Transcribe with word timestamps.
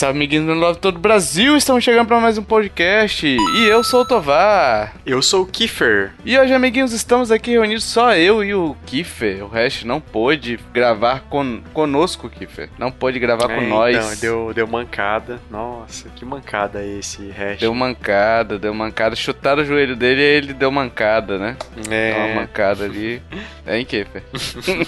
Salve, 0.00 0.16
amiguinhos 0.16 0.46
do 0.46 0.54
Love 0.54 0.78
todo 0.78 0.96
o 0.96 0.98
Brasil! 0.98 1.58
Estamos 1.58 1.84
chegando 1.84 2.06
para 2.06 2.18
mais 2.18 2.38
um 2.38 2.42
podcast 2.42 3.26
e 3.26 3.64
eu 3.66 3.84
sou 3.84 4.00
o 4.00 4.04
Tovar. 4.06 4.94
Eu 5.04 5.20
sou 5.20 5.42
o 5.42 5.46
Kiefer. 5.46 6.12
E 6.24 6.38
hoje, 6.38 6.54
amiguinhos, 6.54 6.94
estamos 6.94 7.30
aqui 7.30 7.50
reunidos 7.50 7.84
só 7.84 8.14
eu 8.14 8.42
e 8.42 8.54
o 8.54 8.74
Kiefer. 8.86 9.44
O 9.44 9.48
resto 9.48 9.86
não 9.86 10.00
pôde 10.00 10.58
gravar 10.72 11.24
con 11.28 11.60
conosco, 11.74 12.30
Kiefer. 12.30 12.70
Não 12.78 12.90
pôde 12.90 13.18
gravar 13.18 13.50
é, 13.50 13.54
com 13.56 13.60
nós. 13.60 13.94
Então, 13.94 14.16
deu, 14.16 14.54
deu 14.54 14.66
mancada. 14.66 15.38
Nossa, 15.50 16.08
que 16.16 16.24
mancada 16.24 16.82
esse 16.82 17.28
resto. 17.28 17.60
Deu 17.60 17.74
mancada, 17.74 18.58
deu 18.58 18.72
mancada. 18.72 19.14
Chutaram 19.14 19.60
o 19.60 19.66
joelho 19.66 19.94
dele 19.94 20.22
e 20.22 20.24
ele 20.24 20.54
deu 20.54 20.70
mancada, 20.70 21.38
né? 21.38 21.58
É. 21.90 22.14
Deu 22.14 22.24
uma 22.24 22.34
mancada 22.40 22.86
ali. 22.86 23.20
Hein, 23.66 23.84
Kiefer? 23.84 24.22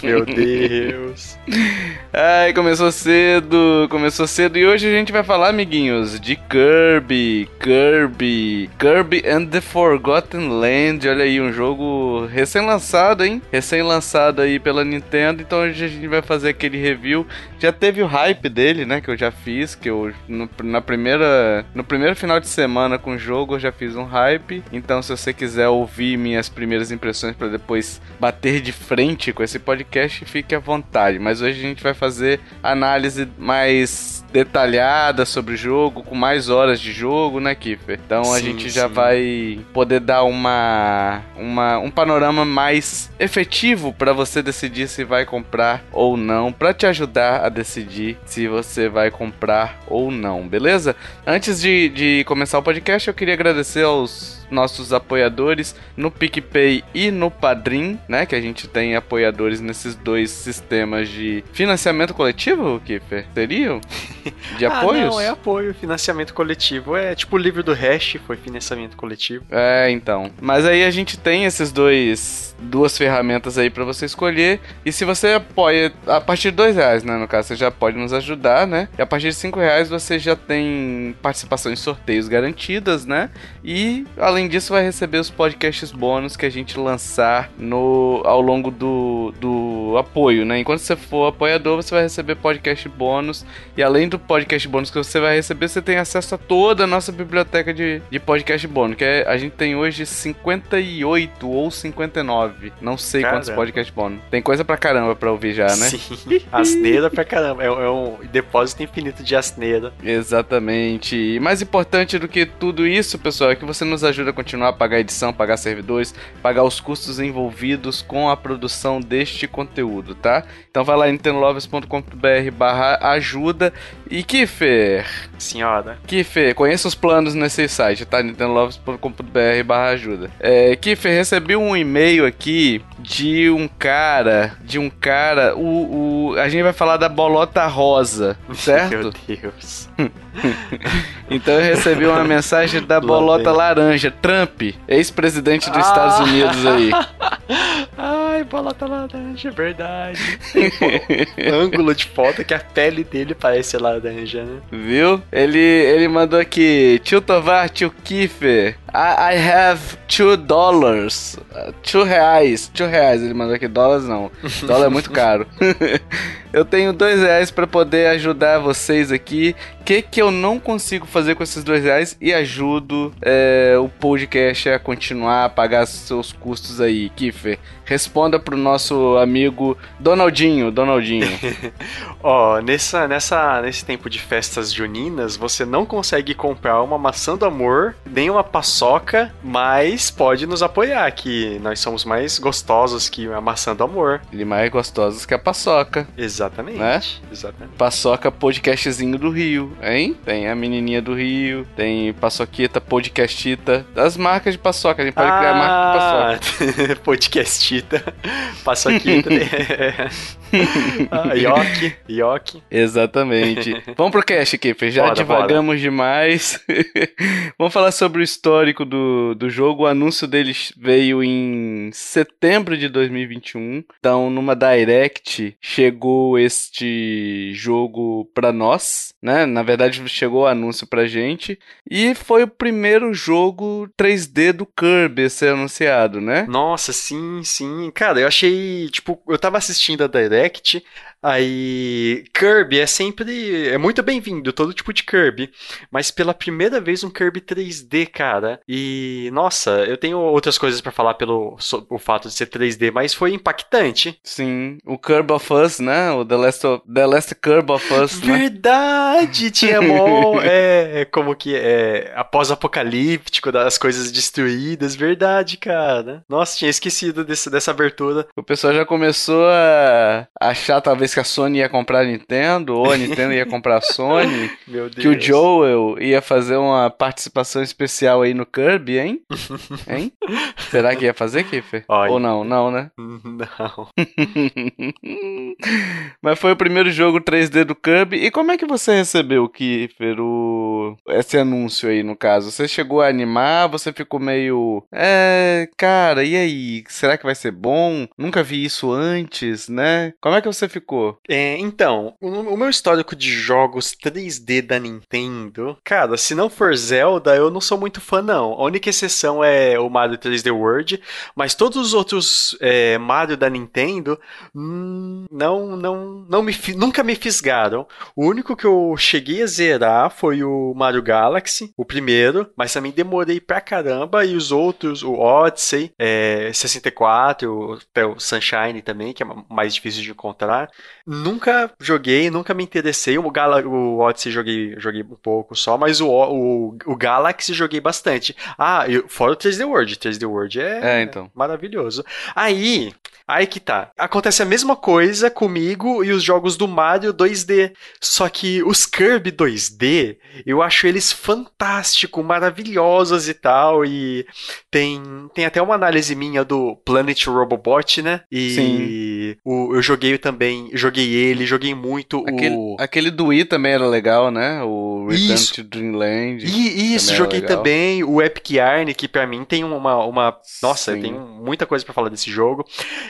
Meu 0.03 0.25
Deus. 0.25 1.39
Ai, 2.13 2.53
começou 2.53 2.91
cedo, 2.91 3.87
começou 3.89 4.27
cedo 4.27 4.59
e 4.59 4.67
hoje 4.67 4.89
a 4.89 4.91
gente 4.91 5.02
vai 5.11 5.25
falar, 5.25 5.49
amiguinhos, 5.49 6.21
de 6.21 6.37
Kirby, 6.37 7.49
Kirby, 7.59 8.71
Kirby 8.79 9.23
and 9.27 9.47
the 9.47 9.61
Forgotten 9.61 10.49
Land. 10.61 11.09
Olha 11.09 11.25
aí, 11.25 11.41
um 11.41 11.51
jogo 11.51 12.27
recém-lançado, 12.27 13.25
hein? 13.25 13.41
Recém-lançado 13.51 14.43
aí 14.43 14.61
pela 14.61 14.85
Nintendo. 14.85 15.41
Então 15.41 15.61
hoje 15.61 15.85
a 15.85 15.89
gente 15.89 16.07
vai 16.07 16.21
fazer 16.21 16.51
aquele 16.51 16.79
review. 16.79 17.27
Já 17.59 17.73
teve 17.73 18.03
o 18.03 18.07
hype 18.07 18.49
dele, 18.49 18.85
né? 18.85 19.01
Que 19.01 19.11
eu 19.11 19.17
já 19.17 19.31
fiz, 19.31 19.75
que 19.75 19.89
eu 19.89 20.13
no, 20.29 20.49
na 20.63 20.83
primeira, 20.83 21.65
no 21.75 21.83
primeiro 21.83 22.15
final 22.15 22.39
de 22.39 22.47
semana 22.47 22.99
com 22.99 23.13
o 23.13 23.19
jogo 23.19 23.55
eu 23.55 23.61
já 23.61 23.73
fiz 23.73 23.97
um 23.97 24.05
hype. 24.05 24.63
Então 24.71 25.01
se 25.03 25.09
você 25.11 25.33
quiser 25.33 25.69
ouvir 25.69 26.19
minhas 26.19 26.51
primeiras 26.51 26.93
impressões 26.93 27.35
para 27.35 27.49
depois 27.49 28.01
bater 28.21 28.61
de 28.61 28.73
frente 28.73 29.33
com 29.33 29.43
esse 29.43 29.59
podcast, 29.59 30.25
fique 30.27 30.55
à 30.55 30.59
vontade. 30.59 31.19
Mas 31.19 31.41
hoje 31.41 31.59
a 31.59 31.63
gente 31.63 31.83
vai 31.83 31.95
fazer 31.95 32.41
análise 32.63 33.27
mais 33.39 34.23
detalhada 34.33 34.92
sobre 35.27 35.55
o 35.55 35.57
jogo, 35.57 36.03
com 36.03 36.15
mais 36.15 36.49
horas 36.49 36.81
de 36.81 36.93
jogo, 36.93 37.41
né, 37.41 37.55
Kiffer? 37.55 37.99
Então 38.05 38.21
a 38.33 38.39
Sim, 38.39 38.45
gente 38.45 38.71
já 38.71 38.89
sim. 38.89 38.95
vai 38.95 39.61
poder 39.73 40.01
dar 40.01 40.25
uma, 40.25 41.23
uma 41.37 41.79
um 41.79 41.91
panorama 41.91 42.45
mais 42.45 43.11
efetivo 43.19 43.93
para 43.93 44.13
você 44.13 44.43
decidir 44.43 44.89
se 44.89 45.05
vai 45.05 45.25
comprar 45.25 45.83
ou 45.93 46.17
não, 46.17 46.53
para 46.53 46.75
te 46.75 46.87
ajudar 46.87 47.45
a 47.45 47.49
decidir 47.49 48.19
se 48.25 48.49
você 48.49 48.89
vai 48.89 49.11
comprar 49.11 49.81
ou 49.87 50.11
não, 50.11 50.47
beleza? 50.47 50.97
Antes 51.27 51.61
de, 51.61 51.89
de 51.89 52.25
começar 52.25 52.59
o 52.59 52.63
podcast, 52.63 53.09
eu 53.09 53.15
queria 53.15 53.35
agradecer 53.35 53.85
aos 53.85 54.42
nossos 54.53 54.93
apoiadores 54.93 55.75
no 55.97 56.11
PicPay 56.11 56.85
e 56.95 57.11
no 57.11 57.31
Padrim, 57.31 57.99
né? 58.09 58.25
Que 58.27 58.35
a 58.37 58.41
gente 58.41 58.69
tem 58.69 58.95
apoiadores 58.95 59.61
nesses 59.61 59.95
dois 59.97 60.31
sistemas 60.31 61.09
de 61.09 61.43
financiamento 61.53 62.15
coletivo, 62.15 62.81
Kiffer? 62.85 63.27
Seriam? 63.35 63.81
De 64.59 64.67
Ah, 64.67 64.79
apoios? 64.79 65.07
não, 65.11 65.21
é 65.21 65.29
apoio, 65.29 65.75
financiamento 65.75 66.33
coletivo. 66.35 66.97
É 66.97 67.15
tipo 67.15 67.35
o 67.37 67.39
livro 67.39 67.63
do 67.63 67.73
Hash, 67.73 68.17
foi 68.27 68.37
financiamento 68.37 68.97
coletivo. 68.97 69.45
É, 69.51 69.91
então. 69.91 70.31
Mas 70.41 70.65
aí 70.65 70.85
a 70.85 70.91
gente 70.91 71.19
tem 71.19 71.45
esses 71.45 71.73
dois 71.73 72.55
duas 72.61 72.97
ferramentas 72.97 73.59
aí 73.59 73.69
pra 73.71 73.83
você 73.85 74.05
escolher. 74.07 74.61
E 74.85 74.93
se 74.93 75.05
você 75.05 75.33
apoia 75.33 75.93
a 76.07 76.21
partir 76.21 76.51
de 76.53 76.57
dois 76.57 76.77
reais, 76.77 77.03
né? 77.03 77.17
No 77.17 77.27
caso, 77.27 77.49
você 77.49 77.57
já 77.57 77.71
pode 77.73 77.97
nos 77.97 78.13
ajudar, 78.13 78.67
né? 78.69 78.89
E 78.97 79.03
a 79.03 79.07
partir 79.07 79.29
de 79.29 79.35
cinco 79.35 79.59
reais 79.59 79.89
você 79.89 80.19
já 80.19 80.37
tem 80.37 81.17
participação 81.21 81.73
em 81.73 81.77
sorteios 81.77 82.29
garantidas, 82.29 83.05
né? 83.05 83.31
E 83.65 84.07
além 84.17 84.42
disso 84.49 84.73
vai 84.73 84.83
receber 84.83 85.19
os 85.19 85.31
podcasts 85.31 85.91
bônus 85.91 86.37
que 86.37 86.47
a 86.47 86.51
gente 86.51 86.79
lançar 86.79 87.51
no 87.59 88.23
ao 88.25 88.41
longo 88.41 88.71
do, 88.71 89.33
do 89.41 89.82
apoio, 89.99 90.45
né? 90.45 90.59
Enquanto 90.59 90.81
você 90.81 90.97
for 90.97 91.29
apoiador, 91.29 91.77
você 91.77 91.95
vai 91.95 92.03
receber 92.05 92.37
podcast 92.37 92.89
bônus. 92.89 93.45
E 93.77 93.83
além 93.83 94.09
do 94.09 94.19
podcast 94.19 94.67
bônus 94.69 94.91
que 94.91 94.99
você 94.99 95.21
vai 95.21 95.37
receber, 95.37 95.69
você 95.69 95.83
tem 95.83 95.97
acesso 95.97 96.35
a 96.35 96.39
toda 96.39 96.85
a 96.85 96.87
nossa 96.87 97.13
biblioteca 97.13 97.73
de, 97.73 98.01
de 98.11 98.19
podcast 98.19 98.67
bônus. 98.67 98.97
Que 98.97 99.05
é, 99.05 99.29
a 99.29 99.37
gente 99.37 99.53
tem 99.53 99.75
hoje 99.77 100.05
58 100.07 101.49
ou 101.49 101.71
59. 101.71 102.73
Não 102.81 102.97
sei 102.97 103.23
quantos 103.23 103.49
Caramba. 103.49 103.63
podcast 103.63 103.93
bônus. 103.93 104.21
Tem 104.31 104.43
coisa 104.43 104.65
pra 104.65 104.77
caramba 104.77 105.15
pra 105.15 105.31
ouvir 105.31 105.55
já, 105.55 105.69
né? 105.69 105.89
Sim, 105.89 106.43
asneira 106.53 107.11
pra 107.11 107.25
caramba. 107.25 107.63
É, 107.63 107.67
é 107.67 107.91
um 107.91 108.17
depósito 108.31 108.83
infinito 108.83 109.23
de 109.23 109.37
asneira. 109.37 109.93
Exatamente. 110.03 111.17
E 111.17 111.41
mais 111.41 111.63
importante 111.63 112.19
do 112.19 112.29
que 112.29 112.47
tudo 112.47 112.87
isso, 112.87 113.19
pessoal, 113.19 113.51
é 113.51 113.57
que 113.57 113.65
você 113.65 113.85
nos 113.85 114.05
ajuda 114.05 114.31
a 114.31 114.33
continuar 114.33 114.69
a 114.69 114.73
pagar 114.73 115.01
edição, 115.01 115.33
pagar 115.33 115.57
servidores, 115.57 116.15
pagar 116.43 116.65
os 116.65 116.81
custos 116.81 117.19
envolvidos 117.21 118.03
com 118.03 118.29
a 118.29 118.37
produção 118.37 119.01
deste 119.01 119.47
conteúdo, 119.47 119.82
tá? 120.15 120.45
Então 120.71 120.85
vai 120.85 120.97
lá 120.97 121.09
em 121.09 121.13
nintendolovers.com.br 121.13 122.51
barra 122.57 122.99
ajuda. 123.13 123.73
E 124.11 124.23
Kiffer, 124.23 125.07
Senhora. 125.39 125.99
Kiffer, 126.07 126.55
conheça 126.55 126.89
os 126.89 126.95
planos 126.95 127.35
nesse 127.35 127.69
site, 127.69 128.05
tá? 128.05 128.23
nintendolovers.com.br 128.23 129.65
barra 129.65 129.89
ajuda. 129.91 130.31
É, 130.41 130.77
Kiffer, 130.77 131.13
recebi 131.13 131.57
um 131.57 131.77
e-mail 131.77 132.27
aqui 132.27 132.83
de 132.99 133.51
um 133.51 133.67
cara, 133.67 134.55
de 134.63 134.79
um 134.79 134.89
cara, 134.89 135.57
o, 135.57 136.31
o, 136.31 136.39
a 136.39 136.49
gente 136.49 136.63
vai 136.63 136.73
falar 136.73 136.97
da 136.97 137.09
bolota 137.09 137.67
rosa, 137.67 138.39
certo? 138.55 138.91
Meu 138.91 139.13
Deus. 139.37 139.89
Então 141.31 141.55
eu 141.55 141.63
recebi 141.63 142.05
uma 142.07 142.25
mensagem 142.25 142.83
da 142.83 142.97
Lá 142.97 143.01
bolota 143.01 143.51
laranja, 143.53 144.11
Trump, 144.11 144.63
ex-presidente 144.87 145.71
dos 145.71 145.79
Ah. 145.79 145.81
Estados 145.81 146.29
Unidos 146.29 146.67
aí. 146.67 146.91
Ai, 147.97 148.45
bolota 148.45 148.87
laranja, 148.87 149.49
é 149.49 149.51
verdade. 149.51 150.21
Ângulo 151.53 151.95
de 151.95 152.05
foto 152.07 152.45
que 152.45 152.53
a 152.53 152.59
pele 152.59 153.03
dele 153.05 153.35
parece 153.35 153.79
laranja, 153.79 154.45
né? 154.45 154.61
Viu? 154.71 155.23
Ele, 155.33 155.59
ele 155.59 156.09
mandou 156.09 156.39
aqui, 156.39 157.01
tio 157.03 157.21
Tovar, 157.23 157.71
tio 157.71 157.91
Kiffer, 158.05 158.77
I, 158.93 159.35
I 159.37 159.51
have 159.51 159.81
two 160.09 160.37
dollars, 160.37 161.39
uh, 161.55 161.73
two 161.83 162.05
reais, 162.05 162.69
two 162.75 162.87
reais, 162.87 163.23
ele 163.23 163.33
mandou 163.35 163.55
aqui, 163.55 163.69
dólares 163.69 164.07
não, 164.07 164.31
dólar 164.67 164.87
é 164.87 164.91
muito 164.91 165.11
caro. 165.11 165.47
Eu 166.53 166.65
tenho 166.65 166.93
dois 166.93 167.21
reais 167.21 167.51
pra 167.51 167.67
poder 167.67 168.09
ajudar 168.09 168.59
vocês 168.59 169.11
aqui, 169.11 169.57
o 169.81 169.85
que 169.85 170.03
que 170.03 170.21
eu 170.21 170.31
não 170.31 170.59
consigo 170.59 171.07
fazer 171.07 171.35
com 171.35 171.43
esses 171.43 171.65
dois 171.65 171.83
reais 171.83 172.17
e 172.21 172.33
ajudo 172.33 173.13
é, 173.23 173.77
o 173.79 173.89
podcast 173.89 174.69
a 174.69 174.79
continuar 174.79 175.47
a 175.47 175.49
pagar 175.49 175.87
seus 175.87 176.33
custos 176.33 176.81
aí, 176.81 177.11
Kiffer. 177.11 177.59
Responda 177.93 178.41
pro 178.41 178.57
nosso 178.57 179.19
amigo 179.19 179.77
Donaldinho, 180.01 180.71
Donaldinho. 180.71 181.29
Ó, 182.23 182.59
nessa, 182.63 183.07
nessa, 183.07 183.61
nesse 183.61 183.85
tempo 183.85 184.09
de 184.09 184.19
festas 184.19 184.73
juninas, 184.73 185.37
você 185.37 185.67
não 185.67 185.85
consegue 185.85 186.33
comprar 186.33 186.81
uma 186.81 186.97
maçã 186.97 187.37
do 187.37 187.45
amor, 187.45 187.95
nem 188.07 188.31
uma 188.31 188.43
paçoca, 188.43 189.31
mas 189.45 190.11
pode 190.11 190.47
nos 190.47 190.63
apoiar, 190.63 191.11
que 191.11 191.59
nós 191.59 191.81
somos 191.81 192.03
mais 192.03 192.39
gostosos 192.39 193.11
que 193.11 193.31
a 193.31 193.43
maçã 193.43 193.77
do 193.77 193.85
amor. 193.85 194.23
Ele 194.33 194.47
mais 194.47 194.71
gostosos 194.71 195.27
que 195.27 195.35
a 195.35 195.39
paçoca. 195.39 196.09
Exatamente. 196.17 196.79
Né? 196.79 196.99
Exatamente. 197.31 197.77
Paçoca 197.77 198.33
podcastzinho 198.33 199.19
do 199.19 199.29
Rio, 199.29 199.77
hein? 199.83 200.17
Tem 200.25 200.49
a 200.49 200.55
menininha 200.55 201.03
do 201.03 201.15
Rio, 201.15 201.67
tem 201.77 202.15
Paçoquita, 202.15 202.81
podcastita. 202.81 203.85
Das 203.95 204.17
marcas 204.17 204.55
de 204.55 204.59
paçoca, 204.59 205.03
a 205.03 205.05
gente 205.05 205.15
pode 205.15 205.31
criar 205.31 205.51
a 205.51 205.55
marca 205.55 206.39
de 206.39 206.49
paçoca. 206.49 207.03
Ah, 208.63 208.63
podcastita. 208.63 208.63
Paçoquita. 208.65 209.31
ah, 211.11 211.35
Yoki. 211.35 211.95
Yoki. 212.09 212.63
Exatamente. 212.71 213.83
Vamos 213.97 214.13
pro 214.13 214.23
cast 214.25 214.57
aqui, 214.57 214.75
Fê. 214.75 214.91
Já 214.91 215.03
Bora, 215.03 215.15
divagamos 215.15 215.81
demais. 215.81 216.61
Vamos 217.59 217.73
falar 217.73 217.93
sobre 217.93 218.21
o 218.21 218.25
histórico 218.25 218.85
do, 218.85 219.35
do 219.35 219.49
jogo. 219.51 219.85
O 219.85 219.87
anúncio 219.87 220.27
dele 220.27 220.53
veio 220.77 221.23
em 221.23 221.91
setembro 221.93 222.77
de 222.77 222.89
2021. 222.89 223.85
Então, 223.99 224.31
numa 224.31 224.55
Direct, 224.55 225.57
chegou 225.61 226.39
este 226.39 227.53
jogo 227.55 228.31
pra 228.35 228.53
nós, 228.53 229.15
né? 229.23 229.47
Na 229.47 229.63
verdade, 229.63 230.03
chegou 230.09 230.43
o 230.43 230.47
anúncio 230.47 230.87
pra 230.87 231.07
gente. 231.07 231.59
E 231.91 232.15
foi 232.15 232.45
o 232.45 232.49
primeiro 232.49 233.13
jogo 233.15 233.89
3D 233.99 234.53
do 234.53 234.67
Kirby 234.67 235.25
a 235.25 235.31
ser 235.31 235.53
anunciado, 235.53 236.21
né? 236.21 236.47
Nossa, 236.49 236.93
sim, 236.93 237.43
sim. 237.43 237.72
Cara, 237.95 238.21
eu 238.21 238.27
achei, 238.27 238.89
tipo, 238.91 239.23
eu 239.29 239.39
tava 239.39 239.59
assistindo 239.59 240.03
a 240.05 240.07
Direct, 240.07 240.85
aí 241.23 242.25
Kirby 242.35 242.81
é 242.81 242.87
sempre, 242.87 243.69
é 243.69 243.79
muito 243.79 244.03
bem-vindo, 244.03 244.53
todo 244.53 244.73
tipo 244.75 244.93
de 244.93 245.03
Kirby, 245.03 245.51
mas 245.91 246.11
pela 246.11 246.35
primeira 246.35 246.81
vez 246.81 247.05
um 247.05 247.11
Kirby 247.11 247.41
3D, 247.41 248.07
cara. 248.07 248.61
E 248.69 249.31
nossa, 249.33 249.71
eu 249.87 249.97
tenho 249.97 250.19
outras 250.19 250.59
coisas 250.59 250.81
pra 250.81 250.93
falar 250.93 251.15
pelo 251.15 251.57
so- 251.59 251.87
o 251.89 251.99
fato 251.99 252.29
de 252.29 252.35
ser 252.35 252.47
3D, 252.47 252.91
mas 252.91 253.15
foi 253.15 253.33
impactante. 253.33 254.19
Sim, 254.23 254.79
o 254.85 254.99
Kirby 254.99 255.33
of 255.33 255.53
Us, 255.53 255.79
né? 255.81 256.11
O 256.13 256.25
The 256.25 256.37
Last, 256.37 256.67
of, 256.67 256.83
The 256.93 257.07
Last 257.07 257.35
Kirby 257.37 257.73
of 257.73 257.95
Us, 257.95 258.21
né? 258.21 258.39
Verdade, 258.39 259.51
tinha 259.51 259.81
mó, 259.83 260.41
é, 260.43 261.05
como 261.07 261.35
que 261.37 261.55
é, 261.55 262.13
após-apocalíptico 262.17 263.53
das 263.53 263.79
coisas 263.79 264.11
destruídas, 264.11 264.95
verdade, 264.95 265.57
cara. 265.57 266.25
Nossa, 266.29 266.57
tinha 266.57 266.71
esquecido 266.71 267.25
desse, 267.25 267.49
dessa 267.51 267.71
abertura. 267.71 268.27
O 268.37 268.43
pessoal 268.43 268.73
já 268.75 268.85
começou 268.85 269.45
a 269.49 270.27
achar 270.41 270.81
talvez 270.81 271.12
que 271.15 271.21
a 271.21 271.25
Sony 271.25 271.59
ia 271.59 271.69
comprar 271.69 272.01
a 272.01 272.05
Nintendo, 272.05 272.77
ou 272.77 272.91
a 272.91 272.97
Nintendo 272.97 273.33
ia 273.33 273.47
comprar 273.47 273.79
a 273.79 273.81
Sony, 273.81 274.51
Meu 274.67 274.89
Deus. 274.89 274.95
que 274.95 275.09
o 275.09 275.21
Joel 275.21 275.97
ia 276.01 276.23
fazer 276.23 276.57
uma 276.57 276.91
participação 276.91 277.63
especial 277.63 278.23
aí 278.23 278.35
no 278.35 278.47
Kirby, 278.47 278.99
hein? 278.99 279.23
Hein? 279.89 280.13
Será 280.71 280.95
que 280.97 281.05
ia 281.05 281.15
fazer, 281.15 281.45
Kiffer? 281.45 281.85
Ou 281.89 282.19
não? 282.19 282.45
Não, 282.45 282.71
né? 282.71 282.91
Não. 282.99 283.89
Mas 286.23 286.39
foi 286.39 286.53
o 286.53 286.57
primeiro 286.57 286.91
jogo 286.91 287.21
3D 287.21 287.65
do 287.65 287.75
Kirby. 287.75 288.17
E 288.17 288.31
como 288.31 288.53
é 288.53 288.57
que 288.57 288.67
você 288.67 288.95
recebeu, 288.95 289.49
Kiffer, 289.49 290.21
o... 290.21 290.97
esse 291.09 291.39
anúncio 291.39 291.89
aí, 291.89 292.03
no 292.03 292.17
caso? 292.17 292.51
Você 292.51 292.69
chegou 292.69 293.01
a 293.01 293.09
animar? 293.09 293.69
Você 293.69 293.93
ficou 293.93 294.21
meio... 294.21 294.85
É, 294.93 295.69
cara, 295.77 296.25
e 296.25 296.37
aí? 296.37 296.85
Será 296.89 297.17
que 297.17 297.25
vai 297.25 297.35
ser 297.35 297.51
bom? 297.51 298.07
Nunca 298.17 298.43
vi 298.43 298.65
isso 298.65 298.91
antes, 298.93 299.69
né? 299.69 300.13
Como 300.21 300.35
é 300.35 300.41
que 300.41 300.47
você 300.47 300.69
ficou? 300.69 301.02
É, 301.29 301.57
então, 301.59 302.15
o, 302.21 302.29
o 302.29 302.57
meu 302.57 302.69
histórico 302.69 303.15
de 303.17 303.31
jogos 303.31 303.95
3D 303.95 304.63
da 304.63 304.79
Nintendo, 304.79 305.77
cara, 305.85 306.17
se 306.17 306.35
não 306.35 306.49
for 306.51 306.75
Zelda, 306.77 307.35
eu 307.35 307.51
não 307.51 307.61
sou 307.61 307.79
muito 307.79 308.01
fã, 308.01 308.23
não. 308.23 308.53
A 308.53 308.65
única 308.65 308.91
exceção 308.91 309.43
é 309.43 309.79
o 309.79 309.89
Mario 309.89 310.19
3D 310.19 310.53
World, 310.53 311.01
mas 311.35 311.55
todos 311.55 311.79
os 311.79 311.95
outros 311.95 312.57
é, 312.61 312.99
Mario 312.99 313.37
da 313.37 313.49
Nintendo 313.49 314.19
hum, 314.55 315.27
não, 315.31 315.77
não, 315.77 316.27
não 316.29 316.43
me, 316.43 316.55
nunca 316.77 317.03
me 317.03 317.15
fisgaram. 317.15 317.87
O 318.15 318.27
único 318.27 318.57
que 318.57 318.65
eu 318.65 318.95
cheguei 318.97 319.43
a 319.43 319.47
zerar 319.47 320.11
foi 320.11 320.43
o 320.43 320.75
Mario 320.75 321.03
Galaxy, 321.03 321.73
o 321.77 321.85
primeiro, 321.85 322.51
mas 322.57 322.73
também 322.73 322.93
demorei 322.93 323.41
pra 323.41 323.61
caramba, 323.61 324.25
e 324.25 324.37
os 324.37 324.53
outros, 324.53 325.03
o 325.03 325.15
Odyssey, 325.15 325.93
é, 325.99 326.51
64, 326.53 327.53
o, 327.53 327.73
até 327.75 328.05
o 328.05 328.19
Sunshine 328.19 328.83
também, 328.83 329.13
que 329.13 329.23
é 329.23 329.27
mais 329.49 329.75
difícil 329.75 330.03
de 330.03 330.11
encontrar. 330.11 330.71
Nunca 331.07 331.71
joguei, 331.81 332.31
nunca 332.31 332.55
me 332.55 332.63
interessei. 332.63 333.19
O, 333.19 333.31
Gala, 333.31 333.61
o 333.67 333.99
Odyssey 333.99 334.31
joguei, 334.33 334.75
joguei 334.79 335.03
um 335.03 335.17
pouco 335.17 335.55
só, 335.57 335.77
mas 335.77 336.01
o, 336.01 336.09
o, 336.09 336.77
o 336.87 336.97
Galaxy 336.97 337.53
joguei 337.53 337.81
bastante. 337.81 338.37
Ah, 338.59 338.87
e 338.89 339.03
fora 339.09 339.33
o 339.33 339.37
3D 339.37 339.65
World. 339.67 339.97
3D 339.97 340.25
World 340.29 340.61
é, 340.61 341.01
É, 341.01 341.03
então. 341.03 341.31
maravilhoso. 341.35 342.05
Aí, 342.35 342.93
aí 343.27 343.47
que 343.47 343.59
tá. 343.61 343.91
Acontece 343.99 344.43
a 344.43 344.47
mesma 344.47 344.77
coisa 344.77 345.31
comigo 345.31 346.05
e 346.05 346.11
os 346.13 346.23
jogos 346.23 346.57
do 346.57 346.69
Mario 346.69 347.13
2D. 347.13 347.73
Só 348.01 348.29
que 348.29 348.63
os 348.63 348.87
Kirby 348.87 349.33
2D, 349.33 350.19
eu 350.47 350.63
acho 350.63 350.87
eles 350.87 351.11
fantásticos, 351.13 352.25
maravilhosos 352.25 353.29
e 353.29 353.35
tal. 353.35 353.85
E 353.85 354.27
tem, 354.71 355.03
tem 355.35 355.45
até 355.45 355.61
uma 355.61 355.75
análise 355.75 356.15
minha 356.15 356.45
do 356.45 356.77
Planet 356.85 357.27
Robobot, 357.27 358.03
né? 358.03 358.23
E 358.31 359.37
o- 359.45 359.75
eu 359.75 359.83
joguei 359.83 360.17
também, 360.19 360.71
joguei 360.83 361.15
ele, 361.15 361.47
joguei 361.47 361.75
muito 361.75 362.25
Aquele, 362.27 362.55
o. 362.55 362.77
aquele 362.79 363.11
do 363.11 363.27
Wii 363.27 363.45
também 363.45 363.73
era 363.73 363.87
legal, 363.87 364.31
né? 364.31 364.63
O 364.63 365.07
Return 365.09 365.35
Isso. 365.35 365.55
to 365.55 365.63
Dreamland. 365.63 366.45
E, 366.45 366.95
isso, 366.95 367.07
também 367.07 367.19
joguei 367.19 367.41
legal. 367.41 367.57
também 367.57 368.05
o 368.05 368.21
Epic 368.21 368.51
Yarn, 368.51 368.95
que 368.95 369.09
pra 369.09 369.27
mim 369.27 369.45
tem 369.45 369.65
uma, 369.65 370.05
uma 370.05 370.37
nossa, 370.63 370.95
Sim. 370.95 371.01
tem 371.01 371.13
muita 371.13 371.67
coisa 371.67 371.85
pra 371.85 371.95
falar 371.95 372.09
desse 372.09 372.31
jogo. 372.31 372.65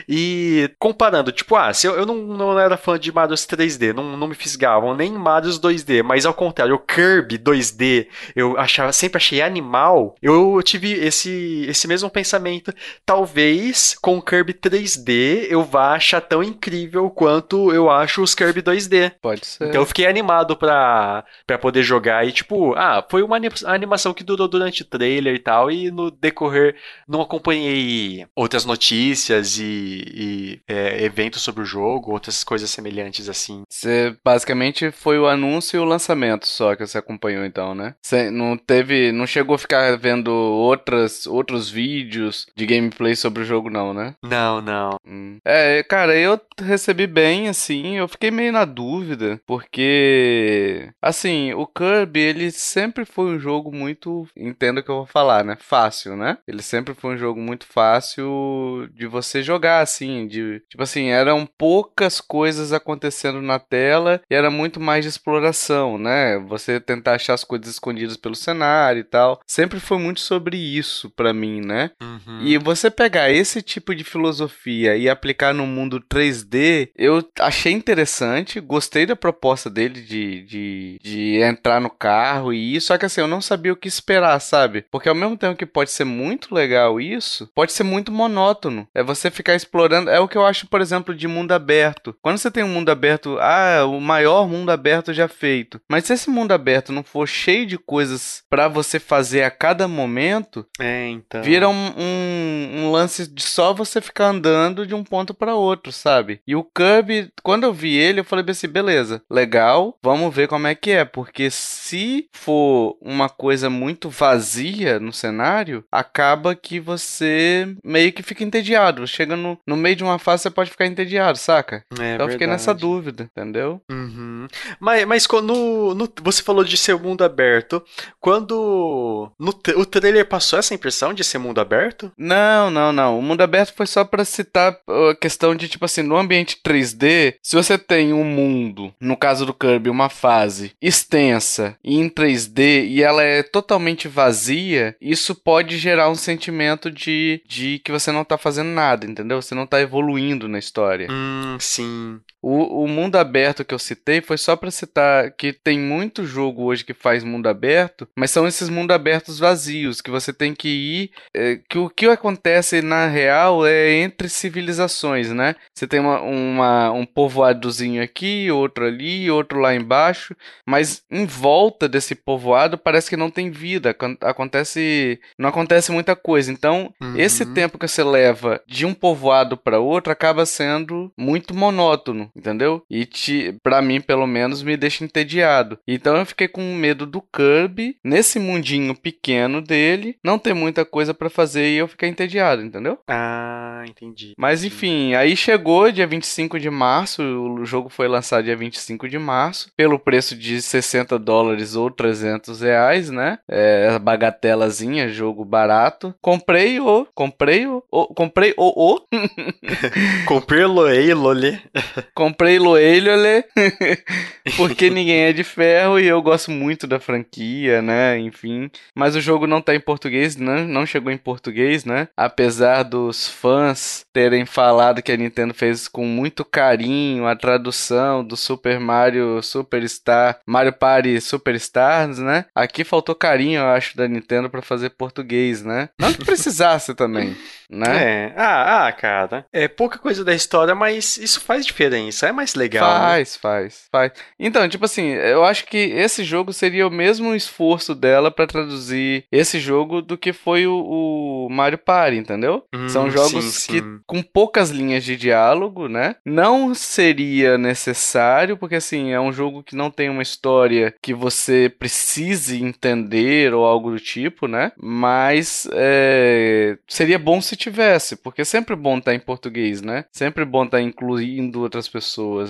E 0.09 0.71
comparando, 0.79 1.33
tipo, 1.33 1.57
ah, 1.57 1.73
se 1.73 1.87
eu, 1.87 1.95
eu 1.95 2.07
não, 2.07 2.17
não 2.17 2.59
era 2.59 2.77
fã 2.77 2.99
de 2.99 3.13
Marios 3.13 3.47
3D, 3.47 3.93
não, 3.93 4.17
não 4.17 4.29
me 4.29 4.35
fisgavam, 4.35 4.95
nem 4.95 5.13
Marios 5.13 5.59
2D, 5.61 6.03
mas 6.03 6.27
ao 6.27 6.35
contrário, 6.35 6.75
o 6.75 6.79
Kirby 6.79 7.39
2D, 7.39 8.07
eu 8.35 8.59
achava, 8.59 8.93
sempre 8.93 9.17
achei 9.17 9.41
animal. 9.41 10.15
Eu 10.21 10.61
tive 10.63 10.93
esse, 10.93 11.67
esse 11.69 11.87
mesmo 11.89 12.11
pensamento. 12.11 12.73
Talvez 13.05 13.97
com 14.01 14.19
o 14.19 14.23
Kirby 14.23 14.55
3D 14.55 15.47
eu 15.49 15.63
vá 15.63 15.95
achar 15.95 16.21
tão 16.21 16.43
incrível 16.43 17.11
quanto 17.11 17.52
eu 17.73 17.91
acho 17.91 18.23
os 18.23 18.35
Kirby 18.35 18.63
2D. 18.63 19.13
Pode 19.21 19.47
ser. 19.47 19.69
Então 19.69 19.81
eu 19.83 19.87
fiquei 19.87 20.07
animado 20.07 20.57
pra, 20.57 21.25
pra 21.47 21.59
poder 21.59 21.83
jogar 21.83 22.27
e 22.27 22.33
tipo, 22.33 22.75
ah, 22.75 23.05
foi 23.11 23.23
uma 23.23 23.37
ani- 23.37 23.49
animação 23.67 24.15
que 24.15 24.25
durou 24.25 24.49
durante 24.49 24.83
o 24.83 24.85
trailer 24.87 25.35
e 25.35 25.39
tal, 25.39 25.71
e 25.71 25.91
no 25.91 26.11
decorrer 26.11 26.77
não 27.09 27.21
acompanhei 27.21 28.27
outras 28.35 28.65
notícias 28.65 29.59
e, 29.59 30.05
e, 30.15 30.61
é, 30.69 31.05
eventos 31.05 31.43
sobre 31.43 31.63
o 31.63 31.67
jogo, 31.67 32.13
outras 32.13 32.43
coisas 32.45 32.71
semelhantes 32.71 33.29
assim. 33.29 33.63
Você 33.69 34.15
basicamente 34.25 34.91
foi 34.91 35.19
o 35.19 35.27
anúncio 35.27 35.77
e 35.77 35.81
o 35.81 35.85
lançamento 35.85 36.47
só 36.47 36.75
que 36.75 36.87
você 36.87 36.99
acompanhou 36.99 37.45
então, 37.45 37.75
né? 37.75 37.95
Você 38.03 38.31
não 38.31 38.57
teve, 38.57 39.13
não 39.13 39.27
chegou 39.27 39.55
a 39.55 39.59
ficar 39.59 39.97
vendo 39.99 40.31
outras 40.33 41.27
outros 41.27 41.69
vídeos 41.71 42.47
de 42.57 42.67
gameplay 42.67 43.15
sobre 43.17 43.43
o 43.43 43.47
jogo 43.47 43.69
não, 43.71 43.93
né? 43.93 44.15
Não, 44.23 44.61
não. 44.61 44.97
Hum. 45.07 45.39
É, 45.45 45.83
cara, 45.83 46.17
eu 46.17 46.41
recebi 46.61 47.07
bem, 47.07 47.42
assim, 47.49 47.97
eu 47.97 48.09
fiquei 48.09 48.31
meio 48.31 48.53
na 48.53 48.65
dúvida, 48.65 49.41
porque, 49.47 50.91
assim, 51.01 51.53
o 51.55 51.67
Kirby, 51.67 52.21
ele 52.21 52.51
sempre 52.51 53.05
foi 53.05 53.37
um 53.37 53.39
jogo 53.39 53.75
muito, 53.75 54.27
entendo 54.37 54.79
o 54.79 54.83
que 54.83 54.91
eu 54.91 54.97
vou 54.97 55.07
falar, 55.07 55.45
né? 55.45 55.57
Fácil, 55.61 56.17
né? 56.17 56.39
Ele 56.47 56.63
sempre 56.63 56.95
foi 56.95 57.15
um 57.15 57.19
jogo 57.19 57.41
muito 57.41 57.67
fácil 57.67 58.89
de 58.95 59.07
você 59.07 59.43
jogar, 59.43 59.81
assim, 59.81 60.27
de, 60.27 60.61
tipo 60.69 60.83
assim, 60.83 61.09
eram 61.09 61.47
poucas 61.59 62.21
coisas 62.21 62.73
acontecendo 62.73 63.41
na 63.41 63.59
tela 63.59 64.21
e 64.31 64.35
era 64.35 64.51
muito 64.51 64.81
mais 64.81 65.05
de 65.05 65.11
exploração, 65.11 65.99
né? 65.99 66.39
Você 66.49 66.81
tentar 66.81 67.15
achar 67.15 67.35
as 67.35 67.45
coisas 67.45 67.69
escondidas 67.69 68.17
pelo 68.17 68.35
cenário 68.35 69.01
e 69.01 69.05
tal. 69.05 69.41
Sempre 69.47 69.81
foi 69.81 69.99
muito 69.99 70.21
sobre 70.21 70.57
isso 70.57 71.11
pra 71.11 71.33
mim, 71.33 71.61
né? 71.61 71.91
Uhum. 72.01 72.41
E 72.43 72.59
você 72.59 72.91
pegar 72.91 73.31
esse 73.31 73.63
tipo 73.63 73.95
de 73.95 74.05
filosofia 74.05 74.97
e 74.97 75.09
aplicar 75.09 75.55
no 75.55 75.67
mundo 75.67 76.01
3D, 76.01 76.91
eu 76.97 77.23
achei 77.41 77.73
interessante, 77.73 78.61
gostei 78.61 79.07
da 79.07 79.17
proposta 79.17 79.71
dele 79.71 80.01
de, 80.01 80.43
de, 80.43 80.99
de 81.03 81.37
entrar 81.43 81.81
no 81.81 81.91
carro 81.91 82.53
e 82.53 82.77
isso, 82.77 82.89
só 82.89 82.99
que 82.99 83.07
assim, 83.07 83.21
eu 83.21 83.27
não 83.27 83.41
sabia 83.41 83.73
o 83.73 83.77
que 83.77 83.89
esperar, 83.89 84.39
sabe? 84.41 84.85
Porque 84.91 85.09
ao 85.09 85.15
mesmo 85.15 85.37
tempo 85.37 85.57
que 85.57 85.67
pode 85.67 85.91
ser 85.91 86.05
muito 86.05 86.55
legal 86.55 87.01
isso, 87.01 87.49
pode 87.55 87.73
ser 87.73 87.85
muito 87.85 88.13
monótono. 88.13 88.87
É 88.95 89.03
você 89.03 89.31
ficar 89.31 89.55
explorando, 89.55 90.11
é 90.11 90.21
o 90.21 90.29
que 90.29 90.37
eu 90.37 90.45
acho, 90.45 90.67
por 90.67 90.81
exemplo, 90.81 91.15
de 91.15 91.27
mundo 91.29 91.53
aberto. 91.53 92.15
Quando 92.23 92.39
você 92.39 92.51
tem 92.51 92.63
um 92.65 92.69
mundo 92.69 92.91
aberto, 92.91 93.39
ah, 93.41 93.85
o 93.87 94.01
maior 94.01 94.49
mundo 94.49 94.71
aberto 94.71 95.13
já 95.13 95.29
feito. 95.29 95.81
Mas 95.89 96.05
se 96.05 96.13
esse 96.13 96.31
mundo 96.31 96.53
aberto 96.53 96.93
não 96.93 97.03
for 97.03 97.27
cheio 97.27 97.67
de 97.67 97.79
coisas 97.79 98.43
pra 98.49 98.69
você 98.69 98.99
fazer 98.99 99.43
a 99.43 99.51
cada 99.51 99.87
momento, 99.89 100.67
É, 100.79 101.09
então. 101.09 101.43
Vira 101.43 101.69
um, 101.69 101.93
um, 101.97 102.71
um 102.85 102.91
lance 102.91 103.27
de 103.27 103.43
só 103.43 103.73
você 103.73 104.01
ficar 104.01 104.27
andando 104.27 104.87
de 104.87 104.95
um 104.95 105.05
ponto 105.05 105.35
pra 105.35 105.55
outro, 105.55 105.93
sabe? 105.93 106.41
E 106.47 106.55
o 106.55 106.65
Kirby, 106.65 107.22
quando 107.43 107.65
eu 107.65 107.73
vi 107.73 107.97
ele, 107.97 108.21
eu 108.21 108.25
falei 108.25 108.45
assim, 108.49 108.69
beleza, 108.69 109.23
legal, 109.31 109.97
vamos 110.03 110.35
ver 110.35 110.49
como 110.49 110.67
é 110.67 110.75
que 110.75 110.91
é, 110.91 111.05
porque 111.05 111.51
se 111.51 112.29
for 112.33 112.97
uma 113.01 113.29
coisa 113.29 113.69
muito 113.71 114.09
vazia 114.11 114.99
no 114.99 115.13
cenário, 115.13 115.85
acaba 115.91 116.55
que 116.55 116.79
você 116.81 117.75
meio 117.85 118.13
que 118.13 118.23
fica 118.23 118.45
entediado. 118.45 119.07
Chega 119.07 119.37
no, 119.37 119.59
no 119.67 119.77
meio 119.77 119.97
de 119.97 120.05
uma 120.05 120.19
fase, 120.19 120.43
você 120.45 120.51
pode 120.51 120.71
ficar 120.71 120.87
entediado, 120.87 121.39
saca? 121.39 121.85
É 121.99 122.15
então 122.15 122.27
eu 122.27 122.33
fiquei 122.33 122.47
nessa 122.47 122.73
verdade. 122.73 122.81
dúvida, 122.81 123.25
entendeu? 123.37 123.81
Uhum. 123.91 124.47
Mas, 124.81 125.05
mas 125.07 125.27
quando 125.27 125.95
no- 125.95 126.09
você 126.23 126.43
falou 126.43 126.65
de 126.65 126.77
ser 126.77 126.97
mundo 126.97 127.25
aberto, 127.25 127.83
quando 128.21 129.31
no, 129.39 129.51
o 129.77 129.85
trailer 129.87 130.27
passou 130.27 130.59
essa 130.59 130.75
impressão 130.75 131.13
de 131.15 131.25
ser 131.25 131.39
mundo 131.39 131.61
aberto? 131.61 132.11
Não, 132.17 132.71
não, 132.71 132.93
não. 132.93 133.19
O 133.19 133.23
mundo 133.23 133.41
aberto 133.43 133.75
foi 133.75 133.87
só 133.87 134.05
pra 134.05 134.25
citar 134.25 134.77
a 134.89 135.15
questão 135.15 135.55
de, 135.55 135.69
tipo 135.69 135.85
assim, 135.85 136.03
no 136.03 136.17
ambiente 136.17 136.59
3D, 136.65 137.12
se 137.43 137.57
você 137.57 137.79
tem 137.79 138.13
um 138.13 138.25
mundo, 138.25 138.93
no 139.01 139.17
caso 139.17 139.47
do 139.47 139.55
Kirby, 139.55 139.91
uma 139.91 140.09
fase 140.09 140.73
extensa 140.81 141.77
e 141.83 141.97
em 141.97 142.09
3D 142.09 142.87
e 142.87 143.03
ela 143.03 143.23
é 143.23 143.43
totalmente 143.43 144.09
vazia, 144.09 144.97
isso 145.01 145.35
pode 145.35 145.79
gerar 145.79 146.11
um 146.11 146.15
sentimento 146.15 146.91
de, 146.91 147.43
de 147.47 147.79
que 147.81 147.93
você 147.93 148.11
não 148.13 148.25
tá 148.25 148.37
fazendo 148.37 148.69
nada, 148.69 149.07
entendeu? 149.07 149.41
Você 149.41 149.55
não 149.55 149.67
tá 149.67 149.81
evoluindo 149.81 150.49
na 150.49 150.59
história. 150.59 151.09
Hum, 151.11 151.57
sim. 151.59 152.21
O, 152.43 152.83
o 152.85 152.89
mundo 152.89 153.17
aberto 153.17 153.65
que 153.65 153.73
eu 153.73 153.79
citei 153.79 154.21
foi 154.21 154.37
só 154.37 154.57
pra 154.57 154.71
citar 154.71 155.31
que 155.33 155.53
tem 155.53 155.79
muito 155.79 156.25
jogo 156.27 156.65
hoje 156.65 156.85
que 156.85 156.93
faz 156.93 157.23
mundo 157.23 157.47
aberto, 157.49 158.09
mas 158.17 158.31
são 158.33 158.47
esses 158.49 158.69
mundo 158.69 158.91
abertos 158.91 159.39
vazios 159.39 160.01
que 160.01 160.11
você 160.11 160.33
tem 160.33 160.53
que 160.55 160.69
ir. 160.69 161.11
é, 161.37 161.61
que 161.69 161.79
o 161.79 161.89
que 161.89 162.07
acontece 162.07 162.83
na 162.83 163.07
real 163.07 163.65
é 163.67 163.93
entre 163.93 164.29
civilizações, 164.29 165.31
né? 165.31 165.55
Você 165.75 165.87
tem 165.87 166.01
uma, 166.01 166.21
uma- 166.21 166.91
um 166.93 167.05
povoadozinho 167.07 168.03
aqui, 168.03 168.51
outro 168.51 168.87
ali, 168.87 169.31
outro 169.31 169.61
lá 169.61 169.75
embaixo, 169.75 170.35
mas 170.67 171.03
em 171.11 171.25
volta 171.27 171.89
desse 171.89 172.15
povoado 172.15 172.77
parece 172.77 173.09
que 173.09 173.17
não 173.17 173.31
tem 173.31 173.51
vida. 173.51 173.91
acon- 173.91 174.17
Acontece, 174.21 175.21
não 175.39 175.49
acontece 175.49 175.93
muita 175.93 176.17
coisa. 176.17 176.51
Então, 176.53 176.93
esse 177.17 177.45
Uhum. 177.45 177.55
tempo 177.55 177.79
que 177.79 177.87
você 177.89 178.03
leva 178.03 178.61
de 178.67 178.85
um 178.87 178.95
povoado 178.95 179.57
para 179.57 179.79
outro 179.81 180.13
acaba 180.13 180.45
sendo 180.47 181.13
muito 181.17 181.55
monótono. 181.55 182.31
Entendeu? 182.35 182.83
E 182.91 183.05
te, 183.05 183.55
pra 183.63 183.83
mim, 183.83 184.01
pelo 184.01 184.27
menos, 184.27 184.63
me 184.63 184.77
deixa 184.77 185.05
entediado. 185.05 185.79
Então 185.87 186.17
eu 186.17 186.27
fiquei 186.27 186.49
com 186.49 186.63
medo 186.75 187.07
do 187.07 187.21
Kirby, 187.23 187.97
nesse 188.05 188.39
mundinho 188.39 188.95
pequeno 188.95 189.61
dele, 189.61 190.17
não 190.25 190.39
ter 190.39 190.55
muita 190.55 190.85
coisa 190.85 191.15
para 191.15 191.31
fazer 191.31 191.71
e 191.71 191.77
eu 191.77 191.89
ficar 191.89 192.09
entediado, 192.09 192.63
entendeu? 192.63 192.99
Ah, 193.09 193.85
entendi. 193.87 194.33
Mas 194.39 194.65
enfim, 194.65 195.15
aí 195.15 195.37
chegou 195.37 195.91
dia 195.91 196.07
25 196.07 196.59
de 196.59 196.71
março, 196.71 197.23
o 197.23 197.65
jogo 197.65 197.89
foi 197.89 198.09
lançado 198.09 198.45
dia 198.45 198.57
25 198.57 199.09
de 199.09 199.19
março, 199.19 199.71
pelo 199.77 199.99
preço 199.99 200.37
de 200.37 200.61
60 200.61 201.19
dólares 201.19 201.75
ou 201.75 201.91
300 201.91 202.61
reais, 202.61 203.11
né? 203.11 203.39
É, 203.49 203.99
bagatelazinha, 203.99 205.09
jogo 205.09 205.45
barato. 205.45 206.15
Comprei 206.21 206.81
o, 206.81 207.07
comprei 207.15 207.67
o, 207.67 207.83
o 207.91 208.07
comprei 208.15 208.55
o, 208.57 208.95
o. 208.95 209.01
comprei 210.27 210.65
o 210.65 210.73
Loeilole. 210.73 211.61
comprei 212.23 212.57
Loeilole, 212.57 213.45
porque 214.57 214.89
ninguém 214.89 215.23
é 215.23 215.33
de 215.33 215.43
ferro 215.43 215.99
e 215.99 216.07
eu 216.07 216.23
gosto 216.23 216.53
muito 216.53 216.87
da 216.87 217.01
franquia, 217.01 217.83
né? 217.83 218.17
Enfim, 218.17 218.71
mas 218.95 219.17
o 219.17 219.21
jogo 219.21 219.45
não 219.45 219.61
tá 219.61 219.75
em 219.75 219.81
português, 219.81 220.37
né? 220.37 220.63
Não 220.63 220.87
chegou 220.87 221.11
em 221.11 221.17
português, 221.17 221.85
né? 221.85 222.07
Apesar 222.17 222.85
dos 222.85 223.29
fãs 223.29 224.05
terem 224.13 224.47
falado 224.47 225.03
que 225.03 225.11
a 225.11 225.17
Nintendo 225.17 225.53
fez 225.53 225.89
com 225.89 226.07
muito 226.07 226.45
carinho 226.45 227.27
a 227.27 227.35
tradução 227.35 228.23
do 228.23 228.37
Super 228.37 228.79
Mario 228.79 229.43
Superstar, 229.43 230.39
Mario 230.47 230.75
Party 230.75 231.21
Superstars, 231.21 232.21
né? 232.21 232.45
Aqui 232.55 232.85
faltou 232.85 233.17
carinho, 233.17 233.63
eu 233.63 233.67
acho, 233.67 233.97
da 233.97 234.07
Nintendo 234.07 234.49
para 234.49 234.63
fazer 234.63 234.91
português, 234.91 235.65
né? 235.65 235.89
Não 235.99 236.13
que 236.13 236.25
precisasse 236.25 236.95
também, 236.95 237.37
né? 237.69 238.29
É. 238.29 238.35
Ah, 238.37 238.87
ah, 238.87 238.93
cara. 238.93 239.45
É 239.53 239.67
pouca 239.67 239.99
coisa 239.99 240.25
da 240.25 240.33
história, 240.33 240.73
mas 240.73 241.17
isso 241.17 241.41
faz 241.41 241.67
diferença. 241.67 242.12
É 242.23 242.33
mais 242.33 242.55
legal. 242.55 242.85
Faz, 242.85 243.35
né? 243.35 243.39
faz, 243.41 243.89
faz. 243.91 244.13
Então, 244.39 244.69
tipo 244.69 244.85
assim, 244.85 245.09
eu 245.09 245.45
acho 245.45 245.67
que 245.67 245.77
esse 245.77 246.25
jogo 246.25 246.53
seria 246.53 246.87
o 246.87 246.91
mesmo 246.91 247.35
esforço 247.35 247.95
dela 247.95 248.31
para 248.31 248.47
traduzir 248.47 249.25
esse 249.31 249.61
jogo 249.61 250.03
do 250.03 250.19
que 250.19 250.33
foi 250.33 250.67
o, 250.67 251.47
o 251.47 251.49
Mario 251.51 251.79
Party, 251.79 252.17
entendeu? 252.17 252.65
Hum, 252.75 252.89
São 252.89 253.11
jogos 253.11 253.45
sim, 253.45 253.73
que 253.73 253.81
sim. 253.81 254.01
com 254.07 254.23
poucas 254.23 254.71
linhas 254.71 255.05
de 255.05 255.17
diálogo, 255.17 255.89
né? 255.89 256.17
Não 256.25 256.75
seria 256.75 257.57
necessário, 257.57 258.57
porque 258.57 258.77
assim, 258.77 259.13
é 259.13 259.21
um 259.21 259.33
jogo 259.33 259.63
que 259.63 259.77
não 259.77 259.91
tem 259.91 260.09
uma 260.09 260.23
história 260.23 260.95
que 261.01 261.15
você 261.15 261.73
precise 261.79 262.63
entender 262.63 263.55
ou 263.55 263.65
algo 263.65 263.91
do 263.91 264.01
tipo, 264.01 264.47
né? 264.47 264.73
Mas 264.77 265.69
é, 265.73 266.77
seria 266.89 267.19
bom 267.19 267.41
se 267.41 267.57
tivesse, 267.57 268.17
porque 268.17 268.43
é 268.43 268.45
sempre 268.45 268.75
bom 268.75 268.99
estar 268.99 269.15
em 269.15 269.21
português, 269.21 269.83
né? 269.83 270.05
Sempre 270.13 270.45
bom 270.45 270.65
estar 270.65 270.81
incluindo 270.81 271.61
outras 271.61 271.89
pessoas, 271.89 272.02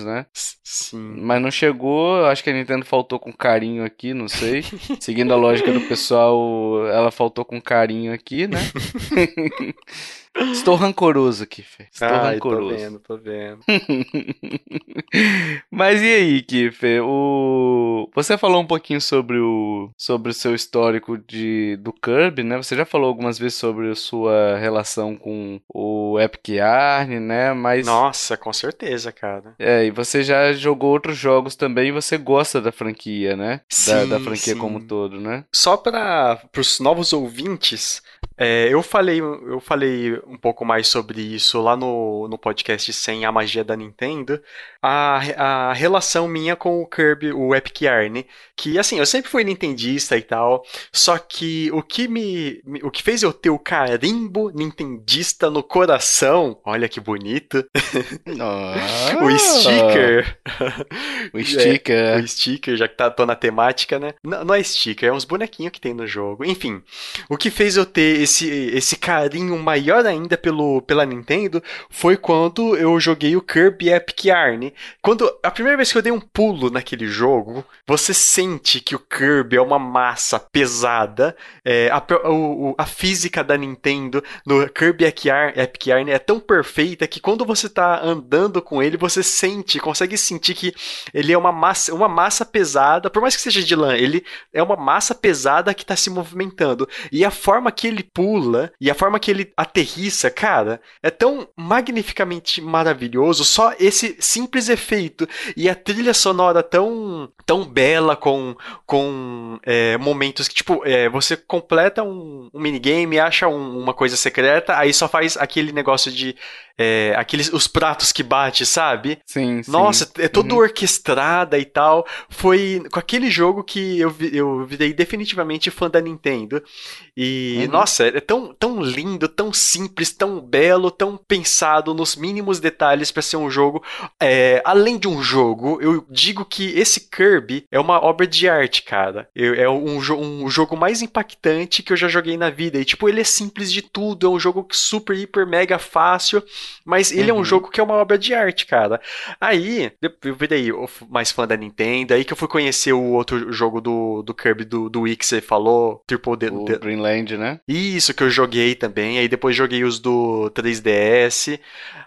né? 0.04 0.26
Sim. 0.32 1.16
Mas 1.18 1.42
não 1.42 1.50
chegou, 1.50 2.24
acho 2.26 2.42
que 2.42 2.50
a 2.50 2.52
Nintendo 2.52 2.84
faltou 2.84 3.18
com 3.18 3.32
carinho 3.32 3.84
aqui, 3.84 4.14
não 4.14 4.28
sei. 4.28 4.64
Seguindo 5.00 5.32
a 5.32 5.36
lógica 5.36 5.72
do 5.72 5.82
pessoal, 5.82 6.86
ela 6.88 7.10
faltou 7.10 7.44
com 7.44 7.60
carinho 7.60 8.12
aqui, 8.12 8.46
né? 8.46 8.58
Estou 10.52 10.74
rancoroso 10.76 11.42
aqui. 11.44 11.64
Estou 11.92 12.08
Ai, 12.08 12.34
rancoroso. 12.34 12.70
tô 12.70 12.76
vendo, 12.76 12.98
tô 13.00 13.16
vendo. 13.16 13.60
Mas 15.70 16.02
e 16.02 16.06
aí, 16.06 16.42
Kiffer? 16.42 17.02
O... 17.04 18.10
Você 18.14 18.38
falou 18.38 18.62
um 18.62 18.66
pouquinho 18.66 19.00
sobre 19.00 19.38
o 19.38 19.90
sobre 19.96 20.30
o 20.30 20.34
seu 20.34 20.54
histórico 20.54 21.18
de 21.18 21.76
do 21.76 21.92
Kirby, 21.92 22.42
né? 22.42 22.56
Você 22.56 22.76
já 22.76 22.84
falou 22.84 23.08
algumas 23.08 23.38
vezes 23.38 23.58
sobre 23.58 23.90
a 23.90 23.94
sua 23.94 24.56
relação 24.58 25.16
com 25.16 25.60
o 25.72 26.18
Epic 26.18 26.48
Yarn, 26.48 27.20
né? 27.20 27.52
Mas 27.52 27.86
Nossa, 27.86 28.36
com 28.36 28.52
certeza, 28.52 29.12
cara. 29.12 29.54
é, 29.58 29.84
e 29.84 29.90
você 29.90 30.22
já 30.22 30.52
jogou 30.52 30.92
outros 30.92 31.16
jogos 31.16 31.56
também 31.56 31.88
e 31.88 31.92
você 31.92 32.16
gosta 32.16 32.60
da 32.60 32.72
franquia, 32.72 33.36
né? 33.36 33.56
da, 33.56 33.62
Sim, 33.68 34.08
da 34.08 34.20
franquia 34.20 34.54
sim. 34.54 34.58
como 34.58 34.78
um 34.78 34.86
todo, 34.86 35.20
né? 35.20 35.44
Só 35.52 35.76
para 35.76 36.40
os 36.56 36.80
novos 36.80 37.12
ouvintes, 37.12 38.02
é, 38.36 38.68
eu 38.72 38.82
falei 38.82 39.20
eu 39.20 39.60
falei 39.60 40.20
um 40.26 40.36
pouco 40.36 40.64
mais 40.64 40.88
sobre 40.88 41.20
isso 41.20 41.60
lá 41.60 41.76
no, 41.76 42.28
no 42.28 42.38
podcast 42.38 42.92
sem 42.92 43.24
a 43.24 43.32
magia 43.32 43.64
da 43.64 43.76
Nintendo, 43.76 44.40
a, 44.80 45.68
a 45.70 45.72
relação 45.72 46.26
minha 46.28 46.56
com 46.56 46.80
o 46.80 46.86
Kirby, 46.86 47.32
o 47.32 47.54
Epic 47.54 47.82
Yarn, 47.82 48.24
que 48.56 48.78
assim, 48.78 48.98
eu 48.98 49.06
sempre 49.06 49.30
fui 49.30 49.44
nintendista 49.44 50.16
e 50.16 50.22
tal, 50.22 50.64
só 50.92 51.18
que 51.18 51.70
o 51.72 51.82
que 51.82 52.08
me, 52.08 52.62
o 52.82 52.90
que 52.90 53.02
fez 53.02 53.22
eu 53.22 53.32
ter 53.32 53.50
o 53.50 53.58
carimbo 53.58 54.50
nintendista 54.50 55.50
no 55.50 55.62
coração, 55.62 56.58
olha 56.64 56.88
que 56.88 57.00
bonito, 57.00 57.64
o 59.20 59.38
sticker, 59.38 60.38
O 61.32 61.38
sticker. 61.44 62.22
o 62.22 62.28
sticker, 62.28 62.76
já 62.76 62.88
que 62.88 62.96
tá, 62.96 63.10
tô 63.10 63.26
na 63.26 63.34
temática, 63.34 63.98
né? 63.98 64.14
Não, 64.22 64.44
não 64.44 64.54
é 64.54 64.62
sticker, 64.62 65.08
é 65.08 65.12
uns 65.12 65.24
bonequinhos 65.24 65.72
que 65.72 65.80
tem 65.80 65.94
no 65.94 66.06
jogo. 66.06 66.44
Enfim, 66.44 66.82
o 67.28 67.36
que 67.36 67.50
fez 67.50 67.76
eu 67.76 67.84
ter 67.84 68.20
esse, 68.20 68.48
esse 68.48 68.96
carinho 68.96 69.58
maior 69.58 70.04
ainda 70.04 70.11
pelo, 70.40 70.82
pela 70.82 71.04
Nintendo 71.06 71.62
foi 71.90 72.16
quando 72.16 72.76
eu 72.76 72.98
joguei 73.00 73.36
o 73.36 73.40
Kirby 73.42 73.90
Epic 73.90 74.24
Yarn. 74.26 74.72
Quando 75.00 75.30
a 75.42 75.50
primeira 75.50 75.76
vez 75.76 75.90
que 75.92 75.98
eu 75.98 76.02
dei 76.02 76.12
um 76.12 76.20
pulo 76.20 76.70
naquele 76.70 77.06
jogo, 77.06 77.64
você 77.86 78.12
sente 78.14 78.80
que 78.80 78.94
o 78.94 78.98
Kirby 78.98 79.56
é 79.56 79.60
uma 79.62 79.78
massa 79.78 80.38
pesada. 80.38 81.36
é, 81.64 81.88
a, 81.90 82.02
o- 82.28 82.74
a 82.78 82.86
física 82.86 83.42
da 83.44 83.56
Nintendo 83.56 84.22
no 84.46 84.68
Kirby 84.68 85.04
Epic 85.04 85.24
Yarn, 85.26 85.52
Epic 85.60 85.86
Yarn 85.86 86.10
é 86.10 86.18
tão 86.18 86.40
perfeita 86.40 87.06
que 87.06 87.20
quando 87.20 87.44
você 87.44 87.68
tá 87.68 88.00
andando 88.02 88.60
com 88.62 88.82
ele, 88.82 88.96
você 88.96 89.22
sente, 89.22 89.78
consegue 89.78 90.16
sentir 90.16 90.54
que 90.54 90.72
ele 91.14 91.32
é 91.32 91.38
uma 91.38 91.52
massa, 91.52 91.94
uma 91.94 92.08
massa 92.08 92.44
pesada, 92.44 93.08
por 93.10 93.22
mais 93.22 93.34
que 93.36 93.42
seja 93.42 93.62
de 93.62 93.74
lã, 93.76 93.94
ele 93.96 94.24
é 94.52 94.62
uma 94.62 94.76
massa 94.76 95.14
pesada 95.14 95.72
que 95.74 95.84
tá 95.86 95.94
se 95.96 96.10
movimentando. 96.10 96.88
E 97.10 97.24
a 97.24 97.30
forma 97.30 97.70
que 97.72 97.86
ele 97.86 98.02
pula 98.02 98.72
e 98.80 98.90
a 98.90 98.94
forma 98.94 99.18
que 99.20 99.30
ele 99.30 99.52
aterrissa, 100.02 100.30
cara, 100.30 100.80
é 101.02 101.10
tão 101.10 101.48
magnificamente 101.56 102.60
maravilhoso, 102.60 103.44
só 103.44 103.72
esse 103.78 104.16
simples 104.20 104.68
efeito 104.68 105.28
e 105.56 105.68
a 105.68 105.74
trilha 105.74 106.14
sonora 106.14 106.62
tão 106.62 107.30
tão 107.46 107.64
bela 107.64 108.16
com 108.16 108.54
com 108.86 109.58
é, 109.64 109.96
momentos 109.98 110.48
que 110.48 110.54
tipo 110.54 110.82
é, 110.84 111.08
você 111.08 111.36
completa 111.36 112.02
um, 112.02 112.50
um 112.52 112.60
minigame, 112.60 113.18
acha 113.18 113.48
um- 113.48 113.78
uma 113.78 113.94
coisa 113.94 114.16
secreta, 114.16 114.76
aí 114.76 114.92
só 114.92 115.08
faz 115.08 115.36
aquele 115.36 115.72
negócio 115.72 116.10
de 116.10 116.36
é, 116.78 117.14
aqueles 117.16 117.52
os 117.52 117.66
pratos 117.66 118.12
que 118.12 118.22
bate, 118.22 118.64
sabe? 118.66 119.18
Sim, 119.26 119.62
sim. 119.62 119.70
Nossa, 119.70 120.10
é 120.18 120.28
todo 120.28 120.52
Uhum. 120.52 120.58
orquestrada 120.58 121.58
e 121.58 121.64
tal. 121.64 122.06
Foi 122.28 122.82
com 122.90 122.98
aquele 122.98 123.30
jogo 123.30 123.62
que 123.62 123.98
eu, 124.00 124.14
eu 124.32 124.64
virei 124.66 124.92
definitivamente 124.92 125.70
fã 125.70 125.88
da 125.90 126.00
Nintendo. 126.00 126.62
E, 127.16 127.64
Uhum. 127.66 127.72
nossa, 127.72 128.04
é 128.06 128.20
tão, 128.20 128.54
tão 128.54 128.80
lindo, 128.82 129.28
tão 129.28 129.52
simples, 129.52 130.12
tão 130.12 130.40
belo, 130.40 130.90
tão 130.90 131.16
pensado 131.16 131.94
nos 131.94 132.16
mínimos 132.16 132.58
detalhes 132.60 133.10
pra 133.12 133.22
ser 133.22 133.36
um 133.36 133.50
jogo. 133.50 133.82
É, 134.20 134.62
além 134.64 134.98
de 134.98 135.08
um 135.08 135.22
jogo, 135.22 135.78
eu 135.80 136.04
digo 136.10 136.44
que 136.44 136.70
esse 136.78 137.08
Kirby 137.08 137.64
é 137.70 137.78
uma 137.78 138.02
obra 138.02 138.26
de 138.26 138.48
arte, 138.48 138.82
cara. 138.82 139.28
Eu- 139.34 139.54
é 139.54 139.68
um, 139.68 139.96
um 140.44 140.48
jogo 140.50 140.76
mais 140.76 141.02
impactante 141.02 141.82
que 141.82 141.92
eu 141.92 141.96
já 141.96 142.08
joguei 142.08 142.36
na 142.36 142.50
vida. 142.50 142.78
E, 142.78 142.84
tipo, 142.84 143.08
ele 143.08 143.20
é 143.20 143.24
simples 143.24 143.72
de 143.72 143.82
tudo, 143.82 144.26
é 144.26 144.30
um 144.30 144.40
jogo 144.40 144.66
super, 144.72 145.16
hiper, 145.16 145.46
mega 145.46 145.78
fácil. 145.78 146.42
Mas 146.84 147.12
ele 147.12 147.30
é 147.30 147.34
um 147.34 147.42
Uhum. 147.42 147.44
jogo 147.44 147.70
que 147.70 147.80
é 147.80 147.82
uma 147.82 147.94
obra 147.94 148.18
de 148.18 148.34
arte, 148.34 148.66
cara. 148.66 149.00
Aí, 149.40 149.90
eu 150.22 150.34
virei 150.34 150.70
mais 151.08 151.30
fã 151.30 151.46
da 151.46 151.56
Nintendo, 151.56 152.14
aí 152.14 152.24
que 152.24 152.32
eu 152.32 152.36
fui 152.36 152.48
conhecer 152.48 152.92
o 152.92 153.02
outro 153.12 153.52
jogo 153.52 153.80
do, 153.80 154.22
do 154.22 154.34
Kirby, 154.34 154.64
do, 154.64 154.88
do 154.88 155.02
Wii 155.02 155.16
que 155.16 155.26
você 155.26 155.40
falou, 155.40 156.02
Triple 156.06 156.36
D. 156.36 156.48
O 156.50 156.64
D- 156.64 156.78
Greenland, 156.78 157.36
né? 157.36 157.60
Isso 157.68 158.12
que 158.14 158.22
eu 158.22 158.30
joguei 158.30 158.74
também, 158.74 159.18
aí 159.18 159.28
depois 159.28 159.54
joguei 159.56 159.84
os 159.84 159.98
do 159.98 160.50
3DS, 160.50 161.58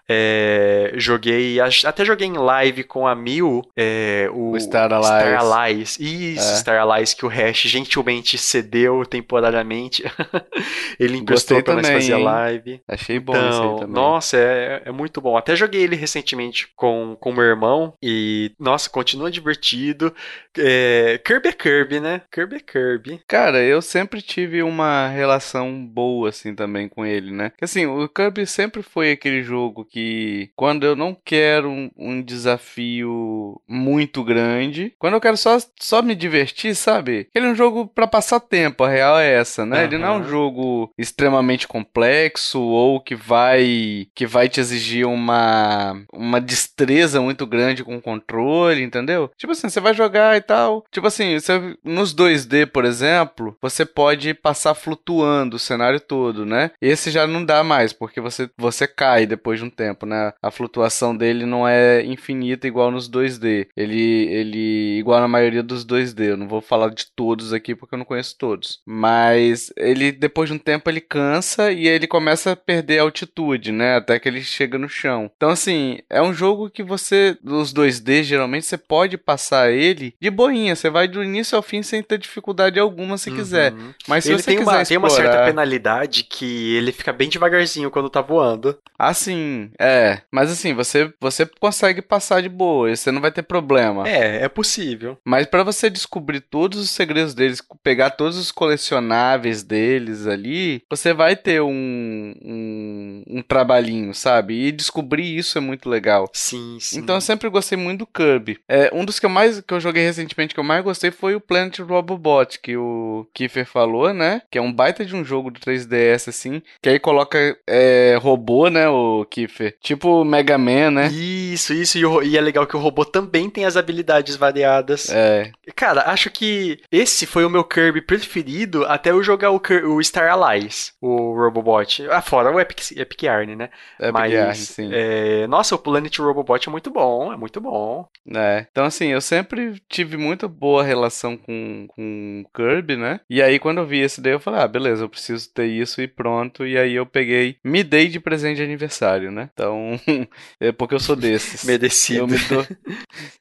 é, 0.08 0.92
joguei, 0.96 1.58
até 1.60 2.06
joguei 2.06 2.28
em 2.28 2.38
live 2.38 2.84
com 2.84 3.08
a 3.08 3.16
Mil, 3.16 3.62
é, 3.76 4.30
o, 4.32 4.52
O 4.52 4.60
Star 4.60 4.92
Allies. 4.94 5.08
Star 5.08 5.36
Allies. 5.40 6.00
Isso, 6.00 6.54
É. 6.54 6.56
Star 6.58 6.80
Allies 6.80 7.14
que 7.14 7.26
o 7.26 7.30
Hash 7.30 7.62
gentilmente 7.64 8.38
cedeu 8.38 9.06
temporariamente. 9.06 10.04
Ele 11.00 11.18
emprestou 11.18 11.58
Gostei 11.58 11.64
pra 11.64 11.74
nós 11.76 11.88
também, 11.88 11.94
fazer 12.02 12.14
a 12.14 12.20
hein? 12.20 12.24
live. 12.24 12.82
Achei 12.88 13.20
bom 13.20 13.48
isso 13.48 13.64
aí 13.64 13.70
Então, 13.70 13.76
também. 13.76 13.94
nossa, 13.96 14.38
é, 14.46 14.82
é 14.86 14.92
muito 14.92 15.20
bom. 15.22 15.38
Até 15.38 15.56
joguei 15.56 15.82
ele 15.82 15.96
recentemente 15.96 16.68
com 16.76 17.16
com 17.20 17.34
meu 17.34 17.44
irmão 17.44 17.94
e, 18.02 18.52
nossa, 18.60 18.90
continua 18.90 19.32
divertido. 19.32 20.14
É, 20.58 21.20
Kirby 21.24 21.50
é 21.50 21.52
Kirby, 21.52 22.00
né? 22.00 22.22
Kirby 22.32 22.58
é 22.58 22.60
Kirby. 22.60 23.22
Cara, 23.28 23.62
eu 23.62 23.82
sempre 23.82 24.22
tive 24.22 24.64
uma 24.64 25.08
relação 25.08 25.86
boa, 25.86 26.30
assim, 26.30 26.56
também 26.56 26.88
com 26.88 27.06
ele, 27.06 27.32
né? 27.32 27.52
Assim, 27.62 27.86
o 27.86 28.08
Kirby 28.08 28.46
sempre 28.46 28.82
foi 28.82 29.12
aquele 29.12 29.44
jogo 29.44 29.86
que, 29.86 30.50
quando 30.56 30.86
eu 30.86 30.96
não 30.96 31.16
quero 31.26 31.70
um, 31.70 31.90
um 31.98 32.22
desafio 32.22 33.62
muito 33.68 34.24
grande, 34.24 34.94
quando 34.98 35.16
eu 35.16 35.22
quero 35.22 35.38
só, 35.38 35.58
só 35.80 36.02
me 36.02 36.16
divertir, 36.16 36.76
sabe? 36.76 37.28
Ele 37.34 37.48
é 37.48 37.50
um 37.50 37.56
jogo 37.56 37.88
para 37.88 38.08
passar 38.08 38.40
tempo, 38.40 38.84
a 38.84 38.90
real 38.90 39.20
é 39.20 39.34
essa, 39.34 39.66
né? 39.66 39.80
Uhum. 39.80 39.84
Ele 39.84 39.98
não 39.98 40.08
é 40.08 40.18
um 40.18 40.24
jogo 40.24 40.94
extremamente 40.98 41.68
complexo 41.68 42.62
ou 42.62 43.00
que 43.02 43.16
vai 43.16 44.08
que 44.14 44.26
vai 44.36 44.50
te 44.50 44.60
exigir 44.60 45.08
uma 45.08 45.98
uma 46.12 46.42
destreza 46.42 47.22
muito 47.22 47.48
grande 47.48 47.86
com 47.86 47.96
o 47.96 48.02
controle, 48.02 48.84
entendeu? 48.84 49.32
Tipo 49.38 49.54
assim, 49.54 49.70
você 49.70 49.80
vai 49.80 49.94
jogar 49.94 50.36
e 50.36 50.42
tal. 50.42 50.84
Tipo 50.92 51.08
assim, 51.08 51.40
você, 51.40 51.78
nos 51.82 52.14
2D, 52.14 52.66
por 52.66 52.84
exemplo, 52.84 53.56
você 53.62 53.86
pode 53.86 54.34
passar 54.34 54.74
flutuando 54.74 55.56
o 55.56 55.60
cenário 55.60 56.02
todo, 56.02 56.46
né? 56.46 56.72
Esse 56.82 57.12
já 57.12 57.26
não 57.26 57.46
dá 57.46 57.64
mais, 57.64 57.94
porque 57.94 58.20
você, 58.20 58.50
você 58.58 58.86
cai 58.86 59.26
depois 59.26 59.60
de 59.60 59.66
um 59.66 59.70
tempo, 59.70 60.06
né? 60.06 60.34
A 60.42 60.52
flutuação 60.52 61.16
dele 61.16 61.46
não 61.46 61.66
é 61.66 62.04
infinita 62.04 62.68
igual 62.68 62.92
nos 62.92 63.10
2D. 63.10 63.68
Ele, 63.78 64.28
ele 64.30 65.00
igual 65.00 65.22
na 65.22 65.30
maioria 65.30 65.64
dos 65.64 65.86
2D. 65.86 66.32
Eu 66.32 66.38
não 66.38 66.50
vou 66.50 66.60
falar 66.60 66.90
de 66.90 67.06
todos 67.16 67.54
aqui 67.54 67.74
porque 67.74 67.96
eu 67.96 68.00
não 68.00 68.06
conheço 68.06 68.36
todos. 68.38 68.82
Mas 68.86 69.72
ele, 69.78 70.12
depois 70.12 70.50
de 70.50 70.56
um 70.56 70.60
tempo, 70.60 70.90
ele 70.90 71.00
cansa 71.00 71.72
e 71.72 71.88
ele 71.88 72.06
começa 72.06 72.52
a 72.52 72.56
perder 72.56 73.00
altitude, 73.00 73.72
né? 73.72 73.96
Até 73.96 74.25
que 74.26 74.30
ele 74.30 74.42
chega 74.42 74.80
no 74.80 74.90
chão. 74.90 75.30
Então, 75.38 75.52
assim, 75.52 76.00
é 76.10 76.20
um 76.20 76.34
jogo 76.34 76.68
que 76.68 76.82
você, 76.82 77.38
nos 77.44 77.72
2D, 77.72 78.24
geralmente, 78.24 78.66
você 78.66 78.76
pode 78.76 79.20
passar 79.20 79.72
ele 79.72 80.16
de 80.20 80.32
boinha. 80.32 80.76
Você 80.76 80.90
vai 80.90 81.08
do 81.08 81.24
início 81.24 81.56
ao 81.56 81.62
fim 81.62 81.84
sem 81.84 82.02
ter 82.02 82.18
dificuldade 82.18 82.80
alguma 82.80 83.20
se 83.20 83.30
uhum. 83.30 83.36
quiser. 83.36 83.72
Mas 84.08 84.24
se 84.24 84.32
ele 84.32 84.40
você 84.40 84.46
tem 84.46 84.58
quiser 84.58 84.72
uma, 84.72 84.82
explorar... 84.82 84.88
tem 84.88 84.98
uma 84.98 85.10
certa 85.12 85.46
penalidade 85.46 86.24
que 86.24 86.76
ele 86.76 86.92
fica 86.92 87.14
bem 87.14 87.30
devagarzinho 87.30 87.92
quando 87.92 88.10
tá 88.10 88.20
voando. 88.20 88.76
Ah, 88.98 89.14
sim. 89.14 89.70
É. 89.80 90.22
Mas 90.32 90.52
assim, 90.52 90.74
você, 90.74 91.14
você 91.22 91.46
consegue 91.46 92.02
passar 92.02 92.42
de 92.42 92.50
boa. 92.50 92.96
Você 92.96 93.12
não 93.12 93.22
vai 93.22 93.32
ter 93.32 93.44
problema. 93.44 94.10
É, 94.10 94.44
é 94.44 94.50
possível. 94.50 95.20
Mas 95.24 95.46
para 95.46 95.62
você 95.62 95.88
descobrir 95.88 96.40
todos 96.40 96.80
os 96.80 96.90
segredos 96.90 97.36
deles, 97.36 97.62
pegar 97.84 98.10
todos 98.10 98.40
os 98.40 98.52
colecionáveis 98.52 99.62
deles 99.62 100.26
ali, 100.26 100.82
você 100.90 101.14
vai 101.14 101.36
ter 101.36 101.62
um, 101.62 102.34
um, 102.44 103.24
um 103.28 103.42
trabalhinho, 103.44 104.15
sabe? 104.16 104.68
E 104.68 104.72
descobrir 104.72 105.38
isso 105.38 105.58
é 105.58 105.62
muito 105.62 105.90
legal. 105.90 106.30
Sim, 106.34 106.78
sim. 106.80 107.00
Então 107.00 107.16
eu 107.16 107.22
sempre 107.22 107.50
gostei 107.50 107.78
muito 107.78 108.00
do 108.00 108.08
Kirby. 108.08 108.60
É, 108.68 108.90
um 108.94 109.06
dos 109.06 109.20
que 109.20 109.26
eu 109.26 109.30
mais 109.30 109.62
que 109.62 109.74
eu 109.74 109.80
joguei 109.80 110.04
recentemente 110.04 110.54
que 110.54 110.60
eu 110.60 110.64
mais 110.64 110.84
gostei 110.84 111.12
foi 111.12 111.36
o 111.36 111.42
Planet 111.42 111.80
Robobot, 111.80 112.60
que 112.60 112.76
o 112.76 113.28
Kiefer 113.34 113.66
falou, 113.66 114.14
né? 114.14 114.42
Que 114.50 114.58
é 114.58 114.62
um 114.62 114.74
baita 114.74 115.06
de 115.06 115.16
um 115.16 115.24
jogo 115.24 115.52
do 115.52 115.60
3DS, 115.60 116.30
assim. 116.30 116.62
Que 116.82 116.90
aí 116.90 117.00
coloca 117.00 117.38
é, 117.68 118.18
robô, 118.22 118.70
né, 118.70 118.88
o 118.88 119.26
Kiefer? 119.26 119.76
Tipo 119.82 120.24
Mega 120.24 120.58
Man, 120.58 120.92
né? 120.92 121.08
Isso, 121.08 121.74
isso. 121.74 121.98
E, 121.98 122.06
o, 122.06 122.22
e, 122.22 122.38
é 122.38 122.42
legal 122.42 122.68
que 122.68 122.76
o 122.76 122.80
robô 122.80 123.06
também 123.06 123.50
tem 123.50 123.66
as 123.66 123.78
habilidades 123.78 124.36
variadas. 124.36 125.10
É. 125.10 125.52
Cara, 125.76 126.10
acho 126.10 126.30
que 126.30 126.80
esse 126.92 127.26
foi 127.26 127.46
o 127.46 127.50
meu 127.50 127.64
Kirby 127.64 128.02
preferido 128.02 128.86
até 128.86 129.12
eu 129.12 129.24
jogar 129.24 129.52
o, 129.52 129.62
o 129.90 130.04
Star 130.04 130.32
Allies, 130.32 130.94
o 131.02 131.34
Robobot. 131.34 132.08
Ah, 132.10 132.22
fora 132.22 132.52
o 132.52 132.60
Epic, 132.60 132.92
Epic 132.96 133.24
Yarn, 133.24 133.56
né? 133.56 133.70
Epic 134.06 134.14
Mas, 134.14 134.34
Yarn, 134.34 134.56
sim. 134.56 134.90
É, 134.92 135.48
nossa, 135.48 135.76
o 135.76 135.80
Planet 135.80 136.18
Robobot 136.20 136.68
é 136.68 136.72
muito 136.72 136.92
bom, 136.92 137.32
é 137.32 137.38
muito 137.38 137.60
bom. 137.60 138.08
É. 138.34 138.66
Então, 138.72 138.86
assim, 138.86 139.08
eu 139.08 139.22
sempre 139.22 139.82
tive 139.90 140.18
muito 140.18 140.48
boa 140.48 140.84
relação 140.84 141.38
com, 141.38 141.88
com 141.90 142.44
Kirby, 142.54 142.96
né? 142.96 143.20
E 143.30 143.42
aí, 143.42 143.60
quando 143.60 143.80
eu 143.80 143.86
vi 143.86 144.00
esse 144.00 144.22
daí, 144.22 144.34
eu 144.34 144.40
falei, 144.40 144.62
ah, 144.62 144.68
beleza, 144.68 145.04
eu 145.04 145.10
preciso 145.10 145.52
ter 145.54 145.68
isso 145.68 146.02
e 146.02 146.08
pronto. 146.08 146.66
E 146.66 146.78
aí 146.78 146.94
eu 146.94 147.06
peguei, 147.06 147.58
me 147.64 147.84
dei 147.84 148.08
de 148.08 148.20
presente 148.20 148.58
de 148.58 148.64
aniversário, 148.64 149.32
né? 149.32 149.50
Então, 149.54 150.00
é 150.60 150.72
porque 150.72 150.96
eu 150.96 151.00
sou 151.00 151.16
desses. 151.16 151.64
Merecido. 151.66 152.20
Eu 152.20 152.28
me, 152.28 152.38
dou, 152.38 152.68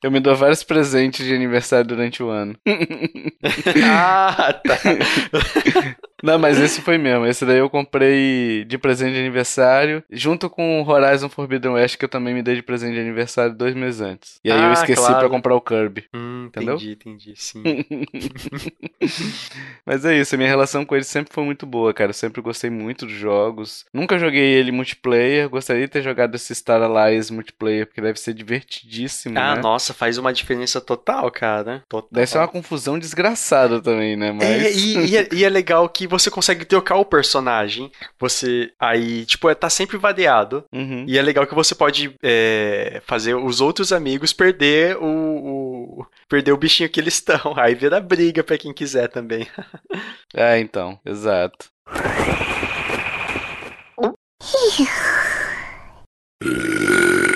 eu 0.03 0.11
me 0.11 0.21
dou 0.21 0.35
vários 0.35 0.63
presentes 0.63 1.27
de 1.27 1.35
aniversário 1.35 1.87
durante 1.87 2.23
o 2.23 2.29
ano. 2.29 2.57
ah, 3.85 4.61
tá. 4.65 4.79
Não, 6.25 6.39
mas 6.39 6.59
esse 6.59 6.81
foi 6.81 6.97
mesmo. 6.97 7.27
Esse 7.27 7.45
daí 7.45 7.59
eu 7.59 7.69
comprei 7.69 8.65
de 8.65 8.79
presente 8.79 9.13
de 9.13 9.21
aniversário, 9.21 10.03
junto 10.11 10.49
com 10.49 10.81
o 10.81 10.89
Horizon 10.89 11.29
Forbidden 11.29 11.73
West, 11.73 11.99
que 11.99 12.05
eu 12.07 12.09
também 12.09 12.33
me 12.33 12.43
dei 12.43 12.55
de 12.55 12.63
presente 12.63 12.95
de 12.95 13.01
aniversário 13.01 13.55
dois 13.55 13.75
meses 13.75 14.01
antes. 14.01 14.41
E 14.43 14.51
aí 14.51 14.59
ah, 14.59 14.69
eu 14.69 14.73
esqueci 14.73 15.03
claro. 15.03 15.19
pra 15.19 15.29
comprar 15.29 15.55
o 15.55 15.61
Kirby. 15.61 16.07
Hum, 16.15 16.47
entendeu? 16.47 16.77
Entendi, 16.77 16.93
entendi, 16.93 17.35
sim. 17.37 17.63
mas 19.85 20.07
é 20.07 20.19
isso, 20.19 20.35
a 20.35 20.39
minha 20.39 20.49
relação 20.49 20.83
com 20.87 20.95
ele 20.95 21.05
sempre 21.05 21.35
foi 21.35 21.45
muito 21.45 21.67
boa, 21.67 21.93
cara. 21.93 22.09
Eu 22.09 22.15
sempre 22.15 22.41
gostei 22.41 22.71
muito 22.71 23.05
dos 23.05 23.15
jogos. 23.15 23.85
Nunca 23.93 24.19
joguei 24.19 24.55
ele 24.55 24.73
multiplayer, 24.73 25.51
gostaria 25.51 25.83
de 25.83 25.89
ter 25.89 26.01
jogado 26.01 26.35
esse 26.37 26.55
Star 26.55 26.81
Allies 26.81 27.31
multiplayer, 27.31 27.87
porque 27.87 28.01
deve 28.01 28.19
ser 28.19 28.33
divertidíssimo. 28.33 29.39
Ah, 29.39 29.57
né? 29.57 29.61
nossa, 29.61 29.93
faz 29.93 30.17
uma 30.17 30.33
diferença 30.33 30.81
total, 30.81 31.31
cara. 31.31 31.85
Total. 31.87 32.09
Deve 32.11 32.27
ser 32.27 32.39
uma 32.39 32.49
confusão 32.49 32.99
desgraçada 32.99 33.79
também, 33.83 34.17
né? 34.17 34.33
Mas... 34.33 34.49
É, 34.49 34.73
e, 34.73 35.07
e, 35.11 35.17
é, 35.19 35.29
e 35.31 35.45
é 35.45 35.49
legal 35.51 35.87
que 35.87 36.14
você 36.19 36.31
consegue 36.31 36.65
trocar 36.65 36.97
o 36.97 37.05
personagem. 37.05 37.91
Você 38.19 38.73
aí, 38.79 39.25
tipo, 39.27 39.49
é, 39.49 39.55
tá 39.55 39.69
sempre 39.69 39.97
vadeado. 39.97 40.65
Uhum. 40.73 41.05
E 41.07 41.19
é 41.19 41.23
legal 41.23 41.47
que 41.47 41.55
você 41.55 41.75
pode 41.75 42.15
é, 42.23 43.03
fazer 43.07 43.35
os 43.35 43.61
outros 43.61 43.93
amigos 43.93 44.33
perder 44.33 44.97
o, 44.97 45.07
o, 45.07 46.07
perder 46.29 46.53
o 46.53 46.57
bichinho 46.57 46.89
que 46.89 47.01
eles 47.01 47.15
estão. 47.15 47.55
Aí 47.57 47.75
vira 47.75 48.01
briga 48.01 48.45
para 48.45 48.59
quem 48.59 48.73
quiser 48.73 49.09
também. 49.09 49.47
é, 50.35 50.59
então, 50.59 50.99
exato. 51.05 51.67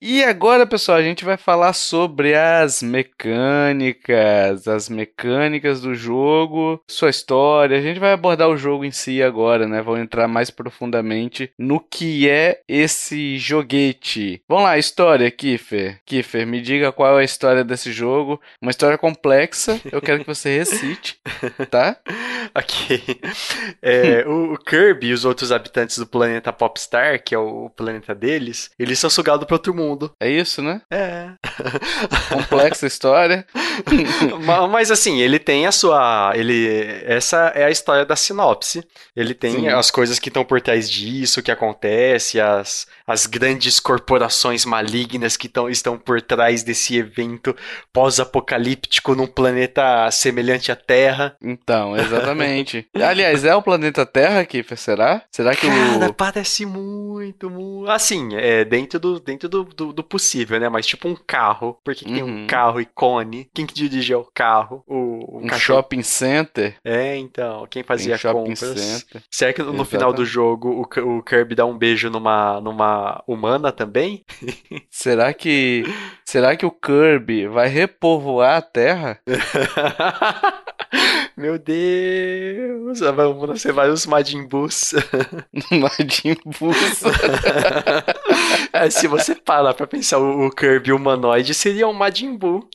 E 0.00 0.22
agora, 0.22 0.64
pessoal, 0.64 0.96
a 0.96 1.02
gente 1.02 1.24
vai 1.24 1.36
falar 1.36 1.72
sobre 1.72 2.32
as 2.32 2.84
mecânicas, 2.84 4.68
as 4.68 4.88
mecânicas 4.88 5.80
do 5.80 5.92
jogo, 5.92 6.80
sua 6.86 7.10
história. 7.10 7.76
A 7.76 7.80
gente 7.80 7.98
vai 7.98 8.12
abordar 8.12 8.48
o 8.48 8.56
jogo 8.56 8.84
em 8.84 8.92
si 8.92 9.20
agora, 9.20 9.66
né? 9.66 9.82
Vamos 9.82 10.00
entrar 10.00 10.28
mais 10.28 10.50
profundamente 10.50 11.50
no 11.58 11.80
que 11.80 12.28
é 12.30 12.60
esse 12.68 13.38
joguete. 13.38 14.40
Vamos 14.48 14.64
lá, 14.64 14.78
história, 14.78 15.28
Kiffer. 15.32 16.00
Kiffer, 16.06 16.46
me 16.46 16.60
diga 16.60 16.92
qual 16.92 17.18
é 17.18 17.22
a 17.22 17.24
história 17.24 17.64
desse 17.64 17.90
jogo. 17.90 18.40
Uma 18.62 18.70
história 18.70 18.96
complexa, 18.96 19.80
eu 19.90 20.00
quero 20.00 20.20
que 20.20 20.32
você 20.32 20.58
recite, 20.58 21.18
tá? 21.68 21.96
ok. 22.54 23.20
É, 23.82 24.24
o, 24.28 24.52
o 24.52 24.58
Kirby 24.58 25.08
e 25.08 25.12
os 25.12 25.24
outros 25.24 25.50
habitantes 25.50 25.98
do 25.98 26.06
planeta 26.06 26.52
Popstar, 26.52 27.20
que 27.20 27.34
é 27.34 27.38
o 27.38 27.68
planeta 27.70 28.14
deles, 28.14 28.70
eles 28.78 29.00
são 29.00 29.10
sugados 29.10 29.44
para 29.44 29.56
outro 29.56 29.74
mundo 29.74 29.87
mundo. 29.88 30.12
É 30.20 30.30
isso, 30.30 30.62
né? 30.62 30.80
É. 30.90 31.30
Complexa 32.32 32.86
história. 32.86 33.46
Mas 34.70 34.90
assim, 34.90 35.20
ele 35.20 35.38
tem 35.38 35.66
a 35.66 35.72
sua. 35.72 36.32
Ele, 36.34 37.02
essa 37.04 37.52
é 37.54 37.64
a 37.64 37.70
história 37.70 38.04
da 38.04 38.16
sinopse. 38.16 38.84
Ele 39.16 39.34
tem 39.34 39.52
Sim. 39.52 39.68
as 39.68 39.90
coisas 39.90 40.18
que 40.18 40.28
estão 40.28 40.44
por 40.44 40.60
trás 40.60 40.90
disso, 40.90 41.40
o 41.40 41.42
que 41.42 41.50
acontece, 41.50 42.40
as, 42.40 42.86
as 43.06 43.26
grandes 43.26 43.80
corporações 43.80 44.64
malignas 44.64 45.36
que 45.36 45.48
tão, 45.48 45.68
estão 45.68 45.98
por 45.98 46.20
trás 46.20 46.62
desse 46.62 46.96
evento 46.96 47.54
pós-apocalíptico 47.92 49.14
num 49.14 49.26
planeta 49.26 50.10
semelhante 50.10 50.70
à 50.70 50.76
Terra. 50.76 51.36
Então, 51.42 51.96
exatamente. 51.96 52.88
Aliás, 52.94 53.44
é 53.44 53.54
o 53.54 53.62
planeta 53.62 54.04
Terra, 54.04 54.44
Kiffer? 54.44 54.78
Será? 54.78 55.22
Será 55.30 55.54
que 55.54 55.66
Cara, 55.66 56.10
o. 56.10 56.14
parece 56.14 56.66
muito, 56.66 57.50
muito. 57.50 57.90
Assim, 57.90 58.34
é 58.34 58.64
dentro 58.64 58.98
do, 58.98 59.20
dentro 59.20 59.48
do, 59.48 59.64
do, 59.78 59.92
do 59.92 60.02
possível, 60.02 60.58
né? 60.58 60.68
Mas 60.68 60.86
tipo 60.86 61.08
um 61.08 61.14
carro. 61.14 61.78
Porque 61.84 62.04
uhum. 62.04 62.14
tem 62.14 62.22
um 62.22 62.40
uhum. 62.40 62.46
carro 62.46 62.80
icone. 62.80 63.48
Quem 63.54 63.64
que 63.64 63.72
dirigia 63.72 64.18
o 64.18 64.24
carro? 64.24 64.82
O, 64.86 65.36
o 65.36 65.38
um 65.38 65.46
cachorro. 65.46 65.78
shopping 65.78 66.02
center. 66.02 66.76
É, 66.84 67.16
então. 67.16 67.66
Quem 67.70 67.84
fazia 67.84 68.18
tem 68.18 68.32
compras. 68.32 68.58
Center. 68.58 69.22
Será 69.30 69.52
que 69.52 69.62
no 69.62 69.68
Exatamente. 69.68 69.90
final 69.90 70.12
do 70.12 70.24
jogo 70.24 70.68
o, 70.68 71.18
o 71.18 71.22
Kirby 71.22 71.54
dá 71.54 71.64
um 71.64 71.78
beijo 71.78 72.10
numa, 72.10 72.60
numa 72.60 73.22
humana 73.26 73.70
também? 73.70 74.24
será 74.90 75.32
que. 75.32 75.84
Será 76.24 76.56
que 76.56 76.66
o 76.66 76.70
Kirby 76.70 77.46
vai 77.46 77.68
repovoar 77.68 78.56
a 78.56 78.62
Terra? 78.62 79.20
Meu 81.36 81.58
Deus! 81.58 83.00
Vários 83.74 84.06
Majin 84.06 84.46
Boos. 84.46 84.92
Majin 85.70 86.36
Boos. 86.58 87.02
é, 88.72 88.90
se 88.90 89.06
você 89.06 89.34
parar 89.34 89.74
pra 89.74 89.86
pensar, 89.86 90.18
o, 90.18 90.50
Kirby 90.50 90.92
humanoide 90.92 91.54
seria 91.54 91.86
um 91.86 91.92
Majin 91.92 92.36
Buu. 92.36 92.68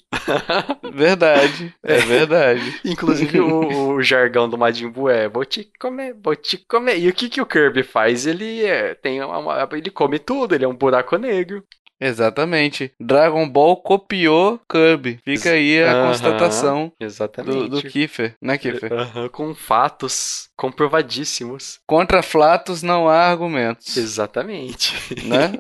Verdade, 0.94 1.76
é, 1.84 1.98
verdade. 1.98 2.80
Inclusive 2.86 3.40
o, 3.42 3.96
o, 3.96 4.02
jargão 4.02 4.48
do 4.48 4.58
Majin 4.58 4.90
Buu 4.90 5.10
é 5.10 5.28
vou 5.28 5.44
te 5.44 5.70
comer, 5.80 6.16
vou 6.24 6.36
te 6.36 6.58
comer. 6.58 7.00
E 7.00 7.10
o 7.10 7.14
que, 7.14 7.30
que 7.30 7.42
o 7.42 7.46
Kirby 7.46 7.84
faz? 7.84 8.26
Ele 8.26 8.64
é, 8.64 8.94
tem 8.94 9.22
uma, 9.22 9.68
ele 9.74 9.90
come 9.90 10.20
tudo, 10.20 10.56
ele 10.56 10.66
é 10.66 10.68
um 10.68 10.76
buraco 10.76 11.18
negro. 11.18 11.64
Exatamente. 12.08 12.92
Dragon 13.00 13.48
Ball 13.50 13.78
copiou 13.78 14.60
Kirby. 14.70 15.20
Fica 15.24 15.52
aí 15.52 15.82
a 15.84 15.92
Aham, 15.94 16.08
constatação 16.12 16.92
Exatamente. 17.00 17.70
do, 17.70 17.70
do 17.70 17.82
Kiefer, 17.84 18.36
né, 18.42 18.58
Kiefer? 18.58 18.92
Aham, 18.92 19.30
com 19.30 19.56
fatos 19.56 20.50
comprovadíssimos. 20.56 21.80
Contra 21.88 22.22
Flatos 22.22 22.84
não 22.84 23.08
há 23.10 23.20
argumentos, 23.30 23.96
Exatamente. 23.98 24.94
né? 25.26 25.54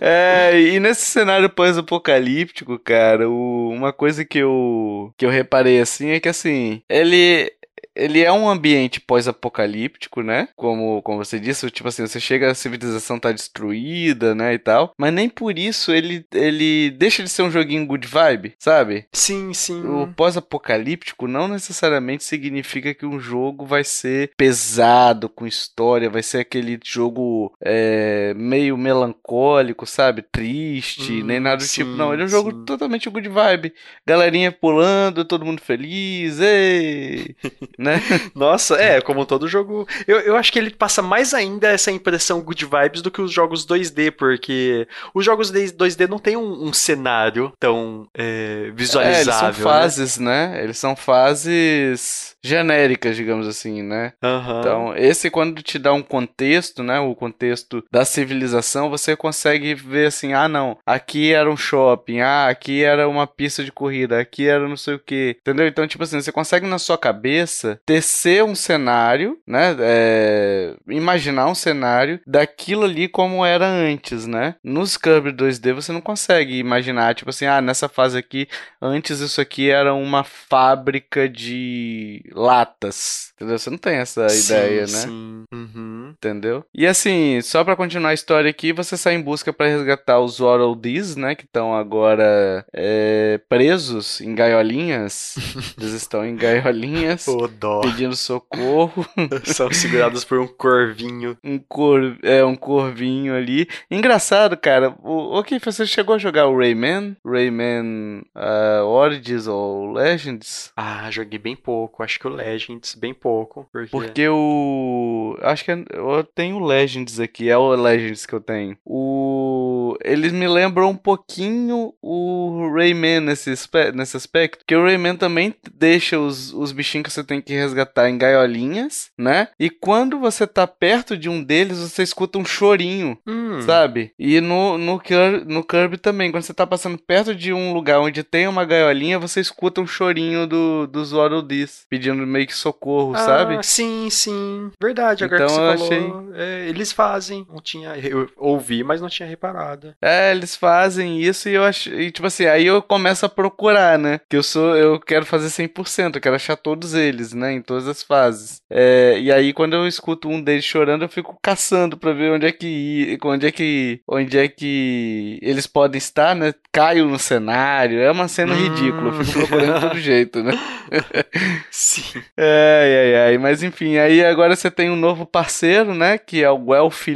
É, 0.00 0.58
e 0.60 0.80
nesse 0.80 1.02
cenário 1.06 1.48
pós-apocalíptico, 1.50 2.78
cara, 2.78 3.28
o- 3.28 3.68
uma 3.70 3.92
coisa 3.92 4.24
que 4.24 4.38
eu, 4.38 5.12
que 5.16 5.24
eu 5.24 5.30
reparei 5.30 5.80
assim 5.80 6.10
é 6.10 6.20
que 6.20 6.28
assim, 6.28 6.82
ele. 6.88 7.52
Ele 7.94 8.20
é 8.20 8.32
um 8.32 8.48
ambiente 8.48 9.00
pós-apocalíptico, 9.00 10.22
né? 10.22 10.48
Como, 10.56 11.02
como 11.02 11.18
você 11.18 11.38
disse, 11.38 11.70
tipo 11.70 11.88
assim, 11.88 12.06
você 12.06 12.20
chega, 12.20 12.50
a 12.50 12.54
civilização 12.54 13.18
tá 13.18 13.32
destruída, 13.32 14.34
né, 14.34 14.54
e 14.54 14.58
tal. 14.58 14.92
Mas 14.98 15.12
nem 15.12 15.28
por 15.28 15.58
isso 15.58 15.92
ele, 15.92 16.24
ele 16.32 16.90
deixa 16.90 17.22
de 17.22 17.28
ser 17.28 17.42
um 17.42 17.50
joguinho 17.50 17.86
good 17.86 18.06
vibe, 18.06 18.54
sabe? 18.58 19.06
Sim, 19.12 19.52
sim. 19.52 19.82
O 19.84 20.06
pós-apocalíptico 20.14 21.26
não 21.26 21.48
necessariamente 21.48 22.24
significa 22.24 22.94
que 22.94 23.06
um 23.06 23.18
jogo 23.18 23.64
vai 23.66 23.84
ser 23.84 24.32
pesado 24.36 25.28
com 25.28 25.46
história, 25.46 26.10
vai 26.10 26.22
ser 26.22 26.38
aquele 26.38 26.78
jogo 26.84 27.52
é, 27.62 28.32
meio 28.34 28.76
melancólico, 28.76 29.86
sabe? 29.86 30.22
Triste, 30.22 31.12
Hum, 31.22 31.24
nem 31.24 31.40
nada 31.40 31.58
do 31.58 31.62
sim, 31.64 31.82
tipo. 31.84 31.96
Não, 31.96 32.12
ele 32.12 32.22
é 32.22 32.24
um 32.26 32.28
jogo 32.28 32.50
sim. 32.50 32.64
totalmente 32.64 33.08
good 33.08 33.28
vibe. 33.28 33.72
Galerinha 34.06 34.52
pulando, 34.52 35.24
todo 35.24 35.44
mundo 35.44 35.60
feliz, 35.60 36.38
ei! 36.40 37.34
né? 37.78 37.89
Nossa, 38.34 38.76
é, 38.76 39.00
como 39.00 39.26
todo 39.26 39.48
jogo. 39.48 39.86
Eu, 40.06 40.18
eu 40.20 40.36
acho 40.36 40.52
que 40.52 40.58
ele 40.58 40.70
passa 40.70 41.02
mais 41.02 41.34
ainda 41.34 41.68
essa 41.68 41.90
impressão 41.90 42.40
good 42.40 42.64
vibes 42.64 43.02
do 43.02 43.10
que 43.10 43.20
os 43.20 43.32
jogos 43.32 43.66
2D, 43.66 44.10
porque 44.12 44.86
os 45.14 45.24
jogos 45.24 45.52
2D 45.52 46.08
não 46.08 46.18
tem 46.18 46.36
um, 46.36 46.64
um 46.68 46.72
cenário 46.72 47.52
tão 47.58 48.06
é, 48.14 48.22
É, 48.22 48.62
eles 48.66 48.74
visualizável. 48.76 49.32
são 49.32 49.48
né? 49.48 49.52
fases, 49.80 50.18
né? 50.18 50.60
Eles 50.62 50.78
são 50.78 50.94
fases 50.96 52.36
genéricas, 52.42 53.16
digamos 53.16 53.46
assim, 53.46 53.82
né? 53.82 54.12
Aham. 54.22 54.60
Então, 54.60 54.96
esse 54.96 55.30
quando 55.30 55.62
te 55.62 55.78
dá 55.78 55.92
um 55.92 56.02
contexto, 56.02 56.82
né, 56.82 56.98
o 56.98 57.14
contexto 57.14 57.84
da 57.90 58.04
civilização, 58.04 58.90
você 58.90 59.14
consegue 59.14 59.74
ver 59.74 60.06
assim, 60.06 60.32
ah, 60.32 60.48
não, 60.48 60.78
aqui 60.86 61.32
era 61.32 61.50
um 61.50 61.56
shopping, 61.56 62.20
ah, 62.20 62.48
aqui 62.48 62.82
era 62.82 63.08
uma 63.08 63.26
pista 63.26 63.62
de 63.62 63.72
corrida, 63.72 64.18
aqui 64.18 64.46
era 64.48 64.68
não 64.68 64.76
sei 64.76 64.94
o 64.94 64.98
quê, 64.98 65.36
entendeu? 65.40 65.66
Então, 65.66 65.86
tipo 65.86 66.02
assim, 66.02 66.20
você 66.20 66.32
consegue 66.32 66.66
na 66.66 66.78
sua 66.78 66.96
cabeça 66.96 67.80
tecer 67.84 68.42
um 68.42 68.54
cenário, 68.54 69.38
né, 69.46 69.76
é, 69.80 70.74
imaginar 70.88 71.46
um 71.46 71.54
cenário 71.54 72.20
daquilo 72.26 72.84
ali 72.84 73.08
como 73.08 73.44
era 73.44 73.66
antes, 73.66 74.26
né? 74.26 74.54
Nos 74.64 74.96
Kirby 74.96 75.32
2D 75.32 75.72
você 75.72 75.92
não 75.92 76.00
consegue 76.00 76.58
imaginar, 76.58 77.14
tipo 77.14 77.30
assim, 77.30 77.46
ah, 77.46 77.60
nessa 77.60 77.88
fase 77.88 78.16
aqui, 78.16 78.48
antes 78.80 79.20
isso 79.20 79.40
aqui 79.40 79.70
era 79.70 79.94
uma 79.94 80.24
fábrica 80.24 81.28
de 81.28 82.29
latas, 82.32 83.32
entendeu? 83.36 83.58
Você 83.58 83.70
não 83.70 83.78
tem 83.78 83.96
essa 83.96 84.28
Sim, 84.28 84.44
ideia, 84.44 84.86
né? 84.86 84.88
Sim. 84.88 85.44
Uhum. 85.52 85.79
Entendeu? 86.20 86.62
E 86.74 86.86
assim, 86.86 87.40
só 87.40 87.64
pra 87.64 87.74
continuar 87.74 88.10
a 88.10 88.14
história 88.14 88.50
aqui, 88.50 88.74
você 88.74 88.94
sai 88.94 89.14
em 89.14 89.22
busca 89.22 89.54
pra 89.54 89.68
resgatar 89.68 90.20
os 90.20 90.38
Oral 90.38 90.74
D's, 90.74 91.16
né? 91.16 91.34
Que 91.34 91.44
estão 91.44 91.74
agora 91.74 92.62
é, 92.74 93.40
presos 93.48 94.20
em 94.20 94.34
gaiolinhas. 94.34 95.36
Eles 95.80 95.94
estão 95.94 96.22
em 96.22 96.36
gaiolinhas, 96.36 97.24
dó. 97.58 97.80
pedindo 97.80 98.14
socorro. 98.14 99.06
São 99.44 99.72
segurados 99.72 100.22
por 100.22 100.38
um 100.38 100.46
corvinho. 100.46 101.38
Um, 101.42 101.58
cor, 101.58 102.18
é, 102.22 102.44
um 102.44 102.54
corvinho 102.54 103.34
ali. 103.34 103.66
Engraçado, 103.90 104.58
cara. 104.58 104.94
O, 105.02 105.38
o 105.38 105.42
que 105.42 105.58
você 105.58 105.86
chegou 105.86 106.16
a 106.16 106.18
jogar 106.18 106.48
o 106.48 106.58
Rayman? 106.58 107.16
Rayman 107.24 108.22
ah, 108.34 108.82
Origins 108.84 109.46
ou 109.46 109.90
Legends? 109.90 110.70
Ah, 110.76 111.10
joguei 111.10 111.38
bem 111.38 111.56
pouco. 111.56 112.02
Acho 112.02 112.20
que 112.20 112.26
o 112.26 112.30
Legends, 112.30 112.94
bem 112.94 113.14
pouco. 113.14 113.66
Porque. 113.72 113.90
Porque 113.90 114.28
o. 114.28 115.38
Acho 115.40 115.64
que 115.64 115.70
é- 115.70 115.84
eu 116.14 116.24
tenho 116.24 116.64
Legends 116.64 117.18
aqui, 117.20 117.48
é 117.48 117.56
o 117.56 117.74
Legends 117.74 118.26
que 118.26 118.34
eu 118.34 118.40
tenho. 118.40 118.76
O. 118.84 119.79
Eles 120.04 120.32
me 120.32 120.46
lembram 120.48 120.90
um 120.90 120.96
pouquinho 120.96 121.92
o 122.02 122.70
Rayman 122.74 123.20
nesse, 123.20 123.54
nesse 123.94 124.16
aspecto. 124.16 124.58
Porque 124.58 124.74
o 124.76 124.82
Rayman 124.84 125.16
também 125.16 125.54
deixa 125.74 126.18
os, 126.18 126.52
os 126.52 126.72
bichinhos 126.72 127.04
que 127.06 127.12
você 127.12 127.22
tem 127.24 127.40
que 127.40 127.52
resgatar 127.52 128.08
em 128.08 128.18
gaiolinhas, 128.18 129.10
né? 129.18 129.48
E 129.58 129.70
quando 129.70 130.18
você 130.18 130.46
tá 130.46 130.66
perto 130.66 131.16
de 131.16 131.28
um 131.28 131.42
deles, 131.42 131.78
você 131.78 132.02
escuta 132.02 132.38
um 132.38 132.44
chorinho. 132.44 133.18
Hum, 133.26 133.60
Sabe? 133.62 134.12
E 134.18 134.40
no, 134.40 134.78
no, 134.78 134.98
Kir- 134.98 135.44
no 135.46 135.62
Kirby 135.64 135.96
também, 135.98 136.30
quando 136.30 136.42
você 136.44 136.54
tá 136.54 136.66
passando 136.66 136.98
perto 136.98 137.34
de 137.34 137.52
um 137.52 137.72
lugar 137.72 138.00
onde 138.00 138.22
tem 138.22 138.46
uma 138.48 138.64
gaiolinha, 138.64 139.18
você 139.18 139.40
escuta 139.40 139.80
um 139.80 139.86
chorinho 139.86 140.46
do, 140.46 140.86
dos 140.86 141.12
Waddle 141.12 141.42
Dees, 141.42 141.84
pedindo 141.88 142.26
meio 142.26 142.46
que 142.46 142.54
socorro, 142.54 143.14
ah, 143.14 143.18
sabe? 143.18 143.58
Sim, 143.66 144.08
sim. 144.10 144.70
Verdade, 144.80 145.24
agora 145.24 145.44
Então 145.44 145.56
que 145.56 145.78
você 145.78 145.88
falou. 146.00 146.30
é, 146.34 146.68
eles 146.68 146.92
fazem. 146.92 147.46
Não 147.48 147.60
tinha. 147.60 147.96
Eu 147.96 148.28
ouvi, 148.36 148.82
mas 148.82 149.00
não 149.00 149.08
tinha 149.08 149.28
reparado. 149.28 149.79
É, 150.02 150.30
eles 150.30 150.54
fazem 150.56 151.20
isso 151.20 151.48
e 151.48 151.54
eu 151.54 151.64
acho. 151.64 151.90
E 151.94 152.10
tipo 152.10 152.26
assim, 152.26 152.46
aí 152.46 152.66
eu 152.66 152.80
começo 152.82 153.24
a 153.24 153.28
procurar, 153.28 153.98
né? 153.98 154.20
Que 154.28 154.36
eu 154.36 154.42
sou. 154.42 154.76
Eu 154.76 154.98
quero 155.00 155.24
fazer 155.26 155.48
100%, 155.50 156.16
eu 156.16 156.20
quero 156.20 156.34
achar 156.36 156.56
todos 156.56 156.94
eles, 156.94 157.32
né? 157.32 157.52
Em 157.52 157.62
todas 157.62 157.86
as 157.88 158.02
fases. 158.02 158.60
É, 158.70 159.18
e 159.18 159.32
aí 159.32 159.52
quando 159.52 159.74
eu 159.74 159.86
escuto 159.86 160.28
um 160.28 160.40
deles 160.42 160.64
chorando, 160.64 161.02
eu 161.02 161.08
fico 161.08 161.38
caçando 161.42 161.96
pra 161.96 162.12
ver 162.12 162.30
onde 162.32 162.46
é 162.46 162.52
que. 162.52 162.66
ir- 162.66 163.18
Onde 163.24 163.46
é 163.46 163.52
que. 163.52 164.00
Onde 164.08 164.38
é 164.38 164.48
que 164.48 165.38
eles 165.42 165.66
podem 165.66 165.98
estar, 165.98 166.34
né? 166.34 166.52
Caio 166.72 167.06
no 167.06 167.18
cenário. 167.18 168.00
É 168.00 168.10
uma 168.10 168.28
cena 168.28 168.54
Hum. 168.54 168.56
ridícula. 168.58 169.08
Eu 169.14 169.24
fico 169.24 169.38
procurando 169.46 169.74
de 169.74 169.80
todo 169.88 169.98
jeito, 170.00 170.42
né? 170.42 170.52
Sim. 171.70 172.02
Ai, 172.36 172.96
ai, 172.96 173.14
ai. 173.26 173.38
Mas 173.38 173.62
enfim, 173.62 173.96
aí 173.98 174.24
agora 174.24 174.54
você 174.56 174.70
tem 174.70 174.90
um 174.90 174.96
novo 174.96 175.24
parceiro, 175.26 175.94
né? 175.94 176.18
Que 176.18 176.42
é 176.42 176.50
o 176.50 176.58
Guelph 176.58 177.06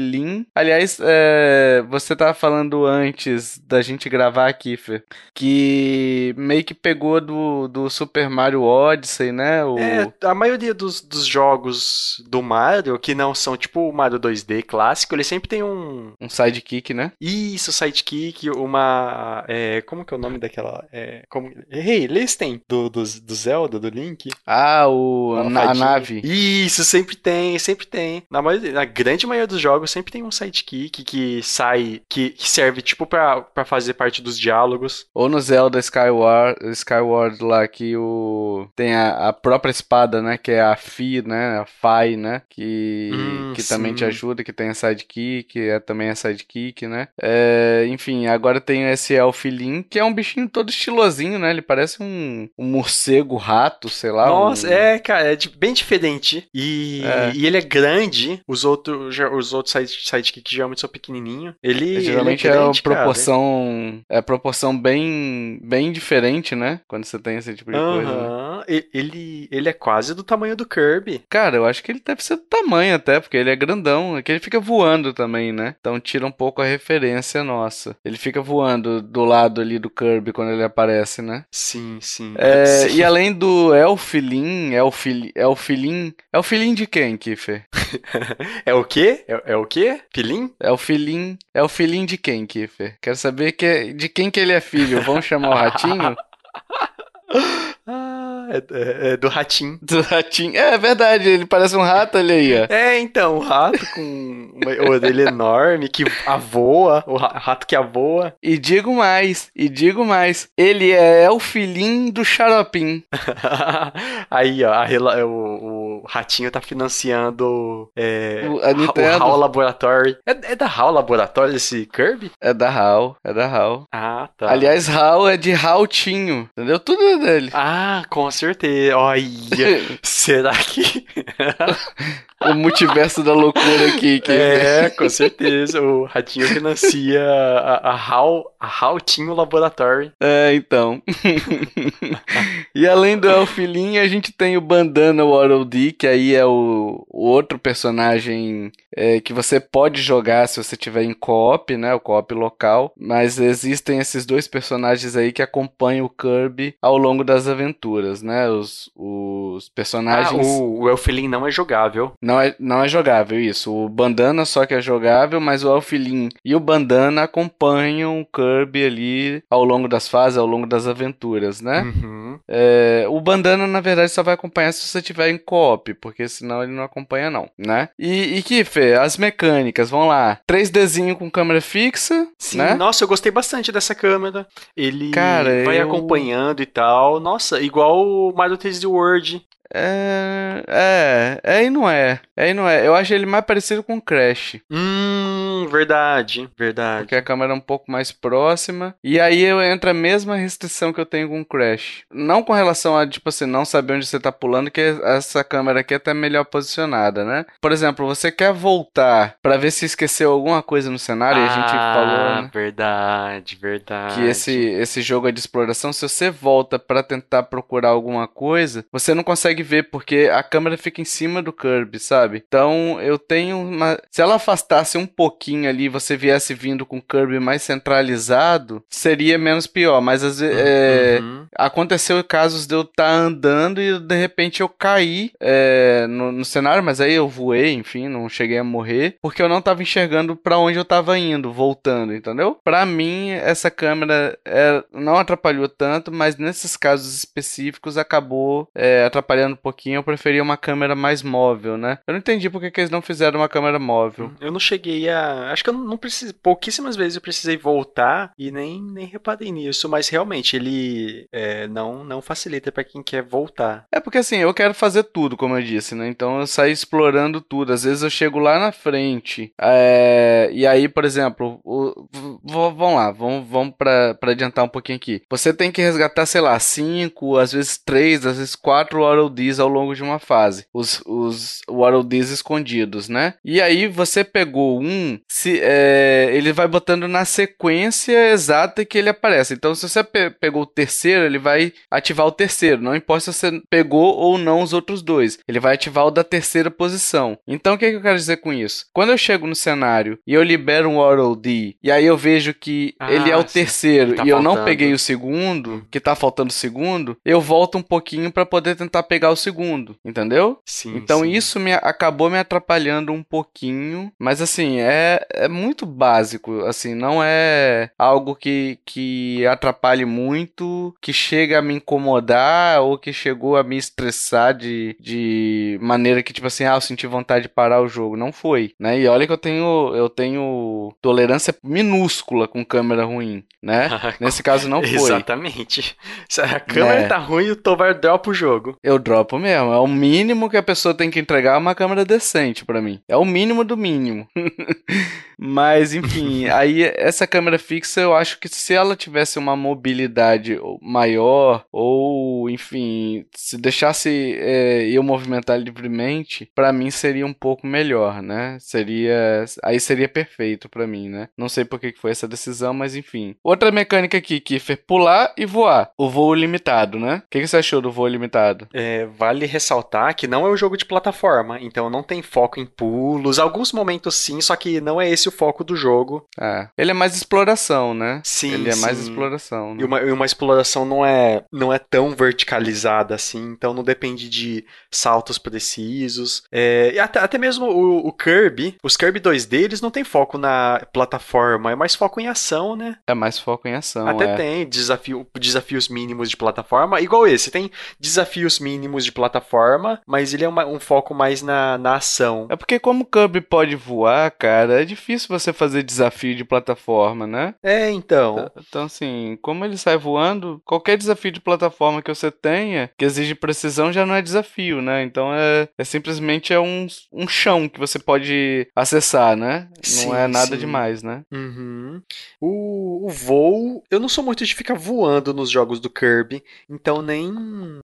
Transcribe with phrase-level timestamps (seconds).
[0.55, 2.54] Aliás, é, você tava falando
[2.87, 9.33] antes da gente gravar aqui, Fer, que meio que pegou do, do Super Mario Odyssey,
[9.33, 9.64] né?
[9.64, 9.79] O...
[9.79, 14.64] É, a maioria dos, dos jogos do Mario, que não são tipo o Mario 2D
[14.64, 16.12] clássico, ele sempre tem um.
[16.21, 17.12] Um sidekick, né?
[17.21, 19.45] Isso, sidekick, uma.
[19.49, 20.87] é, como que é o nome daquela.
[20.93, 22.61] É, como, hey, listen!
[22.69, 24.31] Do, do, do Zelda, do Link.
[24.47, 26.21] Ah, o, Uma na- a nave.
[26.25, 28.23] Isso, sempre tem, sempre tem.
[28.31, 32.51] Na, maioria, na grande maioria dos jogos sempre tem um sidekick que sai, que, que
[32.51, 35.07] serve tipo pra, pra fazer parte dos diálogos.
[35.15, 40.37] Ou no Zelda Skyward, Skyward lá, que o tem a, a própria espada, né?
[40.37, 41.59] Que é a Fi, né?
[41.61, 42.43] A Fai, né?
[42.51, 46.87] Que, Hum, que também te ajuda, que tem a sidekick, que é também a sidekick,
[46.87, 47.09] né?
[47.21, 51.51] É, enfim, agora tem esse Elfilin, que é um bichinho todo estilosinho, né?
[51.51, 54.27] Ele parece um, um morcego rato, sei lá.
[54.27, 56.47] Nossa, um- é, cara, é bem diferente.
[56.53, 57.33] E, É.
[57.35, 58.43] e ele é grande.
[58.47, 61.55] Os outros, os outros side- sidekicks geralmente são pequenininho.
[61.63, 62.97] Ele, Geralmente ele é uma grande, cara.
[62.97, 66.81] proporção, é proporção bem, bem diferente, né?
[66.88, 68.12] Quando você tem esse tipo de coisa.
[68.12, 68.44] né?
[68.68, 71.22] Ele, ele é quase do tamanho do Kirby.
[71.29, 74.16] Cara, eu acho que ele deve ser do tamanho até, porque ele é grandão.
[74.16, 75.74] É que ele fica voando também, né?
[75.81, 77.96] Então tira um pouco a referência nossa.
[78.05, 81.44] Ele fica voando do lado ali do Kirby quando ele aparece, né?
[81.50, 82.35] Sim, sim.
[82.37, 82.96] É, Sim.
[82.96, 87.64] e além do Elfilin, Elfilin, Elfilin, Elfilin de quem, Kiffer?
[88.64, 89.24] É o quê?
[89.29, 90.00] É, é o quê?
[90.12, 90.53] Pilim?
[90.61, 92.96] Elfilin, Elfilin de quem, Kiffer?
[93.00, 95.00] Quero saber que, de quem que ele é filho.
[95.03, 96.16] Vamos chamar o ratinho?
[97.87, 98.13] Ah,
[98.51, 99.79] é, é, é do ratinho.
[99.83, 100.57] Do ratinho.
[100.57, 102.67] É, é verdade, ele parece um rato, olha aí, ó.
[102.73, 108.35] É, então, um rato com uma orelha enorme que avoa, o rato que avoa.
[108.43, 113.03] E digo mais, e digo mais, ele é o filhinho do xaropim.
[114.31, 115.74] aí, ó, a, o, o,
[116.09, 120.17] ratinho tá financiando é, o, o HAL Laboratory.
[120.27, 122.31] É, é da HAL Laboratory esse Kirby?
[122.40, 123.87] É da HAL, é da HAL.
[123.93, 124.51] Ah, tá.
[124.51, 126.79] Aliás, HAL é de Haltinho, entendeu?
[126.79, 127.51] Tudo é dele.
[127.53, 128.97] Ah, com certeza.
[128.97, 129.23] Olha,
[130.03, 131.04] será que...
[132.50, 134.20] o multiverso da loucura aqui.
[134.20, 134.33] Que...
[134.33, 135.81] É, com certeza.
[135.81, 140.12] O Ratinho financia a, a, HAL, a Haltinho Laboratory.
[140.20, 141.03] É, então.
[142.74, 147.07] e além do Elfilin, a gente tem o Bandana Waddle Dee, que aí é o,
[147.09, 151.94] o outro personagem é, que você pode jogar se você tiver em co-op, né?
[151.94, 152.92] O co-op local.
[152.96, 158.48] Mas existem esses dois personagens aí que acompanham o Kirby ao longo das aventuras, né?
[158.48, 160.46] Os, os personagens.
[160.46, 162.12] Ah, o, o Elfilin não é jogável.
[162.21, 163.75] Não é, não é jogável, isso.
[163.75, 168.87] O Bandana só que é jogável, mas o Elfilin e o Bandana acompanham o Kirby
[168.87, 171.83] ali ao longo das fases, ao longo das aventuras, né?
[171.83, 172.38] Uhum.
[172.49, 176.62] É, o Bandana, na verdade, só vai acompanhar se você tiver em co-op, porque senão
[176.62, 177.90] ele não acompanha, não, né?
[177.99, 180.38] E, e Kiffer, as mecânicas, vamos lá.
[180.49, 182.75] 3Dzinho com câmera fixa, Sim, né?
[182.75, 184.47] nossa, eu gostei bastante dessa câmera.
[184.77, 185.87] Ele Cara, vai eu...
[185.87, 187.21] acompanhando e tal.
[187.21, 189.45] Nossa, igual o Mario 3D World.
[189.77, 192.21] É, é, é e não é.
[192.37, 192.87] É e não é.
[192.87, 194.61] Eu acho ele mais parecido com Crash.
[194.71, 195.24] Hum,
[195.66, 197.03] verdade, verdade.
[197.05, 198.94] Porque a câmera é um pouco mais próxima.
[199.03, 202.03] E aí eu entra a mesma restrição que eu tenho com o Crash.
[202.12, 205.81] Não com relação a, tipo assim, não saber onde você tá pulando, que essa câmera
[205.81, 207.44] aqui é até melhor posicionada, né?
[207.61, 211.48] Por exemplo, você quer voltar para ver se esqueceu alguma coisa no cenário ah, e
[211.48, 212.50] a gente falou, né?
[212.53, 214.14] verdade, verdade.
[214.14, 215.92] Que esse, esse jogo é de exploração.
[215.92, 220.77] Se você volta para tentar procurar alguma coisa, você não consegue ver porque a câmera
[220.77, 222.42] fica em cima do Kirby, sabe?
[222.46, 223.98] Então eu tenho uma.
[224.11, 229.38] Se ela afastasse um pouquinho ali, você viesse vindo com o Kirby mais centralizado, seria
[229.38, 230.01] menos pior.
[230.01, 230.57] Mas às vezes.
[230.59, 231.19] É...
[231.21, 231.45] Uhum.
[231.57, 236.45] Aconteceu casos de eu estar tá andando e de repente eu caí é, no, no,
[236.45, 240.35] cenário, mas aí eu voei, enfim, não cheguei a morrer, porque eu não estava enxergando
[240.35, 242.59] para onde eu estava indo, voltando, entendeu?
[242.64, 249.55] Para mim, essa câmera é, não atrapalhou tanto, mas nesses casos específicos acabou é, atrapalhando
[249.55, 249.97] um pouquinho.
[249.97, 251.99] Eu preferia uma câmera mais móvel, né?
[252.07, 254.33] Eu não entendi porque que eles não fizeram uma câmera móvel.
[254.40, 255.44] Eu não cheguei a.
[255.51, 256.35] Acho que eu não precisei.
[256.43, 262.05] Pouquíssimas vezes eu precisei voltar e nem, nem reparei nisso, mas realmente ele é, não,
[262.05, 263.87] não facilita para quem quer voltar.
[263.93, 266.09] É porque assim, eu quero fazer tudo, como eu disse, né?
[266.09, 267.73] Então eu saio explorando tudo.
[267.73, 269.53] Às vezes eu chego lá na frente.
[269.61, 270.51] É...
[270.53, 272.09] E aí, por exemplo, o...
[272.43, 275.23] vamos lá, vamos, vamos para adiantar um pouquinho aqui.
[275.31, 279.69] Você tem que resgatar, sei lá, cinco, às vezes três, às vezes quatro Dees ao
[279.69, 280.67] longo de uma fase.
[280.73, 281.61] Os, os
[282.07, 283.35] Dees escondidos, né?
[283.45, 286.31] E aí você pegou um, se, é...
[286.33, 289.53] ele vai botando na sequência exata que ele aparece.
[289.53, 292.81] Então, se você pe pegou o terceiro, ele vai ativar o terceiro.
[292.81, 295.37] Não importa se você pegou ou não os outros dois.
[295.49, 297.37] Ele vai ativar o da terceira posição.
[297.49, 298.87] Então, o que, é que eu quero dizer com isso?
[298.92, 302.55] Quando eu chego no cenário e eu libero um Waddle Dee, e aí eu vejo
[302.55, 303.55] que ah, ele é o sim.
[303.55, 304.57] terceiro tá e eu faltando.
[304.57, 308.77] não peguei o segundo, que tá faltando o segundo, eu volto um pouquinho para poder
[308.77, 310.61] tentar pegar o segundo, entendeu?
[310.64, 310.94] Sim.
[310.94, 311.33] Então, sim.
[311.33, 317.23] isso me acabou me atrapalhando um pouquinho, mas assim, é, é muito básico, assim, não
[317.23, 323.63] é algo que, que atrapalhe muito, que chega a me incomodar ou que chegou a
[323.63, 327.89] me estressar de, de maneira que, tipo assim, ah, eu senti vontade de parar o
[327.89, 328.17] jogo.
[328.17, 328.99] Não foi, né?
[328.99, 333.89] E olha que eu tenho, eu tenho tolerância minúscula com câmera ruim, né?
[334.21, 334.91] Nesse caso não foi.
[334.95, 335.97] Exatamente.
[336.29, 337.07] Se a câmera É.
[337.09, 338.77] tá ruim, o Tovar dropa o jogo.
[338.83, 339.73] Eu dropo mesmo.
[339.73, 343.01] É o mínimo que a pessoa tem que entregar uma câmera decente pra mim.
[343.09, 344.27] É o mínimo do mínimo.
[345.38, 351.64] Mas, enfim, aí essa câmera fixa eu acho que se ela tivesse uma mobilidade maior,
[351.72, 358.57] ou, enfim, se deixasse é, eu movimentar livremente, pra mim seria um pouco melhor, né?
[358.61, 359.44] Seria.
[359.62, 361.29] Aí seria perfeito pra mim, né?
[361.37, 363.37] Não sei por que foi essa decisão, mas enfim.
[363.42, 365.90] Outra mecânica aqui, Kiffer, pular e voar.
[365.98, 367.22] O voo limitado, né?
[367.24, 368.68] O que, que você achou do voo limitado?
[368.72, 372.66] É, vale ressaltar que não é um jogo de plataforma, então não tem foco em
[372.66, 373.38] pulos.
[373.38, 376.27] Alguns momentos sim, só que não é esse o foco do jogo.
[376.40, 376.69] É.
[376.77, 378.21] Ele é mais exploração, né?
[378.25, 379.05] Sim, Ele é mais sim.
[379.05, 379.75] exploração.
[379.75, 379.83] né?
[379.83, 384.29] E uma, e uma exploração não é, não é tão verticalizada assim, então não depende
[384.29, 386.43] de saltos precisos.
[386.53, 390.38] É, e até, até mesmo o, o Kirby, os Kirby 2D, eles não tem foco
[390.38, 392.97] na plataforma, é mais foco em ação, né?
[393.07, 394.07] É mais foco em ação.
[394.07, 394.35] Até é.
[394.37, 400.45] tem desafio, desafios mínimos de plataforma, igual esse, tem desafios mínimos de plataforma, mas ele
[400.45, 402.47] é uma- um foco mais na, na ação.
[402.51, 407.27] É porque como o Kirby pode voar, cara, é difícil você fazer desafio de plataforma,
[407.27, 407.55] né?
[407.62, 408.51] É, então.
[408.57, 413.35] Então, assim, como ele sai voando, qualquer desafio de plataforma que você tenha, que exige
[413.35, 415.03] precisão, já não é desafio, né?
[415.03, 419.68] Então é, é simplesmente é um, um chão que você pode acessar, né?
[419.83, 420.59] Sim, não é nada sim.
[420.59, 421.23] demais, né?
[421.33, 422.01] Uhum.
[422.40, 427.01] O, o voo, eu não sou muito de ficar voando nos jogos do Kirby, então
[427.01, 427.33] nem,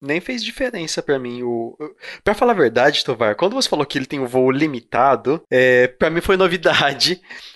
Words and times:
nem 0.02 0.20
fez 0.20 0.44
diferença 0.44 1.02
pra 1.02 1.18
mim. 1.18 1.42
O, 1.42 1.76
pra 2.22 2.34
falar 2.34 2.52
a 2.52 2.56
verdade, 2.56 3.04
Tovar, 3.04 3.34
quando 3.34 3.54
você 3.54 3.68
falou 3.68 3.86
que 3.86 3.96
ele 3.96 4.06
tem 4.06 4.20
o 4.20 4.26
voo 4.26 4.50
limitado, 4.50 5.42
é, 5.50 5.86
para 5.86 6.10
mim 6.10 6.20
foi 6.20 6.36
novidade, 6.36 6.89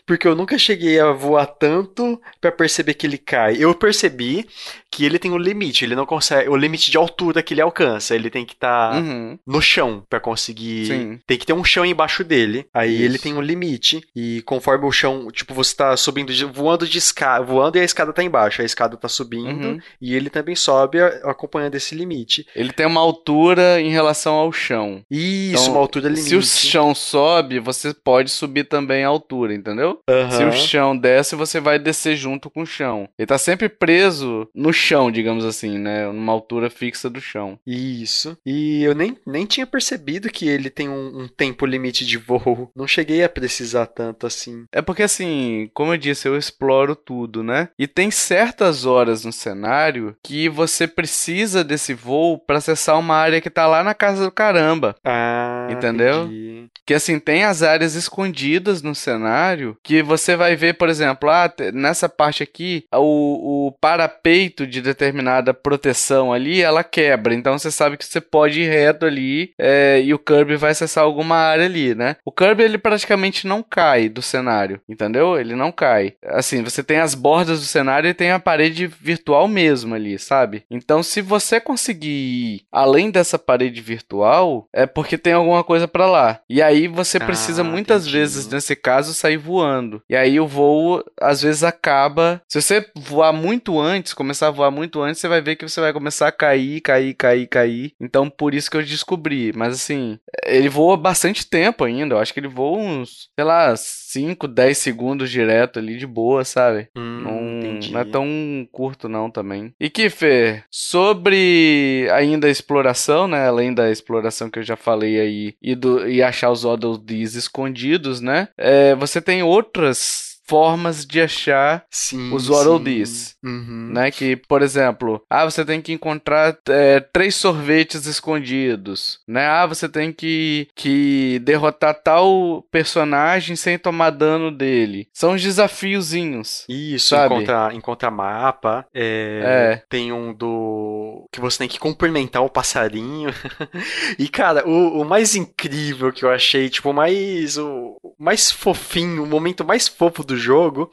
porque 0.07 0.27
eu 0.29 0.35
nunca 0.35 0.59
cheguei 0.59 1.01
a 1.01 1.13
voar 1.13 1.47
tanto 1.47 2.21
pra 2.41 2.53
perceber 2.53 2.95
que 2.95 3.07
ele 3.07 3.17
cai. 3.19 3.57
Eu 3.59 3.75
percebi 3.75 4.47
que 4.91 5.05
ele 5.05 5.19
tem 5.19 5.33
um 5.33 5.39
limite, 5.39 5.85
ele 5.85 5.97
não 5.97 6.07
consegue, 6.07 6.49
o 6.49 6.55
limite 6.55 6.89
de 6.91 6.97
altura 6.97 7.43
que 7.43 7.53
ele 7.55 7.61
alcança, 7.61 8.15
ele 8.15 8.31
tem 8.31 8.45
que 8.45 8.53
estar 8.53 8.95
Uhum. 9.03 9.37
no 9.45 9.61
chão 9.61 10.05
pra 10.09 10.21
conseguir. 10.21 10.87
Sim. 10.87 11.19
Tem 11.27 11.37
que 11.37 11.45
ter 11.47 11.53
um 11.53 11.65
chão 11.65 11.85
embaixo 11.85 12.23
dele. 12.23 12.67
Aí 12.73 12.95
Isso. 12.95 13.03
ele 13.03 13.19
tem 13.19 13.35
um 13.35 13.41
limite. 13.41 14.01
E 14.15 14.41
conforme 14.43 14.85
o 14.87 14.93
chão, 14.93 15.29
tipo, 15.33 15.53
você 15.53 15.75
tá 15.75 15.97
subindo, 15.97 16.33
de- 16.33 16.45
voando 16.45 16.87
de 16.87 16.99
escada, 16.99 17.45
voando 17.45 17.77
e 17.77 17.81
a 17.81 17.85
escada 17.85 18.13
tá 18.13 18.23
embaixo. 18.23 18.63
A 18.63 18.65
escada 18.65 18.97
tá 18.97 19.09
subindo 19.09 19.49
Uhum. 19.67 19.81
e 20.01 20.15
ele 20.15 20.31
também 20.31 20.55
sobe 20.55 21.01
acompanhando 21.25 21.75
esse 21.75 21.95
limite. 21.95 22.47
Ele 22.55 22.73
tem 22.73 22.87
uma 22.87 23.01
altura 23.01 23.81
em 23.81 23.91
relação 23.91 24.35
ao 24.35 24.53
chão. 24.53 25.03
Isso, 25.11 25.63
Então, 25.65 25.73
uma 25.73 25.81
altura 25.81 26.09
limite. 26.09 26.29
Se 26.29 26.37
o 26.37 26.43
chão 26.43 26.95
sobe, 26.95 27.59
você 27.59 27.93
pode 27.93 28.31
subir 28.31 28.65
também 28.65 29.03
a 29.03 29.09
altura, 29.09 29.24
entendeu? 29.51 29.99
Se 30.31 30.43
Aham. 30.43 30.49
o 30.49 30.53
chão 30.53 30.97
desce, 30.97 31.35
você 31.37 31.61
vai 31.61 31.79
descer 31.79 32.17
junto 32.17 32.51
com 32.51 32.63
o 32.63 32.67
chão. 32.67 33.09
Ele 33.19 33.27
tá 33.27 33.39
sempre 33.39 33.69
preso 33.69 34.49
no 34.55 34.73
chão, 34.73 35.11
digamos 35.11 35.45
assim, 35.45 35.79
né? 35.79 36.07
Numa 36.07 36.33
altura 36.33 36.69
fixa 36.71 37.09
do 37.09 37.21
chão. 37.21 37.59
Isso. 37.67 38.37
E 38.45 38.83
eu 38.83 38.95
nem, 38.95 39.17
nem 39.27 39.47
tinha 39.47 39.67
percebido 39.67 40.29
que 40.31 40.49
ele 40.49 40.71
tem 40.71 40.89
um, 40.89 41.23
um 41.23 41.29
tempo 41.29 41.67
limite 41.67 42.05
de 42.05 42.19
voo. 42.19 42.71
Não 42.77 42.87
cheguei 42.87 43.23
a 43.25 43.29
precisar 43.29 43.87
tanto 43.87 44.27
assim. 44.27 44.65
É 44.73 44.83
porque 44.83 45.03
assim, 45.03 45.71
como 45.75 45.93
eu 45.93 45.99
disse, 45.99 46.29
eu 46.29 46.37
exploro 46.37 46.95
tudo, 46.97 47.43
né? 47.43 47.69
E 47.79 47.87
tem 47.87 48.11
certas 48.11 48.85
horas 48.87 49.25
no 49.25 49.33
cenário 49.33 50.17
que 50.23 50.49
você 50.49 50.87
precisa 50.87 51.65
desse 51.65 51.95
voo 51.95 52.39
pra 52.39 52.59
acessar 52.59 52.99
uma 52.99 53.17
área 53.17 53.41
que 53.41 53.51
tá 53.51 53.67
lá 53.67 53.83
na 53.83 53.95
casa 53.95 54.25
do 54.25 54.31
caramba. 54.33 54.95
Ah, 55.05 55.69
Entendeu? 55.71 56.25
entendi. 56.25 56.69
Que 56.87 56.95
assim, 56.95 57.19
tem 57.19 57.45
as 57.45 57.63
áreas 57.63 57.95
escondidas 57.95 58.83
no 58.83 58.95
cenário 58.95 59.77
que 59.83 60.03
você 60.03 60.37
vai 60.37 60.55
ver, 60.55 60.75
por 60.75 60.89
exemplo, 60.89 61.31
ah, 61.31 61.53
nessa 61.73 62.09
parte 62.09 62.43
aqui, 62.43 62.85
o, 62.93 63.69
o 63.69 63.73
parapeito 63.73 64.67
de 64.67 64.81
determinada 64.81 65.55
proteção 65.55 66.33
ali, 66.33 66.61
ela 66.61 66.85
quebra. 66.85 67.35
Então 67.35 67.59
você 67.59 67.71
sabe 67.71 67.97
que 67.97 68.05
você 68.05 68.21
pode 68.21 68.61
ir 68.61 68.69
reto 68.69 69.07
ali 69.07 69.53
é, 69.59 70.03
e 70.05 70.13
o 70.13 70.19
Kirby 70.19 70.57
vai 70.57 70.73
acessar 70.73 71.05
alguma 71.05 71.37
área 71.37 71.65
ali, 71.65 71.95
né? 71.95 72.17
O 72.25 72.33
Kirby, 72.33 72.63
ele 72.63 72.79
praticamente 72.79 73.47
não 73.47 73.63
cai 73.63 74.09
do 74.09 74.21
cenário, 74.21 74.81
entendeu? 74.89 75.39
Ele 75.39 75.55
não 75.55 75.73
cai. 75.73 76.15
Assim, 76.25 76.63
você 76.63 76.83
tem 76.83 76.99
as 76.99 77.15
bordas 77.15 77.61
do 77.61 77.67
cenário 77.67 78.09
e 78.09 78.15
tem 78.15 78.31
a 78.31 78.39
parede 78.39 78.87
virtual 78.87 79.49
mesmo 79.49 79.95
ali, 79.95 80.19
sabe? 80.19 80.65
Então, 80.71 81.03
se 81.03 81.21
você 81.23 81.61
conseguir 81.61 82.09
ir 82.09 82.63
além 82.71 83.11
dessa 83.11 83.39
parede 83.39 83.81
virtual, 83.81 84.69
é 84.73 84.87
porque 84.87 85.17
tem 85.17 85.33
alguma 85.33 85.65
coisa 85.65 85.89
pra 85.89 86.07
lá. 86.07 86.41
E 86.49 86.61
aí 86.61 86.74
você 86.89 87.19
precisa 87.19 87.63
Ah, 87.63 87.65
muitas 87.65 88.03
entendi. 88.03 88.19
vezes, 88.19 88.49
nesse 88.49 88.75
caso, 88.77 89.15
sair 89.15 89.37
voando. 89.37 90.03
E 90.09 90.17
aí 90.17 90.39
o 90.41 90.47
voo 90.47 91.03
às 91.21 91.43
vezes 91.43 91.63
acaba. 91.65 92.41
Se 92.49 92.61
você 92.61 92.87
voar 92.97 93.33
muito 93.33 93.79
antes, 93.81 94.13
começar 94.15 94.49
a 94.49 94.51
voar 94.51 94.71
muito 94.71 95.01
antes, 95.03 95.21
você 95.21 95.29
vai 95.29 95.41
ver 95.41 95.57
que 95.57 95.67
você 95.69 95.81
vai 95.81 95.93
começar 95.93 96.29
a 96.29 96.33
cair, 96.33 96.81
cair, 96.81 97.15
cair, 97.15 97.47
cair. 97.47 97.93
Então 98.01 98.29
por 98.31 98.55
isso 98.55 98.71
que 98.71 98.77
eu 98.77 98.83
descobri. 98.83 99.53
Mas 99.55 99.75
assim, 99.75 100.19
ele 100.47 100.69
voa 100.69 100.97
bastante 100.97 101.47
tempo 101.49 101.85
ainda. 101.85 102.15
Eu 102.15 102.19
acho 102.19 102.33
que 102.33 102.41
ele 102.41 102.49
voa 102.49 102.79
uns, 102.79 103.29
sei 103.39 103.45
lá, 103.45 103.75
5, 103.77 104.47
10 104.49 104.79
segundos 104.79 105.31
direto 105.31 105.79
ali 105.79 105.97
de 105.97 106.07
boa, 106.07 106.45
sabe? 106.45 106.89
Hum, 106.97 107.21
Não, 107.23 107.54
não 107.91 108.01
é 108.01 108.05
tão 108.05 108.69
curto 108.73 109.09
não 109.09 109.31
também. 109.31 109.73
E 109.79 109.89
Kiffer, 109.91 110.65
sobre 110.71 112.09
ainda 112.13 112.47
a 112.47 112.51
exploração, 112.51 113.29
né? 113.29 113.47
Além 113.47 113.73
da 113.73 113.91
exploração 113.91 114.51
que 114.51 114.59
eu 114.59 114.63
já 114.63 114.77
falei 114.77 115.21
aí 115.21 115.55
e, 115.63 115.75
do, 115.75 116.09
e 116.09 116.23
achar 116.23 116.51
os 116.51 116.65
Dees 116.99 117.35
escondidos, 117.35 118.21
né? 118.21 118.49
É, 118.57 118.95
você 118.95 119.21
tem 119.21 119.43
outras 119.43 120.34
formas 120.47 121.05
de 121.07 121.21
achar 121.21 121.85
Sim, 121.91 122.33
os 122.33 122.49
Waddle. 122.49 122.79
Dees. 122.79 123.37
Uhum. 123.43 123.91
né? 123.93 124.11
Que, 124.11 124.37
por 124.37 124.63
exemplo, 124.63 125.23
ah, 125.29 125.45
você 125.45 125.65
tem 125.65 125.81
que 125.81 125.93
encontrar 125.93 126.57
é, 126.69 127.01
três 127.01 127.35
sorvetes 127.35 128.07
escondidos, 128.07 129.21
né? 129.27 129.47
Ah, 129.47 129.67
você 129.67 129.89
tem 129.89 130.13
que, 130.13 130.69
que 130.75 131.41
derrotar 131.43 131.95
tal 131.95 132.65
personagem 132.71 133.57
sem 133.57 133.79
tomar 133.79 134.11
dano 134.11 134.51
dele. 134.51 135.09
São 135.13 135.33
uns 135.33 135.43
desafiozinhos. 135.43 136.65
Isso, 136.69 137.09
Sabe? 137.09 137.35
encontrar, 137.35 137.75
encontrar 137.75 138.11
mapa. 138.11 138.87
é, 138.95 139.43
É. 139.45 139.83
Tem 139.89 140.13
um 140.13 140.33
do. 140.33 141.27
que 141.33 141.41
você 141.41 141.59
tem 141.59 141.69
que 141.69 141.79
cumprimentar 141.79 142.43
o 142.43 142.51
passarinho. 142.51 143.31
e, 144.19 144.29
cara, 144.29 144.67
o, 144.67 145.01
o 145.01 145.05
mais 145.05 145.35
incrível 145.35 146.13
que 146.13 146.25
eu 146.25 146.31
achei, 146.31 146.69
tipo, 146.69 146.93
mais. 146.93 147.57
O 147.57 147.97
mais 148.19 148.51
fofinho, 148.51 149.23
o 149.23 149.27
momento 149.27 149.65
mais 149.65 149.89
fofo 149.89 150.23
do 150.25 150.34
jogo 150.37 150.91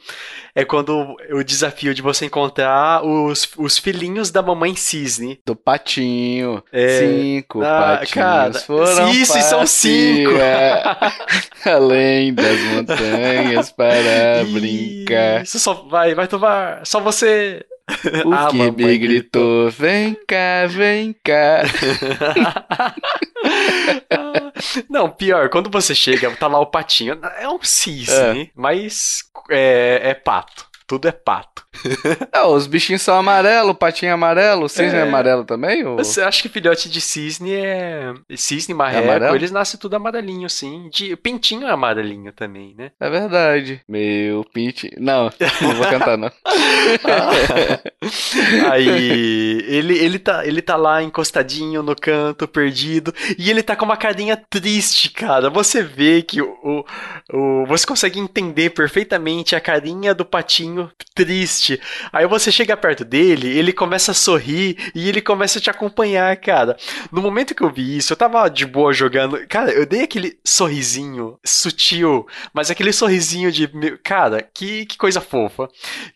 é 0.56 0.64
quando 0.66 1.16
o 1.32 1.44
desafio 1.44 1.94
de 1.94 2.02
você 2.02 2.26
encontrar 2.26 3.04
os, 3.06 3.50
os 3.58 3.78
filhinhos 3.78 4.32
da 4.32 4.42
mamãe 4.42 4.76
cisne. 4.76 5.40
Do 5.46 5.56
patinho. 5.56 6.64
É. 6.72 7.00
Cinco 7.00 7.62
Ah, 7.62 7.98
patinhos 8.00 8.12
cara, 8.12 8.54
foram 8.54 9.10
isso, 9.10 9.38
e 9.38 9.42
são 9.42 9.66
cinco. 9.66 10.32
Além 11.66 12.34
das 12.34 12.60
montanhas 12.74 13.72
para 13.72 14.44
brincar. 14.52 15.44
Isso 15.44 15.60
só 15.60 15.74
vai, 15.74 16.14
vai 16.16 16.28
tomar. 16.28 16.86
Só 16.86 17.00
você. 17.00 17.66
O 18.26 18.34
Ah, 18.34 18.48
que 18.50 18.58
mamãe 18.58 19.00
gritou, 19.00 19.70
vem 19.70 20.16
cá, 20.28 20.66
vem 20.68 21.16
cá. 21.24 21.62
Não, 24.90 25.10
pior, 25.10 25.50
quando 25.50 25.70
você 25.70 25.94
chega, 25.96 26.32
tá 26.36 26.48
lá 26.48 26.60
o 26.60 26.66
patinho. 26.66 27.20
É 27.38 27.48
um 27.50 27.60
cisne, 27.62 28.52
mas 28.56 29.24
é, 29.50 30.00
é 30.04 30.14
pato. 30.14 30.70
Tudo 30.92 31.08
é 31.08 31.12
pato. 31.14 31.64
Ah, 32.34 32.48
os 32.48 32.68
bichinhos 32.68 33.02
são 33.02 33.18
amarelo, 33.18 33.70
o 33.70 33.76
patinho 33.76 34.10
é 34.10 34.14
amarelo, 34.14 34.66
o 34.66 34.70
cisne 34.70 34.98
é, 34.98 35.00
É. 35.00 35.04
amarelo 35.04 35.46
também? 35.46 35.86
Ou... 35.86 35.96
Você 35.98 36.22
acha 36.22 36.42
que 36.42 36.50
filhote 36.50 36.90
de 36.90 37.00
cisne 37.00 37.54
é. 37.54 38.14
Cisne, 38.36 38.74
marreco, 38.74 39.06
amarelo? 39.06 39.36
eles 39.38 39.52
nascem 39.52 39.80
tudo 39.80 39.96
amarelinho, 39.96 40.50
sim. 40.50 40.90
De... 40.92 41.16
Pintinho 41.16 41.66
é 41.66 41.72
amarelinho 41.72 42.34
também, 42.34 42.76
né? 42.78 42.92
É 43.00 43.10
verdade. 43.10 43.80
Meu 43.88 44.44
pinche. 44.54 44.92
Não, 45.00 45.32
não 45.62 45.76
vou 45.76 45.86
cantar, 45.88 46.18
não. 46.18 46.30
Aí 48.72 49.64
ele, 49.68 49.98
ele, 49.98 50.20
tá, 50.20 50.46
ele 50.46 50.62
tá 50.62 50.76
lá 50.76 51.02
encostadinho 51.04 51.84
no 51.84 51.96
canto, 51.96 52.48
perdido, 52.48 53.14
e 53.38 53.50
ele 53.50 53.64
tá 53.64 53.76
com 53.76 53.86
uma 53.86 53.98
carinha 53.98 54.38
triste, 54.50 55.10
cara. 55.12 55.50
Você 55.50 55.84
vê 55.84 56.22
que 56.22 56.42
o, 56.42 56.50
o, 56.64 56.86
o- 57.34 57.66
você 57.66 57.86
consegue 57.86 58.20
entender 58.20 58.72
perfeitamente 58.72 59.56
a 59.56 59.60
carinha 59.62 60.14
do 60.14 60.26
patinho 60.26 60.81
triste. 61.16 61.80
Aí 62.12 62.26
você 62.28 62.52
chega 62.52 62.76
perto 62.78 63.04
dele, 63.04 63.48
ele 63.58 63.74
começa 63.74 64.12
a 64.12 64.16
sorrir 64.16 64.78
e 64.96 65.08
ele 65.10 65.22
começa 65.22 65.60
a 65.60 65.62
te 65.62 65.70
acompanhar, 65.70 66.36
cara. 66.38 66.78
No 67.12 67.22
momento 67.22 67.54
que 67.56 67.64
eu 67.64 67.72
vi 67.72 67.98
isso, 67.98 68.14
eu 68.14 68.18
tava 68.18 68.48
de 68.50 68.66
boa 68.66 68.94
jogando. 68.94 69.46
Cara, 69.48 69.72
eu 69.72 69.86
dei 69.86 70.02
aquele 70.04 70.38
sorrisinho 70.46 71.38
sutil, 71.46 72.26
mas 72.54 72.70
aquele 72.72 72.94
sorrisinho 72.94 73.52
de. 73.52 73.68
Cara, 74.04 74.42
que, 74.42 74.86
que 74.86 74.98
coisa 74.98 75.20
fofa. 75.22 75.68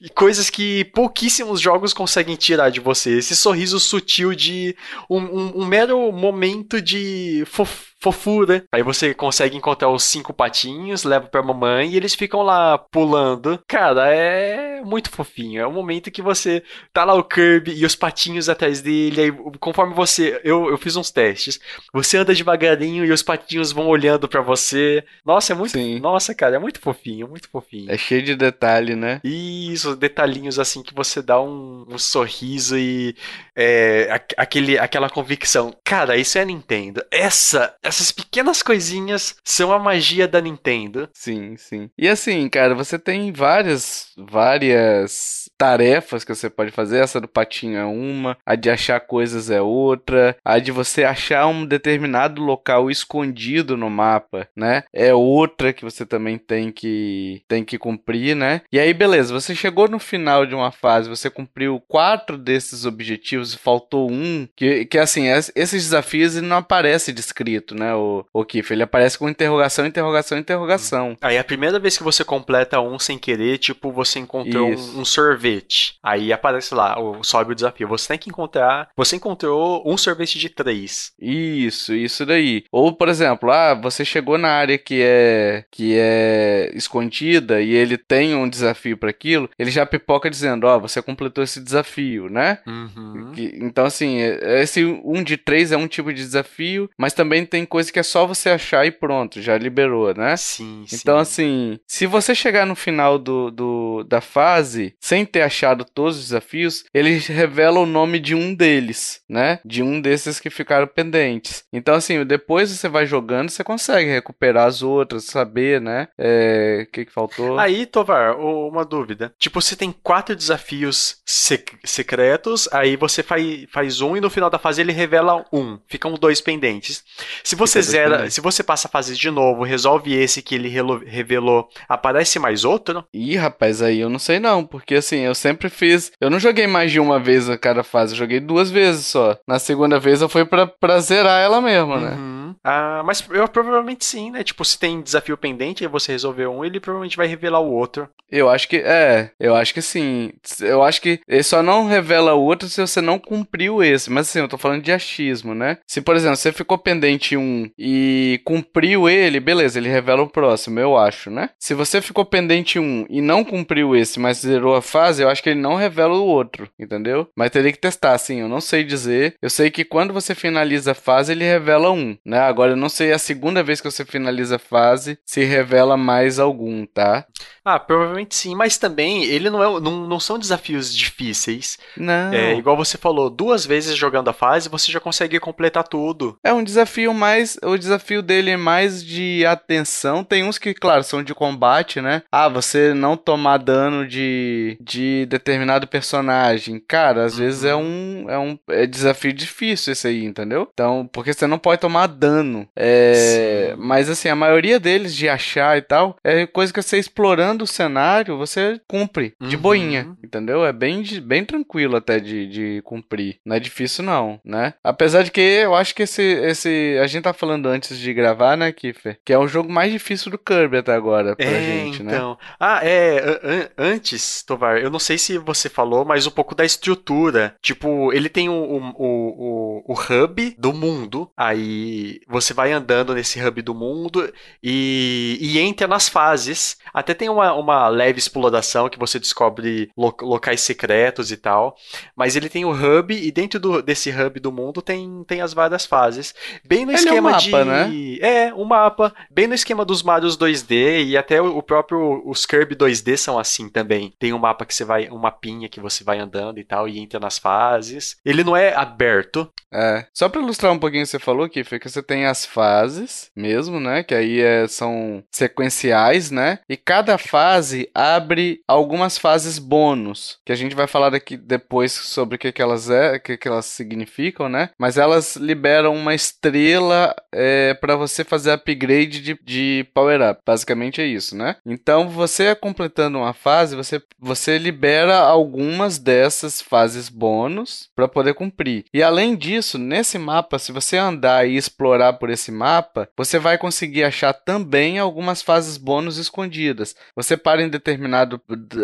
E 0.01 0.10
coisas 0.10 0.49
que 0.49 0.86
pouquíssimos 0.86 1.60
jogos 1.60 1.93
conseguem 1.93 2.36
tirar 2.36 2.69
de 2.69 2.80
você. 2.80 3.17
Esse 3.17 3.36
sorriso 3.36 3.80
sutil 3.80 4.34
de 4.36 4.75
um, 5.10 5.17
um- 5.19 5.62
um 5.62 5.65
mero 5.65 6.12
momento 6.12 6.82
de 6.82 7.43
fof- 7.47 7.95
fofura. 8.06 8.63
Aí 8.72 8.84
você 8.84 9.13
consegue 9.13 9.58
encontrar 9.58 9.89
os 9.89 10.04
cinco 10.04 10.32
patinhos, 10.32 11.04
leva 11.04 11.26
pra 11.28 11.41
mamãe 11.41 11.89
e 11.89 11.98
eles 11.98 12.13
ficam 12.13 12.44
lá 12.44 12.78
pulando. 12.78 13.60
Cara, 13.68 14.13
é 14.13 14.82
muito 14.84 15.10
fofinho. 15.10 15.62
É 15.62 15.66
o 15.66 15.72
momento 15.72 16.12
que 16.12 16.22
você 16.22 16.64
tá 16.93 17.03
lá 17.03 17.16
o 17.16 17.24
Kirby 17.24 17.74
e 17.74 17.86
os 17.86 17.95
patinhos 17.95 18.47
atrás 18.47 18.82
dele. 18.82 19.22
Aí, 19.22 19.32
conforme 19.60 19.95
você. 19.95 20.39
Eu, 20.43 20.70
eu 20.70 20.78
fiz 20.78 20.95
uns 20.95 21.10
testes. 21.10 21.60
Você 21.91 22.18
anda 22.18 22.34
devagarinho 22.34 23.03
e 23.06 23.12
os 23.12 23.24
patinhos 23.24 23.72
vão 23.72 23.88
olhando 23.88 24.28
para 24.28 24.41
você. 24.41 25.03
Nossa, 25.26 25.53
é 25.53 25.56
muito. 25.56 25.72
Sim. 25.72 25.99
Nossa, 25.99 26.36
cara, 26.36 26.58
é 26.58 26.60
muito 26.60 26.80
fofinho, 26.80 27.28
muito 27.28 27.49
fofinho. 27.49 27.91
É 27.91 27.97
cheio 27.97 28.22
de 28.22 28.36
detalhe, 28.36 28.95
né? 28.95 29.20
Isso, 29.24 29.95
detalhinhos 29.95 30.60
assim 30.60 30.84
que 30.84 30.93
você 30.93 31.22
dá 31.22 31.41
um, 31.41 31.86
um 31.89 31.97
sorriso 31.97 32.78
e 32.78 33.16
é, 33.56 34.22
aquele, 34.38 34.78
aquela 34.78 35.10
convicção. 35.10 35.74
Cara, 35.84 36.18
isso 36.18 36.38
é 36.38 36.45
Nintendo. 36.45 37.03
Essa, 37.10 37.74
essas 37.96 38.12
pequenas 38.12 38.62
coisinhas 38.62 39.36
são 39.43 39.72
a 39.72 39.80
magia 39.80 40.28
da 40.28 40.41
Nintendo. 40.41 41.10
Sim, 41.14 41.56
sim. 41.58 41.89
E 41.98 42.08
assim, 42.08 42.48
cara, 42.50 42.76
você 42.76 43.00
tem 43.00 43.32
várias, 43.32 44.10
várias 44.18 45.50
tarefas 45.58 46.24
que 46.24 46.36
você 46.36 46.50
pode 46.50 46.72
fazer. 46.72 47.00
Essa 47.00 47.22
do 47.22 47.28
patinho 47.28 47.78
é 47.78 47.86
uma, 47.86 48.38
a 48.46 48.56
de 48.56 48.70
achar 48.70 49.00
coisas 49.00 49.50
é 49.50 49.62
outra, 49.62 50.36
a 50.43 50.60
de 50.60 50.72
você 50.72 51.04
achar 51.04 51.48
um 51.48 51.66
determinado 51.66 52.41
local 52.41 52.91
escondido 52.91 53.78
no 53.78 53.89
mapa, 53.89 54.48
né? 54.56 54.84
É 54.93 55.14
outra 55.14 55.72
que 55.72 55.84
você 55.84 56.06
também 56.06 56.38
tem 56.38 56.72
que 56.72 57.43
tem 57.48 57.64
que 57.64 57.78
cumprir, 57.78 58.36
né? 58.36 58.62
E 58.72 58.80
aí, 58.80 58.93
beleza, 58.93 59.34
você 59.34 59.56
chegou 59.56 59.88
no 59.88 60.00
final 60.00 60.46
de 60.46 60.54
uma 60.54 60.72
fase, 60.72 61.10
você 61.10 61.30
cumpriu 61.30 61.82
quatro 61.88 62.38
desses 62.38 62.86
objetivos 62.86 63.54
e 63.54 63.58
faltou 63.58 64.12
um, 64.12 64.48
que, 64.56 64.86
que 64.86 64.98
assim, 64.98 65.28
esses 65.56 65.84
desafios 65.84 66.36
não 66.36 66.58
aparece 66.58 67.14
descrito, 67.14 67.76
né, 67.76 67.85
o, 67.94 68.26
o 68.34 68.46
Kiff, 68.46 68.72
ele 68.74 68.84
aparece 68.84 69.18
com 69.18 69.30
interrogação, 69.30 69.86
interrogação, 69.86 70.38
interrogação. 70.38 71.18
Aí 71.22 71.38
a 71.38 71.44
primeira 71.44 71.80
vez 71.80 71.98
que 71.98 72.04
você 72.04 72.24
completa 72.24 72.80
um 72.80 72.98
sem 72.98 73.18
querer, 73.18 73.58
tipo, 73.58 73.92
você 73.92 74.20
encontrou 74.20 74.70
um, 74.70 75.00
um, 75.00 75.06
sorvete, 75.06 75.98
aí 76.02 76.32
aparece 76.32 76.74
lá, 76.74 76.96
sobe 77.22 77.52
o 77.52 77.56
desafio, 77.56 77.88
você 77.88 78.10
tem 78.10 78.18
que 78.18 78.30
encontrar, 78.30 78.90
você 78.96 79.16
encontrou 79.16 79.84
um 79.86 79.98
sorvete 79.98 80.40
de 80.40 80.50
três. 80.50 81.14
Isso, 81.20 81.94
isso 81.94 82.26
daí. 82.26 82.64
Ou, 82.72 82.94
por 82.94 83.10
exemplo, 83.10 83.52
ah, 83.52 83.74
você 83.74 84.04
chegou 84.04 84.38
na 84.38 84.50
área 84.50 84.78
que 84.78 85.02
é, 85.02 85.66
que 85.72 85.96
é 85.98 86.72
escondida 86.74 87.62
e 87.62 87.74
ele 87.74 87.98
tem 87.98 88.36
um 88.36 88.50
desafio 88.50 88.98
para 88.98 89.10
aquilo, 89.10 89.50
ele 89.58 89.72
já 89.72 89.86
pipoca 89.86 90.30
dizendo, 90.30 90.66
ó, 90.66 90.78
oh, 90.78 90.82
você 90.82 91.02
completou 91.02 91.44
esse 91.44 91.60
desafio, 91.60 92.30
né? 92.30 92.60
Uhum. 92.66 93.32
Então, 93.36 93.86
assim, 93.86 94.20
é, 94.20 94.62
esse 94.62 94.84
um 94.84 95.24
de 95.24 95.38
três 95.38 95.72
é 95.72 95.78
um 95.78 95.88
tipo 95.88 96.14
de 96.14 96.22
desafio, 96.22 96.90
mas 96.98 97.14
também 97.14 97.46
tem 97.46 97.64
coisa 97.66 97.91
que 97.91 97.99
é 97.99 98.03
só 98.03 98.26
você 98.26 98.49
achar 98.49 98.86
e 98.86 98.91
pronto, 98.91 99.41
já 99.41 99.57
liberou, 99.57 100.13
né? 100.13 100.36
Sim, 100.38 100.86
Então, 100.91 101.18
assim, 101.18 101.80
se 101.88 102.05
você 102.05 102.34
chegar 102.36 102.66
no 102.66 102.76
final 102.76 103.18
do, 103.18 103.51
do, 103.51 104.03
da 104.03 104.22
fase 104.22 104.95
sem 104.99 105.26
ter 105.26 105.41
achado 105.41 105.86
todos 105.86 106.18
os 106.18 106.24
desafios, 106.26 106.84
ele 106.93 107.18
revela 107.18 107.80
o 107.80 107.86
nome 107.86 108.20
de 108.20 108.36
um 108.36 108.53
deles, 108.53 109.22
né? 109.30 109.59
De 109.66 109.82
um 109.82 109.99
desses 109.99 110.39
que 110.39 110.49
ficaram 110.49 110.88
pendentes. 110.88 111.63
Então, 111.72 111.95
assim, 111.95 112.24
depois 112.26 112.70
você 112.70 112.88
vai 112.88 113.05
jogando, 113.05 113.49
você 113.49 113.63
consegue 113.63 114.09
recuperar 114.09 114.68
as 114.68 114.82
outras, 114.82 115.26
saber, 115.26 115.82
né? 115.82 116.07
É, 116.18 116.86
o 116.88 116.91
que, 116.91 117.05
que 117.05 117.11
faltou. 117.11 117.57
Aí, 117.59 117.86
Tovar, 117.86 118.38
uma 118.39 118.86
dúvida. 118.86 119.34
Tipo, 119.38 119.61
você 119.61 119.76
tem 119.76 119.91
quatro 119.91 120.36
desafios 120.36 121.18
sec 121.26 121.74
secretos, 121.84 122.68
aí 122.72 122.95
você 122.95 123.24
faz, 123.24 123.66
faz 123.72 124.01
um 124.01 124.16
e 124.16 124.22
no 124.22 124.30
final 124.30 124.49
da 124.49 124.59
fase 124.59 124.82
ele 124.82 124.91
revela 124.91 125.45
um. 125.51 125.80
Ficam 125.88 126.13
dois 126.13 126.41
pendentes. 126.41 127.03
Se 127.43 127.55
você 127.56 127.82
Fica 127.82 127.91
zera, 127.91 128.30
se 128.30 128.41
você 128.41 128.64
passa 128.64 128.88
a 128.88 128.91
fase 128.91 129.16
de 129.16 129.32
novo, 129.32 129.64
resolve 129.64 130.14
esse 130.14 130.41
que 130.41 130.56
ele 130.56 130.70
revelou, 131.06 131.68
aparece 131.88 132.39
mais 132.39 132.64
outro? 132.64 133.03
Ih, 133.14 133.36
rapaz, 133.36 133.82
aí 133.82 133.99
eu 133.99 134.10
não 134.10 134.20
sei 134.20 134.39
não, 134.39 134.66
porque 134.66 134.95
assim, 134.95 135.20
eu 135.20 135.36
sempre 135.36 135.70
fiz. 135.70 136.12
Eu 136.20 136.30
não 136.30 136.39
joguei 136.39 136.68
mais 136.68 136.91
de 136.91 136.99
uma 136.99 137.20
vez 137.20 137.49
a 137.49 137.58
cada 137.58 137.84
fase, 137.84 138.14
eu 138.14 138.18
joguei 138.18 138.39
duas 138.39 138.70
vezes 138.70 139.06
só. 139.08 139.38
Na 139.47 139.60
segunda 139.60 139.99
vez 139.99 140.22
eu 140.22 140.30
fui 140.30 140.45
pra, 140.45 140.68
pra 140.68 140.99
zerar 140.99 141.41
ela 141.41 141.62
mesmo, 141.62 141.97
né? 141.97 142.12
Uhum. 142.12 142.35
Ah, 142.68 143.03
mas 143.05 143.24
eu 143.30 143.47
provavelmente 143.47 144.03
sim, 144.03 144.32
né? 144.32 144.43
Tipo, 144.43 144.66
se 144.66 144.80
tem 144.80 144.99
desafio 144.99 145.38
pendente 145.38 145.84
e 145.84 145.88
você 145.88 146.13
resolver 146.13 146.47
um, 146.47 146.66
ele 146.66 146.80
provavelmente 146.80 147.16
vai 147.16 147.28
revelar 147.28 147.59
o 147.59 147.72
outro. 147.72 148.09
Eu 148.32 148.49
acho 148.49 148.68
que 148.68 148.78
é, 148.78 149.30
eu 149.39 149.55
acho 149.55 149.72
que 149.72 149.84
sim. 149.84 150.32
Eu 150.59 150.82
acho 150.82 150.99
que 150.99 151.20
ele 151.28 151.43
só 151.43 151.61
não 151.61 151.86
revela 151.86 152.34
o 152.34 152.41
outro 152.41 152.68
se 152.68 152.82
você 152.82 152.99
não 152.99 153.20
cumpriu 153.20 153.84
esse. 153.84 154.09
Mas 154.09 154.28
assim, 154.28 154.39
eu 154.39 154.47
tô 154.47 154.57
falando 154.57 154.82
de 154.82 154.91
achismo, 154.91 155.53
né? 155.53 155.78
Se, 155.86 156.01
por 156.01 156.16
exemplo, 156.16 156.36
você 156.36 156.51
ficou 156.51 156.76
pendente 156.76 157.38
um 157.38 157.70
e 157.78 158.41
cumpriu 158.43 159.07
ele, 159.07 159.39
beleza, 159.39 159.78
ele 159.78 159.88
revela 159.88 160.24
o 160.24 160.30
próximo, 160.30 160.80
eu 160.80 160.97
acho, 160.97 161.30
né? 161.30 161.51
Se 161.59 161.76
você 161.76 162.01
ficou 162.01 162.26
pendente 162.26 162.80
um 162.80 163.05
e 163.11 163.22
não 163.22 163.43
cumpriu 163.43 163.95
esse, 163.95 164.20
mas 164.20 164.39
zerou 164.39 164.76
a 164.76 164.82
fase, 164.82 165.22
eu 165.22 165.30
acho 165.30 165.43
que 165.43 165.49
ele 165.49 165.61
não 165.61 165.76
revela 165.76 166.16
o 166.16 166.26
outro, 166.26 166.68
entendeu? 166.80 167.28
Mas 167.38 167.51
teria 167.51 167.72
que 167.72 167.78
testar, 167.78 168.13
assim, 168.13 168.41
eu 168.41 168.49
não 168.49 168.59
sei 168.59 168.84
dizer. 168.84 169.36
Eu 169.39 169.51
sei 169.51 169.70
que 169.70 169.86
quando 169.86 170.13
você 170.13 170.34
finaliza 170.34 170.93
a 170.93 170.95
fase, 170.95 171.32
ele 171.32 171.43
revela 171.43 171.91
um, 171.91 172.18
né? 172.26 172.39
Agora 172.56 172.72
eu 172.72 172.78
não 172.78 172.88
sei 172.88 173.12
a 173.12 173.20
segunda 173.20 173.62
vez 173.62 173.82
que 173.82 173.91
você 173.91 174.06
finaliza 174.06 174.56
a 174.56 174.60
fase 174.60 175.20
se 175.26 175.43
revela 175.43 175.97
mais 175.97 176.39
algum, 176.39 176.86
tá? 176.86 177.26
Ah, 177.66 177.78
provavelmente 177.78 178.34
sim, 178.34 178.56
mas 178.56 178.78
também 178.78 179.26
ele 179.26 179.49
não 179.49 179.62
é, 179.62 179.82
não, 179.82 180.08
não 180.08 180.20
são 180.22 180.39
desafios 180.39 180.95
difíceis. 180.95 181.78
Não. 181.97 182.32
É 182.32 182.53
igual 182.53 182.78
você 182.78 182.97
falou, 182.97 183.30
duas 183.30 183.66
vezes 183.66 183.97
jogando 183.97 184.30
a 184.30 184.34
fase 184.34 184.70
você 184.70 184.89
já 184.89 185.01
consegue 185.01 185.38
completar 185.38 185.86
tudo. 185.86 186.38
É 186.41 186.53
um 186.53 186.64
desafio 186.64 187.14
mais, 187.14 187.58
o 187.62 187.76
desafio 187.78 188.22
dele 188.22 188.51
é 188.51 188.58
mais 188.58 189.03
de 189.03 189.45
atenção. 189.45 190.24
Tem 190.24 190.45
uns 190.45 190.58
que, 190.58 190.74
claro, 190.74 191.03
são 191.03 191.22
de 191.22 191.34
combate, 191.34 191.99
né? 191.99 192.24
Ah, 192.32 192.47
você 192.47 192.93
não 192.93 193.18
tomar 193.18 193.58
dano 193.58 194.08
de, 194.08 194.78
de 194.80 195.26
determinado 195.26 195.88
personagem. 195.88 196.82
Cara, 196.88 197.26
às 197.26 197.34
uhum. 197.34 197.39
vezes 197.39 197.64
é 197.66 197.76
um 197.76 198.30
é 198.30 198.38
um 198.38 198.58
é 198.70 198.86
desafio 198.86 199.34
difícil 199.34 199.91
esse 199.91 200.08
aí, 200.08 200.24
entendeu? 200.24 200.70
Então, 200.72 201.10
porque 201.12 201.34
você 201.34 201.47
não 201.47 201.58
pode 201.58 201.82
tomar 201.82 202.08
dano. 202.08 202.45
É, 202.76 203.76
mas 203.78 204.10
assim, 204.10 204.30
a 204.30 204.36
maioria 204.36 204.80
deles 204.80 205.16
de 205.16 205.28
achar 205.28 205.78
e 205.78 205.82
tal 205.82 206.18
é 206.24 206.46
coisa 206.46 206.74
que 206.74 206.82
você 206.82 206.98
explorando 206.98 207.64
o 207.64 207.68
cenário, 207.68 208.38
você 208.38 208.80
cumpre 208.88 209.34
de 209.41 209.56
uhum. 209.56 209.62
boinha, 209.62 210.16
entendeu? 210.24 210.66
É 210.66 210.74
bem, 210.74 211.04
bem 211.22 211.43
tranquilo 211.43 211.96
até 211.96 212.20
de, 212.20 212.48
de 212.48 212.82
cumprir. 212.84 213.38
Não 213.46 213.56
é 213.56 213.60
difícil, 213.60 214.04
não, 214.04 214.39
né? 214.43 214.74
Apesar 214.84 215.24
de 215.24 215.32
que 215.32 215.41
eu 215.41 215.76
acho 215.76 215.96
que 215.96 216.04
esse, 216.04 216.22
esse. 216.22 216.98
A 217.02 217.08
gente 217.08 217.24
tá 217.24 217.34
falando 217.34 217.68
antes 217.68 217.98
de 217.98 218.14
gravar, 218.14 218.56
né, 218.56 218.72
Kiffer? 218.72 219.20
Que 219.24 219.34
é 219.34 219.38
o 219.38 219.48
jogo 219.48 219.72
mais 219.72 219.91
difícil 219.91 220.32
do 220.32 220.38
Kirby 220.38 220.78
até 220.78 220.93
agora 220.93 221.36
pra 221.36 221.46
é, 221.46 221.62
gente, 221.62 222.04
né? 222.04 222.16
então. 222.16 222.32
né? 222.32 222.38
Ah, 222.60 222.80
é. 222.84 223.70
Antes, 223.78 224.43
Tovar, 224.43 224.78
eu 224.78 224.89
não 224.89 225.00
sei 225.00 225.18
se 225.18 225.38
você 225.38 225.70
falou, 225.70 226.06
mas 226.06 226.28
um 226.28 226.32
pouco 226.32 226.56
da 226.56 226.66
estrutura. 226.66 227.56
Tipo, 227.62 228.14
ele 228.14 228.30
tem 228.30 228.50
o, 228.50 228.54
o, 228.54 228.93
o, 228.98 229.93
o 229.93 229.93
hub 229.93 230.56
do 230.58 230.74
mundo. 230.74 231.30
Aí 231.36 232.22
você 232.36 232.54
vai 232.54 232.74
andando 232.74 233.14
nesse 233.14 233.42
hub 233.42 233.62
do 233.62 233.74
mundo 233.74 234.30
e, 234.62 235.38
e 235.40 235.58
entra 235.58 235.88
nas 235.88 236.10
fases. 236.10 236.78
Até 236.94 237.14
tem 237.14 237.30
uma 237.30 237.54
uma, 237.54 237.88
leve 237.88 238.20
exploração 238.20 238.90
que 238.90 239.00
você 239.00 239.18
descobre 239.18 239.90
lo, 239.96 240.14
locais 240.22 240.60
secretos 240.62 241.32
e 241.32 241.38
tal. 241.38 241.78
Mas 242.16 242.36
ele 242.36 242.50
tem 242.50 242.66
o 242.66 242.72
hub, 242.72 243.14
e 243.14 243.32
dentro 243.32 243.58
do, 243.58 243.82
desse 243.82 244.10
hub 244.10 244.40
do 244.40 244.52
mundo 244.52 244.82
tem, 244.82 245.24
tem 245.26 245.42
as 245.42 245.54
várias 245.54 245.86
fases. 245.86 246.36
Bem 246.66 246.86
no 246.86 246.92
ele 246.92 247.00
esquema 247.00 247.16
é 247.16 247.22
um 247.22 247.24
mapa, 247.24 247.40
de. 247.40 247.52
Né? 247.52 248.18
É, 248.20 248.54
um 248.54 248.66
mapa. 248.66 249.16
Bem 249.32 249.48
no 249.48 249.54
esquema 249.54 249.86
dos 249.86 250.04
Marios 250.04 250.38
2D 250.38 251.06
e 251.06 251.18
até 251.18 251.42
o, 251.42 251.58
o 251.58 251.64
próprio. 251.64 252.22
Os 252.26 252.46
Kirby 252.46 252.76
2D 252.76 253.16
são 253.16 253.40
assim 253.40 253.70
também. 253.70 254.14
Tem 254.20 254.34
um 254.34 254.40
mapa 254.40 254.66
que 254.66 254.76
você 254.76 254.84
vai. 254.84 255.10
Um 255.10 255.18
mapinha 255.18 255.70
que 255.70 255.80
você 255.80 256.04
vai 256.04 256.20
andando 256.20 256.60
e 256.60 256.66
tal, 256.66 256.88
e 256.88 257.00
entra 257.00 257.20
nas 257.20 257.38
fases. 257.38 258.18
Ele 258.26 258.44
não 258.44 258.58
é 258.58 258.76
aberto. 258.76 259.50
É. 259.74 260.06
Só 260.14 260.28
pra 260.28 260.42
ilustrar 260.42 260.72
um 260.72 260.80
pouquinho 260.80 261.04
o 261.04 261.06
que 261.06 261.12
você 261.12 261.20
falou, 261.20 261.50
que 261.50 261.64
que 261.64 261.90
você 261.90 262.02
as 262.26 262.45
fases 262.45 263.30
mesmo, 263.36 263.80
né? 263.80 264.03
Que 264.03 264.15
aí 264.15 264.41
é, 264.41 264.67
são 264.67 265.23
sequenciais, 265.32 266.32
né? 266.32 266.59
E 266.69 266.78
cada 266.78 267.17
fase 267.17 267.89
abre 267.93 268.61
algumas 268.67 269.17
fases 269.17 269.59
bônus, 269.59 270.39
que 270.45 270.51
a 270.51 270.55
gente 270.55 270.76
vai 270.76 270.88
falar 270.88 271.09
daqui 271.09 271.38
depois 271.38 271.91
sobre 271.91 272.36
o 272.36 272.39
que, 272.39 272.51
que 272.51 272.61
elas 272.61 272.89
é, 272.89 273.15
o 273.15 273.19
que, 273.19 273.38
que 273.38 273.47
elas 273.47 273.65
significam, 273.65 274.49
né? 274.49 274.69
Mas 274.78 274.97
elas 274.97 275.36
liberam 275.36 275.95
uma 275.95 276.13
estrela 276.13 277.15
é, 277.34 277.73
para 277.73 277.95
você 277.95 278.23
fazer 278.23 278.51
upgrade 278.51 279.21
de, 279.21 279.38
de 279.43 279.86
power 279.93 280.21
up. 280.21 280.41
Basicamente 280.45 281.01
é 281.01 281.05
isso, 281.05 281.36
né? 281.36 281.55
Então 281.65 282.09
você 282.09 282.55
completando 282.55 283.17
uma 283.17 283.34
fase, 283.34 283.76
você, 283.76 284.01
você 284.19 284.57
libera 284.57 285.17
algumas 285.17 285.97
dessas 285.97 286.61
fases 286.61 287.09
bônus 287.09 287.89
para 287.95 288.07
poder 288.07 288.34
cumprir. 288.34 288.86
E 288.93 289.03
além 289.03 289.36
disso, 289.36 289.78
nesse 289.78 290.17
mapa, 290.17 290.59
se 290.59 290.71
você 290.71 290.97
andar 290.97 291.47
e 291.47 291.55
explorar 291.55 292.05
procurar 292.06 292.14
por 292.14 292.30
esse 292.30 292.51
mapa, 292.51 293.10
você 293.18 293.39
vai 293.39 293.58
conseguir 293.58 294.03
achar 294.03 294.34
também 294.34 294.99
algumas 294.99 295.41
fases 295.41 295.78
bônus 295.78 296.18
escondidas. 296.18 296.95
Você 297.16 297.38
para 297.38 297.62
em 297.62 297.70
determinado, 297.70 298.41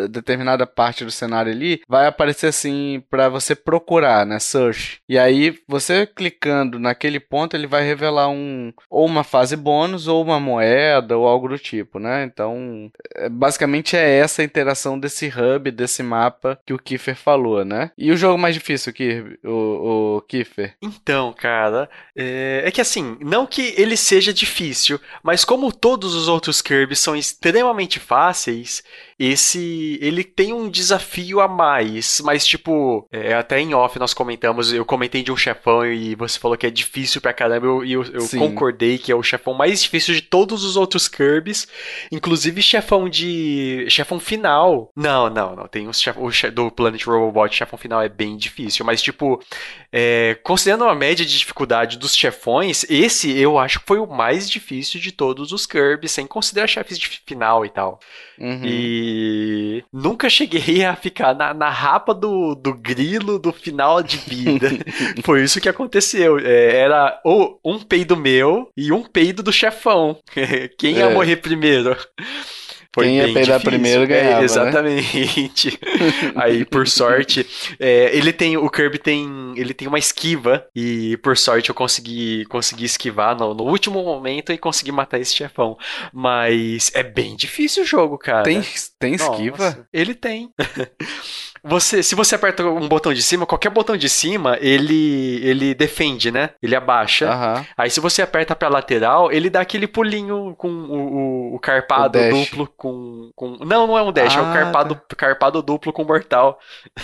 determinada 0.09 0.65
parte 0.65 1.05
do 1.05 1.11
cenário 1.11 1.51
ali, 1.51 1.81
vai 1.87 2.07
aparecer 2.07 2.47
assim 2.47 3.03
para 3.09 3.29
você 3.29 3.55
procurar, 3.55 4.25
né? 4.25 4.39
Search. 4.39 5.01
E 5.07 5.17
aí, 5.17 5.57
você 5.67 6.05
clicando 6.05 6.79
naquele 6.79 7.19
ponto, 7.19 7.55
ele 7.55 7.67
vai 7.67 7.83
revelar 7.83 8.29
um 8.29 8.73
ou 8.89 9.05
uma 9.05 9.23
fase 9.23 9.55
bônus 9.55 10.07
ou 10.07 10.23
uma 10.23 10.39
moeda 10.39 11.17
ou 11.17 11.27
algo 11.27 11.49
do 11.49 11.57
tipo, 11.57 11.99
né? 11.99 12.23
Então, 12.23 12.91
é, 13.15 13.29
basicamente 13.29 13.95
é 13.95 14.17
essa 14.17 14.41
a 14.41 14.45
interação 14.45 14.99
desse 14.99 15.27
hub, 15.27 15.69
desse 15.71 16.01
mapa 16.03 16.59
que 16.65 16.73
o 16.73 16.79
Kiefer 16.79 17.15
falou, 17.15 17.63
né? 17.65 17.91
E 17.97 18.11
o 18.11 18.17
jogo 18.17 18.37
mais 18.37 18.55
difícil, 18.55 18.93
o, 19.43 20.17
o 20.17 20.21
Kiefer? 20.21 20.75
Então, 20.81 21.33
cara, 21.33 21.89
é, 22.15 22.63
é 22.65 22.71
que 22.71 22.81
assim, 22.81 23.10
não 23.19 23.45
que 23.45 23.73
ele 23.77 23.97
seja 23.97 24.33
difícil, 24.33 24.99
mas 25.21 25.43
como 25.43 25.71
todos 25.71 26.15
os 26.15 26.27
outros 26.27 26.61
Kirby 26.61 26.95
são 26.95 27.15
extremamente 27.15 27.99
fáceis, 27.99 28.83
esse 29.23 29.99
ele 30.01 30.23
tem 30.23 30.51
um 30.51 30.67
desafio 30.67 31.39
a 31.41 31.47
mais, 31.47 32.19
mas 32.25 32.43
tipo, 32.43 33.07
é, 33.11 33.35
até 33.35 33.59
em 33.59 33.71
off 33.75 33.99
nós 33.99 34.15
comentamos, 34.15 34.73
eu 34.73 34.83
comentei 34.83 35.21
de 35.21 35.31
um 35.31 35.37
chefão 35.37 35.85
e 35.85 36.15
você 36.15 36.39
falou 36.39 36.57
que 36.57 36.65
é 36.65 36.71
difícil 36.71 37.21
pra 37.21 37.31
caramba, 37.31 37.85
e 37.85 37.91
eu, 37.91 38.03
eu, 38.03 38.05
eu 38.13 38.29
concordei 38.39 38.97
que 38.97 39.11
é 39.11 39.15
o 39.15 39.21
chefão 39.21 39.53
mais 39.53 39.83
difícil 39.83 40.15
de 40.15 40.21
todos 40.21 40.63
os 40.63 40.75
outros 40.75 41.07
Kirby's, 41.07 41.67
inclusive 42.11 42.63
chefão 42.63 43.07
de 43.07 43.85
chefão 43.89 44.19
final. 44.19 44.91
Não, 44.95 45.29
não, 45.29 45.55
não, 45.55 45.67
tem 45.67 45.91
chef, 45.93 46.17
o 46.19 46.31
chef, 46.31 46.51
do 46.51 46.71
Planet 46.71 47.03
Robot, 47.05 47.55
chefão 47.55 47.77
final 47.77 48.01
é 48.01 48.09
bem 48.09 48.35
difícil, 48.35 48.83
mas 48.83 49.03
tipo, 49.03 49.39
é, 49.91 50.35
considerando 50.41 50.85
a 50.85 50.95
média 50.95 51.23
de 51.23 51.37
dificuldade 51.37 51.99
dos 51.99 52.15
chefões, 52.15 52.85
esse 52.89 53.37
eu 53.37 53.59
acho 53.59 53.81
que 53.81 53.85
foi 53.85 53.99
o 53.99 54.07
mais 54.07 54.49
difícil 54.49 54.99
de 54.99 55.11
todos 55.11 55.51
os 55.51 55.67
Kirby, 55.67 56.09
sem 56.09 56.25
considerar 56.25 56.65
chefes 56.65 56.97
de 56.97 57.07
final 57.07 57.63
e 57.63 57.69
tal. 57.69 57.99
Uhum. 58.39 58.61
E 58.63 59.10
nunca 59.91 60.29
cheguei 60.29 60.83
a 60.83 60.95
ficar 60.95 61.33
na, 61.33 61.53
na 61.53 61.69
rapa 61.69 62.13
do, 62.13 62.55
do 62.55 62.73
grilo 62.73 63.39
do 63.39 63.51
final 63.51 64.01
de 64.01 64.17
vida. 64.17 64.69
Foi 65.23 65.43
isso 65.43 65.61
que 65.61 65.69
aconteceu. 65.69 66.39
É, 66.39 66.77
era 66.77 67.19
ou 67.23 67.59
um 67.63 67.79
peido 67.79 68.15
meu 68.15 68.69
e 68.75 68.91
um 68.91 69.03
peido 69.03 69.43
do 69.43 69.51
chefão. 69.51 70.17
Quem 70.77 70.95
ia 70.97 71.05
é. 71.05 71.13
morrer 71.13 71.37
primeiro? 71.37 71.95
Foi 72.93 73.05
Quem 73.05 73.17
ia 73.17 73.33
peidar 73.33 73.61
primeiro 73.61 74.05
ganhava, 74.05 74.35
é, 74.35 74.39
né? 74.39 74.43
Exatamente. 74.43 75.79
Né? 75.81 76.33
Aí, 76.35 76.65
por 76.65 76.87
sorte, 76.87 77.47
é, 77.79 78.15
ele 78.15 78.33
tem 78.33 78.57
o 78.57 78.69
Kirby 78.69 78.99
tem 78.99 79.53
ele 79.55 79.73
tem 79.73 79.87
uma 79.87 79.99
esquiva 79.99 80.65
e 80.75 81.15
por 81.17 81.37
sorte 81.37 81.69
eu 81.69 81.75
consegui 81.75 82.45
consegui 82.45 82.83
esquivar 82.83 83.37
no, 83.37 83.53
no 83.53 83.63
último 83.63 84.03
momento 84.03 84.51
e 84.51 84.57
consegui 84.57 84.91
matar 84.91 85.19
esse 85.19 85.33
chefão. 85.33 85.77
Mas 86.11 86.91
é 86.93 87.01
bem 87.01 87.35
difícil 87.35 87.83
o 87.83 87.85
jogo, 87.85 88.17
cara. 88.17 88.43
Tem 88.43 88.61
tem 88.99 89.15
esquiva? 89.15 89.65
Nossa, 89.65 89.87
ele 89.93 90.13
tem. 90.13 90.51
Você, 91.63 92.01
se 92.01 92.15
você 92.15 92.35
aperta 92.35 92.65
um 92.65 92.87
botão 92.87 93.13
de 93.13 93.21
cima, 93.21 93.45
qualquer 93.45 93.69
botão 93.69 93.95
de 93.95 94.09
cima, 94.09 94.57
ele 94.59 95.39
ele 95.43 95.73
defende, 95.75 96.31
né? 96.31 96.51
Ele 96.61 96.75
abaixa. 96.75 97.29
Uhum. 97.29 97.65
Aí 97.77 97.89
se 97.89 97.99
você 97.99 98.21
aperta 98.21 98.55
pra 98.55 98.67
lateral, 98.67 99.31
ele 99.31 99.49
dá 99.49 99.61
aquele 99.61 99.87
pulinho 99.87 100.55
com 100.57 100.69
o, 100.69 101.51
o, 101.51 101.55
o 101.55 101.59
carpado 101.59 102.17
o 102.17 102.29
duplo 102.29 102.67
com, 102.75 103.31
com. 103.35 103.57
Não, 103.63 103.85
não 103.85 103.97
é 103.97 104.01
um 104.01 104.11
dash, 104.11 104.35
ah, 104.35 104.39
é 104.39 104.41
o 104.41 104.45
ah, 104.45 104.53
carpado, 104.53 104.95
tá. 104.95 105.15
carpado 105.15 105.61
duplo 105.61 105.93
com 105.93 106.03
mortal. 106.03 106.59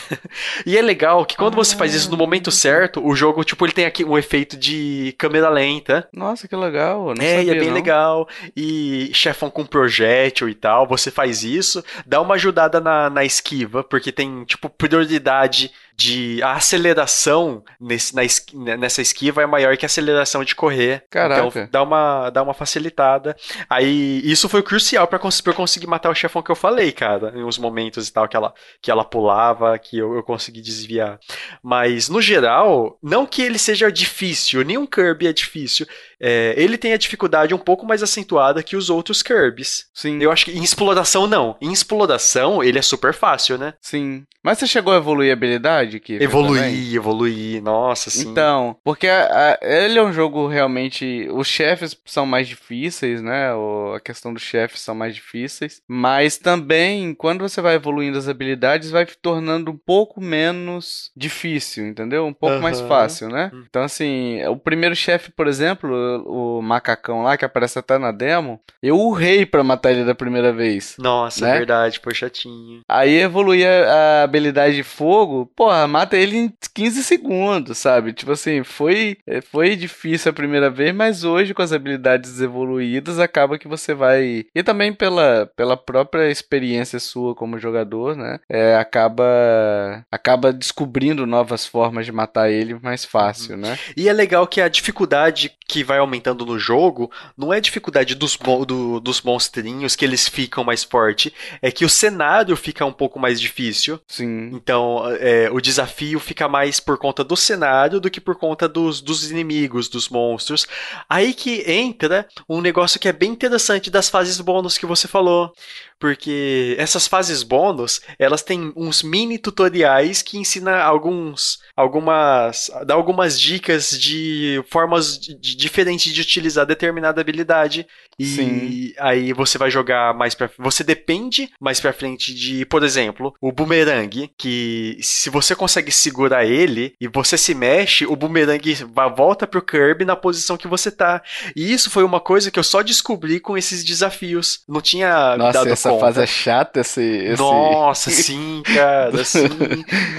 e 0.66 0.76
é 0.78 0.82
legal 0.82 1.24
que 1.26 1.38
quando 1.38 1.54
ah, 1.54 1.58
você 1.58 1.76
faz 1.76 1.94
isso 1.94 2.10
no 2.10 2.18
momento 2.18 2.52
certo, 2.52 3.06
o 3.06 3.16
jogo, 3.16 3.44
tipo, 3.44 3.66
ele 3.66 3.74
tem 3.74 3.86
aqui 3.86 4.04
um 4.04 4.18
efeito 4.18 4.58
de 4.58 5.14
câmera 5.20 5.50
lenta. 5.50 6.08
Nossa, 6.12 6.48
que 6.48 6.56
legal. 6.56 7.12
é, 7.12 7.38
sabia, 7.38 7.44
e 7.44 7.50
é 7.50 7.60
bem 7.60 7.68
não. 7.68 7.76
legal. 7.76 8.28
E 8.56 9.12
chefão 9.14 9.52
com 9.52 9.66
projétil 9.66 10.50
e 10.50 10.56
tal, 10.56 10.88
você 10.88 11.12
faz 11.12 11.44
isso, 11.44 11.84
dá 12.06 12.20
uma 12.22 12.36
ajudada 12.36 12.82
na, 12.82 13.10
na 13.10 13.24
esquiva, 13.24 13.84
porque 13.84 14.12
tem 14.12 14.47
tipo, 14.48 14.70
prioridade 14.70 15.72
de 15.98 16.42
a 16.44 16.54
aceleração 16.54 17.64
nesse, 17.80 18.16
na, 18.16 18.22
né, 18.54 18.78
nessa 18.78 19.02
esquiva 19.02 19.42
é 19.42 19.48
maior 19.48 19.76
que 19.76 19.86
a 19.86 19.88
aceleração 19.88 20.44
de 20.44 20.56
correr. 20.56 21.04
Caraca. 21.10 21.48
Então 21.48 21.70
dá 21.72 21.84
uma, 21.84 22.30
dá 22.30 22.44
uma 22.44 22.54
facilitada. 22.54 23.36
Aí 23.68 24.22
isso 24.24 24.48
foi 24.48 24.62
crucial 24.62 25.08
para 25.08 25.18
cons 25.18 25.42
eu 25.44 25.54
conseguir 25.54 25.88
matar 25.88 26.10
o 26.10 26.16
chefão 26.16 26.44
que 26.44 26.52
eu 26.52 26.56
falei, 26.56 26.92
cara. 26.92 27.34
Em 27.36 27.44
uns 27.44 27.58
momentos 27.58 28.08
e 28.08 28.14
tal, 28.14 28.28
que 28.28 28.36
ela, 28.36 28.54
que 28.82 28.92
ela 28.92 29.04
pulava, 29.04 29.78
que 29.80 29.98
eu, 29.98 30.16
eu 30.16 30.24
consegui 30.24 30.62
desviar. 30.62 31.20
Mas 31.64 32.10
no 32.10 32.22
geral, 32.22 32.98
não 33.02 33.26
que 33.26 33.42
ele 33.42 33.58
seja 33.58 33.92
difícil, 33.92 34.64
nenhum 34.64 34.86
Kirby 34.86 35.28
é 35.28 35.34
difícil. 35.34 35.88
É, 36.20 36.54
ele 36.58 36.78
tem 36.78 36.94
a 36.94 36.98
dificuldade 36.98 37.54
um 37.54 37.60
pouco 37.60 37.86
mais 37.86 38.04
acentuada 38.04 38.64
que 38.64 38.76
os 38.76 38.90
outros 38.90 39.24
Kirbys. 39.24 39.86
Sim. 39.94 40.22
Eu 40.22 40.32
acho 40.32 40.46
que 40.46 40.52
em 40.52 40.64
exploração 40.64 41.28
não. 41.28 41.56
Em 41.62 41.72
exploração 41.72 42.64
ele 42.64 42.78
é 42.78 42.82
super 42.82 43.14
fácil, 43.14 43.58
né? 43.58 43.74
Sim. 43.82 44.26
Mas 44.44 44.60
você 44.60 44.68
chegou 44.68 44.94
a 44.94 44.98
evoluir 44.98 45.30
a 45.30 45.34
habilidade? 45.34 45.87
Kiefer 46.00 46.24
Evoluir, 46.24 46.62
também. 46.62 46.94
evoluir, 46.94 47.64
nossa, 47.64 48.10
sim. 48.10 48.30
Então, 48.30 48.76
porque 48.84 49.08
a, 49.08 49.58
a, 49.62 49.66
ele 49.66 49.98
é 49.98 50.04
um 50.04 50.14
jogo 50.14 50.48
realmente... 50.48 51.28
Os 51.32 51.48
chefes 51.48 51.98
são 52.06 52.26
mais 52.26 52.48
difíceis, 52.48 53.22
né? 53.22 53.54
O, 53.54 53.94
a 53.96 54.00
questão 54.00 54.34
dos 54.34 54.44
chefes 54.44 54.82
são 54.82 54.96
mais 54.96 55.16
difíceis. 55.16 55.82
Mas 55.88 56.38
também, 56.38 57.14
quando 57.14 57.42
você 57.42 57.62
vai 57.62 57.76
evoluindo 57.76 58.18
as 58.18 58.28
habilidades, 58.28 58.92
vai 58.92 59.06
tornando 59.06 59.72
um 59.72 59.78
pouco 59.78 60.22
menos 60.22 61.12
difícil, 61.16 61.88
entendeu? 61.88 62.26
Um 62.26 62.34
pouco 62.34 62.62
mais 62.62 62.80
fácil, 62.82 63.30
né? 63.30 63.52
Hum. 63.54 63.64
Então, 63.70 63.84
assim, 63.84 64.44
o 64.48 64.58
primeiro 64.58 64.96
chefe, 64.96 65.32
por 65.32 65.48
exemplo, 65.48 65.90
o, 66.26 66.58
o, 66.58 66.62
macacão 66.62 67.24
lá, 67.24 67.38
que 67.38 67.46
aparece 67.46 67.80
até 67.80 67.98
na 67.98 68.12
demo, 68.12 68.60
eu 68.82 68.98
urrei 68.98 69.46
pra 69.46 69.64
matar 69.64 69.92
ele 69.92 70.04
da 70.04 70.16
primeira 70.16 70.52
vez. 70.52 70.96
Nossa, 70.98 71.46
né? 71.46 71.58
verdade, 71.58 72.00
foi 72.04 72.14
chatinho. 72.14 72.82
Aí 72.88 73.16
evoluía 73.16 73.88
a 73.88 74.24
habilidade 74.24 74.76
de 74.76 74.84
fogo, 74.84 75.52
pô, 75.56 75.70
mata 75.86 76.18
ele 76.18 76.38
em 76.38 76.54
15 76.74 77.04
segundos, 77.04 77.78
sabe? 77.78 78.14
Tipo 78.14 78.32
assim, 78.32 78.64
foi, 78.64 79.18
é, 79.28 79.42
foi 79.42 79.76
difícil 79.76 80.30
a 80.32 80.34
primeira 80.34 80.70
vez, 80.70 80.96
mas 80.96 81.24
hoje 81.24 81.54
com 81.54 81.62
as 81.62 81.74
habilidades 81.74 82.40
evoluídas 82.40 83.20
acaba 83.20 83.60
que 83.60 83.68
você 83.68 83.94
vai. 83.94 84.46
E 84.56 84.64
também 84.64 84.94
pela, 84.94 85.52
pela 85.56 85.76
própria 85.76 86.32
experiência 86.32 87.00
sua 87.00 87.36
como 87.36 87.60
jogador, 87.60 88.16
né? 88.16 88.40
É, 88.50 88.76
acaba, 88.76 90.06
acaba 90.12 90.54
descobrindo 90.54 91.26
novas 91.26 91.66
formas 91.66 92.06
de 92.06 92.12
matar 92.12 92.50
ele 92.50 92.80
mais 92.82 93.04
fácil, 93.04 93.56
uhum. 93.56 93.62
né? 93.62 93.80
E 93.96 94.08
é 94.08 94.14
legal 94.14 94.48
que 94.48 94.62
a 94.62 94.70
dificuldade 94.70 95.52
que 95.68 95.84
vai 95.84 95.98
aumentando 95.98 96.46
no 96.46 96.58
jogo 96.58 97.12
não 97.38 97.54
é 97.54 97.58
a 97.58 97.62
dificuldade 97.62 98.16
dos, 98.16 98.38
do, 98.66 99.00
dos 99.00 99.22
monstrinhos 99.22 99.96
que 99.96 100.06
eles 100.06 100.28
ficam 100.28 100.64
mais 100.64 100.84
forte, 100.84 101.34
é 101.62 101.72
que 101.72 101.84
o 101.84 101.90
cenário 101.90 102.56
fica 102.56 102.86
um 102.86 102.94
pouco 102.94 103.20
mais 103.20 103.40
difícil. 103.40 104.00
Sim. 104.08 104.50
Então, 104.54 105.04
é, 105.20 105.50
o 105.52 105.60
desafio 105.68 106.18
fica 106.20 106.48
mais 106.48 106.80
por 106.80 106.98
conta 106.98 107.24
do 107.26 107.36
cenário 107.36 108.00
do 108.00 108.10
que 108.10 108.22
por 108.22 108.36
conta 108.36 108.70
dos, 108.70 109.02
dos 109.02 109.30
inimigos, 109.30 109.90
dos 109.90 110.08
monstros. 110.08 110.66
Aí 111.10 111.34
que 111.34 111.70
entra 111.70 112.26
um 112.48 112.62
negócio 112.62 113.00
que 113.00 113.08
é 113.08 113.14
bem 113.14 113.32
interessante 113.32 113.90
das 113.90 114.10
fases 114.10 114.40
bônus 114.40 114.78
que 114.78 114.86
você 114.86 115.08
falou 115.08 115.54
porque 116.00 116.76
essas 116.78 117.08
fases 117.08 117.44
bônus, 117.44 118.02
elas 118.20 118.42
têm 118.42 118.72
uns 118.76 119.04
mini 119.04 119.38
tutoriais 119.38 120.22
que 120.22 120.38
ensinam 120.38 120.76
alguns 120.76 121.60
algumas 121.76 122.72
dá 122.86 122.94
algumas 122.94 123.40
dicas 123.40 123.90
de 123.90 124.64
formas 124.70 125.18
de, 125.20 125.40
de, 125.40 125.56
diferentes 125.56 126.12
de 126.12 126.22
utilizar 126.22 126.66
determinada 126.66 127.22
habilidade 127.22 127.86
e 128.20 128.26
Sim. 128.26 128.94
aí 129.00 129.32
você 129.32 129.58
vai 129.58 129.70
jogar 129.70 130.14
mais 130.14 130.34
para 130.34 130.50
você 130.58 130.84
depende 130.84 131.50
mais 131.60 131.80
para 131.80 131.94
frente 131.94 132.34
de, 132.34 132.66
por 132.66 132.84
exemplo, 132.84 133.34
o 133.42 133.52
boomerang, 133.52 134.32
que 134.38 134.98
se 135.02 135.30
você 135.30 135.56
consegue 135.56 135.92
segurar 135.92 136.46
ele 136.46 136.94
e 137.00 137.08
você 137.08 137.38
se 137.38 137.54
mexe, 137.54 138.06
o 138.06 138.16
boomerang 138.16 138.76
volta 139.16 139.46
pro 139.46 139.62
Kirby 139.62 140.06
na 140.06 140.16
posição 140.16 140.58
que 140.58 140.68
você 140.68 140.90
tá. 140.90 141.22
E 141.56 141.72
isso 141.72 141.90
foi 141.90 142.04
uma 142.04 142.20
coisa 142.20 142.50
que 142.50 142.60
eu 142.60 142.64
só 142.64 142.82
descobri 142.82 143.40
com 143.40 143.58
esses 143.58 143.84
desafios. 143.84 144.62
Não 144.68 144.82
tinha 144.82 145.38
Nossa, 145.38 145.54
dado 145.54 145.70
essa 145.70 145.87
conta. 145.90 146.06
fase 146.06 146.22
é 146.22 146.28
chata 146.28 146.80
esse, 146.82 147.02
esse... 147.02 147.42
Nossa, 147.42 148.10
sim, 148.12 148.62
cara, 148.64 149.24
sim. 149.24 149.48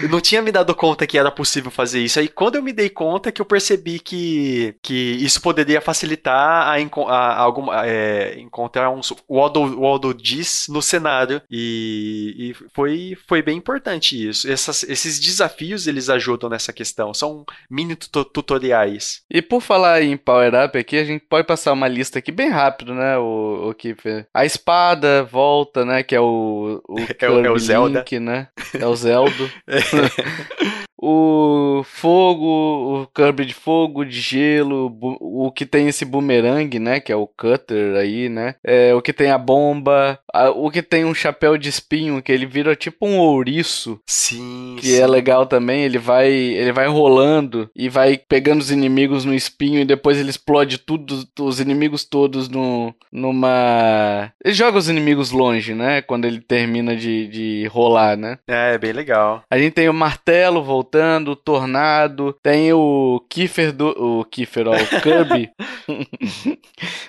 eu 0.03 0.09
não 0.09 0.21
tinha 0.21 0.43
me 0.43 0.53
dado 0.53 0.75
conta 0.75 1.07
que 1.07 1.19
era 1.19 1.31
possível 1.31 1.71
fazer 1.71 2.01
isso. 2.01 2.19
Aí 2.19 2.29
quando 2.29 2.57
eu 2.57 2.63
me 2.63 2.73
dei 2.73 2.89
conta 2.89 3.33
que 3.33 3.41
eu 3.41 3.47
percebi 3.47 3.99
que, 3.99 4.75
que 4.83 4.95
isso 4.95 5.41
poderia 5.41 5.81
facilitar 5.81 6.35
a, 6.35 6.75
a, 6.75 7.15
a 7.15 7.39
alguma, 7.41 7.87
é, 7.87 8.39
encontrar 8.39 8.91
uns 8.91 9.13
Waddle, 9.29 9.77
Waddle 9.79 10.15
Dees 10.15 10.67
no 10.69 10.83
cenário. 10.83 11.41
E, 11.51 12.35
e, 12.39 12.55
foi, 12.75 13.17
foi 13.27 13.43
bem 13.43 13.57
importante 13.57 14.29
isso. 14.29 14.51
Essas, 14.51 14.83
esses 14.85 15.19
desafios 15.19 15.87
eles 15.87 16.09
ajudam 16.09 16.51
nessa 16.51 16.73
questão. 16.73 17.13
São 17.15 17.45
mini 17.71 17.97
tutoriais. 17.97 19.23
E 19.31 19.43
por 19.43 19.61
falar 19.61 20.03
em 20.03 20.17
Power 20.17 20.53
Up 20.65 20.79
aqui, 20.79 20.97
a 20.97 21.05
gente 21.05 21.25
pode 21.29 21.47
passar 21.47 21.73
uma 21.73 21.89
lista 21.89 22.19
aqui 22.19 22.33
bem 22.33 22.49
rápido, 22.49 22.95
né? 22.95 23.19
O, 23.19 23.71
o 23.71 23.75
Kiffer. 23.75 24.27
A 24.33 24.45
espada 24.45 25.23
volta, 25.25 25.58
né? 25.85 26.03
Que 26.03 26.15
é 26.15 26.21
o. 26.21 26.83
o 26.89 26.99
é, 26.99 27.17
é 27.47 27.51
o 27.51 27.59
Zelda. 27.59 27.99
Link, 28.01 28.19
né? 28.19 28.49
É 28.75 28.87
o 28.87 28.95
Zelda. 28.95 29.33
o 31.01 31.83
fogo, 31.85 33.03
o 33.03 33.07
Kirby 33.07 33.47
de 33.47 33.55
fogo, 33.55 34.05
de 34.05 34.21
gelo, 34.21 34.97
o 35.21 35.53
que 35.53 35.65
tem 35.65 35.89
esse 35.89 36.05
boomerang, 36.05 36.79
né? 36.79 36.99
Que 36.99 37.13
é 37.13 37.17
o 37.17 37.27
cutter 37.27 37.97
aí, 37.97 38.29
né? 38.29 38.57
É, 38.65 38.93
o 38.95 39.01
que 39.01 39.13
tem 39.13 39.31
a 39.31 39.39
bomba, 39.39 40.19
a, 40.33 40.51
o 40.51 40.71
que 40.71 40.83
tem 40.83 41.05
um 41.05 41.15
chapéu 41.15 41.57
de 41.57 41.69
espinho, 41.69 42.21
que 42.21 42.33
ele 42.33 42.47
vira 42.47 42.75
tipo 42.75 43.07
um 43.07 43.19
ouriço. 43.19 44.01
Sim. 44.07 44.77
Que 44.81 44.95
é 44.95 44.97
sim. 44.97 45.03
é 45.03 45.07
legal 45.07 45.47
também. 45.47 45.85
Ele 45.85 45.99
vai, 45.99 46.31
ele 46.31 46.73
vai 46.73 46.89
rolando 46.89 47.71
e 47.77 47.89
vai 47.89 48.19
pegando 48.19 48.61
os 48.61 48.71
inimigos 48.71 49.25
no 49.25 49.35
espinho 49.35 49.81
e 49.81 49.85
depois 49.85 50.19
ele 50.19 50.31
explode 50.31 50.79
tudo, 50.79 51.25
os 51.41 51.61
inimigos 51.61 52.05
todos 52.05 52.49
no, 52.49 52.93
numa. 53.13 54.33
Ele 54.45 54.55
joga 54.55 54.79
os 54.79 54.89
inimigos 54.89 55.31
longe, 55.31 55.75
né? 55.75 56.03
Quando 56.03 56.25
ele 56.25 56.41
termina 56.41 56.97
de, 56.97 57.29
de 57.29 57.67
rolar, 57.69 58.17
né? 58.17 58.39
É, 58.49 58.75
é 58.75 58.79
bem 58.79 58.93
legal. 58.93 59.43
A 59.51 59.59
gente 59.59 59.73
tem 59.73 59.89
o 59.89 59.95
martelo 59.95 60.63
voltando, 60.63 60.88
o 61.27 61.37
tornado, 61.37 62.35
tem 62.43 62.73
o 62.73 63.23
Kiefer 63.29 63.73
do. 63.73 63.89
O 63.89 64.25
Kiefer, 64.25 64.69
ó, 64.69 64.75
o 64.75 65.01
Kirby. 65.01 65.51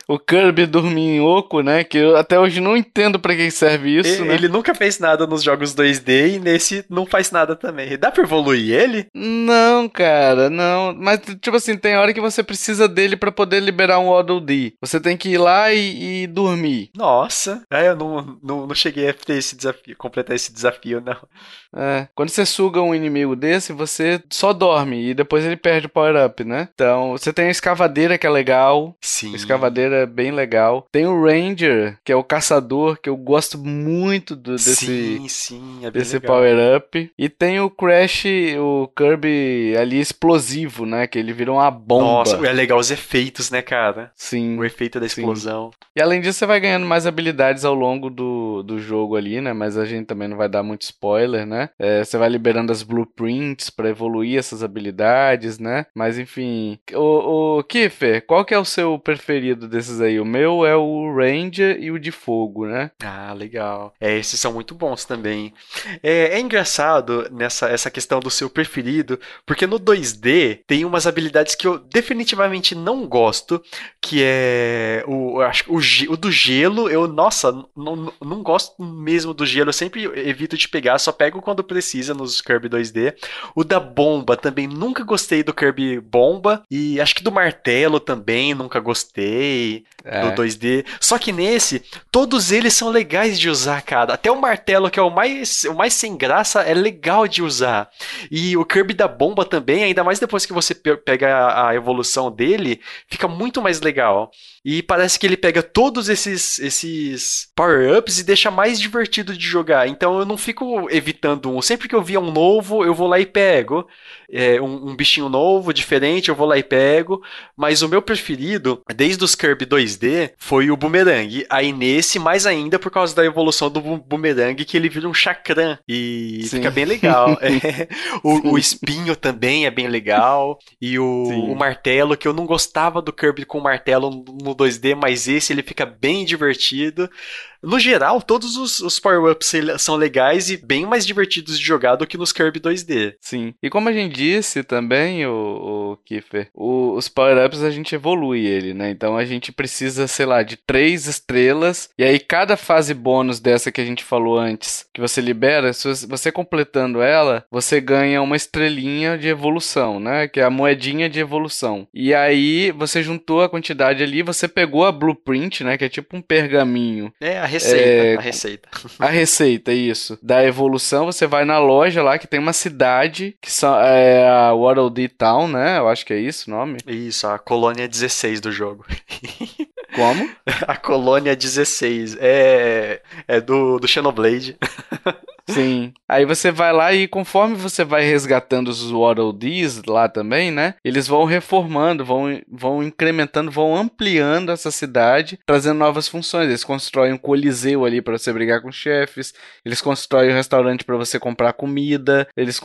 o 0.08 0.20
Kirby 0.20 0.66
dorminhoco, 0.66 1.62
né? 1.62 1.84
Que 1.84 1.98
eu 1.98 2.18
até 2.18 2.40
hoje 2.40 2.60
não 2.60 2.76
entendo 2.76 3.20
para 3.20 3.36
que 3.36 3.50
serve 3.52 4.00
isso, 4.00 4.22
ele, 4.22 4.30
né? 4.30 4.34
Ele 4.36 4.48
nunca 4.48 4.74
fez 4.74 5.00
nada 5.00 5.26
nos 5.28 5.44
jogos 5.44 5.76
2D 5.76 6.36
e 6.36 6.40
nesse 6.40 6.86
não 6.90 7.06
faz 7.06 7.32
nada 7.32 7.56
também. 7.56 7.98
Dá 7.98 8.12
pra 8.12 8.24
evoluir 8.24 8.74
ele? 8.74 9.08
Não, 9.14 9.88
cara, 9.88 10.50
não. 10.50 10.94
Mas, 10.94 11.20
tipo 11.42 11.58
assim, 11.58 11.78
tem 11.78 11.98
hora 11.98 12.14
que 12.14 12.22
você 12.22 12.44
precisa 12.44 12.88
dele 12.88 13.16
para 13.16 13.32
poder 13.32 13.60
liberar 13.60 14.00
um 14.00 14.10
Waddle 14.10 14.42
Dee. 14.42 14.74
Você 14.82 15.00
tem 15.00 15.18
que 15.18 15.30
ir 15.30 15.38
lá 15.38 15.72
e, 15.74 16.24
e 16.24 16.28
dormir. 16.28 16.90
Nossa. 16.96 17.64
É, 17.72 17.90
eu 17.90 17.96
não, 17.96 18.40
não, 18.44 18.68
não 18.68 18.76
cheguei 18.76 19.10
a 19.10 19.14
ter 19.14 19.38
esse 19.38 19.56
desafio, 19.56 19.96
completar 19.98 20.36
esse 20.36 20.52
desafio, 20.52 21.02
não. 21.02 21.18
É. 21.76 22.08
Quando 22.16 22.30
você 22.30 22.46
suga 22.46 22.82
um 22.82 22.96
inimigo 22.96 23.36
desse, 23.36 23.69
você 23.74 24.22
só 24.30 24.54
dorme 24.54 25.10
e 25.10 25.14
depois 25.14 25.46
ele 25.46 25.56
perde 25.56 25.88
o 25.88 25.90
power-up, 25.90 26.44
né? 26.44 26.70
Então, 26.74 27.12
você 27.12 27.32
tem 27.34 27.48
a 27.48 27.52
escavadeira 27.52 28.18
que 28.18 28.28
é 28.28 28.30
legal. 28.30 28.96
Sim. 29.02 29.34
A 29.34 29.36
escavadeira 29.36 29.98
é 29.98 30.06
bem 30.06 30.32
legal. 30.32 30.88
Tem 30.92 31.06
o 31.06 31.24
Ranger, 31.24 31.98
que 32.04 32.12
é 32.12 32.16
o 32.16 32.24
caçador, 32.24 32.98
que 33.02 33.10
eu 33.10 33.18
gosto 33.18 33.58
muito 33.58 34.36
do, 34.36 34.52
desse, 34.52 34.76
sim, 34.76 35.28
sim, 35.28 35.80
é 35.84 35.92
desse 35.92 36.20
power-up. 36.20 37.12
E 37.18 37.30
tem 37.30 37.60
o 37.60 37.70
Crash, 37.70 38.26
o 38.58 38.88
Kirby 38.96 39.76
ali 39.78 40.00
explosivo, 40.00 40.86
né? 40.86 41.08
Que 41.08 41.20
ele 41.20 41.34
vira 41.34 41.52
uma 41.52 41.70
bomba. 41.70 42.04
Nossa, 42.04 42.48
é 42.48 42.54
legal 42.54 42.80
os 42.80 42.92
efeitos, 42.92 43.52
né, 43.52 43.62
cara? 43.62 44.12
Sim. 44.16 44.58
O 44.58 44.66
efeito 44.66 45.00
da 45.00 45.08
Sim. 45.08 45.22
explosão. 45.22 45.72
E 45.96 46.02
além 46.02 46.22
disso, 46.22 46.40
você 46.40 46.46
vai 46.46 46.60
ganhando 46.60 46.86
mais 46.86 47.06
habilidades 47.06 47.66
ao 47.66 47.74
longo 47.74 48.10
do, 48.10 48.64
do 48.64 48.80
jogo 48.80 49.16
ali, 49.16 49.42
né? 49.42 49.54
Mas 49.54 49.78
a 49.78 49.86
gente 49.86 50.06
também 50.06 50.28
não 50.28 50.38
vai 50.38 50.48
dar 50.48 50.64
muito 50.64 50.84
spoiler, 50.84 51.46
né? 51.46 51.70
É, 51.78 52.04
você 52.04 52.18
vai 52.18 52.30
liberando 52.30 52.72
as 52.72 52.84
blueprints 52.84 53.59
pra 53.68 53.90
evoluir 53.90 54.38
essas 54.38 54.62
habilidades, 54.62 55.58
né? 55.58 55.88
Mas 55.96 56.20
enfim. 56.20 56.78
O, 56.94 57.58
o 57.58 57.64
Kiffer, 57.64 58.24
qual 58.26 58.46
que 58.46 58.54
é 58.54 58.60
o 58.60 58.66
seu 58.66 59.00
preferido 59.00 59.68
desses 59.68 60.00
aí? 60.00 60.20
O 60.20 60.26
meu 60.26 60.64
é 60.64 60.76
o 60.76 61.12
Ranger 61.16 61.82
e 61.82 61.92
o 61.92 62.00
de 62.00 62.12
fogo, 62.12 62.68
né? 62.68 62.92
Ah, 63.04 63.34
legal. 63.34 63.94
É, 64.00 64.18
esses 64.18 64.40
são 64.40 64.54
muito 64.54 64.76
bons 64.76 65.06
também. 65.06 65.54
É, 66.04 66.38
é 66.38 66.40
engraçado 66.40 67.28
nessa 67.32 67.68
essa 67.70 67.90
questão 67.90 68.20
do 68.20 68.30
seu 68.30 68.50
preferido, 68.50 69.20
porque 69.46 69.66
no 69.66 69.80
2D 69.80 70.60
tem 70.68 70.86
umas 70.86 71.08
habilidades 71.08 71.56
que 71.56 71.68
eu 71.68 71.80
definitivamente 71.80 72.76
não 72.76 73.08
gosto, 73.08 73.62
que 74.02 74.22
é 74.24 75.04
o, 75.08 75.42
acho, 75.42 75.66
o, 75.72 75.78
o 76.14 76.18
do 76.18 76.32
gelo. 76.32 76.90
Eu, 76.90 77.08
nossa, 77.08 77.52
não, 77.76 78.14
não 78.22 78.44
gosto 78.44 78.82
mesmo 78.84 79.34
do 79.34 79.46
gelo. 79.46 79.70
Eu 79.70 79.74
sempre 79.74 80.04
evito 80.28 80.58
de 80.58 80.68
pegar, 80.68 81.00
só 81.00 81.12
pego 81.12 81.42
quando 81.42 81.64
precisa 81.64 82.14
nos 82.14 82.42
Kirby 82.42 82.70
2D. 82.70 83.16
O 83.56 83.64
da 83.64 83.80
bomba 83.80 84.36
também 84.38 84.68
nunca 84.68 85.04
gostei 85.04 85.44
do 85.44 85.54
Kirby 85.54 86.00
bomba 86.00 86.64
e 86.70 87.00
acho 87.02 87.16
que 87.16 87.24
do 87.24 87.32
martelo 87.32 88.00
também 88.00 88.54
nunca 88.54 88.80
gostei 88.80 89.84
É. 90.04 90.22
do 90.22 90.32
2D. 90.42 90.86
Só 91.00 91.18
que 91.18 91.32
nesse, 91.32 91.84
todos 92.12 92.52
eles 92.52 92.74
são 92.74 92.90
legais 92.90 93.40
de 93.40 93.50
usar, 93.50 93.82
cara. 93.82 94.14
Até 94.14 94.32
o 94.32 94.40
martelo, 94.40 94.90
que 94.90 95.00
é 95.00 95.04
o 95.04 95.10
mais, 95.10 95.64
o 95.66 95.74
mais 95.74 95.94
sem 95.94 96.16
graça, 96.16 96.62
é 96.62 96.74
legal 96.74 97.28
de 97.28 97.42
usar. 97.44 97.90
E 98.32 98.56
o 98.56 98.64
Kirby 98.66 98.94
da 98.94 99.08
bomba 99.08 99.44
também, 99.46 99.84
ainda 99.84 100.04
mais 100.04 100.20
depois 100.20 100.46
que 100.46 100.54
você 100.54 100.74
pe- 100.74 100.98
pega 100.98 101.68
a 101.68 101.76
evolução 101.76 102.32
dele, 102.32 102.80
fica 103.10 103.28
muito 103.28 103.62
mais 103.62 103.82
legal. 103.82 104.32
E 104.64 104.84
parece 104.84 105.18
que 105.18 105.26
ele 105.26 105.38
pega 105.38 105.64
todos 105.64 106.10
esses, 106.10 106.60
esses 106.60 107.48
power-ups 107.56 108.20
e 108.20 108.24
deixa 108.24 108.52
mais 108.52 108.80
divertido 108.80 109.36
de 109.36 109.46
jogar. 109.46 109.88
Então 109.88 110.20
eu 110.20 110.26
não 110.26 110.38
fico 110.38 110.88
evitando 110.90 111.50
um. 111.50 111.62
Sempre 111.62 111.88
que 111.88 111.96
eu 111.96 112.04
via 112.04 112.20
um 112.20 112.32
novo, 112.32 112.84
eu 112.84 112.94
vou 112.94 113.08
lá 113.08 113.20
e 113.20 113.26
pego. 113.26 113.88
É, 114.32 114.62
um, 114.62 114.90
um 114.90 114.96
bichinho 114.96 115.28
novo, 115.28 115.74
diferente, 115.74 116.30
eu 116.30 116.36
vou 116.36 116.46
lá 116.46 116.58
e 116.58 116.64
pego. 116.64 117.22
Mas 117.56 117.82
o 117.82 117.90
meu 117.90 118.02
preferido, 118.02 118.82
desde 118.96 119.24
os 119.24 119.34
Kirby 119.34 119.66
2D, 119.66 120.34
foi 120.38 120.70
o 120.70 120.78
Boomerang. 120.78 121.46
Aí 121.50 121.72
nesse, 121.72 122.20
mais 122.20 122.46
ainda 122.46 122.78
por 122.78 122.92
causa 122.92 123.16
da 123.16 123.26
evolução 123.26 123.70
do 123.70 123.82
Boomerang, 123.82 124.64
que 124.66 124.78
ele 124.78 124.90
vira 124.90 125.08
um 125.08 125.14
chakram. 125.14 125.78
E 125.88 126.42
Sim. 126.44 126.58
fica 126.58 126.72
bem 126.72 126.86
legal. 126.86 127.38
É. 127.50 127.88
O, 128.24 128.54
o 128.54 128.58
espinho 128.58 129.16
também 129.16 129.66
é 129.66 129.72
bem 129.72 129.88
legal. 129.88 130.60
E 130.82 131.00
o, 131.00 131.52
o 131.52 131.56
martelo, 131.56 132.16
que 132.16 132.28
eu 132.28 132.34
não 132.34 132.46
gostava 132.46 133.02
do 133.02 133.14
Kirby 133.14 133.46
com 133.46 133.60
martelo 133.60 134.24
no 134.42 134.49
2D, 134.56 134.96
mas 134.96 135.28
esse 135.28 135.54
ele 135.54 135.64
fica 135.64 135.86
bem 135.86 136.26
divertido. 136.26 137.10
No 137.62 137.80
geral, 137.80 138.22
todos 138.22 138.56
os, 138.58 138.80
os 138.80 139.00
power-ups 139.00 139.52
são 139.80 139.96
legais 139.96 140.50
e 140.50 140.58
bem 140.58 140.86
mais 140.86 141.06
divertidos 141.06 141.60
de 141.60 141.66
jogar 141.66 141.96
do 141.96 142.08
que 142.08 142.18
nos 142.18 142.32
Kirby 142.32 142.60
2D. 142.60 143.16
Sim. 143.20 143.54
E 143.62 143.70
como 143.70 143.90
a 143.90 143.94
gente 143.94 144.16
disse 144.16 144.64
também, 144.64 145.26
o, 145.26 145.32
o 145.94 145.98
Kiefer, 146.06 146.50
o- 146.54 146.94
os 146.96 147.08
power-ups 147.10 147.62
a 147.64 147.70
gente 147.70 147.94
evolui 147.96 148.46
ele, 148.46 148.74
né? 148.74 148.90
Então 148.90 149.18
a 149.18 149.26
gente 149.26 149.52
precisa, 149.52 150.08
sei 150.08 150.26
lá, 150.26 150.42
de 150.44 150.56
três 150.58 151.06
estrelas. 151.08 151.90
E 151.98 152.04
aí 152.04 152.20
cada 152.20 152.56
fase 152.58 152.94
bônus 152.94 153.40
dessa 153.40 153.72
que 153.72 153.82
a 153.82 153.86
gente 153.86 154.04
falou 154.04 154.38
antes, 154.40 154.86
que 154.94 155.02
você 155.02 155.20
libera, 155.22 155.74
você- 155.74 156.08
você 156.08 156.32
completando 156.32 157.02
ela, 157.02 157.44
você 157.52 157.80
ganha 157.82 158.22
uma 158.22 158.36
estrelinha 158.36 159.18
de 159.18 159.28
evolução, 159.28 160.00
né? 160.00 160.28
Que 160.28 160.40
é 160.40 160.44
a 160.44 160.50
moedinha 160.50 161.10
de 161.10 161.20
evolução. 161.20 161.88
E 161.94 162.14
aí 162.14 162.72
você 162.72 163.04
juntou 163.04 163.42
a 163.42 163.50
quantidade 163.50 164.04
ali, 164.04 164.22
você 164.24 164.48
pegou 164.48 164.86
a 164.86 164.92
blueprint, 164.92 165.64
né? 165.64 165.78
Que 165.78 165.86
é 165.86 165.90
tipo 165.90 166.16
um 166.16 166.22
pergaminho. 166.22 167.12
É 167.20 167.40
a 167.40 167.46
receita, 167.50 167.80
É, 167.80 168.16
a 168.16 168.22
receita. 168.22 168.70
A 169.00 169.08
receita, 169.08 169.74
isso. 169.74 170.18
Da 170.22 170.44
evolução, 170.44 171.06
você 171.06 171.28
vai 171.28 171.44
na 171.46 171.60
loja 171.60 172.02
lá 172.04 172.18
que 172.18 172.28
tem 172.28 172.40
uma 172.40 172.54
cidade, 172.54 173.36
que 173.42 173.52
são, 173.52 173.78
é 173.80 174.28
a 174.28 174.54
Waddle 174.54 174.90
Dee 174.90 175.10
Town, 175.10 175.48
né? 175.48 175.80
Eu 175.80 175.88
acho 175.90 176.06
que 176.06 176.14
é 176.14 176.20
isso 176.20 176.50
o 176.50 176.54
nome. 176.54 176.78
Isso, 176.88 177.28
a 177.28 177.38
colônia 177.38 177.88
16 177.88 178.40
do 178.40 178.52
jogo. 178.52 178.86
Como? 179.96 180.30
A 180.68 180.78
colônia 180.78 181.36
16 181.36 182.18
é, 182.20 183.02
é 183.28 183.42
do, 183.42 183.80
do 183.80 183.88
Xenoblade. 183.88 184.56
Sim. 185.54 185.94
Aí 186.08 186.26
você 186.26 186.52
vai 186.52 186.72
lá 186.74 186.94
e 186.94 187.08
conforme 187.08 187.56
você 187.56 187.84
vai 187.84 188.04
resgatando 188.04 188.70
os 188.70 188.92
Waddle 188.92 189.34
Dees 189.34 189.82
lá 189.84 190.08
também, 190.08 190.52
né? 190.52 190.76
Eles 190.84 191.08
vão 191.08 191.26
reformando, 191.26 192.06
vão, 192.06 192.42
vão 192.48 192.84
incrementando, 192.84 193.52
vão 193.52 193.76
ampliando 193.76 194.52
essa 194.52 194.72
cidade, 194.72 195.40
trazendo 195.46 195.78
novas 195.78 196.08
funções. 196.08 196.48
Eles 196.48 196.64
constroem 196.64 197.14
um 197.14 197.18
coliseu 197.18 197.86
ali 197.86 198.02
para 198.02 198.18
você 198.18 198.32
brigar 198.32 198.62
com 198.62 198.72
chefes, 198.72 199.34
eles 199.66 199.82
constroem 199.82 200.32
um 200.32 200.36
restaurante 200.36 200.84
para 200.84 200.98
você 200.98 201.20
comprar 201.20 201.54
comida, 201.54 202.28
eles 202.36 202.60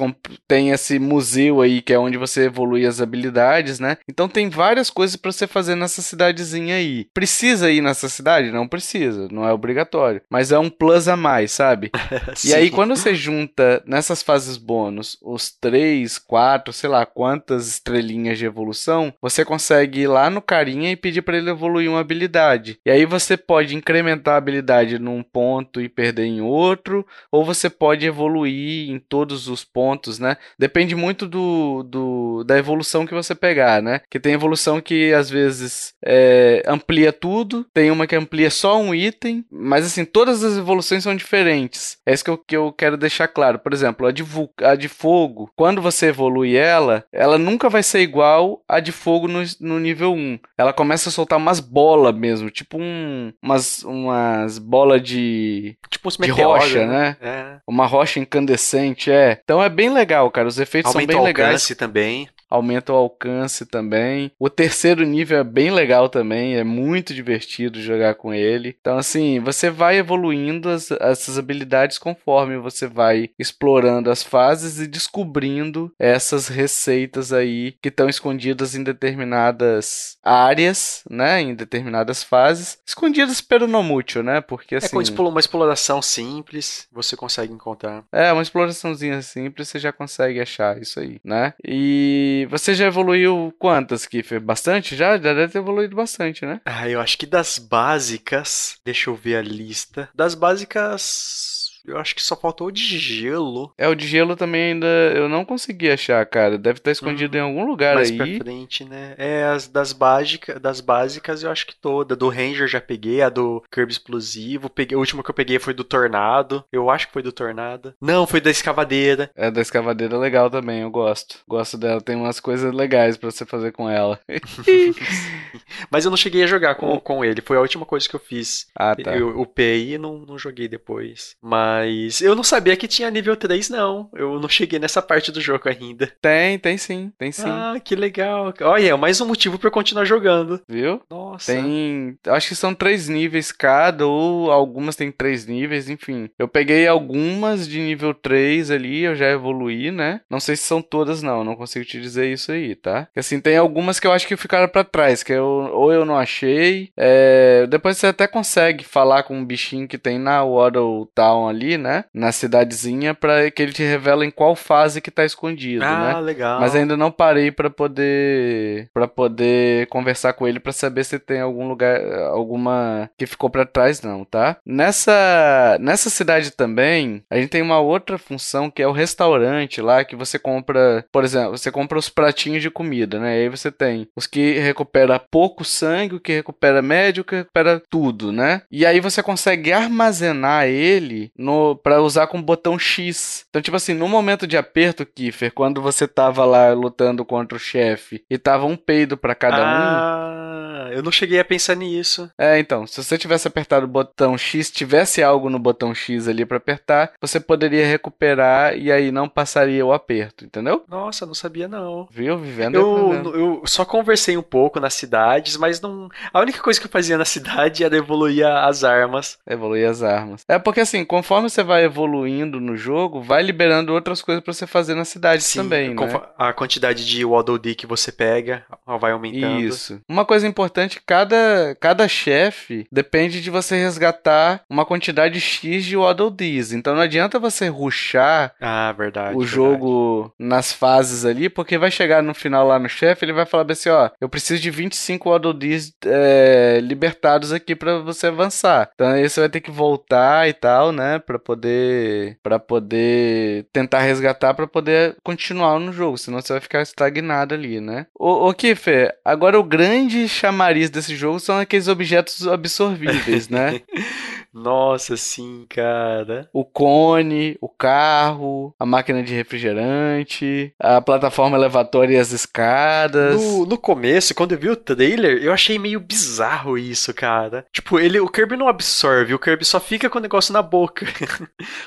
têm 0.47 0.70
esse 0.70 0.99
museu 0.99 1.61
aí 1.61 1.82
que 1.82 1.93
é 1.93 1.99
onde 1.99 2.16
você 2.16 2.45
evolui 2.45 2.87
as 2.87 3.01
habilidades, 3.01 3.78
né? 3.78 3.97
Então 4.09 4.28
tem 4.28 4.49
várias 4.49 4.91
coisas 4.91 5.16
para 5.16 5.32
você 5.32 5.47
fazer 5.47 5.74
nessa 5.74 6.03
cidadezinha 6.03 6.76
aí. 6.76 7.07
Precisa 7.12 7.70
ir 7.70 7.80
nessa 7.80 8.09
cidade? 8.09 8.51
Não 8.51 8.68
precisa, 8.68 9.28
não 9.30 9.47
é 9.47 9.53
obrigatório, 9.53 10.22
mas 10.30 10.53
é 10.53 10.59
um 10.59 10.70
plus 10.70 11.09
a 11.09 11.16
mais, 11.16 11.53
sabe? 11.53 11.91
E 12.45 12.53
aí. 12.53 12.74
Quando 12.75 12.97
você 12.97 13.14
junta 13.14 13.83
nessas 13.87 14.22
fases 14.22 14.57
bônus 14.57 15.16
os 15.22 15.51
3, 15.51 16.18
4, 16.18 16.72
sei 16.72 16.89
lá 16.91 17.05
quantas 17.07 17.68
estrelinhas 17.68 18.39
de 18.39 18.45
evolução, 18.47 19.12
você 19.20 19.45
consegue 19.45 20.01
ir 20.01 20.07
lá 20.07 20.29
no 20.31 20.41
carinha 20.43 20.91
e 20.91 20.97
pedir 20.97 21.22
para 21.22 21.37
ele 21.37 21.51
evoluir 21.51 21.89
uma 21.91 22.01
habilidade. 22.01 22.79
E 22.85 22.91
aí 22.91 23.05
você 23.07 23.37
pode 23.37 23.75
incrementar 23.77 24.35
a 24.35 24.39
habilidade 24.39 24.99
num 24.99 25.22
ponto 25.22 25.81
e 25.81 25.89
perder 25.89 26.25
em 26.27 26.41
outro, 26.41 27.07
ou 27.31 27.45
você 27.45 27.68
pode 27.70 28.07
evoluir 28.07 28.91
em 28.91 28.99
todos 28.99 29.49
os 29.49 29.64
pontos, 29.64 30.18
né? 30.18 30.37
Depende 30.59 30.95
muito 30.95 31.27
do, 31.27 31.83
do- 31.83 32.45
da 32.45 32.59
evolução 32.59 33.07
que 33.07 33.14
você 33.14 33.35
pegar, 33.35 33.83
né? 33.83 34.01
Que 34.11 34.20
tem 34.20 34.33
evolução 34.35 34.81
que 34.81 35.12
às 35.12 35.29
vezes 35.31 35.93
é, 36.05 36.62
amplia 36.66 37.12
tudo, 37.12 37.66
tem 37.72 37.91
uma 37.91 38.07
que 38.07 38.16
amplia 38.16 38.51
só 38.51 38.81
um 38.81 38.95
item, 38.95 39.45
mas 39.51 39.87
assim, 39.87 40.05
todas 40.05 40.43
as 40.45 40.57
evoluções 40.57 41.03
são 41.03 41.14
diferentes. 41.14 41.99
É 42.07 42.12
isso 42.12 42.25
que 42.25 42.31
eu, 42.31 42.39
que 42.39 42.57
eu 42.57 42.64
eu 42.67 42.73
quero 42.73 42.97
deixar 42.97 43.29
claro. 43.29 43.59
Por 43.59 43.73
exemplo, 43.73 44.07
a 44.07 44.12
de, 44.12 44.25
a 44.62 44.75
de 44.75 44.89
fogo, 44.89 45.51
quando 45.57 45.81
você 45.83 46.07
evolui 46.07 46.57
ela, 46.57 47.05
ela 47.12 47.39
nunca 47.39 47.69
vai 47.69 47.83
ser 47.83 48.01
igual 48.01 48.62
a 48.69 48.81
de 48.81 48.93
fogo 48.93 49.29
no, 49.29 49.43
no 49.61 49.79
nível 49.79 50.12
1. 50.12 50.39
Ela 50.59 50.73
começa 50.73 51.09
a 51.09 51.12
soltar 51.12 51.39
umas 51.39 51.61
bolas 51.61 52.15
mesmo, 52.15 52.51
tipo 52.51 52.79
um, 52.81 53.33
umas, 53.43 53.83
umas 53.83 54.59
bolas 54.59 55.03
de. 55.03 55.77
Tipo 55.91 56.11
de 56.11 56.31
rocha, 56.31 56.87
né? 56.87 57.17
É. 57.21 57.57
Uma 57.67 57.87
rocha 57.87 58.21
incandescente, 58.21 59.11
é. 59.11 59.41
Então 59.43 59.62
é 59.62 59.69
bem 59.69 59.91
legal, 59.93 60.31
cara. 60.31 60.49
Os 60.49 60.59
efeitos 60.59 60.95
Aumenta 60.95 61.12
são 61.12 61.21
bem 61.21 61.25
o 61.25 61.27
legais. 61.27 61.49
alcance 61.49 61.75
também. 61.75 62.29
Aumenta 62.51 62.92
o 62.92 62.97
alcance 62.97 63.66
também. 63.66 64.30
O 64.38 64.49
terceiro 64.51 65.05
nível 65.05 65.38
é 65.38 65.45
bem 65.45 65.70
legal 65.70 66.09
também. 66.09 66.57
É 66.57 66.64
muito 66.64 67.14
divertido 67.14 67.80
jogar 67.80 68.14
com 68.14 68.32
ele. 68.32 68.76
Então, 68.80 68.99
assim, 68.99 69.40
você 69.40 69.70
vai 69.70 69.97
evoluindo 69.99 70.68
as, 70.68 70.90
essas 70.92 71.38
habilidades 71.38 71.99
conforme 71.99 72.57
você 72.59 72.86
vai 72.86 73.30
explorando 73.38 74.11
as 74.11 74.22
fases 74.22 74.78
e 74.80 74.86
descobrindo 74.86 75.92
essas 75.99 76.49
receitas 76.49 77.32
aí 77.32 77.74
que 77.82 77.88
estão 77.88 78.09
escondidas 78.09 78.74
em 78.74 78.82
determinadas 78.82 80.16
áreas, 80.22 81.03
né? 81.11 81.40
Em 81.40 81.55
determinadas 81.55 82.22
fases. 82.22 82.78
Escondidas 82.86 83.40
pelo 83.40 83.66
Nomútil, 83.66 84.22
né? 84.22 84.40
Porque 84.40 84.76
assim. 84.76 84.86
É 84.86 84.90
com 84.90 85.01
explo- 85.03 85.28
uma 85.28 85.40
exploração 85.40 86.01
simples, 86.03 86.86
você 86.92 87.16
consegue 87.16 87.53
encontrar. 87.53 88.05
É, 88.12 88.32
uma 88.32 88.42
exploraçãozinha 88.42 89.20
simples, 89.22 89.68
você 89.68 89.78
já 89.78 89.92
consegue 89.92 90.40
achar 90.40 90.80
isso 90.80 91.01
aí, 91.01 91.18
né? 91.24 91.55
E 91.64 92.43
você 92.47 92.74
já 92.74 92.86
evoluiu 92.86 93.55
quantas, 93.59 94.07
Kiffer? 94.07 94.40
Bastante 94.40 94.97
já? 94.97 95.12
Já 95.12 95.34
deve 95.34 95.53
ter 95.53 95.59
evoluído 95.59 95.97
bastante, 95.97 96.45
né? 96.45 96.61
Ah, 96.64 96.88
eu 96.88 97.01
acho 97.01 97.16
que 97.18 97.26
das 97.26 97.59
básicas. 97.59 98.76
Deixa 98.84 99.11
eu 99.11 99.14
ver 99.14 99.36
a 99.36 99.42
lista. 99.42 100.09
Das 100.14 100.34
básicas. 100.34 101.54
Eu 101.87 101.99
acho 101.99 102.14
que 102.14 102.22
só 102.22 102.35
faltou 102.35 102.68
o 102.68 102.72
de 102.72 102.99
gelo. 102.99 103.72
É, 103.76 103.87
o 103.89 103.95
de 103.95 104.07
gelo 104.07 104.37
também 104.37 104.72
ainda 104.72 104.87
eu 104.87 105.28
não 105.28 105.45
consegui 105.45 105.91
achar, 105.91 106.24
cara. 106.26 106.57
Deve 106.57 106.78
estar 106.78 106.91
escondido 106.91 107.37
em 107.37 107.41
algum 107.41 107.66
lugar 107.66 107.95
mais 107.95 108.11
aí. 108.11 108.16
pra 108.16 108.26
frente, 108.45 108.85
né? 108.85 109.14
É, 109.18 109.45
as 109.45 109.68
das, 109.68 109.93
básica, 109.93 110.59
das 110.59 110.80
básicas 110.80 111.43
eu 111.43 111.51
acho 111.51 111.66
que 111.66 111.76
toda. 111.76 112.16
Do 112.16 112.28
Ranger 112.28 112.66
já 112.66 112.80
peguei, 112.80 113.20
a 113.22 113.28
do 113.28 113.62
Kirby 113.70 113.93
Explosivo. 113.93 114.70
Peguei, 114.70 114.97
a 114.97 114.99
última 114.99 115.22
que 115.22 115.30
eu 115.30 115.35
peguei 115.35 115.59
foi 115.59 115.74
do 115.74 115.85
Tornado. 115.85 116.64
Eu 116.72 116.91
acho 116.91 117.07
que 117.07 117.12
foi 117.12 117.22
do 117.22 117.32
Tornado. 117.32 117.95
Não, 118.01 118.26
foi 118.26 118.41
da 118.41 118.51
escavadeira. 118.51 119.30
É, 119.35 119.51
da 119.51 119.61
escavadeira 119.61 120.16
legal 120.16 120.49
também, 120.49 120.80
eu 120.80 120.91
gosto. 120.91 121.41
Gosto 121.47 121.76
dela, 121.76 122.01
tem 122.01 122.16
umas 122.16 122.41
coisas 122.41 122.72
legais 122.72 123.16
pra 123.16 123.30
você 123.30 123.45
fazer 123.45 123.72
com 123.72 123.89
ela. 123.89 124.18
Mas 125.91 126.05
eu 126.05 126.11
não 126.11 126.16
cheguei 126.16 126.45
a 126.45 126.47
jogar 126.47 126.76
com, 126.76 126.99
com 126.99 127.24
ele. 127.24 127.43
Foi 127.43 127.57
a 127.57 127.61
última 127.61 127.85
coisa 127.85 128.09
que 128.09 128.16
eu 128.16 128.20
fiz. 128.20 128.66
ah, 128.74 128.97
tá. 128.97 129.16
Eu 129.16 129.41
upei 129.41 129.95
e 129.95 129.99
não, 129.99 130.18
não 130.18 130.39
joguei 130.39 130.68
depois. 130.68 131.37
Mas 131.43 131.74
eu 132.22 132.35
não 132.35 132.43
sabia 132.45 132.77
que 132.77 132.87
tinha 132.89 133.11
nível 133.11 133.37
3, 133.37 133.68
não. 133.70 134.09
Eu 134.14 134.39
não 134.41 134.49
cheguei 134.49 134.79
nessa 134.79 135.01
parte 135.03 135.31
do 135.33 135.41
jogo 135.41 135.68
ainda. 135.68 136.11
Tem, 136.20 136.59
tem 136.59 136.77
sim, 136.77 137.12
tem 137.18 137.33
sim. 137.33 137.49
Ah, 137.49 137.77
que 137.83 137.95
legal. 137.95 138.53
Olha, 138.62 138.89
é 138.91 138.97
mais 138.97 139.20
um 139.20 139.27
motivo 139.27 139.59
pra 139.59 139.68
eu 139.68 139.72
continuar 139.72 140.05
jogando. 140.05 140.61
Viu? 140.68 141.01
Nossa. 141.11 141.53
Tem. 141.53 142.16
Acho 142.29 142.49
que 142.49 142.55
são 142.55 142.75
três 142.75 143.09
níveis 143.09 143.51
cada, 143.53 144.07
ou 144.07 144.51
algumas 144.51 144.97
tem 144.97 145.11
três 145.11 145.47
níveis, 145.47 145.89
enfim. 145.89 146.29
Eu 146.39 146.49
peguei 146.49 146.87
algumas 146.87 147.68
de 147.68 147.79
nível 147.81 148.12
3 148.14 148.70
ali, 148.70 149.03
eu 149.03 149.14
já 149.14 149.27
evoluí, 149.31 149.91
né? 149.91 150.20
Não 150.31 150.41
sei 150.41 150.57
se 150.57 150.62
são 150.64 150.81
todas, 150.83 151.22
não, 151.22 151.45
não 151.45 151.57
consigo 151.57 151.85
te 151.85 152.01
dizer 152.01 152.33
isso 152.33 152.53
aí, 152.53 152.75
tá? 152.75 153.09
Assim, 153.16 153.41
tem 153.41 153.57
algumas 153.57 153.99
que 154.01 154.07
eu 154.07 154.12
acho 154.12 154.27
que 154.27 154.37
ficaram 154.37 154.68
pra 154.68 154.85
trás, 154.85 155.22
que 155.22 155.33
eu, 155.33 155.45
ou 155.72 155.93
eu 155.93 156.05
não 156.05 156.16
achei. 156.16 156.91
é, 156.97 157.66
Depois 157.68 157.97
você 157.97 158.09
até 158.09 158.27
consegue 158.27 158.85
falar 158.85 159.22
com 159.22 159.37
um 159.37 159.45
bichinho 159.45 159.89
que 159.89 159.99
tem 159.99 160.18
na 160.18 160.45
Waddle 160.45 161.09
Town 161.14 161.49
ali, 161.49 161.64
né? 161.79 162.05
Na 162.12 162.33
cidadezinha, 162.33 163.15
pra 163.15 163.51
que 163.51 163.62
ele 163.62 163.73
te 163.73 163.83
revela 163.83 164.25
em 164.25 164.31
qual 164.31 164.55
fase 164.55 165.01
que 165.01 165.11
tá 165.11 165.25
escondido, 165.25 165.81
né? 165.81 166.12
Ah, 166.15 166.21
legal. 166.21 166.61
Mas 166.61 166.75
ainda 166.75 166.97
não 166.97 167.11
parei 167.11 167.51
pra 167.51 167.71
poder 167.71 168.89
para 168.93 169.09
poder 169.09 169.87
conversar 169.89 170.33
com 170.33 170.47
ele 170.47 170.61
pra 170.61 170.73
saber 170.73 171.05
se 171.05 171.19
tem 171.19 171.41
algum 171.41 171.69
lugar 171.69 172.01
alguma 172.31 173.11
que 173.19 173.27
ficou 173.27 173.51
pra 173.51 173.65
trás 173.65 174.03
não, 174.03 174.25
tá? 174.25 174.57
Nessa 174.65 175.77
nessa 175.81 176.11
cidade 176.11 176.51
também, 176.51 177.23
a 177.31 177.37
gente 177.37 177.51
tem 177.51 177.62
uma 177.62 177.81
outra 177.81 178.19
função 178.19 178.71
que 178.71 178.83
é 178.83 178.87
o 178.87 178.93
restaurante 178.93 179.81
lá 179.81 180.05
que 180.05 180.17
você 180.17 180.39
compra, 180.39 181.05
por 181.12 181.25
exemplo, 181.25 181.57
você 181.57 181.71
compra 181.71 181.99
os 181.99 182.09
pratinhos 182.09 182.62
de 182.62 182.71
comida, 182.71 183.19
né? 183.19 183.39
E 183.39 183.43
aí 183.43 183.49
você 183.49 183.71
tem 183.71 184.09
os 184.17 184.27
que 184.27 184.59
recupera 184.59 185.19
pouco 185.19 185.65
sangue, 185.65 186.17
o 186.17 186.21
que 186.21 186.33
recupera 186.33 186.83
médio, 186.83 187.23
o 187.23 187.25
que 187.25 187.37
recupera 187.37 187.83
tudo, 187.91 188.33
né? 188.33 188.62
E 188.71 188.85
aí 188.85 189.01
você 189.01 189.23
consegue 189.23 189.73
armazenar 189.73 190.67
ele 190.67 191.31
no 191.37 191.54
para 191.83 192.01
usar 192.03 192.27
com 192.27 192.39
o 192.39 192.43
botão 192.43 192.79
X. 192.79 193.45
Então, 193.49 193.63
tipo 193.63 193.77
assim, 193.77 193.95
no 193.95 194.09
momento 194.09 194.47
de 194.47 194.57
aperto, 194.57 195.07
Kiffer, 195.07 195.53
quando 195.53 195.81
você 195.81 196.07
tava 196.07 196.45
lá 196.45 196.73
lutando 196.73 197.25
contra 197.25 197.57
o 197.57 197.61
chefe 197.61 198.25
e 198.31 198.39
tava 198.39 198.67
um 198.67 198.77
peido 198.77 199.17
pra 199.17 199.35
cada 199.35 199.63
um. 199.63 200.54
Ah, 200.85 200.93
eu 200.93 201.03
não 201.03 201.11
cheguei 201.12 201.39
a 201.39 201.45
pensar 201.45 201.74
nisso. 201.74 202.30
É, 202.39 202.59
então, 202.59 202.87
se 202.87 203.03
você 203.03 203.16
tivesse 203.16 203.49
apertado 203.49 203.87
o 203.87 203.89
botão 203.89 204.37
X, 204.37 204.70
tivesse 204.70 205.22
algo 205.22 205.49
no 205.49 205.59
botão 205.59 205.95
X 205.95 206.28
ali 206.28 206.45
pra 206.45 206.59
apertar, 206.59 207.12
você 207.20 207.41
poderia 207.41 207.87
recuperar 207.87 208.76
e 208.76 208.93
aí 208.93 209.11
não 209.11 209.28
passaria 209.28 209.85
o 209.85 209.93
aperto, 209.93 210.45
entendeu? 210.45 210.85
Nossa, 210.89 211.24
não 211.24 211.35
sabia 211.35 211.68
não. 211.68 212.09
Viu? 212.11 212.37
Vivendo. 212.39 212.74
Eu, 212.74 213.35
eu 213.35 213.62
só 213.66 213.85
conversei 213.85 214.37
um 214.37 214.43
pouco 214.43 214.80
nas 214.80 214.95
cidades, 214.95 215.57
mas 215.57 215.80
não. 215.80 216.09
A 216.32 216.41
única 216.41 216.61
coisa 216.61 216.78
que 216.78 216.87
eu 216.87 216.91
fazia 216.91 217.16
na 217.16 217.24
cidade 217.24 217.85
era 217.85 217.97
evoluir 217.97 218.47
as 218.47 218.85
armas. 218.85 219.39
Evoluir 219.47 219.89
as 219.89 220.03
armas. 220.03 220.43
É 220.49 220.59
porque 220.59 220.80
assim, 220.80 221.05
conforme 221.05 221.49
você 221.49 221.62
vai 221.62 221.85
evoluindo 221.85 222.61
no 222.61 222.76
jogo, 222.76 223.22
vai 223.22 223.43
liberando 223.43 223.93
outras 223.93 224.20
coisas 224.20 224.43
pra 224.43 224.53
você 224.53 224.66
fazer 224.66 224.95
na 224.95 225.05
cidade 225.05 225.45
também, 225.55 225.95
né? 225.95 226.20
A 226.37 226.53
quantidade 226.53 227.05
de 227.07 227.24
Waddle 227.24 227.59
Dee 227.59 227.74
que 227.74 227.87
você 227.87 228.12
pega 228.12 228.64
vai 228.87 229.12
aumentando. 229.12 229.61
Isso. 229.61 230.01
Uma 230.09 230.24
coisa 230.24 230.47
importante, 230.47 230.74
cada, 231.07 231.77
cada 231.81 232.09
chefe 232.09 232.87
depende 232.91 233.41
de 233.41 233.51
você 233.51 233.77
resgatar 233.77 234.62
uma 234.68 234.85
quantidade 234.85 235.41
X 235.41 235.85
de 235.85 235.97
Waddle 235.97 236.31
Dees. 236.31 236.72
Então 236.72 236.95
não 236.95 237.03
adianta 237.03 237.39
você 237.39 237.68
rushar 237.68 238.53
Ah, 238.61 238.93
verdade. 238.93 239.37
o 239.37 239.41
verdade. 239.41 239.55
jogo 239.55 240.33
nas 240.39 240.72
fases 240.72 241.25
ali, 241.25 241.49
porque 241.49 241.79
vai 241.79 241.91
chegar 241.91 242.22
no 242.22 242.35
final 242.35 242.66
lá 242.66 242.79
no 242.79 242.89
chefe, 242.89 243.25
ele 243.25 243.33
vai 243.33 243.47
falar 243.47 243.70
assim, 243.70 243.89
ó, 243.91 244.11
eu 244.20 244.29
preciso 244.29 244.61
de 244.62 244.70
25 244.70 245.31
Waddle 245.31 245.53
Dees 245.55 245.93
é, 246.05 246.81
libertados 246.83 247.53
aqui 247.53 247.75
pra 247.75 247.99
você 247.99 248.27
avançar. 248.29 248.91
Então 248.95 249.09
aí 249.09 249.29
você 249.29 249.41
vai 249.41 249.49
ter 249.49 249.61
que 249.61 249.70
voltar 249.70 250.49
e 250.49 250.53
tal, 250.53 250.93
né, 250.93 251.18
Pra 251.18 251.39
poder 251.39 252.39
para 252.43 252.59
poder 252.59 253.66
tentar 253.72 254.01
resgatar 254.01 254.55
pra 254.55 254.66
poder 254.66 255.16
continuar 255.22 255.79
no 255.79 255.93
jogo, 255.93 256.18
senão 256.18 256.41
você 256.41 256.53
vai 256.55 256.61
ficar 256.61 256.83
estagnado 256.83 257.55
ali, 257.55 257.81
né? 257.81 258.07
Ô, 258.18 258.49
ô 258.49 258.55
Kiffer, 258.55 259.14
agora 259.25 259.59
o 259.59 259.62
grande 259.64 260.29
chamariz 260.65 260.89
desse 260.91 261.15
jogo 261.15 261.39
são 261.39 261.59
aqueles 261.59 261.89
objetos 261.89 262.47
absorvíveis, 262.49 263.49
né? 263.49 263.81
Nossa, 264.55 265.17
sim, 265.17 265.67
cara. 265.69 266.49
o 266.53 266.65
cone, 266.65 267.57
o 267.61 267.69
carro, 267.69 268.75
a 268.79 268.87
máquina 268.87 269.23
de 269.23 269.35
refrigerante, 269.35 270.73
a 270.79 271.01
plataforma 271.01 271.57
elevatória 271.57 272.15
e 272.15 272.19
as 272.19 272.31
escadas. 272.33 273.35
No, 273.43 273.67
no 273.67 273.77
começo, 273.79 274.35
quando 274.35 274.53
eu 274.53 274.59
vi 274.59 274.71
o 274.71 274.77
trailer, 274.77 275.43
eu 275.43 275.53
achei 275.53 275.79
meio 275.79 275.99
bizarro 276.01 276.79
isso, 276.79 277.13
cara. 277.13 277.67
Tipo, 277.73 277.99
ele, 277.99 278.21
o 278.21 278.29
Kirby 278.29 278.57
não 278.57 278.69
absorve, 278.69 279.35
o 279.35 279.39
Kirby 279.39 279.65
só 279.65 279.81
fica 279.81 280.09
com 280.09 280.19
o 280.19 280.23
negócio 280.23 280.53
na 280.53 280.63
boca. 280.63 281.05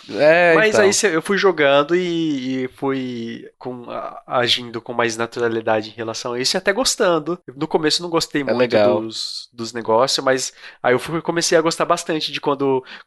É, 0.09 0.53
Mas 0.55 0.75
então. 0.75 0.81
aí 1.09 1.13
eu 1.13 1.21
fui 1.21 1.37
jogando 1.37 1.95
e, 1.95 2.63
e 2.63 2.67
fui 2.69 3.47
com, 3.57 3.85
agindo 4.25 4.81
com 4.81 4.93
mais 4.93 5.15
naturalidade 5.17 5.89
em 5.89 5.93
relação 5.93 6.33
a 6.33 6.39
isso 6.39 6.55
e 6.55 6.57
até 6.57 6.71
gostando. 6.73 7.39
No 7.55 7.67
começo 7.67 8.01
eu 8.01 8.03
não 8.03 8.09
gostei 8.09 8.43
muito 8.43 8.55
É 8.55 8.57
legal. 8.59 9.01
dos, 9.01 9.49
dos 9.53 9.73
negócios, 9.73 10.23
mas 10.23 10.53
aí 10.81 10.93
eu 10.93 10.99
fui- 10.99 11.21
comecei 11.21 11.57
a 11.57 11.61
gostar 11.61 11.85
bastante 11.85 12.31
de 12.31 12.41
quando, 12.41 12.56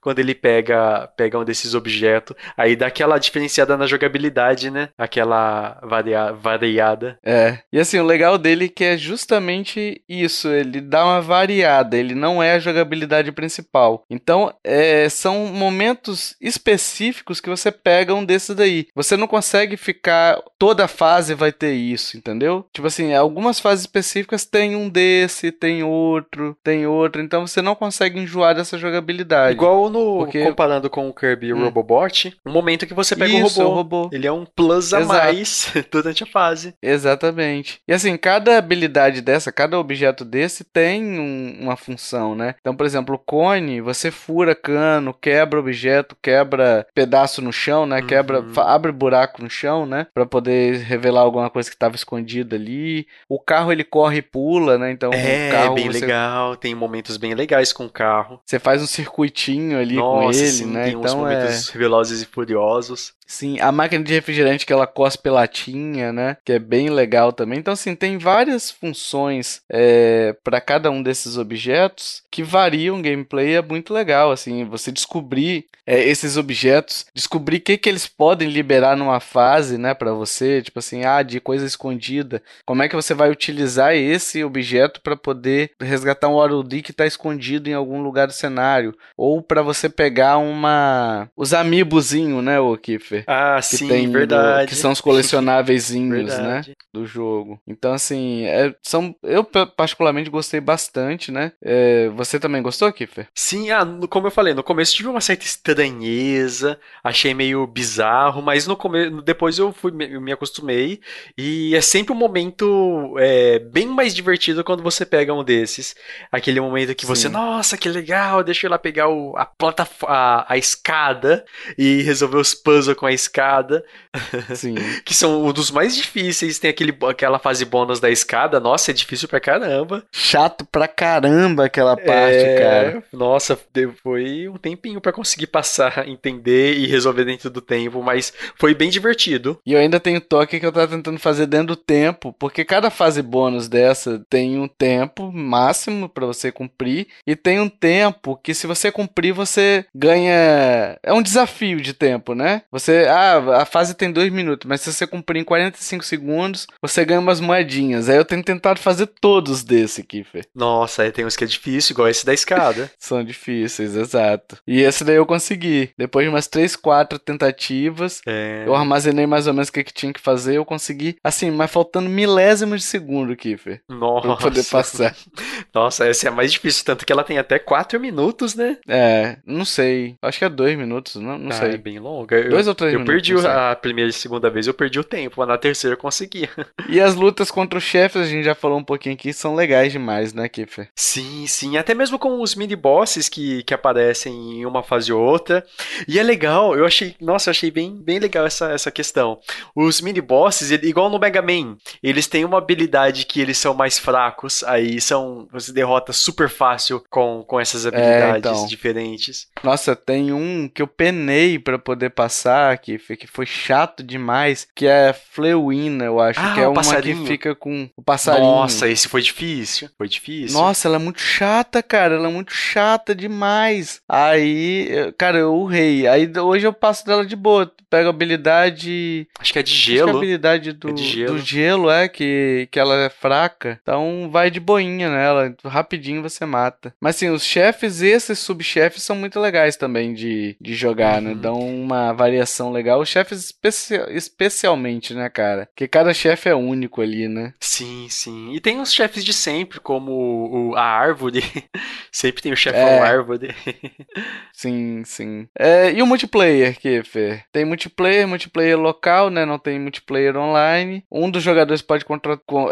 quando 0.01 0.19
ele 0.19 0.35
pega, 0.35 1.09
pega 1.17 1.39
um 1.39 1.45
desses 1.45 1.75
objetos. 1.75 2.37
Aí 2.57 2.77
dá 2.77 2.87
aquela 2.87 3.19
diferenciada 3.19 3.77
na 3.77 3.87
jogabilidade, 3.87 4.71
né? 4.71 4.91
Aquela 4.97 5.81
varia, 5.83 6.33
variada. 6.33 7.19
É. 7.25 7.59
E 7.73 7.79
assim, 7.79 7.99
o 7.99 8.07
legal 8.07 8.39
dele 8.39 8.67
é 8.67 8.69
que 8.69 8.85
é 8.85 8.97
justamente 8.97 10.03
isso, 10.09 10.49
ele 10.49 10.81
dá 10.81 11.05
uma 11.05 11.21
variada, 11.21 11.97
ele 11.97 12.15
não 12.15 12.43
é 12.43 12.55
a 12.55 12.59
jogabilidade 12.59 13.33
principal. 13.33 14.05
Então, 14.09 14.53
é, 14.65 15.09
são 15.09 15.47
momentos 15.47 16.37
específicos 16.41 17.41
que 17.41 17.49
você 17.49 17.71
pega 17.71 18.15
um 18.15 18.25
desses 18.25 18.55
daí. 18.55 18.87
Você 18.95 19.17
não 19.17 19.27
consegue 19.27 19.77
ficar 19.77 20.41
toda 20.59 20.89
fase 20.89 21.35
vai 21.35 21.53
ter 21.53 21.73
isso, 21.73 22.17
entendeu? 22.17 22.67
Tipo 22.73 22.87
assim, 22.87 23.15
algumas 23.15 23.59
fases 23.59 23.85
específicas 23.85 24.45
tem 24.45 24.77
um 24.77 24.89
desse, 24.89 25.51
tem 25.51 25.83
outro, 25.83 26.57
tem 26.63 26.87
outro, 26.87 27.23
então 27.23 27.47
você 27.47 27.63
não 27.63 27.75
consegue 27.75 28.21
enjoar 28.21 28.55
dessa 28.55 28.79
jogabilidade. 28.79 29.40
Verdade. 29.41 29.55
Igual 29.55 29.91
no 29.91 30.19
Porque... 30.19 30.45
comparando 30.45 30.91
com 30.91 31.09
o 31.09 31.15
Kirby 31.15 31.53
hum. 31.53 31.65
Robobot, 31.65 32.37
o 32.45 32.51
momento 32.51 32.87
que 32.87 32.95
você 32.95 33.17
pega 33.17 33.33
Isso, 33.33 33.63
o, 33.63 33.69
robô, 33.69 33.73
o 33.73 33.75
robô, 33.75 34.11
ele 34.13 34.27
é 34.27 34.33
um 34.33 34.45
plus 34.45 34.93
a 34.93 35.01
Exato. 35.01 35.19
mais 35.19 35.73
durante 35.91 36.23
a 36.23 36.27
fase. 36.27 36.75
Exatamente. 36.83 37.81
E 37.87 37.93
assim, 37.93 38.17
cada 38.17 38.59
habilidade 38.59 39.21
dessa, 39.21 39.53
cada 39.53 39.79
objeto 39.79 40.25
desse 40.25 40.65
tem 40.65 41.19
um, 41.19 41.59
uma 41.61 41.77
função, 41.77 42.35
né? 42.35 42.55
Então, 42.61 42.75
por 42.75 42.87
exemplo, 42.87 43.15
o 43.15 43.19
cone, 43.19 43.81
você 43.81 44.11
fura 44.11 44.55
cano, 44.55 45.15
quebra 45.15 45.61
objeto, 45.61 46.17
quebra 46.23 46.87
pedaço 46.95 47.43
no 47.43 47.53
chão, 47.53 47.87
né? 47.87 48.03
Quebra, 48.03 48.41
uhum. 48.41 48.53
abre 48.57 48.93
buraco 48.93 49.43
no 49.43 49.51
chão, 49.51 49.87
né? 49.87 50.07
Para 50.13 50.27
poder 50.27 50.79
revelar 50.79 51.23
alguma 51.23 51.51
coisa 51.51 51.69
que 51.69 51.77
estava 51.77 51.97
escondida 51.97 52.57
ali. 52.57 53.07
O 53.29 53.39
carro 53.39 53.73
ele 53.73 53.85
corre 53.85 54.19
e 54.19 54.23
pula, 54.23 54.79
né? 54.79 54.91
Então, 54.91 55.13
é, 55.13 55.51
carro, 55.51 55.75
bem 55.75 55.91
você... 55.91 56.01
legal. 56.01 56.57
Tem 56.57 56.75
momentos 56.75 57.17
bem 57.17 57.35
legais 57.35 57.73
com 57.73 57.87
o 57.87 57.91
carro. 57.91 58.41
Você 58.45 58.59
faz 58.59 58.83
um 58.83 58.87
circuitinho 59.31 59.79
ali 59.79 59.97
Nossa, 59.97 60.21
com 60.21 60.33
ele, 60.33 60.51
sim, 60.51 60.67
né? 60.67 60.85
Tem 60.85 60.93
então, 60.93 61.03
uns 61.03 61.15
momentos 61.15 61.75
é... 61.75 61.79
velozes 61.79 62.23
e 62.23 62.27
furiosos. 62.27 63.13
Sim, 63.31 63.61
a 63.61 63.71
máquina 63.71 64.03
de 64.03 64.13
refrigerante 64.13 64.67
que 64.67 64.73
ela 64.73 64.89
cospe 64.89 65.31
latinha, 65.31 66.13
né? 66.13 66.37
Que 66.45 66.55
é 66.55 66.59
bem 66.59 66.91
legal 66.91 67.33
também. 67.33 67.61
Então, 67.61 67.73
assim, 67.73 67.95
tem 67.95 68.19
várias 68.19 68.73
funções 68.73 69.63
é, 69.71 70.35
para 70.43 70.61
cada 70.61 70.91
um 70.91 71.01
desses 71.01 71.39
objetos 71.39 72.25
que 72.29 72.43
variam 72.43 72.99
o 72.99 73.03
gameplay. 73.03 73.55
É 73.55 73.63
muito 73.63 73.95
legal, 73.95 74.33
assim, 74.33 74.65
você 74.65 74.91
descobrir 74.91 75.67
é, 75.87 76.03
esses 76.09 76.37
objetos, 76.37 77.07
descobrir 77.15 77.59
o 77.59 77.61
que, 77.61 77.79
que 77.79 77.89
eles 77.89 78.09
podem 78.09 78.49
liberar 78.49 78.97
numa 78.97 79.21
fase, 79.21 79.79
né, 79.79 79.95
para 79.95 80.13
você. 80.13 80.61
Tipo 80.61 80.81
assim, 80.81 81.05
ah, 81.05 81.23
de 81.23 81.39
coisa 81.39 81.65
escondida. 81.65 82.43
Como 82.67 82.83
é 82.83 82.89
que 82.89 82.97
você 82.97 83.15
vai 83.15 83.31
utilizar 83.31 83.95
esse 83.95 84.43
objeto 84.43 85.01
para 85.01 85.17
poder 85.17 85.71
resgatar 85.81 86.27
um 86.27 86.35
Waddle 86.35 86.65
que 86.83 86.91
está 86.91 87.07
escondido 87.07 87.71
em 87.71 87.75
algum 87.75 88.03
lugar 88.03 88.27
do 88.27 88.33
cenário? 88.33 88.93
Ou 89.23 89.43
para 89.43 89.61
você 89.61 89.91
pegar 89.91 90.39
uma. 90.39 91.29
Os 91.37 91.53
amiibozinhos, 91.53 92.43
né, 92.43 92.59
o 92.59 92.75
Kiffer? 92.75 93.23
Ah, 93.27 93.57
que 93.57 93.77
sim, 93.77 93.87
tem 93.87 94.11
verdade. 94.11 94.65
Do, 94.65 94.69
que 94.71 94.75
são 94.75 94.93
os 94.93 95.01
colecionáveis, 95.03 95.91
né? 95.91 96.63
Do 96.91 97.05
jogo. 97.05 97.61
Então, 97.69 97.93
assim, 97.93 98.47
é, 98.47 98.75
são, 98.83 99.15
eu 99.23 99.45
particularmente 99.45 100.31
gostei 100.31 100.59
bastante, 100.59 101.31
né? 101.31 101.53
É, 101.63 102.09
você 102.15 102.41
também 102.41 102.63
gostou, 102.63 102.91
Kiffer? 102.91 103.29
Sim, 103.35 103.71
ah, 103.71 103.87
como 104.09 104.29
eu 104.29 104.31
falei, 104.31 104.55
no 104.55 104.63
começo 104.63 104.95
tive 104.95 105.11
uma 105.11 105.21
certa 105.21 105.45
estranheza, 105.45 106.81
achei 107.05 107.35
meio 107.35 107.67
bizarro, 107.67 108.41
mas 108.41 108.67
no 108.67 108.75
começo, 108.75 109.21
depois 109.21 109.59
eu 109.59 109.71
fui, 109.71 109.93
me, 109.93 110.19
me 110.19 110.33
acostumei. 110.33 110.99
E 111.37 111.77
é 111.77 111.83
sempre 111.83 112.15
um 112.15 112.17
momento 112.17 113.15
é, 113.19 113.59
bem 113.59 113.87
mais 113.87 114.15
divertido 114.15 114.65
quando 114.65 114.83
você 114.83 115.05
pega 115.05 115.35
um 115.35 115.45
desses. 115.45 115.95
Aquele 116.33 116.59
momento 116.59 116.95
que 116.95 117.05
você, 117.05 117.29
nossa, 117.29 117.77
que 117.77 117.89
legal, 117.91 118.43
deixa 118.43 118.67
eu 118.67 118.71
lá 118.71 118.79
pegar 118.79 119.10
o, 119.11 119.37
a 119.37 119.45
plataforma, 119.45 120.15
a, 120.15 120.55
a 120.55 120.57
escada 120.57 121.45
e 121.77 122.03
resolver 122.03 122.39
os 122.39 122.55
puzzles 122.55 122.97
com 122.97 123.07
a 123.07 123.13
escada. 123.13 123.85
Sim. 124.55 124.75
que 125.05 125.15
são 125.15 125.45
um 125.45 125.53
dos 125.53 125.71
mais 125.71 125.97
difíceis. 125.97 126.59
Tem 126.59 126.71
aquele, 126.71 126.97
aquela 127.09 127.39
fase 127.39 127.65
bônus 127.65 128.01
da 128.01 128.11
escada. 128.11 128.61
Nossa, 128.61 128.91
é 128.91 128.95
difícil 128.95 129.29
pra 129.29 129.41
caramba. 129.41 130.05
Chato 130.13 130.65
pra 130.65 130.89
caramba 130.89 131.65
aquela 131.65 131.97
parte, 131.97 132.37
é... 132.37 132.59
cara. 132.59 133.05
Nossa, 133.13 133.59
foi 134.03 134.49
um 134.49 134.57
tempinho 134.57 135.01
para 135.01 135.13
conseguir 135.13 135.47
passar, 135.47 136.07
entender 136.09 136.75
e 136.75 136.87
resolver 136.87 137.25
dentro 137.25 137.51
do 137.51 137.61
tempo, 137.61 138.03
mas 138.03 138.33
foi 138.57 138.75
bem 138.75 138.91
divertido. 138.91 139.59
E 139.65 139.73
eu 139.73 139.79
ainda 139.79 140.01
tenho 140.01 140.21
toque 140.21 140.59
que 140.59 140.67
eu 140.67 140.73
tava 140.73 140.89
tentando 140.89 141.19
fazer 141.19 141.47
dentro 141.47 141.69
do 141.69 141.77
tempo, 141.77 142.35
porque 142.39 142.65
cada 142.65 142.91
fase 142.91 143.23
bônus 143.23 143.69
dessa 143.69 144.25
tem 144.29 144.59
um 144.59 144.69
tempo 144.69 145.31
máximo 145.33 146.09
para 146.09 146.27
você 146.27 146.51
cumprir 146.51 147.09
e 147.27 147.37
tem 147.37 147.61
um 147.61 147.69
tempo 147.69 148.39
que 148.43 148.55
se 148.55 148.67
você 148.67 148.90
cumprir 148.91 149.33
você 149.33 149.85
ganha 149.95 150.99
é 151.03 151.13
um 151.13 151.23
desafio 151.23 151.81
de 151.81 151.93
tempo, 151.93 152.35
né? 152.35 152.63
Você 152.71 153.07
ah, 153.09 153.63
a 153.63 153.65
fase 153.65 153.95
tem 153.95 154.11
dois 154.11 154.33
minutos, 154.33 154.69
mas 154.69 154.81
se 154.81 154.93
você 154.93 155.07
cumprir 155.07 155.41
em 155.41 155.45
45 155.45 156.05
segundos, 156.05 156.67
você 156.81 157.05
ganha 157.05 157.21
umas 157.21 157.41
moedinhas. 157.41 158.09
Aí 158.09 158.17
eu 158.17 158.25
tenho 158.25 158.43
tentado 158.43 158.81
fazer 158.81 159.07
todos 159.07 159.63
desse, 159.63 160.03
Kiffer. 160.03 160.47
Nossa, 160.55 161.03
aí 161.03 161.13
tem 161.13 161.25
uns 161.25 161.37
que 161.37 161.45
é 161.45 161.47
difícil, 161.47 161.93
igual 161.93 162.09
esse 162.09 162.25
da 162.25 162.35
escada. 162.35 162.91
São 162.99 163.23
difíceis, 163.25 163.97
exato. 163.97 164.59
E 164.67 164.81
esse 164.81 165.05
daí 165.05 165.17
eu 165.17 165.27
consegui. 165.27 165.91
Depois 165.97 166.25
de 166.25 166.31
umas 166.31 166.47
3, 166.47 166.77
4 166.77 167.19
tentativas, 167.19 168.21
é... 168.27 168.65
eu 168.67 168.75
armazenei 168.75 169.27
mais 169.27 169.47
ou 169.47 169.55
menos 169.55 169.69
o 169.69 169.73
que, 169.73 169.85
que 169.85 169.93
tinha 169.93 170.13
que 170.13 170.21
fazer, 170.21 170.57
eu 170.57 170.65
consegui, 170.65 171.17
assim, 171.23 171.51
mas 171.51 171.71
faltando 171.71 172.09
milésimos 172.09 172.81
de 172.81 172.87
segundo, 172.87 173.37
Kiffer. 173.37 173.81
Nossa. 173.89 174.27
Pra 174.27 174.37
poder 174.37 174.65
passar. 174.65 175.15
Nossa, 175.75 176.07
essa 176.07 176.27
é 176.27 176.31
a 176.31 176.33
mais 176.33 176.53
difícil, 176.53 176.85
tanto 176.85 177.05
que 177.05 177.13
ela 177.13 177.25
tem 177.25 177.39
até 177.39 177.59
4 177.59 177.99
minutos, 178.01 178.55
né? 178.55 178.79
É, 178.89 179.37
não 179.47 179.65
sei. 179.65 180.17
Acho 180.23 180.39
que 180.39 180.45
é 180.45 180.49
2 180.49 180.77
minutos, 180.77 181.17
não, 181.17 181.39
não 181.39 181.51
ah, 181.51 181.53
sei. 181.53 181.73
É 181.73 181.77
bem 181.77 181.99
longa. 181.99 182.49
Dois 182.49 182.67
ou 182.67 182.75
três 182.75 182.95
Eu 182.95 183.05
perdi 183.05 183.35
a 183.47 183.75
primeira 183.77 184.11
e 184.11 184.13
segunda 184.13 184.51
vez, 184.51 184.67
eu 184.67 184.75
perdi 184.75 184.99
o 184.99 185.05
tempo, 185.05 185.37
mas 185.39 185.49
na 185.49 185.59
terceira 185.59 185.95
eu 185.95 185.99
consegui. 185.99 186.49
E 186.89 187.01
as 187.01 187.15
lutas 187.15 187.51
contra 187.51 187.79
os 187.79 187.85
chefes, 187.85 188.23
a 188.23 188.27
gente 188.27 188.45
já 188.45 188.55
falou 188.55 188.79
um 188.79 188.83
pouquinho 188.83 189.15
aqui, 189.15 189.33
são 189.33 189.55
legais 189.55 189.93
demais, 189.93 190.33
né, 190.33 190.49
Kiffer? 190.49 190.89
Sim, 190.97 191.47
sim. 191.47 191.77
Até 191.77 191.95
mesmo 191.95 192.19
com 192.19 192.41
os 192.41 192.55
mini-bosses 192.57 193.29
que, 193.29 193.63
que 193.63 193.73
aparecem 193.73 194.61
em 194.61 194.67
uma 194.67 194.83
fase 194.83 195.13
ou 195.13 195.23
outra. 195.23 195.65
E 196.09 196.19
é 196.19 196.23
legal, 196.23 196.77
eu 196.77 196.85
achei, 196.85 197.15
nossa, 197.21 197.49
eu 197.49 197.53
achei 197.53 197.71
bem, 197.71 197.95
bem 197.95 198.19
legal 198.19 198.45
essa, 198.45 198.73
essa 198.73 198.91
questão. 198.91 199.39
Os 199.75 200.01
mini-bosses, 200.01 200.71
igual 200.71 201.11
no 201.11 201.19
Mega 201.19 201.43
Man, 201.43 201.77
eles 202.03 202.27
têm 202.27 202.45
uma 202.45 202.59
habilidade 202.59 203.25
que 203.25 203.41
eles 203.41 203.59
são 203.59 203.73
mais 203.73 203.99
fracos, 203.99 204.65
aí 204.65 205.01
são, 205.01 205.49
você 205.53 205.73
derrota 205.73 206.13
super 206.13 206.49
fácil 206.49 207.03
com, 207.09 207.45
com 207.47 207.61
essas 207.61 207.87
habilidades 207.87 208.35
é, 208.35 208.39
então. 208.39 208.67
Diferentes. 208.71 209.49
Nossa, 209.63 209.95
tem 209.95 210.33
um 210.33 210.69
que 210.69 210.81
eu 210.81 210.87
penei 210.87 211.59
para 211.59 211.79
poder 211.79 212.11
passar, 212.11 212.79
que 212.79 212.99
que 212.99 213.27
foi 213.27 213.45
chato 213.45 214.03
demais, 214.03 214.67
que 214.75 214.87
é 214.87 215.13
Flewina, 215.13 216.05
eu 216.05 216.21
acho, 216.21 216.41
ah, 216.41 216.55
que 216.55 216.61
é 216.61 216.69
uma 216.69 216.75
passarinho. 216.75 217.23
que 217.23 217.27
fica 217.27 217.55
com 217.55 217.89
o 217.97 218.03
passarinho. 218.03 218.47
Nossa, 218.47 218.89
esse 218.89 219.09
foi 219.09 219.23
difícil, 219.23 219.91
foi 219.97 220.09
difícil. 220.09 220.59
Nossa, 220.59 220.89
ela 220.89 220.97
é 220.97 220.99
muito 220.99 221.21
chata, 221.21 221.83
cara, 221.83 222.15
ela 222.15 222.29
é 222.29 222.33
muito 222.33 222.53
chata 222.53 223.15
demais. 223.15 224.01
Aí, 224.09 225.13
cara, 225.19 225.39
eu 225.39 225.55
urrei. 225.55 226.07
Aí 226.07 226.31
hoje 226.39 226.67
eu 226.67 226.73
passo 226.73 227.05
dela 227.05 227.27
de 227.27 227.37
boa, 227.37 227.71
pego 227.89 228.09
a 228.09 228.11
habilidade... 228.11 229.27
Acho 229.39 229.53
que 229.53 229.59
é 229.59 229.63
de 229.63 229.75
gelo. 229.75 229.97
Acho 229.97 230.05
que 230.05 230.11
é 230.11 230.15
a 230.15 230.19
habilidade 230.19 230.73
do, 230.73 230.91
é 230.91 230.97
gelo. 230.97 231.33
do 231.33 231.39
gelo, 231.39 231.91
é, 231.91 232.09
que, 232.09 232.69
que 232.71 232.79
ela 232.79 232.95
é 232.95 233.11
fraca. 233.11 233.79
Então 233.83 234.29
vai 234.31 234.51
de 234.51 234.61
boinha 234.61 235.11
nela, 235.11 235.55
rapidinho 235.65 236.23
você 236.23 236.45
mata. 236.47 236.95
Mas 237.01 237.17
assim, 237.17 237.31
os 237.31 237.45
chefes 237.45 238.01
esses 238.03 238.39
subchefes 238.61 239.03
são 239.03 239.17
muito 239.17 239.41
legais 239.41 239.77
também 239.77 240.13
de, 240.13 240.57
de 240.61 240.75
jogar, 240.75 241.21
né? 241.21 241.31
uhum. 241.31 241.37
né? 241.37 241.43
Dão 241.43 241.59
uma 241.59 242.13
variação 242.13 242.71
legal 242.71 243.01
os 243.01 243.09
chefes 243.09 243.45
especi 243.45 243.95
especialmente, 244.11 245.15
né, 245.15 245.29
cara? 245.29 245.67
Porque 245.67 245.89
cada 245.89 246.13
chefe 246.13 246.49
é 246.49 246.55
único 246.55 247.01
ali, 247.01 247.29
né? 247.29 247.55
Sim, 247.61 248.07
sim. 248.09 248.55
E 248.55 248.61
tem 248.61 248.81
os 248.81 248.93
chefes 248.93 249.25
de 249.25 249.33
sempre, 249.33 249.81
como 249.81 250.13
o, 250.13 250.77
a 250.77 250.83
árvore. 250.83 251.43
sempre 252.13 252.43
tem 252.43 252.53
o 252.53 252.57
chefão 252.57 252.81
é. 252.81 252.99
árvore. 253.01 253.55
sim, 254.53 255.03
sim. 255.05 255.49
É, 255.59 255.93
e 255.93 256.03
o 256.03 256.07
multiplayer, 256.07 256.79
que, 256.79 257.03
Fê? 257.03 257.43
Tem 257.51 257.65
multiplayer, 257.65 258.29
multiplayer 258.29 258.79
local, 258.79 259.31
né? 259.31 259.45
Não 259.45 259.59
tem 259.59 259.79
multiplayer 259.79 260.37
online. 260.37 261.05
Um 261.11 261.31
dos 261.31 261.43
jogadores 261.43 261.83
pode 261.83 262.05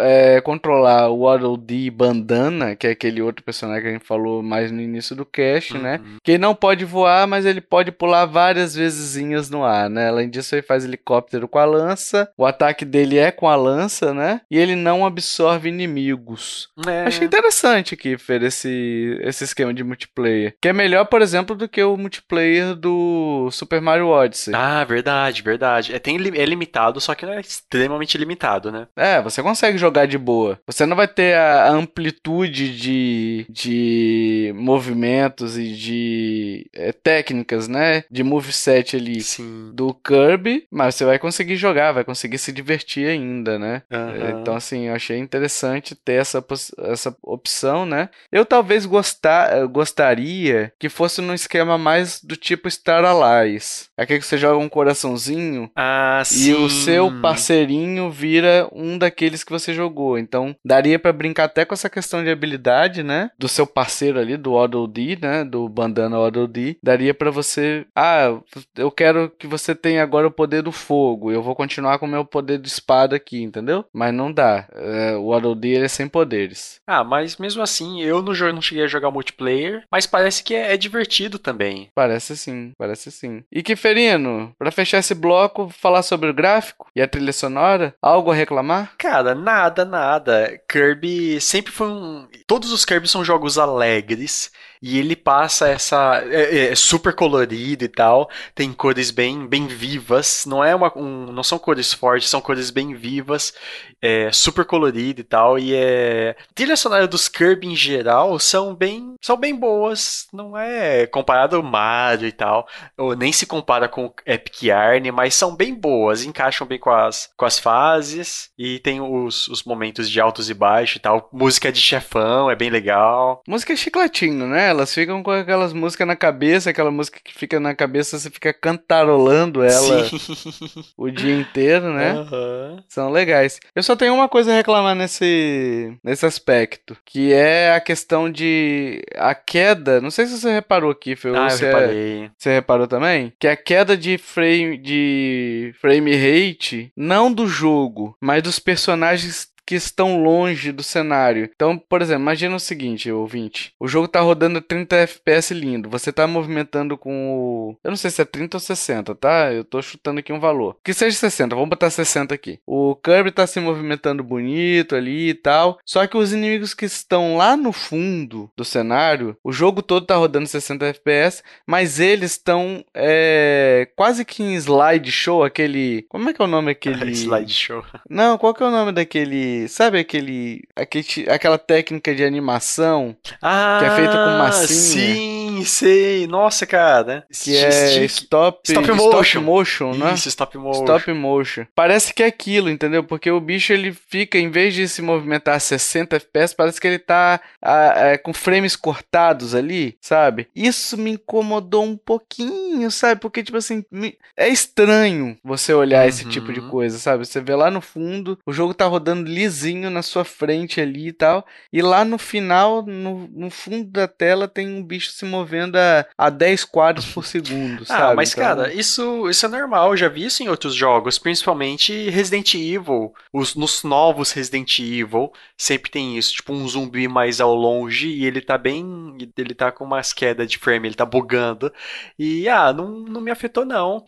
é, 0.00 0.40
controlar 0.40 1.08
o 1.08 1.24
Waddle 1.24 1.56
Dee 1.56 1.90
Bandana, 1.90 2.76
que 2.76 2.86
é 2.86 2.90
aquele 2.90 3.22
outro 3.22 3.44
personagem 3.44 3.82
que 3.82 3.88
a 3.88 3.92
gente 3.92 4.06
falou 4.06 4.42
mais 4.42 4.70
no 4.70 4.80
início 4.80 5.16
do 5.16 5.24
cast? 5.24 5.77
Uhum. 5.78 5.82
né? 5.82 6.00
Que 6.22 6.38
não 6.38 6.54
pode 6.54 6.84
voar, 6.84 7.26
mas 7.26 7.46
ele 7.46 7.60
pode 7.60 7.90
pular 7.90 8.26
várias 8.26 8.74
vezes 8.74 9.16
no 9.50 9.64
ar, 9.64 9.88
né? 9.88 10.08
Além 10.08 10.28
disso, 10.28 10.54
ele 10.54 10.62
faz 10.62 10.84
helicóptero 10.84 11.48
com 11.48 11.58
a 11.58 11.64
lança. 11.64 12.30
O 12.36 12.44
ataque 12.46 12.84
dele 12.84 13.18
é 13.18 13.30
com 13.30 13.48
a 13.48 13.56
lança, 13.56 14.12
né? 14.12 14.40
E 14.50 14.58
ele 14.58 14.74
não 14.74 15.04
absorve 15.04 15.68
inimigos. 15.68 16.68
É. 16.86 17.04
Achei 17.06 17.26
interessante 17.26 17.94
aqui, 17.94 18.16
Fer, 18.18 18.42
esse, 18.42 19.18
esse 19.22 19.44
esquema 19.44 19.72
de 19.72 19.84
multiplayer. 19.84 20.54
Que 20.60 20.68
é 20.68 20.72
melhor, 20.72 21.04
por 21.06 21.22
exemplo, 21.22 21.56
do 21.56 21.68
que 21.68 21.82
o 21.82 21.96
multiplayer 21.96 22.74
do 22.74 23.48
Super 23.50 23.80
Mario 23.80 24.08
Odyssey. 24.08 24.54
Ah, 24.54 24.84
verdade, 24.84 25.42
verdade. 25.42 25.94
É, 25.94 25.98
tem, 25.98 26.16
é 26.16 26.44
limitado, 26.44 27.00
só 27.00 27.14
que 27.14 27.26
não 27.26 27.32
é 27.32 27.40
extremamente 27.40 28.16
limitado, 28.18 28.70
né? 28.70 28.86
É, 28.96 29.20
você 29.20 29.42
consegue 29.42 29.78
jogar 29.78 30.06
de 30.06 30.18
boa. 30.18 30.58
Você 30.66 30.86
não 30.86 30.96
vai 30.96 31.08
ter 31.08 31.36
a 31.36 31.70
amplitude 31.70 32.76
de, 32.76 33.46
de 33.48 34.52
movimentos 34.56 35.56
e 35.56 35.67
de 35.76 36.68
é, 36.74 36.92
técnicas, 36.92 37.68
né? 37.68 38.04
De 38.10 38.22
moveset 38.22 38.96
ali 38.96 39.20
Sim. 39.20 39.70
do 39.74 39.94
Kirby, 39.94 40.66
mas 40.70 40.94
você 40.94 41.04
vai 41.04 41.18
conseguir 41.18 41.56
jogar, 41.56 41.92
vai 41.92 42.04
conseguir 42.04 42.38
se 42.38 42.52
divertir 42.52 43.08
ainda, 43.08 43.58
né? 43.58 43.82
Uhum. 43.90 44.40
Então, 44.40 44.54
assim, 44.54 44.86
eu 44.86 44.94
achei 44.94 45.18
interessante 45.18 45.94
ter 45.94 46.14
essa, 46.14 46.44
essa 46.84 47.16
opção, 47.22 47.84
né? 47.84 48.08
Eu 48.30 48.44
talvez 48.44 48.86
gostar, 48.86 49.66
gostaria 49.66 50.72
que 50.78 50.88
fosse 50.88 51.20
num 51.20 51.34
esquema 51.34 51.76
mais 51.76 52.22
do 52.22 52.36
tipo 52.36 52.70
Star 52.70 53.04
Allies. 53.04 53.88
Aqui 53.96 54.18
que 54.18 54.24
você 54.24 54.38
joga 54.38 54.56
um 54.56 54.68
coraçãozinho 54.68 55.70
ah, 55.74 56.22
e 56.36 56.52
o 56.54 56.68
seu 56.68 57.20
parceirinho 57.20 58.10
vira 58.10 58.68
um 58.72 58.96
daqueles 58.96 59.42
que 59.42 59.52
você 59.52 59.74
jogou. 59.74 60.18
Então, 60.18 60.54
daria 60.64 60.98
para 60.98 61.12
brincar 61.12 61.44
até 61.44 61.64
com 61.64 61.74
essa 61.74 61.90
questão 61.90 62.22
de 62.22 62.30
habilidade, 62.30 63.02
né? 63.02 63.30
Do 63.38 63.48
seu 63.48 63.66
parceiro 63.66 64.18
ali, 64.18 64.36
do 64.36 64.52
Waddle 64.52 64.86
Dee, 64.86 65.18
né? 65.20 65.44
Do 65.44 65.57
do 65.58 65.68
Bandana 65.68 66.18
Waddle 66.18 66.46
Dee, 66.46 66.78
daria 66.82 67.12
para 67.12 67.30
você, 67.30 67.84
ah, 67.96 68.38
eu 68.76 68.90
quero 68.90 69.30
que 69.30 69.46
você 69.46 69.74
tenha 69.74 70.02
agora 70.02 70.28
o 70.28 70.30
poder 70.30 70.62
do 70.62 70.70
fogo, 70.70 71.32
eu 71.32 71.42
vou 71.42 71.56
continuar 71.56 71.98
com 71.98 72.06
o 72.06 72.08
meu 72.08 72.24
poder 72.24 72.58
de 72.58 72.68
espada 72.68 73.16
aqui, 73.16 73.42
entendeu? 73.42 73.84
Mas 73.92 74.14
não 74.14 74.32
dá. 74.32 74.68
É, 74.72 75.16
o 75.16 75.28
Waddle 75.28 75.56
Dee 75.56 75.76
é 75.76 75.88
sem 75.88 76.06
poderes. 76.06 76.80
Ah, 76.86 77.02
mas 77.02 77.36
mesmo 77.36 77.62
assim, 77.62 78.00
eu 78.02 78.22
no 78.22 78.34
jogo 78.34 78.52
não 78.52 78.62
cheguei 78.62 78.84
a 78.84 78.88
jogar 78.88 79.10
multiplayer, 79.10 79.82
mas 79.90 80.06
parece 80.06 80.44
que 80.44 80.54
é, 80.54 80.74
é 80.74 80.76
divertido 80.76 81.38
também. 81.38 81.90
Parece 81.94 82.36
sim, 82.36 82.72
parece 82.78 83.10
sim. 83.10 83.42
E 83.50 83.62
Kiferino, 83.62 84.52
para 84.58 84.70
fechar 84.70 84.98
esse 84.98 85.14
bloco, 85.14 85.68
falar 85.70 86.02
sobre 86.02 86.30
o 86.30 86.34
gráfico 86.34 86.88
e 86.94 87.02
a 87.02 87.08
trilha 87.08 87.32
sonora, 87.32 87.94
algo 88.00 88.30
a 88.30 88.34
reclamar? 88.34 88.92
Cara, 88.96 89.34
nada, 89.34 89.84
nada. 89.84 90.60
Kirby 90.70 91.40
sempre 91.40 91.72
foi 91.72 91.88
um. 91.88 92.28
Todos 92.46 92.70
os 92.70 92.84
Kirby 92.84 93.08
são 93.08 93.24
jogos 93.24 93.58
alegres 93.58 94.50
e 94.82 94.98
ele 94.98 95.16
passa 95.16 95.68
essa 95.68 96.22
é, 96.26 96.70
é, 96.70 96.74
super 96.74 97.14
colorido 97.14 97.84
e 97.84 97.88
tal, 97.88 98.28
tem 98.54 98.72
cores 98.72 99.10
bem 99.10 99.46
bem 99.46 99.66
vivas, 99.66 100.44
não 100.46 100.62
é 100.62 100.74
uma 100.74 100.92
um, 100.96 101.32
não 101.32 101.42
são 101.42 101.58
cores 101.58 101.92
fortes, 101.92 102.28
são 102.28 102.40
cores 102.40 102.70
bem 102.70 102.94
vivas, 102.94 103.54
é, 104.02 104.30
super 104.30 104.64
colorido 104.64 105.20
e 105.20 105.24
tal, 105.24 105.58
e 105.58 105.74
é 105.74 106.36
trilha 106.54 106.76
sonora 106.76 107.06
dos 107.06 107.28
Kirby 107.28 107.68
em 107.68 107.76
geral 107.76 108.38
são 108.38 108.74
bem 108.74 109.14
são 109.20 109.36
bem 109.36 109.54
boas, 109.54 110.26
não 110.32 110.56
é 110.56 111.06
comparado 111.06 111.56
ao 111.56 111.62
Mario 111.62 112.28
e 112.28 112.32
tal, 112.32 112.68
ou 112.96 113.16
nem 113.16 113.32
se 113.32 113.46
compara 113.46 113.88
com 113.88 114.12
Epic 114.26 114.64
Yarn, 114.64 115.10
mas 115.10 115.34
são 115.34 115.56
bem 115.56 115.74
boas, 115.74 116.24
encaixam 116.24 116.66
bem 116.66 116.78
com 116.78 116.90
as 116.90 117.30
com 117.36 117.44
as 117.44 117.58
fases 117.58 118.50
e 118.58 118.78
tem 118.80 119.00
os, 119.00 119.48
os 119.48 119.62
momentos 119.64 120.10
de 120.10 120.20
altos 120.20 120.50
e 120.50 120.54
baixos 120.54 120.96
e 120.96 121.00
tal, 121.00 121.28
música 121.32 121.72
de 121.72 121.80
chefão 121.80 122.50
é 122.50 122.54
bem 122.54 122.70
legal. 122.70 123.42
Música 123.46 123.78
chiclatinho, 123.78 124.46
né? 124.46 124.67
Elas 124.68 124.92
ficam 124.92 125.22
com 125.22 125.30
aquelas 125.30 125.72
músicas 125.72 126.06
na 126.06 126.16
cabeça, 126.16 126.70
aquela 126.70 126.90
música 126.90 127.20
que 127.22 127.34
fica 127.34 127.58
na 127.58 127.74
cabeça, 127.74 128.18
você 128.18 128.30
fica 128.30 128.52
cantarolando 128.52 129.62
ela 129.62 130.04
Sim. 130.04 130.84
o 130.96 131.10
dia 131.10 131.34
inteiro, 131.34 131.92
né? 131.92 132.14
Uhum. 132.14 132.82
São 132.88 133.10
legais. 133.10 133.60
Eu 133.74 133.82
só 133.82 133.96
tenho 133.96 134.14
uma 134.14 134.28
coisa 134.28 134.52
a 134.52 134.56
reclamar 134.56 134.94
nesse, 134.94 135.96
nesse 136.02 136.26
aspecto, 136.26 136.96
que 137.04 137.32
é 137.32 137.74
a 137.74 137.80
questão 137.80 138.30
de 138.30 139.02
a 139.16 139.34
queda. 139.34 140.00
Não 140.00 140.10
sei 140.10 140.26
se 140.26 140.38
você 140.38 140.52
reparou 140.52 140.90
aqui, 140.90 141.16
Fê. 141.16 141.28
Ah, 141.28 141.48
eu 141.50 141.56
reparei. 141.56 142.24
É, 142.24 142.30
você 142.36 142.50
reparou 142.50 142.86
também? 142.86 143.32
Que 143.38 143.48
a 143.48 143.56
queda 143.56 143.96
de 143.96 144.18
frame 144.18 144.78
de 144.78 145.74
frame 145.80 146.14
rate, 146.14 146.92
não 146.96 147.32
do 147.32 147.46
jogo, 147.46 148.16
mas 148.20 148.42
dos 148.42 148.58
personagens 148.58 149.48
que 149.68 149.74
estão 149.74 150.22
longe 150.22 150.72
do 150.72 150.82
cenário. 150.82 151.50
Então, 151.54 151.76
por 151.76 152.00
exemplo, 152.00 152.22
imagina 152.22 152.56
o 152.56 152.58
seguinte, 152.58 153.12
ouvinte. 153.12 153.74
O 153.78 153.86
jogo 153.86 154.08
tá 154.08 154.18
rodando 154.18 154.62
30 154.62 154.96
FPS 154.96 155.52
lindo. 155.52 155.90
Você 155.90 156.10
tá 156.10 156.26
movimentando 156.26 156.96
com 156.96 157.28
o... 157.28 157.76
Eu 157.84 157.90
não 157.90 157.96
sei 157.96 158.10
se 158.10 158.22
é 158.22 158.24
30 158.24 158.56
ou 158.56 158.60
60, 158.62 159.14
tá? 159.14 159.52
Eu 159.52 159.62
tô 159.62 159.82
chutando 159.82 160.20
aqui 160.20 160.32
um 160.32 160.40
valor. 160.40 160.78
Que 160.82 160.94
seja 160.94 161.14
60, 161.14 161.54
vamos 161.54 161.68
botar 161.68 161.90
60 161.90 162.34
aqui. 162.34 162.58
O 162.66 162.96
Kirby 162.96 163.30
tá 163.30 163.46
se 163.46 163.60
movimentando 163.60 164.24
bonito 164.24 164.96
ali 164.96 165.28
e 165.28 165.34
tal. 165.34 165.78
Só 165.84 166.06
que 166.06 166.16
os 166.16 166.32
inimigos 166.32 166.72
que 166.72 166.86
estão 166.86 167.36
lá 167.36 167.54
no 167.54 167.70
fundo 167.70 168.50
do 168.56 168.64
cenário, 168.64 169.36
o 169.44 169.52
jogo 169.52 169.82
todo 169.82 170.06
tá 170.06 170.16
rodando 170.16 170.46
60 170.46 170.86
FPS, 170.86 171.42
mas 171.66 172.00
eles 172.00 172.30
estão 172.30 172.82
é, 172.94 173.86
quase 173.94 174.24
que 174.24 174.42
em 174.42 174.54
slideshow, 174.54 175.44
aquele... 175.44 176.06
Como 176.08 176.30
é 176.30 176.32
que 176.32 176.40
é 176.40 176.44
o 176.46 176.48
nome 176.48 176.70
aquele... 176.70 177.12
slideshow. 177.12 177.84
Não, 178.08 178.38
qual 178.38 178.54
que 178.54 178.62
é 178.62 178.66
o 178.66 178.70
nome 178.70 178.92
daquele 178.92 179.57
Sabe 179.66 179.98
aquele, 179.98 180.62
aquele. 180.76 181.28
aquela 181.28 181.58
técnica 181.58 182.14
de 182.14 182.22
animação 182.22 183.16
ah, 183.42 183.78
que 183.80 183.86
é 183.86 183.96
feita 183.96 184.12
com 184.12 184.38
massinha? 184.38 185.14
Sim, 185.14 185.47
sei. 185.64 186.26
Nossa, 186.26 186.66
cara. 186.66 187.26
Que 187.42 187.56
é 187.56 188.04
stop, 188.04 188.60
stop 188.68 188.88
motion, 188.92 189.08
stop 189.08 189.38
motion 189.38 189.94
né? 189.94 190.14
Isso, 190.14 190.28
stop 190.28 190.56
motion. 190.58 190.82
Stop 190.82 191.12
motion. 191.12 191.66
Parece 191.74 192.12
que 192.12 192.22
é 192.22 192.26
aquilo, 192.26 192.70
entendeu? 192.70 193.04
Porque 193.04 193.30
o 193.30 193.40
bicho 193.40 193.72
ele 193.72 193.92
fica, 193.92 194.38
em 194.38 194.50
vez 194.50 194.74
de 194.74 194.88
se 194.88 195.02
movimentar 195.02 195.56
a 195.56 195.60
60 195.60 196.16
FPS, 196.16 196.54
parece 196.54 196.80
que 196.80 196.86
ele 196.86 196.98
tá 196.98 197.40
a, 197.60 198.12
a, 198.12 198.18
com 198.18 198.32
frames 198.32 198.76
cortados 198.76 199.54
ali, 199.54 199.96
sabe? 200.00 200.48
Isso 200.54 200.96
me 200.96 201.12
incomodou 201.12 201.84
um 201.84 201.96
pouquinho, 201.96 202.90
sabe? 202.90 203.20
Porque, 203.20 203.42
tipo 203.42 203.58
assim, 203.58 203.84
me... 203.90 204.16
é 204.36 204.48
estranho 204.48 205.36
você 205.42 205.72
olhar 205.72 206.02
uhum. 206.02 206.08
esse 206.08 206.24
tipo 206.26 206.52
de 206.52 206.60
coisa, 206.60 206.98
sabe? 206.98 207.26
Você 207.26 207.40
vê 207.40 207.54
lá 207.54 207.70
no 207.70 207.80
fundo, 207.80 208.38
o 208.46 208.52
jogo 208.52 208.74
tá 208.74 208.86
rodando 208.86 209.28
lisinho 209.28 209.90
na 209.90 210.02
sua 210.02 210.24
frente 210.24 210.80
ali 210.80 211.08
e 211.08 211.12
tal. 211.12 211.46
E 211.72 211.82
lá 211.82 212.04
no 212.04 212.18
final, 212.18 212.84
no, 212.84 213.28
no 213.28 213.50
fundo 213.50 213.90
da 213.90 214.06
tela, 214.06 214.48
tem 214.48 214.68
um 214.68 214.82
bicho 214.82 215.10
se 215.10 215.24
movendo 215.24 215.47
a, 215.76 216.06
a 216.16 216.30
10 216.30 216.64
quadros 216.64 217.06
por 217.06 217.24
segundo, 217.24 217.82
ah, 217.82 217.86
sabe? 217.86 218.12
Ah, 218.12 218.14
mas 218.14 218.32
então... 218.32 218.44
cara, 218.44 218.72
isso, 218.72 219.28
isso 219.28 219.46
é 219.46 219.48
normal. 219.48 219.90
Eu 219.90 219.96
já 219.96 220.08
vi 220.08 220.24
isso 220.24 220.42
em 220.42 220.48
outros 220.48 220.74
jogos, 220.74 221.18
principalmente 221.18 222.10
Resident 222.10 222.54
Evil. 222.54 223.12
Os, 223.32 223.54
nos 223.54 223.82
novos 223.82 224.32
Resident 224.32 224.78
Evil, 224.78 225.32
sempre 225.56 225.90
tem 225.90 226.18
isso. 226.18 226.34
Tipo, 226.34 226.52
um 226.52 226.66
zumbi 226.68 227.08
mais 227.08 227.40
ao 227.40 227.54
longe 227.54 228.08
e 228.08 228.24
ele 228.24 228.40
tá 228.40 228.58
bem. 228.58 229.16
Ele 229.36 229.54
tá 229.54 229.70
com 229.72 229.84
umas 229.84 230.12
quedas 230.12 230.50
de 230.50 230.58
frame, 230.58 230.88
ele 230.88 230.94
tá 230.94 231.06
bugando. 231.06 231.72
E, 232.18 232.48
ah, 232.48 232.72
não, 232.72 232.88
não 233.00 233.20
me 233.20 233.30
afetou 233.30 233.64
não. 233.64 234.04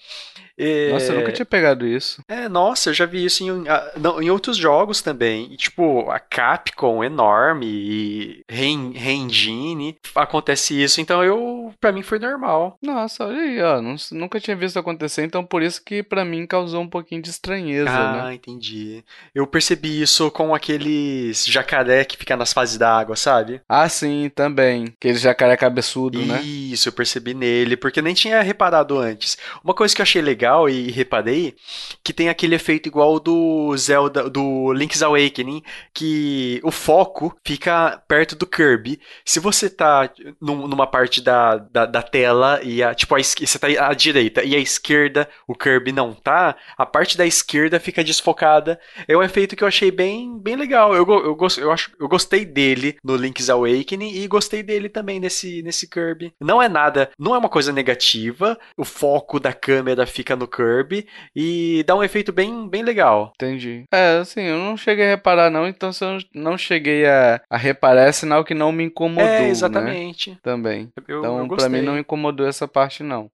É... 0.62 0.92
Nossa, 0.92 1.12
eu 1.12 1.20
nunca 1.20 1.32
tinha 1.32 1.46
pegado 1.46 1.86
isso. 1.86 2.22
É, 2.28 2.46
nossa, 2.46 2.90
eu 2.90 2.94
já 2.94 3.06
vi 3.06 3.24
isso 3.24 3.42
em, 3.42 3.64
não, 3.98 4.22
em 4.22 4.30
outros 4.30 4.58
jogos 4.58 5.00
também. 5.00 5.50
E, 5.52 5.56
tipo, 5.56 6.10
a 6.10 6.20
Capcom 6.20 7.02
enorme 7.02 7.66
e 7.66 8.44
Re-Engine, 8.46 9.96
acontece 10.14 10.80
isso. 10.80 11.00
Então, 11.00 11.24
eu, 11.24 11.29
para 11.80 11.92
mim 11.92 12.02
foi 12.02 12.18
normal. 12.18 12.78
Nossa, 12.82 13.26
olha 13.26 13.40
aí, 13.40 13.62
ó. 13.62 13.80
nunca 14.12 14.40
tinha 14.40 14.56
visto 14.56 14.78
acontecer, 14.78 15.24
então 15.24 15.44
por 15.44 15.62
isso 15.62 15.82
que 15.84 16.02
para 16.02 16.24
mim 16.24 16.46
causou 16.46 16.82
um 16.82 16.88
pouquinho 16.88 17.22
de 17.22 17.30
estranheza, 17.30 17.90
ah, 17.90 18.12
né? 18.12 18.22
Ah, 18.24 18.34
entendi. 18.34 19.04
Eu 19.34 19.46
percebi 19.46 20.00
isso 20.02 20.30
com 20.30 20.54
aqueles 20.54 21.44
jacaré 21.46 22.04
que 22.04 22.16
fica 22.16 22.36
nas 22.36 22.52
fases 22.52 22.76
da 22.76 22.98
água, 22.98 23.16
sabe? 23.16 23.60
Ah, 23.68 23.88
sim, 23.88 24.30
também. 24.34 24.84
Aquele 24.96 25.18
jacaré 25.18 25.56
cabeçudo, 25.56 26.20
isso, 26.20 26.28
né? 26.28 26.42
Isso, 26.42 26.88
eu 26.88 26.92
percebi 26.92 27.34
nele, 27.34 27.76
porque 27.76 28.02
nem 28.02 28.14
tinha 28.14 28.42
reparado 28.42 28.98
antes. 28.98 29.38
Uma 29.62 29.74
coisa 29.74 29.94
que 29.94 30.00
eu 30.00 30.04
achei 30.04 30.20
legal 30.20 30.40
legal 30.40 30.68
e 30.68 30.90
reparei 30.90 31.54
que 32.02 32.12
tem 32.12 32.28
aquele 32.28 32.54
efeito 32.54 32.88
igual 32.88 33.20
do 33.20 33.76
Zelda, 33.76 34.28
do 34.28 34.72
Link's 34.72 35.02
Awakening, 35.02 35.62
que 35.92 36.60
o 36.64 36.70
foco 36.70 37.36
fica 37.44 38.02
perto 38.08 38.34
do 38.34 38.46
Kirby. 38.46 39.00
Se 39.24 39.38
você 39.38 39.68
tá 39.68 40.10
num, 40.40 40.66
numa 40.66 40.86
parte 40.86 41.19
da, 41.20 41.56
da, 41.56 41.86
da, 41.86 42.02
tela 42.02 42.60
e 42.62 42.82
a, 42.82 42.94
tipo, 42.94 43.14
a, 43.14 43.18
você 43.22 43.58
tá 43.58 43.66
à 43.86 43.94
direita 43.94 44.42
e 44.42 44.54
à 44.54 44.58
esquerda 44.58 45.28
o 45.46 45.54
Kirby 45.54 45.92
não 45.92 46.12
tá, 46.12 46.56
a 46.76 46.86
parte 46.86 47.16
da 47.16 47.26
esquerda 47.26 47.80
fica 47.80 48.02
desfocada. 48.04 48.80
É 49.06 49.16
um 49.16 49.22
efeito 49.22 49.56
que 49.56 49.64
eu 49.64 49.68
achei 49.68 49.90
bem, 49.90 50.38
bem 50.38 50.56
legal. 50.56 50.94
Eu, 50.94 51.06
eu, 51.08 51.38
eu, 51.58 51.72
acho, 51.72 51.92
eu 51.98 52.08
gostei 52.08 52.44
dele 52.44 52.96
no 53.04 53.16
Link's 53.16 53.50
Awakening 53.50 54.14
e 54.14 54.26
gostei 54.26 54.62
dele 54.62 54.88
também 54.88 55.20
nesse, 55.20 55.62
nesse 55.62 55.88
Kirby. 55.88 56.32
Não 56.40 56.62
é 56.62 56.68
nada, 56.68 57.10
não 57.18 57.34
é 57.34 57.38
uma 57.38 57.48
coisa 57.48 57.72
negativa, 57.72 58.58
o 58.76 58.84
foco 58.84 59.38
da 59.38 59.52
câmera 59.52 60.06
fica 60.06 60.36
no 60.36 60.46
Kirby 60.48 61.06
e 61.34 61.84
dá 61.86 61.94
um 61.94 62.02
efeito 62.02 62.32
bem, 62.32 62.68
bem 62.68 62.82
legal. 62.82 63.32
Entendi. 63.34 63.84
É, 63.92 64.18
assim, 64.18 64.42
eu 64.42 64.58
não 64.58 64.76
cheguei 64.76 65.06
a 65.06 65.10
reparar 65.10 65.50
não, 65.50 65.66
então 65.66 65.92
se 65.92 66.04
eu 66.04 66.18
não 66.34 66.56
cheguei 66.56 67.06
a, 67.06 67.40
a 67.48 67.56
reparar 67.56 68.08
é 68.08 68.12
sinal 68.12 68.44
que 68.44 68.54
não 68.54 68.72
me 68.72 68.84
incomodou, 68.84 69.28
É, 69.28 69.40
né? 69.42 69.48
exatamente. 69.48 70.30
Né? 70.30 70.36
Também. 70.42 70.90
Eu, 71.10 71.18
então, 71.18 71.38
eu 71.40 71.48
pra 71.48 71.68
mim 71.68 71.82
não 71.82 71.98
incomodou 71.98 72.46
essa 72.46 72.68
parte 72.68 73.02
não. 73.02 73.28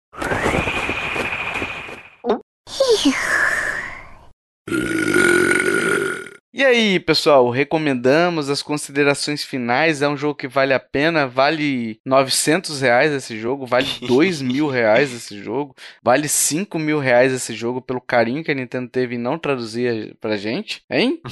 E 6.55 6.63
aí, 6.63 7.01
pessoal, 7.01 7.49
recomendamos 7.49 8.51
as 8.51 8.61
considerações 8.61 9.43
finais. 9.43 10.03
É 10.03 10.09
um 10.09 10.19
jogo 10.19 10.35
que 10.35 10.47
vale 10.47 10.75
a 10.75 10.79
pena, 10.79 11.27
vale 11.27 11.99
900 12.05 12.79
reais 12.83 13.11
esse 13.11 13.39
jogo, 13.41 13.65
vale 13.65 13.87
2 14.07 14.43
mil 14.43 14.69
reais 14.69 15.15
esse 15.15 15.43
jogo, 15.43 15.75
vale 16.03 16.29
5 16.29 16.79
mil 16.79 16.99
reais 16.99 17.33
esse 17.33 17.55
jogo 17.55 17.81
pelo 17.81 18.03
carinho 18.03 18.45
que 18.45 18.51
a 18.51 18.55
Nintendo 18.55 18.87
teve 18.91 19.15
em 19.15 19.19
não 19.19 19.39
traduzir 19.39 20.15
pra 20.21 20.37
gente, 20.37 20.83
hein? 20.91 21.23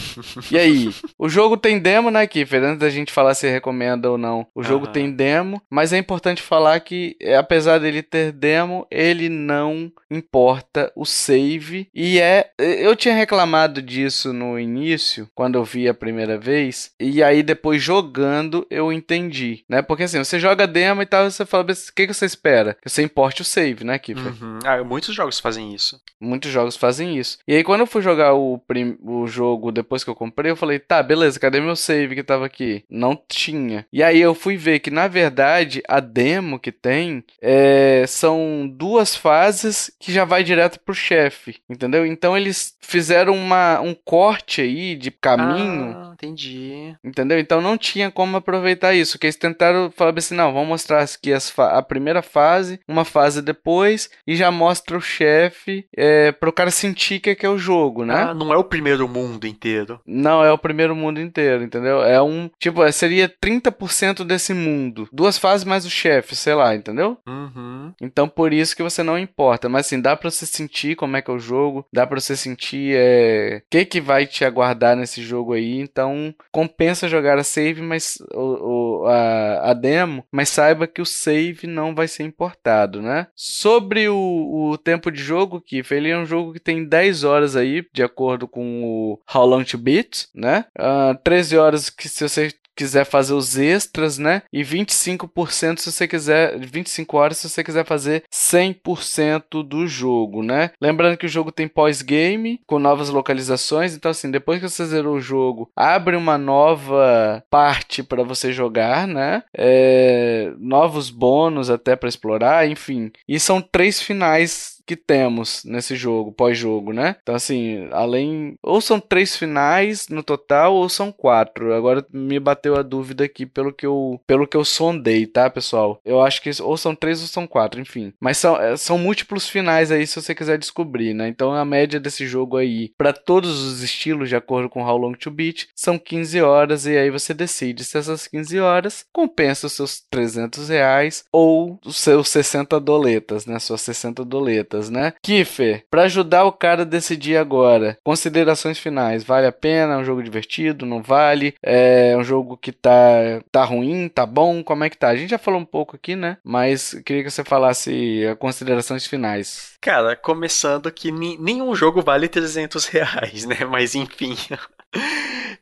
E 0.51 0.59
aí, 0.59 0.89
o 1.19 1.29
jogo 1.29 1.59
tem 1.59 1.79
demo, 1.79 2.11
né, 2.11 2.27
Kiffer? 2.27 2.65
Antes 2.65 2.79
da 2.79 2.89
gente 2.89 3.13
falar 3.13 3.35
se 3.35 3.47
recomenda 3.47 4.11
ou 4.11 4.17
não, 4.17 4.47
o 4.55 4.63
jogo 4.63 4.87
uhum. 4.87 4.93
tem 4.93 5.11
demo, 5.13 5.61
mas 5.69 5.93
é 5.93 5.99
importante 5.99 6.41
falar 6.41 6.81
que, 6.81 7.15
apesar 7.39 7.79
dele 7.79 8.03
ter 8.03 8.33
demo, 8.33 8.87
ele 8.91 9.29
não 9.29 9.93
importa 10.11 10.91
o 10.97 11.05
save. 11.05 11.89
E 11.95 12.19
é. 12.19 12.51
Eu 12.59 12.97
tinha 12.97 13.15
reclamado 13.15 13.83
disso 13.83 14.33
no 14.33 14.59
início 14.59 15.10
difícil 15.11 15.29
quando 15.35 15.57
eu 15.57 15.65
vi 15.65 15.89
a 15.89 15.95
primeira 15.95 16.39
vez. 16.39 16.93
E 16.99 17.23
aí 17.23 17.43
depois 17.43 17.83
jogando 17.83 18.67
eu 18.71 18.93
entendi, 18.93 19.65
né? 19.69 19.83
Porque 19.83 20.05
assim, 20.05 20.19
você 20.19 20.39
joga 20.39 20.67
demo 20.67 21.03
e 21.03 21.07
tal, 21.07 21.29
você 21.29 21.45
fala, 21.45 21.65
o 21.65 21.95
que, 21.95 22.07
que 22.07 22.15
você 22.15 22.27
espera? 22.27 22.77
Que 22.81 22.89
você 22.89 23.03
importe 23.03 23.43
o 23.43 23.45
save, 23.45 23.85
né, 23.85 23.99
Kiffer? 23.99 24.33
Uhum. 24.43 24.59
Ah, 24.65 24.83
muitos 24.85 25.15
jogos 25.15 25.41
fazem 25.41 25.75
isso. 25.75 26.01
Muitos 26.21 26.51
jogos 26.51 26.77
fazem 26.77 27.19
isso. 27.19 27.39
E 27.47 27.55
aí 27.55 27.65
quando 27.65 27.81
eu 27.81 27.87
fui 27.87 28.03
jogar 28.03 28.35
o, 28.35 28.59
prim... 28.59 28.97
o 29.03 29.27
jogo 29.27 29.73
depois 29.73 30.05
que 30.05 30.11
eu 30.11 30.15
comprei, 30.15 30.51
eu 30.51 30.57
falei, 30.57 30.79
tá, 30.79 31.03
beleza, 31.03 31.41
cadê 31.41 31.61
meu 31.61 31.77
save 31.77 32.15
que 32.15 32.23
tava 32.23 32.47
aqui? 32.47 32.85
Não 32.89 33.21
tinha. 33.29 33.87
E 33.93 34.03
aí 34.03 34.21
eu 34.21 34.35
fui 34.35 34.57
ver 34.57 34.81
que, 34.81 34.91
na 34.91 35.09
verdade, 35.09 35.83
a 35.89 36.01
demo 36.01 36.59
que 36.59 36.73
tem 36.73 37.25
é... 37.41 38.05
são 38.07 38.71
duas 38.73 39.17
fases 39.17 39.91
que 39.99 40.13
já 40.13 40.25
vai 40.25 40.45
direto 40.45 40.79
pro 40.81 40.95
chefe, 40.95 41.57
entendeu? 41.69 42.07
Então 42.07 42.37
eles 42.37 42.77
fizeram 42.81 43.35
uma, 43.35 43.81
um 43.81 43.95
corte 43.95 44.61
aí 44.61 44.97
de 45.01 45.11
caminho. 45.11 45.97
Ah, 45.97 46.11
entendi. 46.13 46.95
Entendeu? 47.03 47.39
Então 47.39 47.61
não 47.61 47.77
tinha 47.77 48.11
como 48.11 48.37
aproveitar 48.37 48.95
isso. 48.95 49.19
Que 49.19 49.27
eles 49.27 49.37
tentaram 49.37 49.91
falar 49.91 50.13
assim: 50.17 50.35
não, 50.35 50.53
vamos 50.53 50.69
mostrar 50.69 51.03
aqui 51.03 51.33
as 51.33 51.53
a 51.59 51.83
primeira 51.83 52.23
fase, 52.23 52.81
uma 52.87 53.05
fase 53.05 53.43
depois, 53.43 54.11
e 54.27 54.37
já 54.37 54.51
mostra 54.51 54.97
o 54.97 55.01
chefe 55.01 55.87
é, 55.97 56.33
pro 56.33 56.53
cara 56.53 56.71
sentir 56.71 57.21
que 57.21 57.31
é, 57.31 57.35
que 57.35 57.47
é 57.47 57.49
o 57.49 57.59
jogo, 57.59 58.05
né? 58.05 58.15
Ah, 58.15 58.35
não 58.35 58.53
é 58.53 58.57
o 58.57 58.65
primeiro 58.65 59.09
mundo 59.09 59.47
inteiro. 59.47 60.01
Não, 60.07 60.45
é 60.45 60.53
o 60.53 60.59
primeiro 60.59 60.95
mundo 60.95 61.21
inteiro, 61.21 61.63
entendeu? 61.65 62.03
É 62.03 62.21
um. 62.23 62.51
Tipo, 62.59 62.91
seria 62.93 63.29
30% 63.29 64.25
desse 64.25 64.53
mundo. 64.55 65.09
Duas 65.13 65.39
fases 65.39 65.65
mais 65.65 65.85
o 65.85 65.91
chefe, 65.91 66.37
sei 66.37 66.55
lá, 66.55 66.75
entendeu? 66.75 67.19
Uhum. 67.27 67.93
Então 68.01 68.29
por 68.29 68.53
isso 68.53 68.77
que 68.77 68.83
você 68.83 69.03
não 69.03 69.19
importa. 69.19 69.69
Mas 69.69 69.87
assim, 69.87 70.01
dá 70.01 70.17
pra 70.17 70.31
você 70.31 70.47
sentir 70.47 70.97
como 70.97 71.17
é 71.17 71.23
que 71.23 71.31
é 71.31 71.35
o 71.35 71.39
jogo, 71.39 71.87
dá 71.93 72.07
pra 72.07 72.21
você 72.21 72.37
sentir 72.37 72.95
é, 72.97 73.63
o 73.65 73.71
que, 73.71 73.85
que 73.85 74.01
vai 74.01 74.27
te 74.27 74.45
aguardar 74.45 74.90
nesse 74.97 75.23
jogo 75.23 75.53
aí. 75.53 75.79
Então 75.81 76.35
compensa 76.53 77.09
jogar 77.09 77.39
a 77.39 77.45
save, 77.45 77.83
mas 77.83 78.19
o, 78.35 79.03
o 79.03 79.07
a, 79.07 79.71
a, 79.71 79.75
demo, 79.75 80.25
mas 80.31 80.49
saiba 80.49 80.87
que 80.87 81.03
o 81.03 81.07
save 81.07 81.67
não 81.67 81.95
vai 81.95 82.09
ser 82.09 82.25
importado, 82.25 83.01
né? 83.01 83.27
Sobre 83.35 84.09
o, 84.09 84.71
o 84.71 84.79
tempo 84.79 85.11
de 85.11 85.23
jogo, 85.23 85.61
que 85.61 85.83
ele 85.91 86.11
é 86.11 86.19
um 86.19 86.27
jogo 86.27 86.53
que 86.53 86.61
tem 86.61 86.85
10 86.85 87.25
horas 87.25 87.57
aí, 87.57 87.85
de 87.93 88.03
acordo 88.03 88.47
com 88.47 88.83
o 88.85 89.21
How 89.33 89.47
Long 89.47 89.65
to 89.65 89.79
Beat, 89.79 90.27
né? 90.35 90.65
Uh, 90.79 91.11
ah, 91.11 91.19
13 91.23 91.57
horas 91.57 91.91
que 91.91 92.09
se 92.09 92.29
você 92.29 92.53
quiser 92.81 93.05
fazer 93.05 93.35
os 93.35 93.59
extras, 93.59 94.17
né? 94.17 94.41
E 94.51 94.63
25% 94.63 95.81
se 95.81 95.93
você 95.93 96.09
quiser, 96.09 96.59
25 96.59 97.15
horas 97.15 97.37
se 97.37 97.47
você 97.47 97.63
quiser 97.63 97.85
fazer 97.85 98.25
100% 98.33 99.63
do 99.63 99.87
jogo, 99.87 100.43
né? 100.43 100.71
Lembrando 100.81 101.19
que 101.19 101.27
o 101.27 101.29
jogo 101.29 101.53
tem 101.53 101.69
pós-game 101.69 102.59
com 102.67 102.79
novas 102.79 103.11
localizações, 103.11 103.95
então 103.95 104.11
assim, 104.11 104.31
depois 104.31 104.61
que 104.61 104.69
você 104.69 104.87
zerou 104.87 105.17
o 105.17 105.21
jogo, 105.21 105.71
abre 105.77 106.17
uma 106.17 106.39
nova 106.39 107.45
parte 107.51 108.03
para 108.03 108.23
você 108.23 108.51
jogar, 108.51 109.07
né? 109.07 109.43
É, 109.55 110.51
novos 110.59 111.11
bônus 111.11 111.69
até 111.69 111.95
para 111.95 112.09
explorar, 112.09 112.67
enfim. 112.67 113.13
E 113.29 113.39
são 113.39 113.61
três 113.61 114.01
finais 114.01 114.80
que 114.91 114.97
temos 114.97 115.63
nesse 115.65 115.95
jogo, 115.95 116.33
pós-jogo, 116.33 116.93
né? 116.93 117.15
Então, 117.23 117.33
assim, 117.33 117.87
além. 117.93 118.57
Ou 118.61 118.81
são 118.81 118.99
três 118.99 119.37
finais 119.37 120.09
no 120.09 120.21
total, 120.21 120.75
ou 120.75 120.89
são 120.89 121.13
quatro. 121.13 121.73
Agora 121.73 122.05
me 122.13 122.41
bateu 122.41 122.75
a 122.75 122.83
dúvida 122.83 123.23
aqui 123.23 123.47
pelo 123.47 123.73
que 123.73 123.87
eu, 123.87 124.21
pelo 124.27 124.49
que 124.49 124.57
eu 124.57 124.65
sondei, 124.65 125.29
tá, 125.29 125.49
pessoal? 125.49 126.01
Eu 126.05 126.21
acho 126.21 126.43
que 126.43 126.51
ou 126.61 126.77
são 126.77 126.93
três 126.93 127.21
ou 127.21 127.29
são 127.29 127.47
quatro, 127.47 127.81
enfim. 127.81 128.13
Mas 128.19 128.39
são, 128.39 128.61
é, 128.61 128.77
são 128.77 128.99
múltiplos 128.99 129.49
finais 129.49 129.93
aí, 129.93 130.05
se 130.09 130.21
você 130.21 130.35
quiser 130.35 130.59
descobrir, 130.59 131.15
né? 131.15 131.29
Então, 131.29 131.53
a 131.55 131.65
média 131.65 132.01
desse 132.01 132.27
jogo 132.27 132.57
aí, 132.57 132.93
para 132.99 133.13
todos 133.13 133.63
os 133.63 133.85
estilos, 133.85 134.29
de 134.29 134.35
acordo 134.35 134.69
com 134.69 134.83
How 134.83 134.97
Long 134.97 135.13
to 135.13 135.31
Beat, 135.31 135.69
são 135.73 136.01
15 136.01 136.43
horas. 136.43 136.85
E 136.85 136.99
aí 136.99 137.11
você 137.11 137.33
decide 137.33 137.85
se 137.85 137.97
essas 137.97 138.27
15 138.27 138.59
horas 138.59 139.05
compensa 139.13 139.69
os 139.69 139.73
seus 139.75 140.03
300 140.11 140.69
reais 140.69 141.23
ou 141.31 141.79
os 141.87 141.99
seus 141.99 142.29
60 142.29 142.81
doletas, 142.81 143.47
né? 143.47 143.57
Suas 143.61 143.83
60 143.83 144.25
doletas 144.25 144.80
né? 144.89 145.13
Kiffer, 145.23 145.85
para 145.91 146.03
ajudar 146.05 146.45
o 146.45 146.53
cara 146.53 146.83
a 146.83 146.87
decidir 146.87 147.37
agora, 147.37 147.99
considerações 148.05 148.79
finais, 148.79 149.25
vale 149.25 149.47
a 149.47 149.53
pena? 149.53 149.95
É 149.95 149.97
um 149.99 150.05
jogo 150.05 150.23
divertido? 150.23 150.87
Não 150.87 151.03
vale? 151.03 151.55
É 151.63 152.17
um 152.17 152.25
jogo 152.25 152.57
que 152.57 152.73
tá, 152.73 153.43
tá 153.51 153.65
ruim? 153.65 154.09
Tá 154.09 154.25
bom? 154.25 154.63
Como 154.63 154.85
é 154.85 154.91
que 154.91 154.97
tá? 154.97 155.09
A 155.09 155.17
gente 155.17 155.31
já 155.31 155.39
falou 155.39 155.61
um 155.61 155.65
pouco 155.65 155.97
aqui, 155.97 156.15
né? 156.17 156.39
Mas 156.45 156.95
queria 157.05 157.25
que 157.25 157.31
você 157.31 157.45
falasse 157.45 158.23
considerações 158.39 159.07
finais. 159.07 159.75
Cara, 159.81 160.15
começando 160.15 160.91
que 160.93 161.11
nenhum 161.11 161.75
jogo 161.75 162.03
vale 162.03 162.29
300 162.29 162.87
reais, 162.87 163.45
né? 163.45 163.65
Mas 163.69 163.95
enfim. 163.95 164.37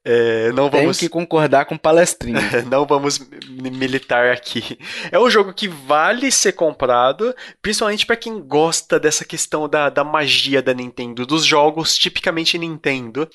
É, 0.04 0.52
não 0.52 0.70
vamos... 0.70 0.98
Tenho 0.98 1.10
que 1.10 1.12
concordar 1.12 1.64
com 1.66 1.74
o 1.74 1.78
palestrinho. 1.78 2.38
não 2.70 2.86
vamos 2.86 3.20
militar 3.48 4.30
aqui. 4.30 4.78
É 5.10 5.18
um 5.18 5.28
jogo 5.28 5.52
que 5.52 5.68
vale 5.68 6.30
ser 6.30 6.52
comprado, 6.52 7.34
principalmente 7.60 8.06
para 8.06 8.16
quem 8.16 8.40
gosta 8.40 8.98
dessa 8.98 9.24
questão 9.24 9.68
da, 9.68 9.90
da 9.90 10.04
magia 10.04 10.62
da 10.62 10.72
Nintendo, 10.72 11.26
dos 11.26 11.44
jogos 11.44 11.96
tipicamente 11.96 12.58
Nintendo. 12.58 13.28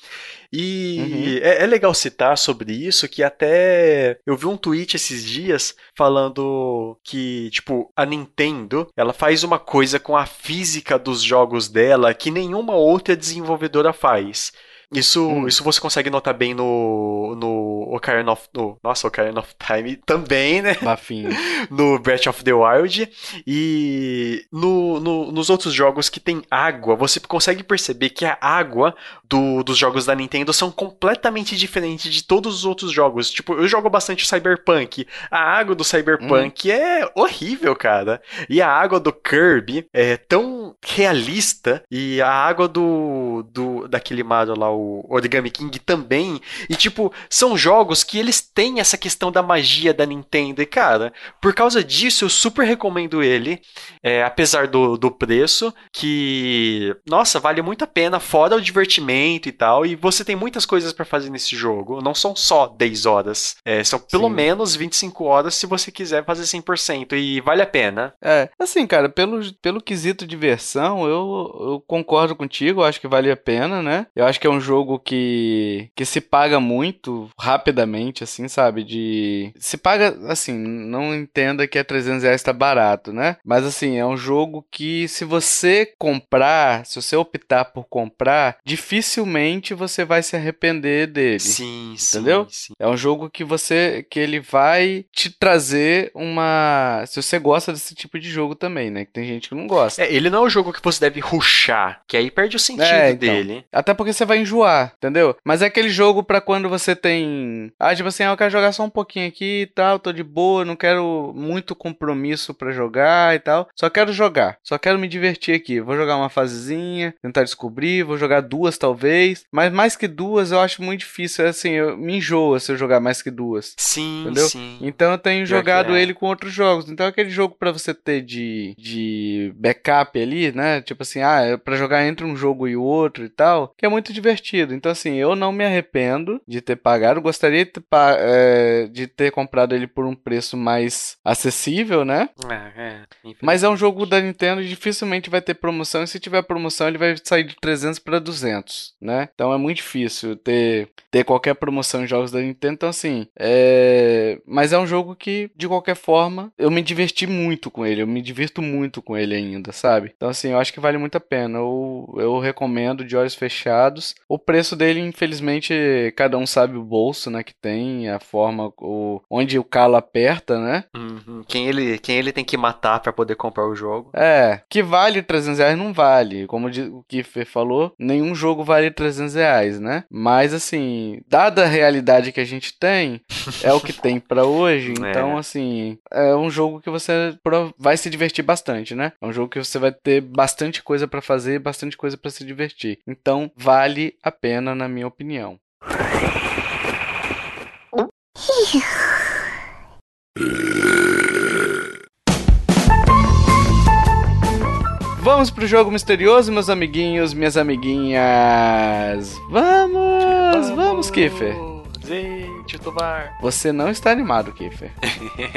E 0.56 1.40
uhum. 1.42 1.48
é, 1.48 1.64
é, 1.64 1.66
legal 1.66 1.92
citar 1.92 2.38
sobre 2.38 2.72
isso 2.72 3.08
que 3.08 3.24
até 3.24 4.20
eu 4.24 4.36
vi 4.36 4.46
um 4.46 4.56
tweet 4.56 4.94
esses 4.94 5.24
dias 5.24 5.74
falando 5.96 6.96
que, 7.02 7.50
tipo, 7.50 7.90
a 7.96 8.06
Nintendo, 8.06 8.86
ela 8.96 9.12
faz 9.12 9.42
uma 9.42 9.58
coisa 9.58 9.98
com 9.98 10.16
a 10.16 10.26
física 10.26 10.96
dos 10.96 11.22
jogos 11.22 11.68
dela 11.68 12.14
que 12.14 12.30
nenhuma 12.30 12.76
outra 12.76 13.16
desenvolvedora 13.16 13.92
faz. 13.92 14.52
Isso, 14.92 15.26
hum. 15.26 15.48
isso 15.48 15.62
você 15.64 15.80
consegue 15.80 16.10
notar 16.10 16.34
bem 16.34 16.54
no, 16.54 17.34
no 17.36 17.94
Ocarina 17.94 18.32
of... 18.32 18.48
No, 18.54 18.78
nossa, 18.82 19.06
Ocarina 19.06 19.40
of 19.40 19.54
Time 19.58 19.96
também, 19.96 20.62
né? 20.62 20.76
Bafinho. 20.80 21.30
no 21.70 21.98
Breath 21.98 22.26
of 22.26 22.44
the 22.44 22.52
Wild. 22.52 23.08
E 23.46 24.46
no, 24.52 25.00
no, 25.00 25.32
nos 25.32 25.50
outros 25.50 25.72
jogos 25.72 26.08
que 26.08 26.20
tem 26.20 26.42
água, 26.50 26.96
você 26.96 27.20
consegue 27.20 27.62
perceber 27.62 28.10
que 28.10 28.24
a 28.24 28.36
água 28.40 28.94
do, 29.24 29.62
dos 29.62 29.78
jogos 29.78 30.06
da 30.06 30.14
Nintendo 30.14 30.52
são 30.52 30.70
completamente 30.70 31.56
diferentes 31.56 32.12
de 32.12 32.22
todos 32.22 32.54
os 32.56 32.64
outros 32.64 32.92
jogos. 32.92 33.30
Tipo, 33.30 33.54
eu 33.54 33.66
jogo 33.66 33.88
bastante 33.90 34.26
Cyberpunk. 34.26 35.06
A 35.30 35.38
água 35.38 35.74
do 35.74 35.84
Cyberpunk 35.84 36.68
hum. 36.68 36.72
é 36.72 37.10
horrível, 37.14 37.74
cara. 37.74 38.20
E 38.48 38.60
a 38.60 38.68
água 38.68 39.00
do 39.00 39.12
Kirby 39.12 39.86
é 39.92 40.16
tão 40.16 40.74
realista. 40.84 41.82
E 41.90 42.20
a 42.20 42.30
água 42.30 42.68
do, 42.68 43.44
do 43.50 43.88
daquele 43.88 44.22
Mario 44.22 44.58
lá, 44.58 44.70
o 44.74 45.04
Origami 45.08 45.50
King 45.50 45.78
também. 45.78 46.40
E, 46.68 46.76
tipo, 46.76 47.12
são 47.28 47.56
jogos 47.56 48.04
que 48.04 48.18
eles 48.18 48.40
têm 48.40 48.80
essa 48.80 48.96
questão 48.96 49.30
da 49.30 49.42
magia 49.42 49.94
da 49.94 50.06
Nintendo. 50.06 50.62
E, 50.62 50.66
cara, 50.66 51.12
por 51.40 51.54
causa 51.54 51.82
disso, 51.82 52.24
eu 52.24 52.28
super 52.28 52.64
recomendo 52.64 53.22
ele. 53.22 53.60
É, 54.02 54.22
apesar 54.22 54.68
do, 54.68 54.96
do 54.96 55.10
preço, 55.10 55.72
que, 55.92 56.94
nossa, 57.08 57.40
vale 57.40 57.62
muito 57.62 57.84
a 57.84 57.86
pena, 57.86 58.20
fora 58.20 58.56
o 58.56 58.60
divertimento 58.60 59.48
e 59.48 59.52
tal. 59.52 59.86
E 59.86 59.94
você 59.94 60.24
tem 60.24 60.36
muitas 60.36 60.66
coisas 60.66 60.92
para 60.92 61.04
fazer 61.04 61.30
nesse 61.30 61.56
jogo. 61.56 62.02
Não 62.02 62.14
são 62.14 62.34
só 62.36 62.66
10 62.66 63.06
horas. 63.06 63.56
É, 63.64 63.82
são 63.84 63.98
pelo 63.98 64.28
Sim. 64.28 64.34
menos 64.34 64.76
25 64.76 65.24
horas 65.24 65.54
se 65.54 65.66
você 65.66 65.90
quiser 65.90 66.24
fazer 66.24 66.42
100%. 66.42 67.12
E 67.12 67.40
vale 67.40 67.62
a 67.62 67.66
pena. 67.66 68.14
É, 68.22 68.48
assim, 68.58 68.86
cara, 68.86 69.08
pelo, 69.08 69.40
pelo 69.54 69.80
quesito 69.80 70.26
diversão, 70.26 71.06
eu, 71.06 71.56
eu 71.60 71.84
concordo 71.86 72.36
contigo. 72.36 72.80
Eu 72.80 72.84
acho 72.84 73.00
que 73.00 73.08
vale 73.08 73.30
a 73.30 73.36
pena, 73.36 73.82
né? 73.82 74.06
Eu 74.14 74.26
acho 74.26 74.40
que 74.40 74.46
é 74.46 74.50
um 74.50 74.60
jogo 74.64 74.98
que, 74.98 75.90
que 75.94 76.04
se 76.04 76.20
paga 76.20 76.58
muito 76.58 77.28
rapidamente, 77.38 78.24
assim, 78.24 78.48
sabe? 78.48 78.82
De. 78.82 79.52
Se 79.58 79.76
paga, 79.76 80.16
assim, 80.28 80.52
não 80.54 81.14
entenda 81.14 81.68
que 81.68 81.78
é 81.78 81.84
300 81.84 82.22
reais 82.22 82.42
tá 82.42 82.52
barato, 82.52 83.12
né? 83.12 83.36
Mas, 83.44 83.64
assim, 83.64 83.96
é 83.96 84.06
um 84.06 84.16
jogo 84.16 84.66
que 84.70 85.06
se 85.08 85.24
você 85.24 85.92
comprar, 85.98 86.84
se 86.86 87.00
você 87.00 87.14
optar 87.16 87.66
por 87.66 87.84
comprar, 87.84 88.56
dificilmente 88.64 89.74
você 89.74 90.04
vai 90.04 90.22
se 90.22 90.36
arrepender 90.36 91.06
dele. 91.06 91.40
Sim, 91.40 91.94
entendeu? 91.94 92.46
Sim, 92.48 92.66
sim. 92.68 92.72
É 92.78 92.88
um 92.88 92.96
jogo 92.96 93.30
que 93.30 93.44
você. 93.44 94.06
que 94.10 94.18
ele 94.18 94.40
vai 94.40 95.04
te 95.12 95.30
trazer 95.30 96.10
uma. 96.14 97.04
Se 97.06 97.20
você 97.22 97.38
gosta 97.38 97.72
desse 97.72 97.94
tipo 97.94 98.18
de 98.18 98.30
jogo 98.30 98.54
também, 98.54 98.90
né? 98.90 99.04
Que 99.04 99.12
tem 99.12 99.24
gente 99.24 99.48
que 99.48 99.54
não 99.54 99.66
gosta. 99.66 100.02
É, 100.02 100.12
ele 100.12 100.30
não 100.30 100.44
é 100.44 100.46
um 100.46 100.50
jogo 100.50 100.72
que 100.72 100.82
você 100.82 101.00
deve 101.00 101.20
ruxar, 101.20 102.02
que 102.06 102.16
aí 102.16 102.30
perde 102.30 102.56
o 102.56 102.60
sentido 102.60 102.84
é, 102.84 103.10
então, 103.10 103.28
dele. 103.28 103.64
Até 103.72 103.92
porque 103.92 104.12
você 104.12 104.24
vai 104.24 104.38
enjoar 104.38 104.53
enjoar, 104.54 104.94
entendeu? 104.96 105.36
Mas 105.44 105.62
é 105.62 105.66
aquele 105.66 105.88
jogo 105.88 106.22
para 106.22 106.40
quando 106.40 106.68
você 106.68 106.94
tem. 106.94 107.72
Ah, 107.78 107.94
tipo 107.94 108.08
assim, 108.08 108.22
ah, 108.22 108.30
eu 108.30 108.36
quero 108.36 108.50
jogar 108.50 108.72
só 108.72 108.84
um 108.84 108.90
pouquinho 108.90 109.28
aqui 109.28 109.62
e 109.62 109.66
tal, 109.66 109.98
tô 109.98 110.12
de 110.12 110.22
boa, 110.22 110.64
não 110.64 110.76
quero 110.76 111.32
muito 111.34 111.74
compromisso 111.74 112.54
para 112.54 112.70
jogar 112.70 113.34
e 113.34 113.38
tal. 113.38 113.68
Só 113.74 113.90
quero 113.90 114.12
jogar, 114.12 114.58
só 114.62 114.78
quero 114.78 114.98
me 114.98 115.08
divertir 115.08 115.54
aqui. 115.54 115.80
Vou 115.80 115.96
jogar 115.96 116.16
uma 116.16 116.28
fasezinha, 116.28 117.14
tentar 117.20 117.42
descobrir, 117.42 118.04
vou 118.04 118.16
jogar 118.16 118.40
duas 118.40 118.78
talvez. 118.78 119.44
Mas 119.52 119.72
mais 119.72 119.96
que 119.96 120.06
duas 120.06 120.52
eu 120.52 120.60
acho 120.60 120.82
muito 120.82 121.00
difícil. 121.00 121.46
Assim, 121.46 121.70
eu 121.70 121.96
me 121.96 122.16
enjoa 122.16 122.60
se 122.60 122.72
eu 122.72 122.76
jogar 122.76 123.00
mais 123.00 123.20
que 123.20 123.30
duas. 123.30 123.74
Sim, 123.76 124.22
entendeu? 124.22 124.48
sim. 124.48 124.78
Então 124.80 125.12
eu 125.12 125.18
tenho 125.18 125.44
jogado 125.46 125.96
é. 125.96 126.02
ele 126.02 126.14
com 126.14 126.26
outros 126.26 126.52
jogos. 126.52 126.88
Então 126.88 127.06
é 127.06 127.08
aquele 127.08 127.30
jogo 127.30 127.56
para 127.58 127.72
você 127.72 127.92
ter 127.92 128.22
de, 128.22 128.74
de 128.78 129.52
backup 129.56 130.20
ali, 130.20 130.52
né? 130.52 130.80
Tipo 130.80 131.02
assim, 131.02 131.20
ah, 131.20 131.40
é 131.40 131.56
pra 131.56 131.76
jogar 131.76 132.06
entre 132.06 132.24
um 132.24 132.36
jogo 132.36 132.68
e 132.68 132.76
o 132.76 132.82
outro 132.82 133.24
e 133.24 133.28
tal, 133.28 133.72
que 133.76 133.84
é 133.84 133.88
muito 133.88 134.12
divertido 134.12 134.43
divertido. 134.44 134.74
Então, 134.74 134.92
assim, 134.92 135.14
eu 135.14 135.34
não 135.34 135.50
me 135.50 135.64
arrependo 135.64 136.40
de 136.46 136.60
ter 136.60 136.76
pagado. 136.76 137.20
Gostaria 137.20 137.64
de 137.64 137.72
ter, 137.72 137.84
é, 138.18 138.86
de 138.88 139.06
ter 139.06 139.32
comprado 139.32 139.74
ele 139.74 139.86
por 139.86 140.04
um 140.04 140.14
preço 140.14 140.56
mais 140.56 141.16
acessível, 141.24 142.04
né? 142.04 142.28
É, 142.48 142.54
é, 142.54 143.02
infelizmente. 143.20 143.38
Mas 143.40 143.62
é 143.62 143.68
um 143.68 143.76
jogo 143.76 144.04
da 144.04 144.20
Nintendo 144.20 144.60
e 144.60 144.68
dificilmente 144.68 145.30
vai 145.30 145.40
ter 145.40 145.54
promoção. 145.54 146.02
E 146.02 146.06
se 146.06 146.20
tiver 146.20 146.42
promoção, 146.42 146.86
ele 146.86 146.98
vai 146.98 147.16
sair 147.22 147.44
de 147.44 147.56
300 147.56 147.98
para 147.98 148.18
200, 148.18 148.94
né? 149.00 149.28
Então 149.34 149.52
é 149.52 149.56
muito 149.58 149.78
difícil 149.78 150.36
ter, 150.36 150.88
ter 151.10 151.24
qualquer 151.24 151.54
promoção 151.54 152.04
em 152.04 152.06
jogos 152.06 152.30
da 152.30 152.40
Nintendo. 152.40 152.74
Então, 152.74 152.88
assim, 152.88 153.26
é... 153.38 154.38
Mas 154.46 154.72
é 154.72 154.78
um 154.78 154.86
jogo 154.86 155.16
que, 155.16 155.50
de 155.56 155.66
qualquer 155.66 155.96
forma, 155.96 156.52
eu 156.58 156.70
me 156.70 156.82
diverti 156.82 157.26
muito 157.26 157.70
com 157.70 157.86
ele. 157.86 158.02
Eu 158.02 158.06
me 158.06 158.20
divirto 158.20 158.60
muito 158.60 159.00
com 159.00 159.16
ele 159.16 159.34
ainda, 159.34 159.72
sabe? 159.72 160.12
Então, 160.14 160.28
assim, 160.28 160.50
eu 160.50 160.58
acho 160.58 160.72
que 160.72 160.80
vale 160.80 160.98
muito 160.98 161.16
a 161.16 161.20
pena. 161.20 161.58
Eu, 161.58 162.14
eu 162.18 162.38
recomendo 162.38 163.04
de 163.04 163.16
olhos 163.16 163.34
fechados. 163.34 164.14
O 164.34 164.38
preço 164.38 164.74
dele, 164.74 164.98
infelizmente, 164.98 166.12
cada 166.16 166.36
um 166.36 166.44
sabe 166.44 166.76
o 166.76 166.82
bolso, 166.82 167.30
né? 167.30 167.44
Que 167.44 167.54
tem, 167.54 168.08
a 168.10 168.18
forma, 168.18 168.72
o... 168.78 169.20
onde 169.30 169.60
o 169.60 169.62
calo 169.62 169.94
aperta, 169.94 170.58
né? 170.58 170.82
Uhum. 170.92 171.44
Quem, 171.46 171.68
ele, 171.68 171.98
quem 172.00 172.16
ele 172.16 172.32
tem 172.32 172.44
que 172.44 172.56
matar 172.56 172.98
pra 172.98 173.12
poder 173.12 173.36
comprar 173.36 173.64
o 173.64 173.76
jogo. 173.76 174.10
É, 174.12 174.60
que 174.68 174.82
vale 174.82 175.22
300 175.22 175.60
reais 175.60 175.78
não 175.78 175.92
vale. 175.92 176.48
Como 176.48 176.66
o 176.66 177.04
Kiffer 177.04 177.46
falou, 177.46 177.94
nenhum 177.96 178.34
jogo 178.34 178.64
vale 178.64 178.90
300 178.90 179.36
reais, 179.36 179.78
né? 179.78 180.02
Mas 180.10 180.52
assim, 180.52 181.20
dada 181.28 181.62
a 181.62 181.68
realidade 181.68 182.32
que 182.32 182.40
a 182.40 182.44
gente 182.44 182.76
tem, 182.76 183.20
é 183.62 183.72
o 183.72 183.80
que 183.80 183.92
tem 184.02 184.18
pra 184.18 184.44
hoje. 184.44 184.94
É. 185.00 185.10
Então, 185.10 185.38
assim, 185.38 185.96
é 186.12 186.34
um 186.34 186.50
jogo 186.50 186.80
que 186.80 186.90
você 186.90 187.38
vai 187.78 187.96
se 187.96 188.10
divertir 188.10 188.42
bastante, 188.42 188.96
né? 188.96 189.12
É 189.22 189.26
um 189.26 189.32
jogo 189.32 189.48
que 189.48 189.62
você 189.62 189.78
vai 189.78 189.92
ter 189.92 190.20
bastante 190.20 190.82
coisa 190.82 191.06
pra 191.06 191.22
fazer, 191.22 191.60
bastante 191.60 191.96
coisa 191.96 192.16
pra 192.16 192.32
se 192.32 192.44
divertir. 192.44 192.98
Então, 193.06 193.48
vale 193.56 194.12
a 194.24 194.32
pena, 194.32 194.74
na 194.74 194.88
minha 194.88 195.06
opinião. 195.06 195.58
Vamos 205.20 205.50
pro 205.50 205.66
jogo 205.66 205.90
misterioso, 205.90 206.52
meus 206.52 206.68
amiguinhos, 206.68 207.34
minhas 207.34 207.56
amiguinhas. 207.56 209.34
Vamos, 209.50 210.70
vamos, 210.70 211.10
Kiffer. 211.10 211.54
Gente, 212.06 212.53
Você 213.40 213.72
não 213.72 213.90
está 213.90 214.10
animado, 214.10 214.52
Kiffer. 214.52 214.90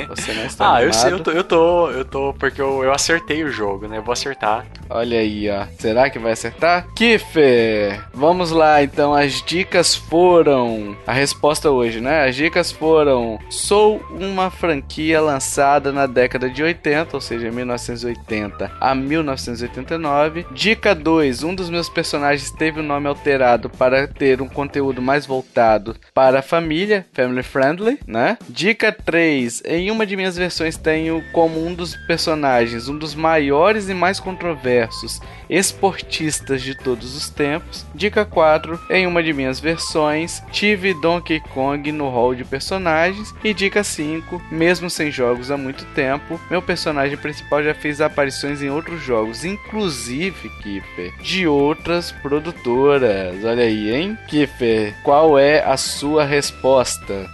Você 0.10 0.34
não 0.34 0.46
está 0.46 0.66
Ah, 0.68 0.76
animado. 0.78 0.84
eu 0.88 0.94
sei, 0.94 1.12
eu 1.14 1.20
tô, 1.20 1.32
eu 1.32 1.44
tô, 1.44 1.90
eu 1.92 2.06
tô, 2.06 2.34
porque 2.34 2.62
eu, 2.62 2.84
eu 2.84 2.92
acertei 2.92 3.44
o 3.44 3.50
jogo, 3.50 3.88
né? 3.88 3.98
Eu 3.98 4.04
vou 4.04 4.12
acertar. 4.14 4.66
Olha 4.90 5.20
aí, 5.20 5.50
ó. 5.50 5.66
Será 5.80 6.10
que 6.10 6.20
vai 6.20 6.32
acertar? 6.34 6.88
Kiffer! 6.96 8.02
Vamos 8.14 8.52
lá, 8.52 8.82
então. 8.84 9.14
As 9.14 9.42
dicas 9.44 9.96
foram. 9.96 10.96
A 11.06 11.14
resposta 11.14 11.70
hoje, 11.72 12.00
né? 12.02 12.28
As 12.28 12.36
dicas 12.36 12.72
foram: 12.72 13.40
Sou 13.50 14.02
uma 14.12 14.50
franquia 14.50 15.22
lançada 15.22 15.92
na 15.92 16.06
década 16.08 16.50
de 16.50 16.62
80, 16.64 17.16
ou 17.16 17.22
seja, 17.22 17.52
1980 17.52 18.72
a 18.80 18.96
1989. 18.96 20.46
Dica 20.52 20.94
2: 20.96 21.44
Um 21.44 21.56
dos 21.56 21.70
meus 21.70 21.90
personagens 21.90 22.52
teve 22.52 22.80
o 22.80 22.84
nome 22.84 23.08
alterado 23.08 23.70
para 23.70 24.08
ter 24.08 24.42
um 24.42 24.48
conteúdo 24.48 25.02
mais 25.02 25.26
voltado 25.26 25.96
para 26.14 26.40
a 26.40 26.44
família, 26.44 26.97
family 27.14 27.44
friendly, 27.44 28.00
né? 28.08 28.38
Dica 28.50 28.92
3: 28.92 29.64
Em 29.66 29.92
uma 29.92 30.06
de 30.06 30.16
minhas 30.16 30.38
versões 30.38 30.78
tenho 30.78 31.24
como 31.32 31.66
um 31.66 31.74
dos 31.74 31.96
personagens 32.08 32.88
um 32.88 32.98
dos 32.98 33.16
maiores 33.16 33.90
e 33.90 33.94
mais 33.94 34.20
controversos 34.20 35.20
esportistas 35.50 36.62
de 36.62 36.76
todos 36.76 37.16
os 37.16 37.30
tempos. 37.30 37.86
Dica 37.94 38.26
4: 38.26 38.80
Em 38.90 39.08
uma 39.08 39.24
de 39.24 39.34
minhas 39.34 39.60
versões 39.60 40.44
tive 40.52 40.94
Donkey 40.94 41.40
Kong 41.40 41.92
no 41.92 42.10
hall 42.10 42.36
de 42.36 42.44
personagens. 42.44 43.34
E 43.44 43.54
dica 43.54 43.84
5: 43.84 44.42
Mesmo 44.52 44.90
sem 44.90 45.12
jogos 45.12 45.52
há 45.52 45.58
muito 45.58 45.86
tempo, 45.94 46.40
meu 46.50 46.62
personagem 46.62 47.18
principal 47.18 47.64
já 47.64 47.74
fez 47.74 48.02
aparições 48.02 48.62
em 48.62 48.70
outros 48.70 49.02
jogos, 49.02 49.46
inclusive 49.46 50.50
Kiffer, 50.62 51.14
de 51.22 51.48
outras 51.48 52.12
produtoras. 52.12 53.44
Olha 53.44 53.64
aí, 53.64 53.94
hein? 53.94 54.18
Kiffer, 54.28 54.94
qual 55.04 55.38
é 55.40 55.64
a 55.64 55.78
sua 55.78 56.24
resposta? 56.24 56.87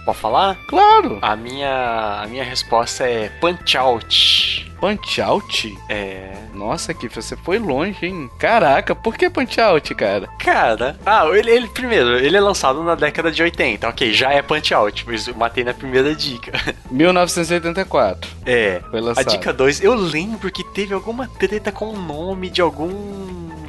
Pode 0.04 0.18
falar? 0.18 0.56
Claro! 0.66 1.18
A 1.22 1.36
minha, 1.36 2.20
a 2.22 2.26
minha 2.26 2.44
resposta 2.44 3.04
é 3.04 3.28
Punch 3.40 3.76
Out. 3.76 4.72
Punch 4.80 5.20
Out? 5.22 5.78
É. 5.88 6.32
Nossa, 6.52 6.92
Kiffer, 6.92 7.22
você 7.22 7.36
foi 7.36 7.58
longe, 7.58 8.04
hein? 8.06 8.30
Caraca, 8.38 8.94
por 8.94 9.16
que 9.16 9.30
Punch 9.30 9.60
Out, 9.60 9.94
cara? 9.94 10.28
Cara, 10.38 10.96
ah, 11.06 11.26
ele, 11.32 11.50
ele 11.50 11.68
primeiro, 11.68 12.16
ele 12.18 12.36
é 12.36 12.40
lançado 12.40 12.82
na 12.82 12.94
década 12.94 13.30
de 13.30 13.42
80, 13.42 13.88
ok, 13.88 14.12
já 14.12 14.30
é 14.32 14.42
Punch 14.42 14.74
Out, 14.74 15.04
mas 15.06 15.26
eu 15.26 15.34
matei 15.34 15.64
na 15.64 15.72
primeira 15.74 16.14
dica. 16.14 16.52
1984. 16.90 18.30
É. 18.46 18.80
Foi 18.90 18.98
A 18.98 19.02
lançado. 19.02 19.30
dica 19.30 19.52
2, 19.52 19.82
eu 19.82 19.94
lembro 19.94 20.50
que 20.50 20.64
teve 20.72 20.92
alguma 20.94 21.28
treta 21.28 21.72
com 21.72 21.86
o 21.86 21.96
nome 21.96 22.50
de 22.50 22.60
algum. 22.60 22.90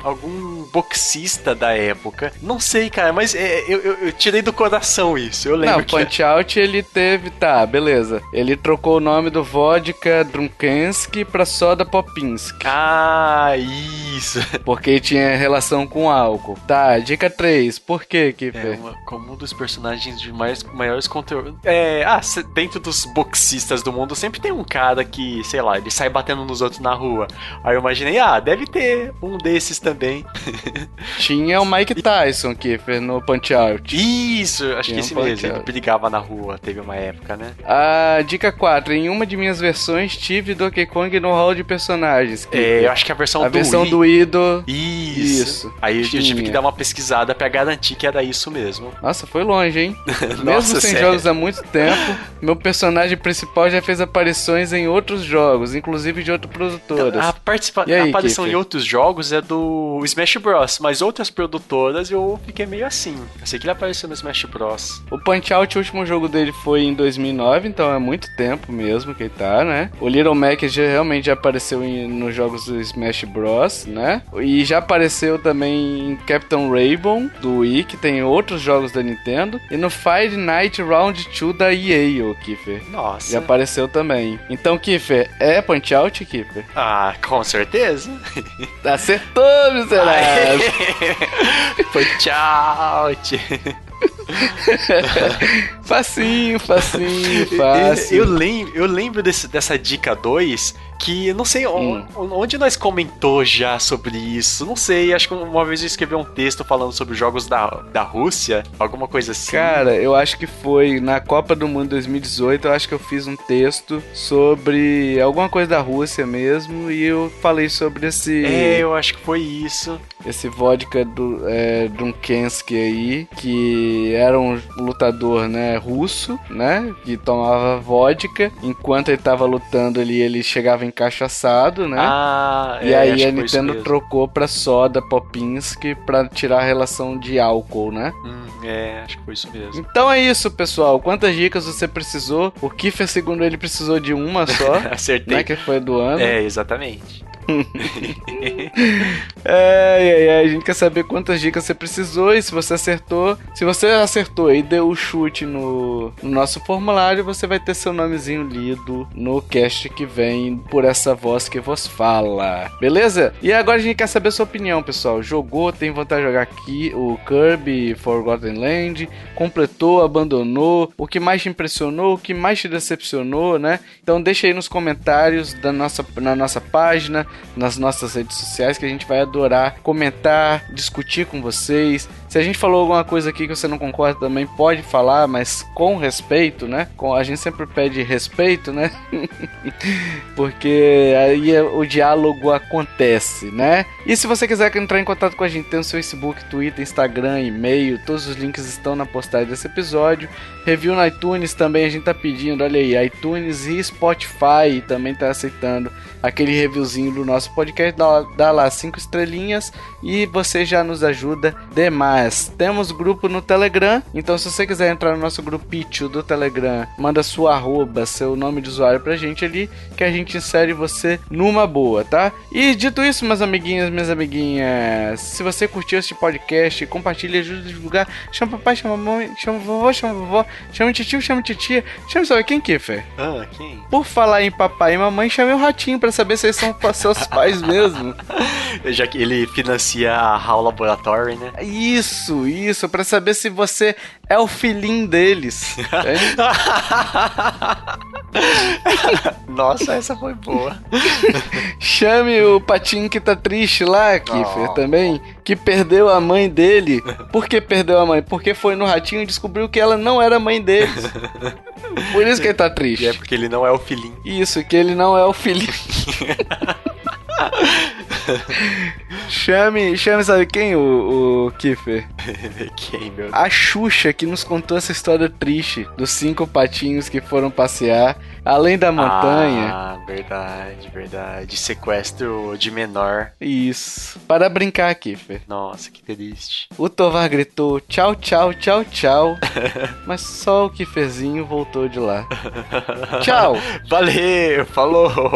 algum 0.04 0.55
boxista 0.66 1.54
da 1.56 1.74
época. 1.74 2.34
Não 2.42 2.60
sei, 2.60 2.90
cara, 2.90 3.12
mas 3.14 3.34
é, 3.36 3.64
eu, 3.68 3.80
eu- 3.80 3.94
eu 4.08 4.12
tirei 4.12 4.42
do 4.42 4.52
coração 4.54 5.18
isso. 5.18 5.48
Eu 5.48 5.56
lembro 5.56 5.78
Não. 5.78 5.84
Punch 5.86 6.22
Out 6.24 6.60
ele 6.60 6.82
teve. 6.84 7.30
Tá, 7.30 7.66
beleza. 7.66 8.22
Ele 8.34 8.56
trocou 8.56 8.98
o 8.98 9.00
nome 9.00 9.30
do 9.30 9.44
vodka 9.44 10.24
Drunkensky 10.24 11.24
pra 11.26 11.46
soda 11.46 11.86
Popinski. 11.86 12.66
Ah, 12.66 13.54
isso. 13.58 14.40
Porque 14.64 15.00
tinha 15.00 15.36
relação 15.36 15.86
com 15.88 16.10
álcool. 16.10 16.58
Tá, 16.68 16.98
dica 17.00 17.30
3. 17.30 17.80
Por 17.80 18.06
que, 18.06 18.18
É, 18.18 18.32
Kiffer? 18.32 18.80
uma, 18.80 18.94
como 19.06 19.34
um 19.34 19.36
dos 19.36 19.54
personagens 19.54 20.20
de 20.20 20.32
mais, 20.32 20.64
maiores 20.64 21.08
conteúdos. 21.08 21.56
É, 21.64 22.04
ah, 22.06 22.22
dentro 22.54 22.80
dos 22.80 23.06
boxistas 23.06 23.82
do 23.84 23.92
mundo 23.92 24.16
sempre 24.16 24.40
tem 24.40 24.52
um 24.52 24.64
cara 24.64 25.04
que, 25.04 25.44
sei 25.44 25.62
lá, 25.62 25.78
ele 25.78 25.92
sai 25.92 26.10
batendo 26.10 26.46
nos 26.46 26.62
outros 26.62 26.80
na 26.82 26.94
rua. 26.94 27.28
Aí 27.64 27.76
eu 27.76 27.80
imaginei, 27.80 28.18
ah, 28.20 28.40
deve 28.40 28.66
ter 28.66 29.14
um 29.22 29.38
desses 29.38 29.80
também. 29.80 30.26
Tinha 31.20 31.62
o 31.62 31.66
Mike 31.66 31.96
Tyson, 32.02 32.56
Kiffer, 32.56 33.02
no 33.02 33.22
Punch 33.22 33.54
Out. 33.54 33.96
Isso, 33.96 34.66
acho 34.74 34.92
Tem 34.92 34.96
que 34.96 34.96
um 34.96 35.00
esse 35.00 35.16
mesmo. 35.16 35.48
Ele 35.58 35.64
brigava 35.64 36.10
na 36.10 36.18
rua, 36.18 36.58
teve 36.58 36.80
uma 36.80 36.96
época, 36.96 37.36
né? 37.36 37.52
A 37.66 38.22
dica 38.26 38.52
4. 38.52 38.94
Em 38.94 39.10
uma 39.10 39.26
de 39.26 39.36
minhas 39.38 39.60
versões 39.60 40.16
tive 40.18 40.54
Donkey 40.54 40.86
Kong 40.86 41.20
no 41.20 41.30
hall 41.32 41.54
de 41.56 41.64
personagens. 41.64 42.46
É, 42.46 42.50
Kiffer. 42.50 42.84
eu 42.84 42.92
acho 42.92 43.06
que 43.06 43.12
a 43.12 43.16
versão 43.16 43.44
a 43.44 43.48
do 43.50 43.54
versão 43.54 43.82
Wii- 43.82 43.90
do 43.92 44.06
Ido. 44.06 44.64
Isso. 44.68 45.26
Isso, 45.26 45.74
Aí 45.82 45.96
eu, 45.98 46.02
eu 46.02 46.08
tive 46.10 46.24
tinha. 46.24 46.44
que 46.44 46.50
dar 46.52 46.60
uma 46.62 46.74
pesquisada 46.74 47.34
pra 47.36 47.48
garantir 47.48 47.96
que 47.96 48.06
era 48.08 48.22
isso 48.24 48.50
mesmo. 48.52 48.92
Nossa, 49.02 49.26
foi 49.28 49.44
longe, 49.44 49.80
hein? 49.80 49.96
Mesmo 50.22 50.44
Nossa, 50.44 50.80
sem 50.82 50.92
sério. 50.92 51.08
jogos 51.08 51.26
há 51.28 51.34
muito 51.34 51.62
tempo, 51.64 52.16
meu 52.42 52.56
personagem 52.56 53.18
principal 53.18 53.70
já 53.70 53.82
fez 53.82 54.00
aparições 54.02 54.74
em 54.74 54.88
outros 54.88 55.22
jogos, 55.24 55.74
inclusive 55.76 56.24
de 56.24 56.32
outras 56.32 56.52
produtoras. 56.52 57.26
A, 57.26 57.34
participa 57.34 57.84
aí, 57.88 57.94
a 57.94 58.04
aparição 58.06 58.44
Kiffer? 58.46 58.54
em 58.56 58.58
outros 58.58 58.86
jogos 58.86 59.32
é 59.32 59.42
do 59.42 60.02
Smash 60.04 60.38
Bros, 60.46 60.78
mas 60.80 61.02
outras 61.02 61.32
produtoras 61.32 62.12
eu 62.12 62.40
fiquei 62.46 62.68
meio 62.68 62.86
assim. 62.86 63.16
Eu 63.42 63.48
sei 63.48 63.58
que 63.58 63.66
ele 63.66 63.72
apareceu 63.72 64.08
no 64.08 64.14
Smash 64.14 64.44
Bros. 64.46 65.02
O 65.10 65.18
Punch 65.18 65.52
Out, 65.52 65.76
o 65.76 65.80
último 65.82 66.06
jogo 66.06 66.28
dele 66.30 66.52
foi 66.64 66.82
em 66.84 66.94
2009, 66.94 67.68
então 67.68 67.92
é 67.92 67.98
muito 67.98 68.28
tempo 68.38 68.72
mesmo 68.72 69.16
que 69.16 69.24
ele 69.24 69.34
tá, 69.36 69.64
né? 69.64 69.90
O 70.00 70.08
Little 70.08 70.36
Mac 70.36 70.62
já, 70.66 70.84
realmente 70.84 71.26
já 71.26 71.34
apareceu 71.34 71.84
em- 71.84 72.08
nos 72.08 72.36
jogos 72.36 72.66
do 72.66 72.80
Smash 72.80 73.24
Bros, 73.24 73.86
né? 73.88 74.22
E 74.40 74.64
já 74.64 74.78
apareceu 74.78 75.40
também 75.40 76.12
em 76.12 76.16
Captain 76.28 76.70
Rainbow, 76.70 77.28
do 77.42 77.58
Wii, 77.60 77.84
que 77.86 77.98
tem 77.98 78.22
outros 78.24 78.62
jogos 78.62 78.92
da 78.92 79.02
Nintendo. 79.02 79.60
E 79.72 79.78
no 79.78 79.90
Five 79.90 80.38
Night 80.38 80.80
Round 80.82 81.28
2 81.40 81.58
da 81.58 81.74
EA, 81.74 82.24
o 82.24 82.36
Kiffer. 82.36 82.84
Nossa. 82.92 83.32
Já 83.32 83.40
apareceu 83.40 83.88
também. 83.88 84.40
Então, 84.50 84.78
Kiffer, 84.78 85.30
é 85.40 85.60
Punch 85.62 85.94
Out, 85.96 86.24
Kiffer? 86.26 86.64
Ah, 86.76 87.16
com 87.26 87.44
certeza. 87.44 88.12
Acertou, 88.84 89.44
miserável! 89.74 90.35
Foi 91.92 92.06
tchau. 92.20 93.12
tchau. 93.24 93.40
facinho, 95.84 96.60
facinho, 96.60 97.42
Eu, 97.52 97.58
fácil. 97.58 98.18
eu 98.18 98.26
lembro, 98.26 98.76
eu 98.76 98.86
lembro 98.86 99.24
desse- 99.24 99.48
dessa 99.48 99.78
dica 99.78 100.16
2 100.16 100.76
que 101.00 101.34
não 101.34 101.46
sei 101.46 101.66
Hum. 101.68 102.06
onde 102.16 102.58
nós 102.58 102.76
comentou 102.76 103.44
já 103.44 103.78
sobre 103.80 104.18
isso. 104.18 104.66
Não 104.66 104.76
sei, 104.76 105.14
acho 105.14 105.28
que 105.28 105.34
uma 105.34 105.66
vez 105.66 105.82
eu 105.82 105.88
escrevi 105.88 106.16
um 106.16 106.24
texto 106.24 106.64
falando 106.64 106.92
sobre 106.92 107.16
jogos 107.16 107.48
da, 107.48 107.68
da 107.92 108.02
Rússia, 108.04 108.64
alguma 108.80 109.08
coisa 109.08 109.32
assim. 109.32 109.52
Cara, 109.52 109.96
eu 109.96 110.16
acho 110.16 110.38
que 110.38 110.48
foi 110.48 111.00
na 111.00 111.20
Copa 111.20 111.56
do 111.56 111.68
Mundo 111.68 111.90
2018, 111.90 112.68
eu 112.68 112.74
acho 112.74 112.88
que 112.88 112.94
eu 112.94 113.00
fiz 113.00 113.28
um 113.28 113.36
texto 113.36 114.02
sobre 114.14 115.20
alguma 115.22 115.50
coisa 115.50 115.70
da 115.70 115.80
Rússia 115.82 116.26
mesmo 116.26 116.90
e 116.92 117.04
eu 117.04 117.32
falei 117.42 117.70
sobre 117.70 118.08
esse 118.08 118.46
É, 118.46 118.80
eu 118.80 118.94
acho 118.96 119.14
que 119.16 119.22
foi 119.22 119.40
isso. 119.42 120.00
esse 120.26 120.48
vodka 120.48 121.04
do 121.06 121.42
é, 121.48 121.88
Drunkensky 121.90 122.76
aí, 122.76 123.28
que 123.38 124.14
era 124.16 124.40
um 124.40 124.60
lutador, 124.78 125.48
né, 125.48 125.78
russo, 125.78 126.40
né, 126.50 126.94
que 127.04 127.18
tomava 127.18 127.78
vodka. 127.80 128.52
Enquanto 128.64 129.10
ele 129.10 129.18
tava 129.18 129.46
lutando 129.46 130.00
ali, 130.00 130.22
ele 130.22 130.42
chegava 130.44 130.85
encaixaçado, 130.86 131.88
né? 131.88 131.98
Ah, 132.00 132.80
e 132.82 132.94
é, 132.94 132.98
aí 133.00 133.26
a 133.26 133.32
Nintendo 133.32 133.82
trocou 133.84 134.28
pra 134.28 134.48
soda 134.48 135.02
Popinski 135.02 135.96
pra 136.06 136.28
tirar 136.28 136.60
a 136.60 136.64
relação 136.64 137.18
de 137.18 137.40
álcool, 137.40 137.92
né? 137.92 138.14
Hum, 138.24 138.46
é, 138.64 139.02
acho 139.06 139.18
que 139.18 139.26
foi 139.26 139.34
isso 139.34 139.50
mesmo. 139.52 139.86
Então 139.90 140.12
é 140.12 140.22
isso, 140.22 140.50
pessoal. 140.52 141.00
Quantas 141.00 141.36
dicas 141.36 141.66
você 141.66 141.88
precisou? 141.88 142.54
O 142.62 142.70
Kiffer, 142.70 143.08
segundo 143.08 143.44
ele, 143.44 143.58
precisou 143.58 144.00
de 144.00 144.14
uma 144.14 144.48
só, 144.48 144.76
Acertei. 144.92 145.38
né? 145.38 145.44
Que 145.44 145.56
foi 145.56 145.80
do 145.80 146.00
ano. 146.00 146.22
É, 146.22 146.42
exatamente. 146.42 147.24
É, 149.48 150.00
é, 150.02 150.26
é, 150.26 150.40
a 150.42 150.48
gente 150.48 150.66
quer 150.66 150.74
saber 150.74 151.04
quantas 151.04 151.40
dicas 151.40 151.64
você 151.64 151.74
precisou 151.74 152.34
e 152.34 152.42
se 152.42 152.52
você 152.52 152.74
acertou. 152.74 153.38
Se 153.54 153.64
você 153.64 153.88
acertou 153.88 154.52
e 154.54 154.64
deu 154.64 154.90
o 154.90 154.96
chute 154.96 155.46
no, 155.46 156.12
no 156.24 156.30
nosso 156.32 156.60
formulário, 156.62 157.24
você 157.24 157.46
vai 157.46 157.60
ter 157.60 157.76
seu 157.76 157.94
nomezinho 157.94 158.48
lido 158.48 159.08
no 159.14 159.42
cast 159.42 159.88
que 159.90 160.06
vem 160.06 160.58
por 160.76 160.84
essa 160.84 161.16
voz 161.16 161.48
que 161.48 161.58
vos 161.58 161.88
fala. 161.88 162.70
Beleza? 162.82 163.34
E 163.42 163.54
agora 163.54 163.78
a 163.78 163.82
gente 163.82 163.96
quer 163.96 164.08
saber 164.08 164.28
a 164.28 164.32
sua 164.34 164.44
opinião, 164.44 164.84
pessoal. 164.84 165.24
Jogou, 165.24 165.72
tem 165.72 165.90
vontade 165.90 166.20
de 166.20 166.28
jogar 166.28 166.42
aqui 166.42 166.92
o 166.94 167.18
Kirby 167.26 167.96
Forgotten 167.96 168.56
Land? 168.56 169.08
Completou, 169.36 170.04
abandonou? 170.04 170.92
O 170.98 171.08
que 171.08 171.18
mais 171.18 171.42
te 171.42 171.48
impressionou? 171.48 172.16
O 172.16 172.18
que 172.18 172.34
mais 172.34 172.60
te 172.60 172.68
decepcionou, 172.68 173.58
né? 173.58 173.80
Então 174.04 174.22
deixa 174.22 174.48
aí 174.48 174.54
nos 174.54 174.68
comentários 174.68 175.54
da 175.54 175.72
nossa, 175.72 176.06
na 176.18 176.36
nossa 176.36 176.60
página, 176.60 177.26
nas 177.56 177.78
nossas 177.78 178.14
redes 178.14 178.36
sociais, 178.36 178.78
que 178.78 178.86
a 178.86 178.90
gente 178.90 179.06
vai 179.06 179.22
adorar 179.22 179.78
comentar, 179.82 180.74
discutir 180.74 181.26
com 181.26 181.42
vocês. 181.42 182.10
Se 182.36 182.40
a 182.40 182.44
gente 182.44 182.58
falou 182.58 182.82
alguma 182.82 183.02
coisa 183.02 183.30
aqui 183.30 183.48
que 183.48 183.56
você 183.56 183.66
não 183.66 183.78
concorda 183.78 184.20
também, 184.20 184.46
pode 184.46 184.82
falar, 184.82 185.26
mas 185.26 185.66
com 185.74 185.96
respeito, 185.96 186.68
né? 186.68 186.90
Com, 186.98 187.14
a 187.14 187.24
gente 187.24 187.40
sempre 187.40 187.66
pede 187.66 188.04
respeito, 188.04 188.74
né? 188.74 188.92
Porque 190.36 191.14
aí 191.18 191.56
é- 191.56 191.64
o 191.64 191.86
diálogo 191.86 192.52
acontece, 192.52 193.46
né? 193.52 193.86
E 194.06 194.18
se 194.18 194.28
você 194.28 194.46
quiser 194.50 194.76
entrar 194.76 195.00
em 195.00 195.06
contato 195.06 195.38
com 195.38 195.46
a 195.46 195.48
gente, 195.48 195.70
tem 195.70 195.80
o 195.80 195.84
seu 195.84 195.98
Facebook, 195.98 196.44
Twitter, 196.50 196.84
Instagram, 196.84 197.40
e-mail, 197.40 198.02
todos 198.06 198.28
os 198.28 198.36
links 198.36 198.66
estão 198.66 198.98
na 198.98 199.06
postagem 199.06 199.48
desse 199.48 199.68
episódio. 199.68 200.28
Review 200.66 200.94
no 200.94 201.08
iTunes 201.08 201.54
também 201.54 201.86
a 201.86 201.90
gente 201.90 202.04
tá 202.04 202.14
pedindo, 202.14 202.66
olha 202.66 202.82
aí, 202.82 203.06
iTunes 203.06 203.66
e 203.66 203.82
Spotify 203.82 204.84
também 204.86 205.16
tá 205.16 205.30
aceitando 205.30 205.90
aquele 206.22 206.52
reviewzinho 206.60 207.12
do 207.14 207.24
nosso 207.24 207.54
podcast, 207.54 207.96
dá, 207.96 208.22
dá 208.36 208.52
lá 208.52 208.70
cinco 208.72 208.98
estrelinhas 208.98 209.72
e 210.04 210.26
você 210.26 210.66
já 210.66 210.84
nos 210.84 211.04
ajuda 211.04 211.56
demais. 211.74 212.25
Temos 212.58 212.92
grupo 212.92 213.28
no 213.28 213.42
Telegram, 213.42 214.02
então 214.14 214.38
se 214.38 214.50
você 214.50 214.66
quiser 214.66 214.92
entrar 214.92 215.16
no 215.16 215.22
nosso 215.22 215.42
grupinho 215.42 216.10
do 216.10 216.24
Telegram, 216.24 216.88
manda 216.98 217.22
sua 217.22 217.56
arroba, 217.56 218.06
seu 218.06 218.36
nome 218.36 218.62
de 218.62 218.70
usuário 218.70 219.00
pra 219.00 219.16
gente 219.16 219.46
ali, 219.46 219.70
que 219.96 220.04
a 220.04 220.12
gente 220.12 220.38
insere 220.38 220.74
você 220.74 221.20
numa 221.30 221.66
boa, 221.66 222.04
tá? 222.04 222.32
E 222.52 222.76
dito 222.76 223.04
isso, 223.04 223.26
meus 223.26 223.42
amiguinhos, 223.42 223.90
minhas 223.90 224.10
amiguinhas, 224.10 225.20
se 225.20 225.42
você 225.42 225.68
curtiu 225.68 226.00
este 226.00 226.14
podcast, 226.14 226.86
compartilha, 226.88 227.40
ajuda 227.40 227.60
a 227.62 227.64
divulgar, 227.64 228.08
chama 228.32 228.58
papai, 228.58 228.76
chama 228.76 228.98
mamãe, 228.98 229.32
chama 229.38 229.60
vovó, 229.60 229.92
chama 229.94 230.14
vovó, 230.14 230.46
chama 230.72 230.94
tio, 230.94 231.22
chama 231.22 231.42
titia, 231.42 231.84
chama 232.10 232.26
sabe 232.26 232.44
quem, 232.44 232.62
Kiffer? 232.62 233.04
Ah, 233.18 233.46
quem? 233.58 233.80
Por 233.90 234.06
falar 234.06 234.44
em 234.44 234.52
papai 234.52 234.96
e 234.96 234.98
mamãe, 234.98 235.30
chame 235.30 235.54
o 235.54 235.58
ratinho 235.58 236.00
pra 236.00 236.12
saber 236.12 236.38
se 236.38 236.48
eles 236.48 236.56
são 236.56 236.76
seus 236.94 237.26
pais 237.28 237.62
mesmo. 237.62 238.14
Já 238.86 239.08
que 239.08 239.18
ele 239.18 239.48
financia 239.48 240.14
a 240.14 240.36
HAL 240.36 240.62
Laboratory, 240.62 241.36
né? 241.36 241.52
Isso, 241.62 242.48
isso, 242.48 242.90
pra 242.90 243.04
saber 243.04 243.34
se 243.34 243.50
você 243.50 243.96
é 244.30 244.38
o 244.40 244.48
filhinho 244.48 245.08
deles. 245.08 245.76
Nossa, 249.48 249.94
essa 249.94 250.16
foi 250.16 250.34
boa. 250.34 250.78
Chame 251.80 252.42
o 252.42 252.60
patinho 252.60 253.10
que 253.10 253.20
tá 253.20 253.36
triste 253.36 253.84
lá, 253.86 254.20
Kiffer, 254.20 254.70
Oh. 254.70 254.74
também, 254.74 255.22
que 255.44 255.56
perdeu 255.56 256.10
a 256.10 256.20
mãe 256.20 256.50
dele. 256.50 257.02
Por 257.32 257.48
que 257.48 257.62
perdeu 257.62 258.00
a 258.00 258.06
mãe? 258.06 258.22
Porque 258.22 258.54
foi 258.54 258.76
no 258.76 258.86
ratinho 258.86 259.22
e 259.22 259.26
descobriu 259.26 259.70
que 259.70 259.80
ela 259.80 259.98
não 259.98 260.22
era 260.22 260.40
mãe 260.40 260.62
deles. 260.62 261.06
Por 262.12 262.28
isso 262.28 262.42
que 262.42 262.48
ele 262.48 262.54
tá 262.54 262.66
E 262.66 262.68
é 262.68 262.74
triste. 262.74 263.14
porque 263.18 263.36
ele 263.36 263.48
não 263.48 263.66
é 263.66 263.72
o 263.72 263.78
filhinho. 263.78 264.18
Isso, 264.26 264.64
que 264.66 264.76
ele 264.76 264.96
não 264.96 265.18
é 265.18 265.24
o 265.26 265.34
filhinho. 265.34 265.72
chame, 269.30 269.98
chame, 269.98 270.24
sabe 270.24 270.46
quem, 270.46 270.76
o, 270.76 271.48
o 271.48 271.52
Kiffer? 271.52 272.08
quem, 272.76 273.12
meu 273.12 273.30
A 273.32 273.50
Xuxa 273.50 274.12
que 274.14 274.26
nos 274.26 274.44
contou 274.44 274.78
essa 274.78 274.92
história 274.92 275.30
triste 275.30 275.88
dos 275.98 276.10
cinco 276.12 276.48
patinhos 276.48 277.10
que 277.10 277.22
foram 277.22 277.52
passear 277.52 278.18
além 278.46 278.78
da 278.78 278.92
montanha. 278.92 279.72
Ah, 279.74 280.00
verdade, 280.06 280.90
verdade. 280.94 281.58
Sequestro 281.58 282.56
de 282.58 282.70
menor. 282.70 283.32
Isso. 283.42 284.20
Para 284.22 284.48
brincar, 284.48 284.94
Kiffer. 284.96 285.42
Nossa, 285.48 285.90
que 285.90 286.04
triste. 286.04 286.70
O 286.78 286.88
Tovar 286.88 287.28
gritou 287.28 287.82
tchau, 287.82 288.16
tchau, 288.16 288.54
tchau, 288.54 288.86
tchau. 288.86 289.36
mas 290.06 290.22
só 290.22 290.68
o 290.68 290.70
Kifferzinho 290.70 291.46
voltou 291.46 291.90
de 291.90 292.00
lá. 292.00 292.28
Tchau. 293.22 293.58
Valeu, 293.90 294.66
falou. 294.68 295.12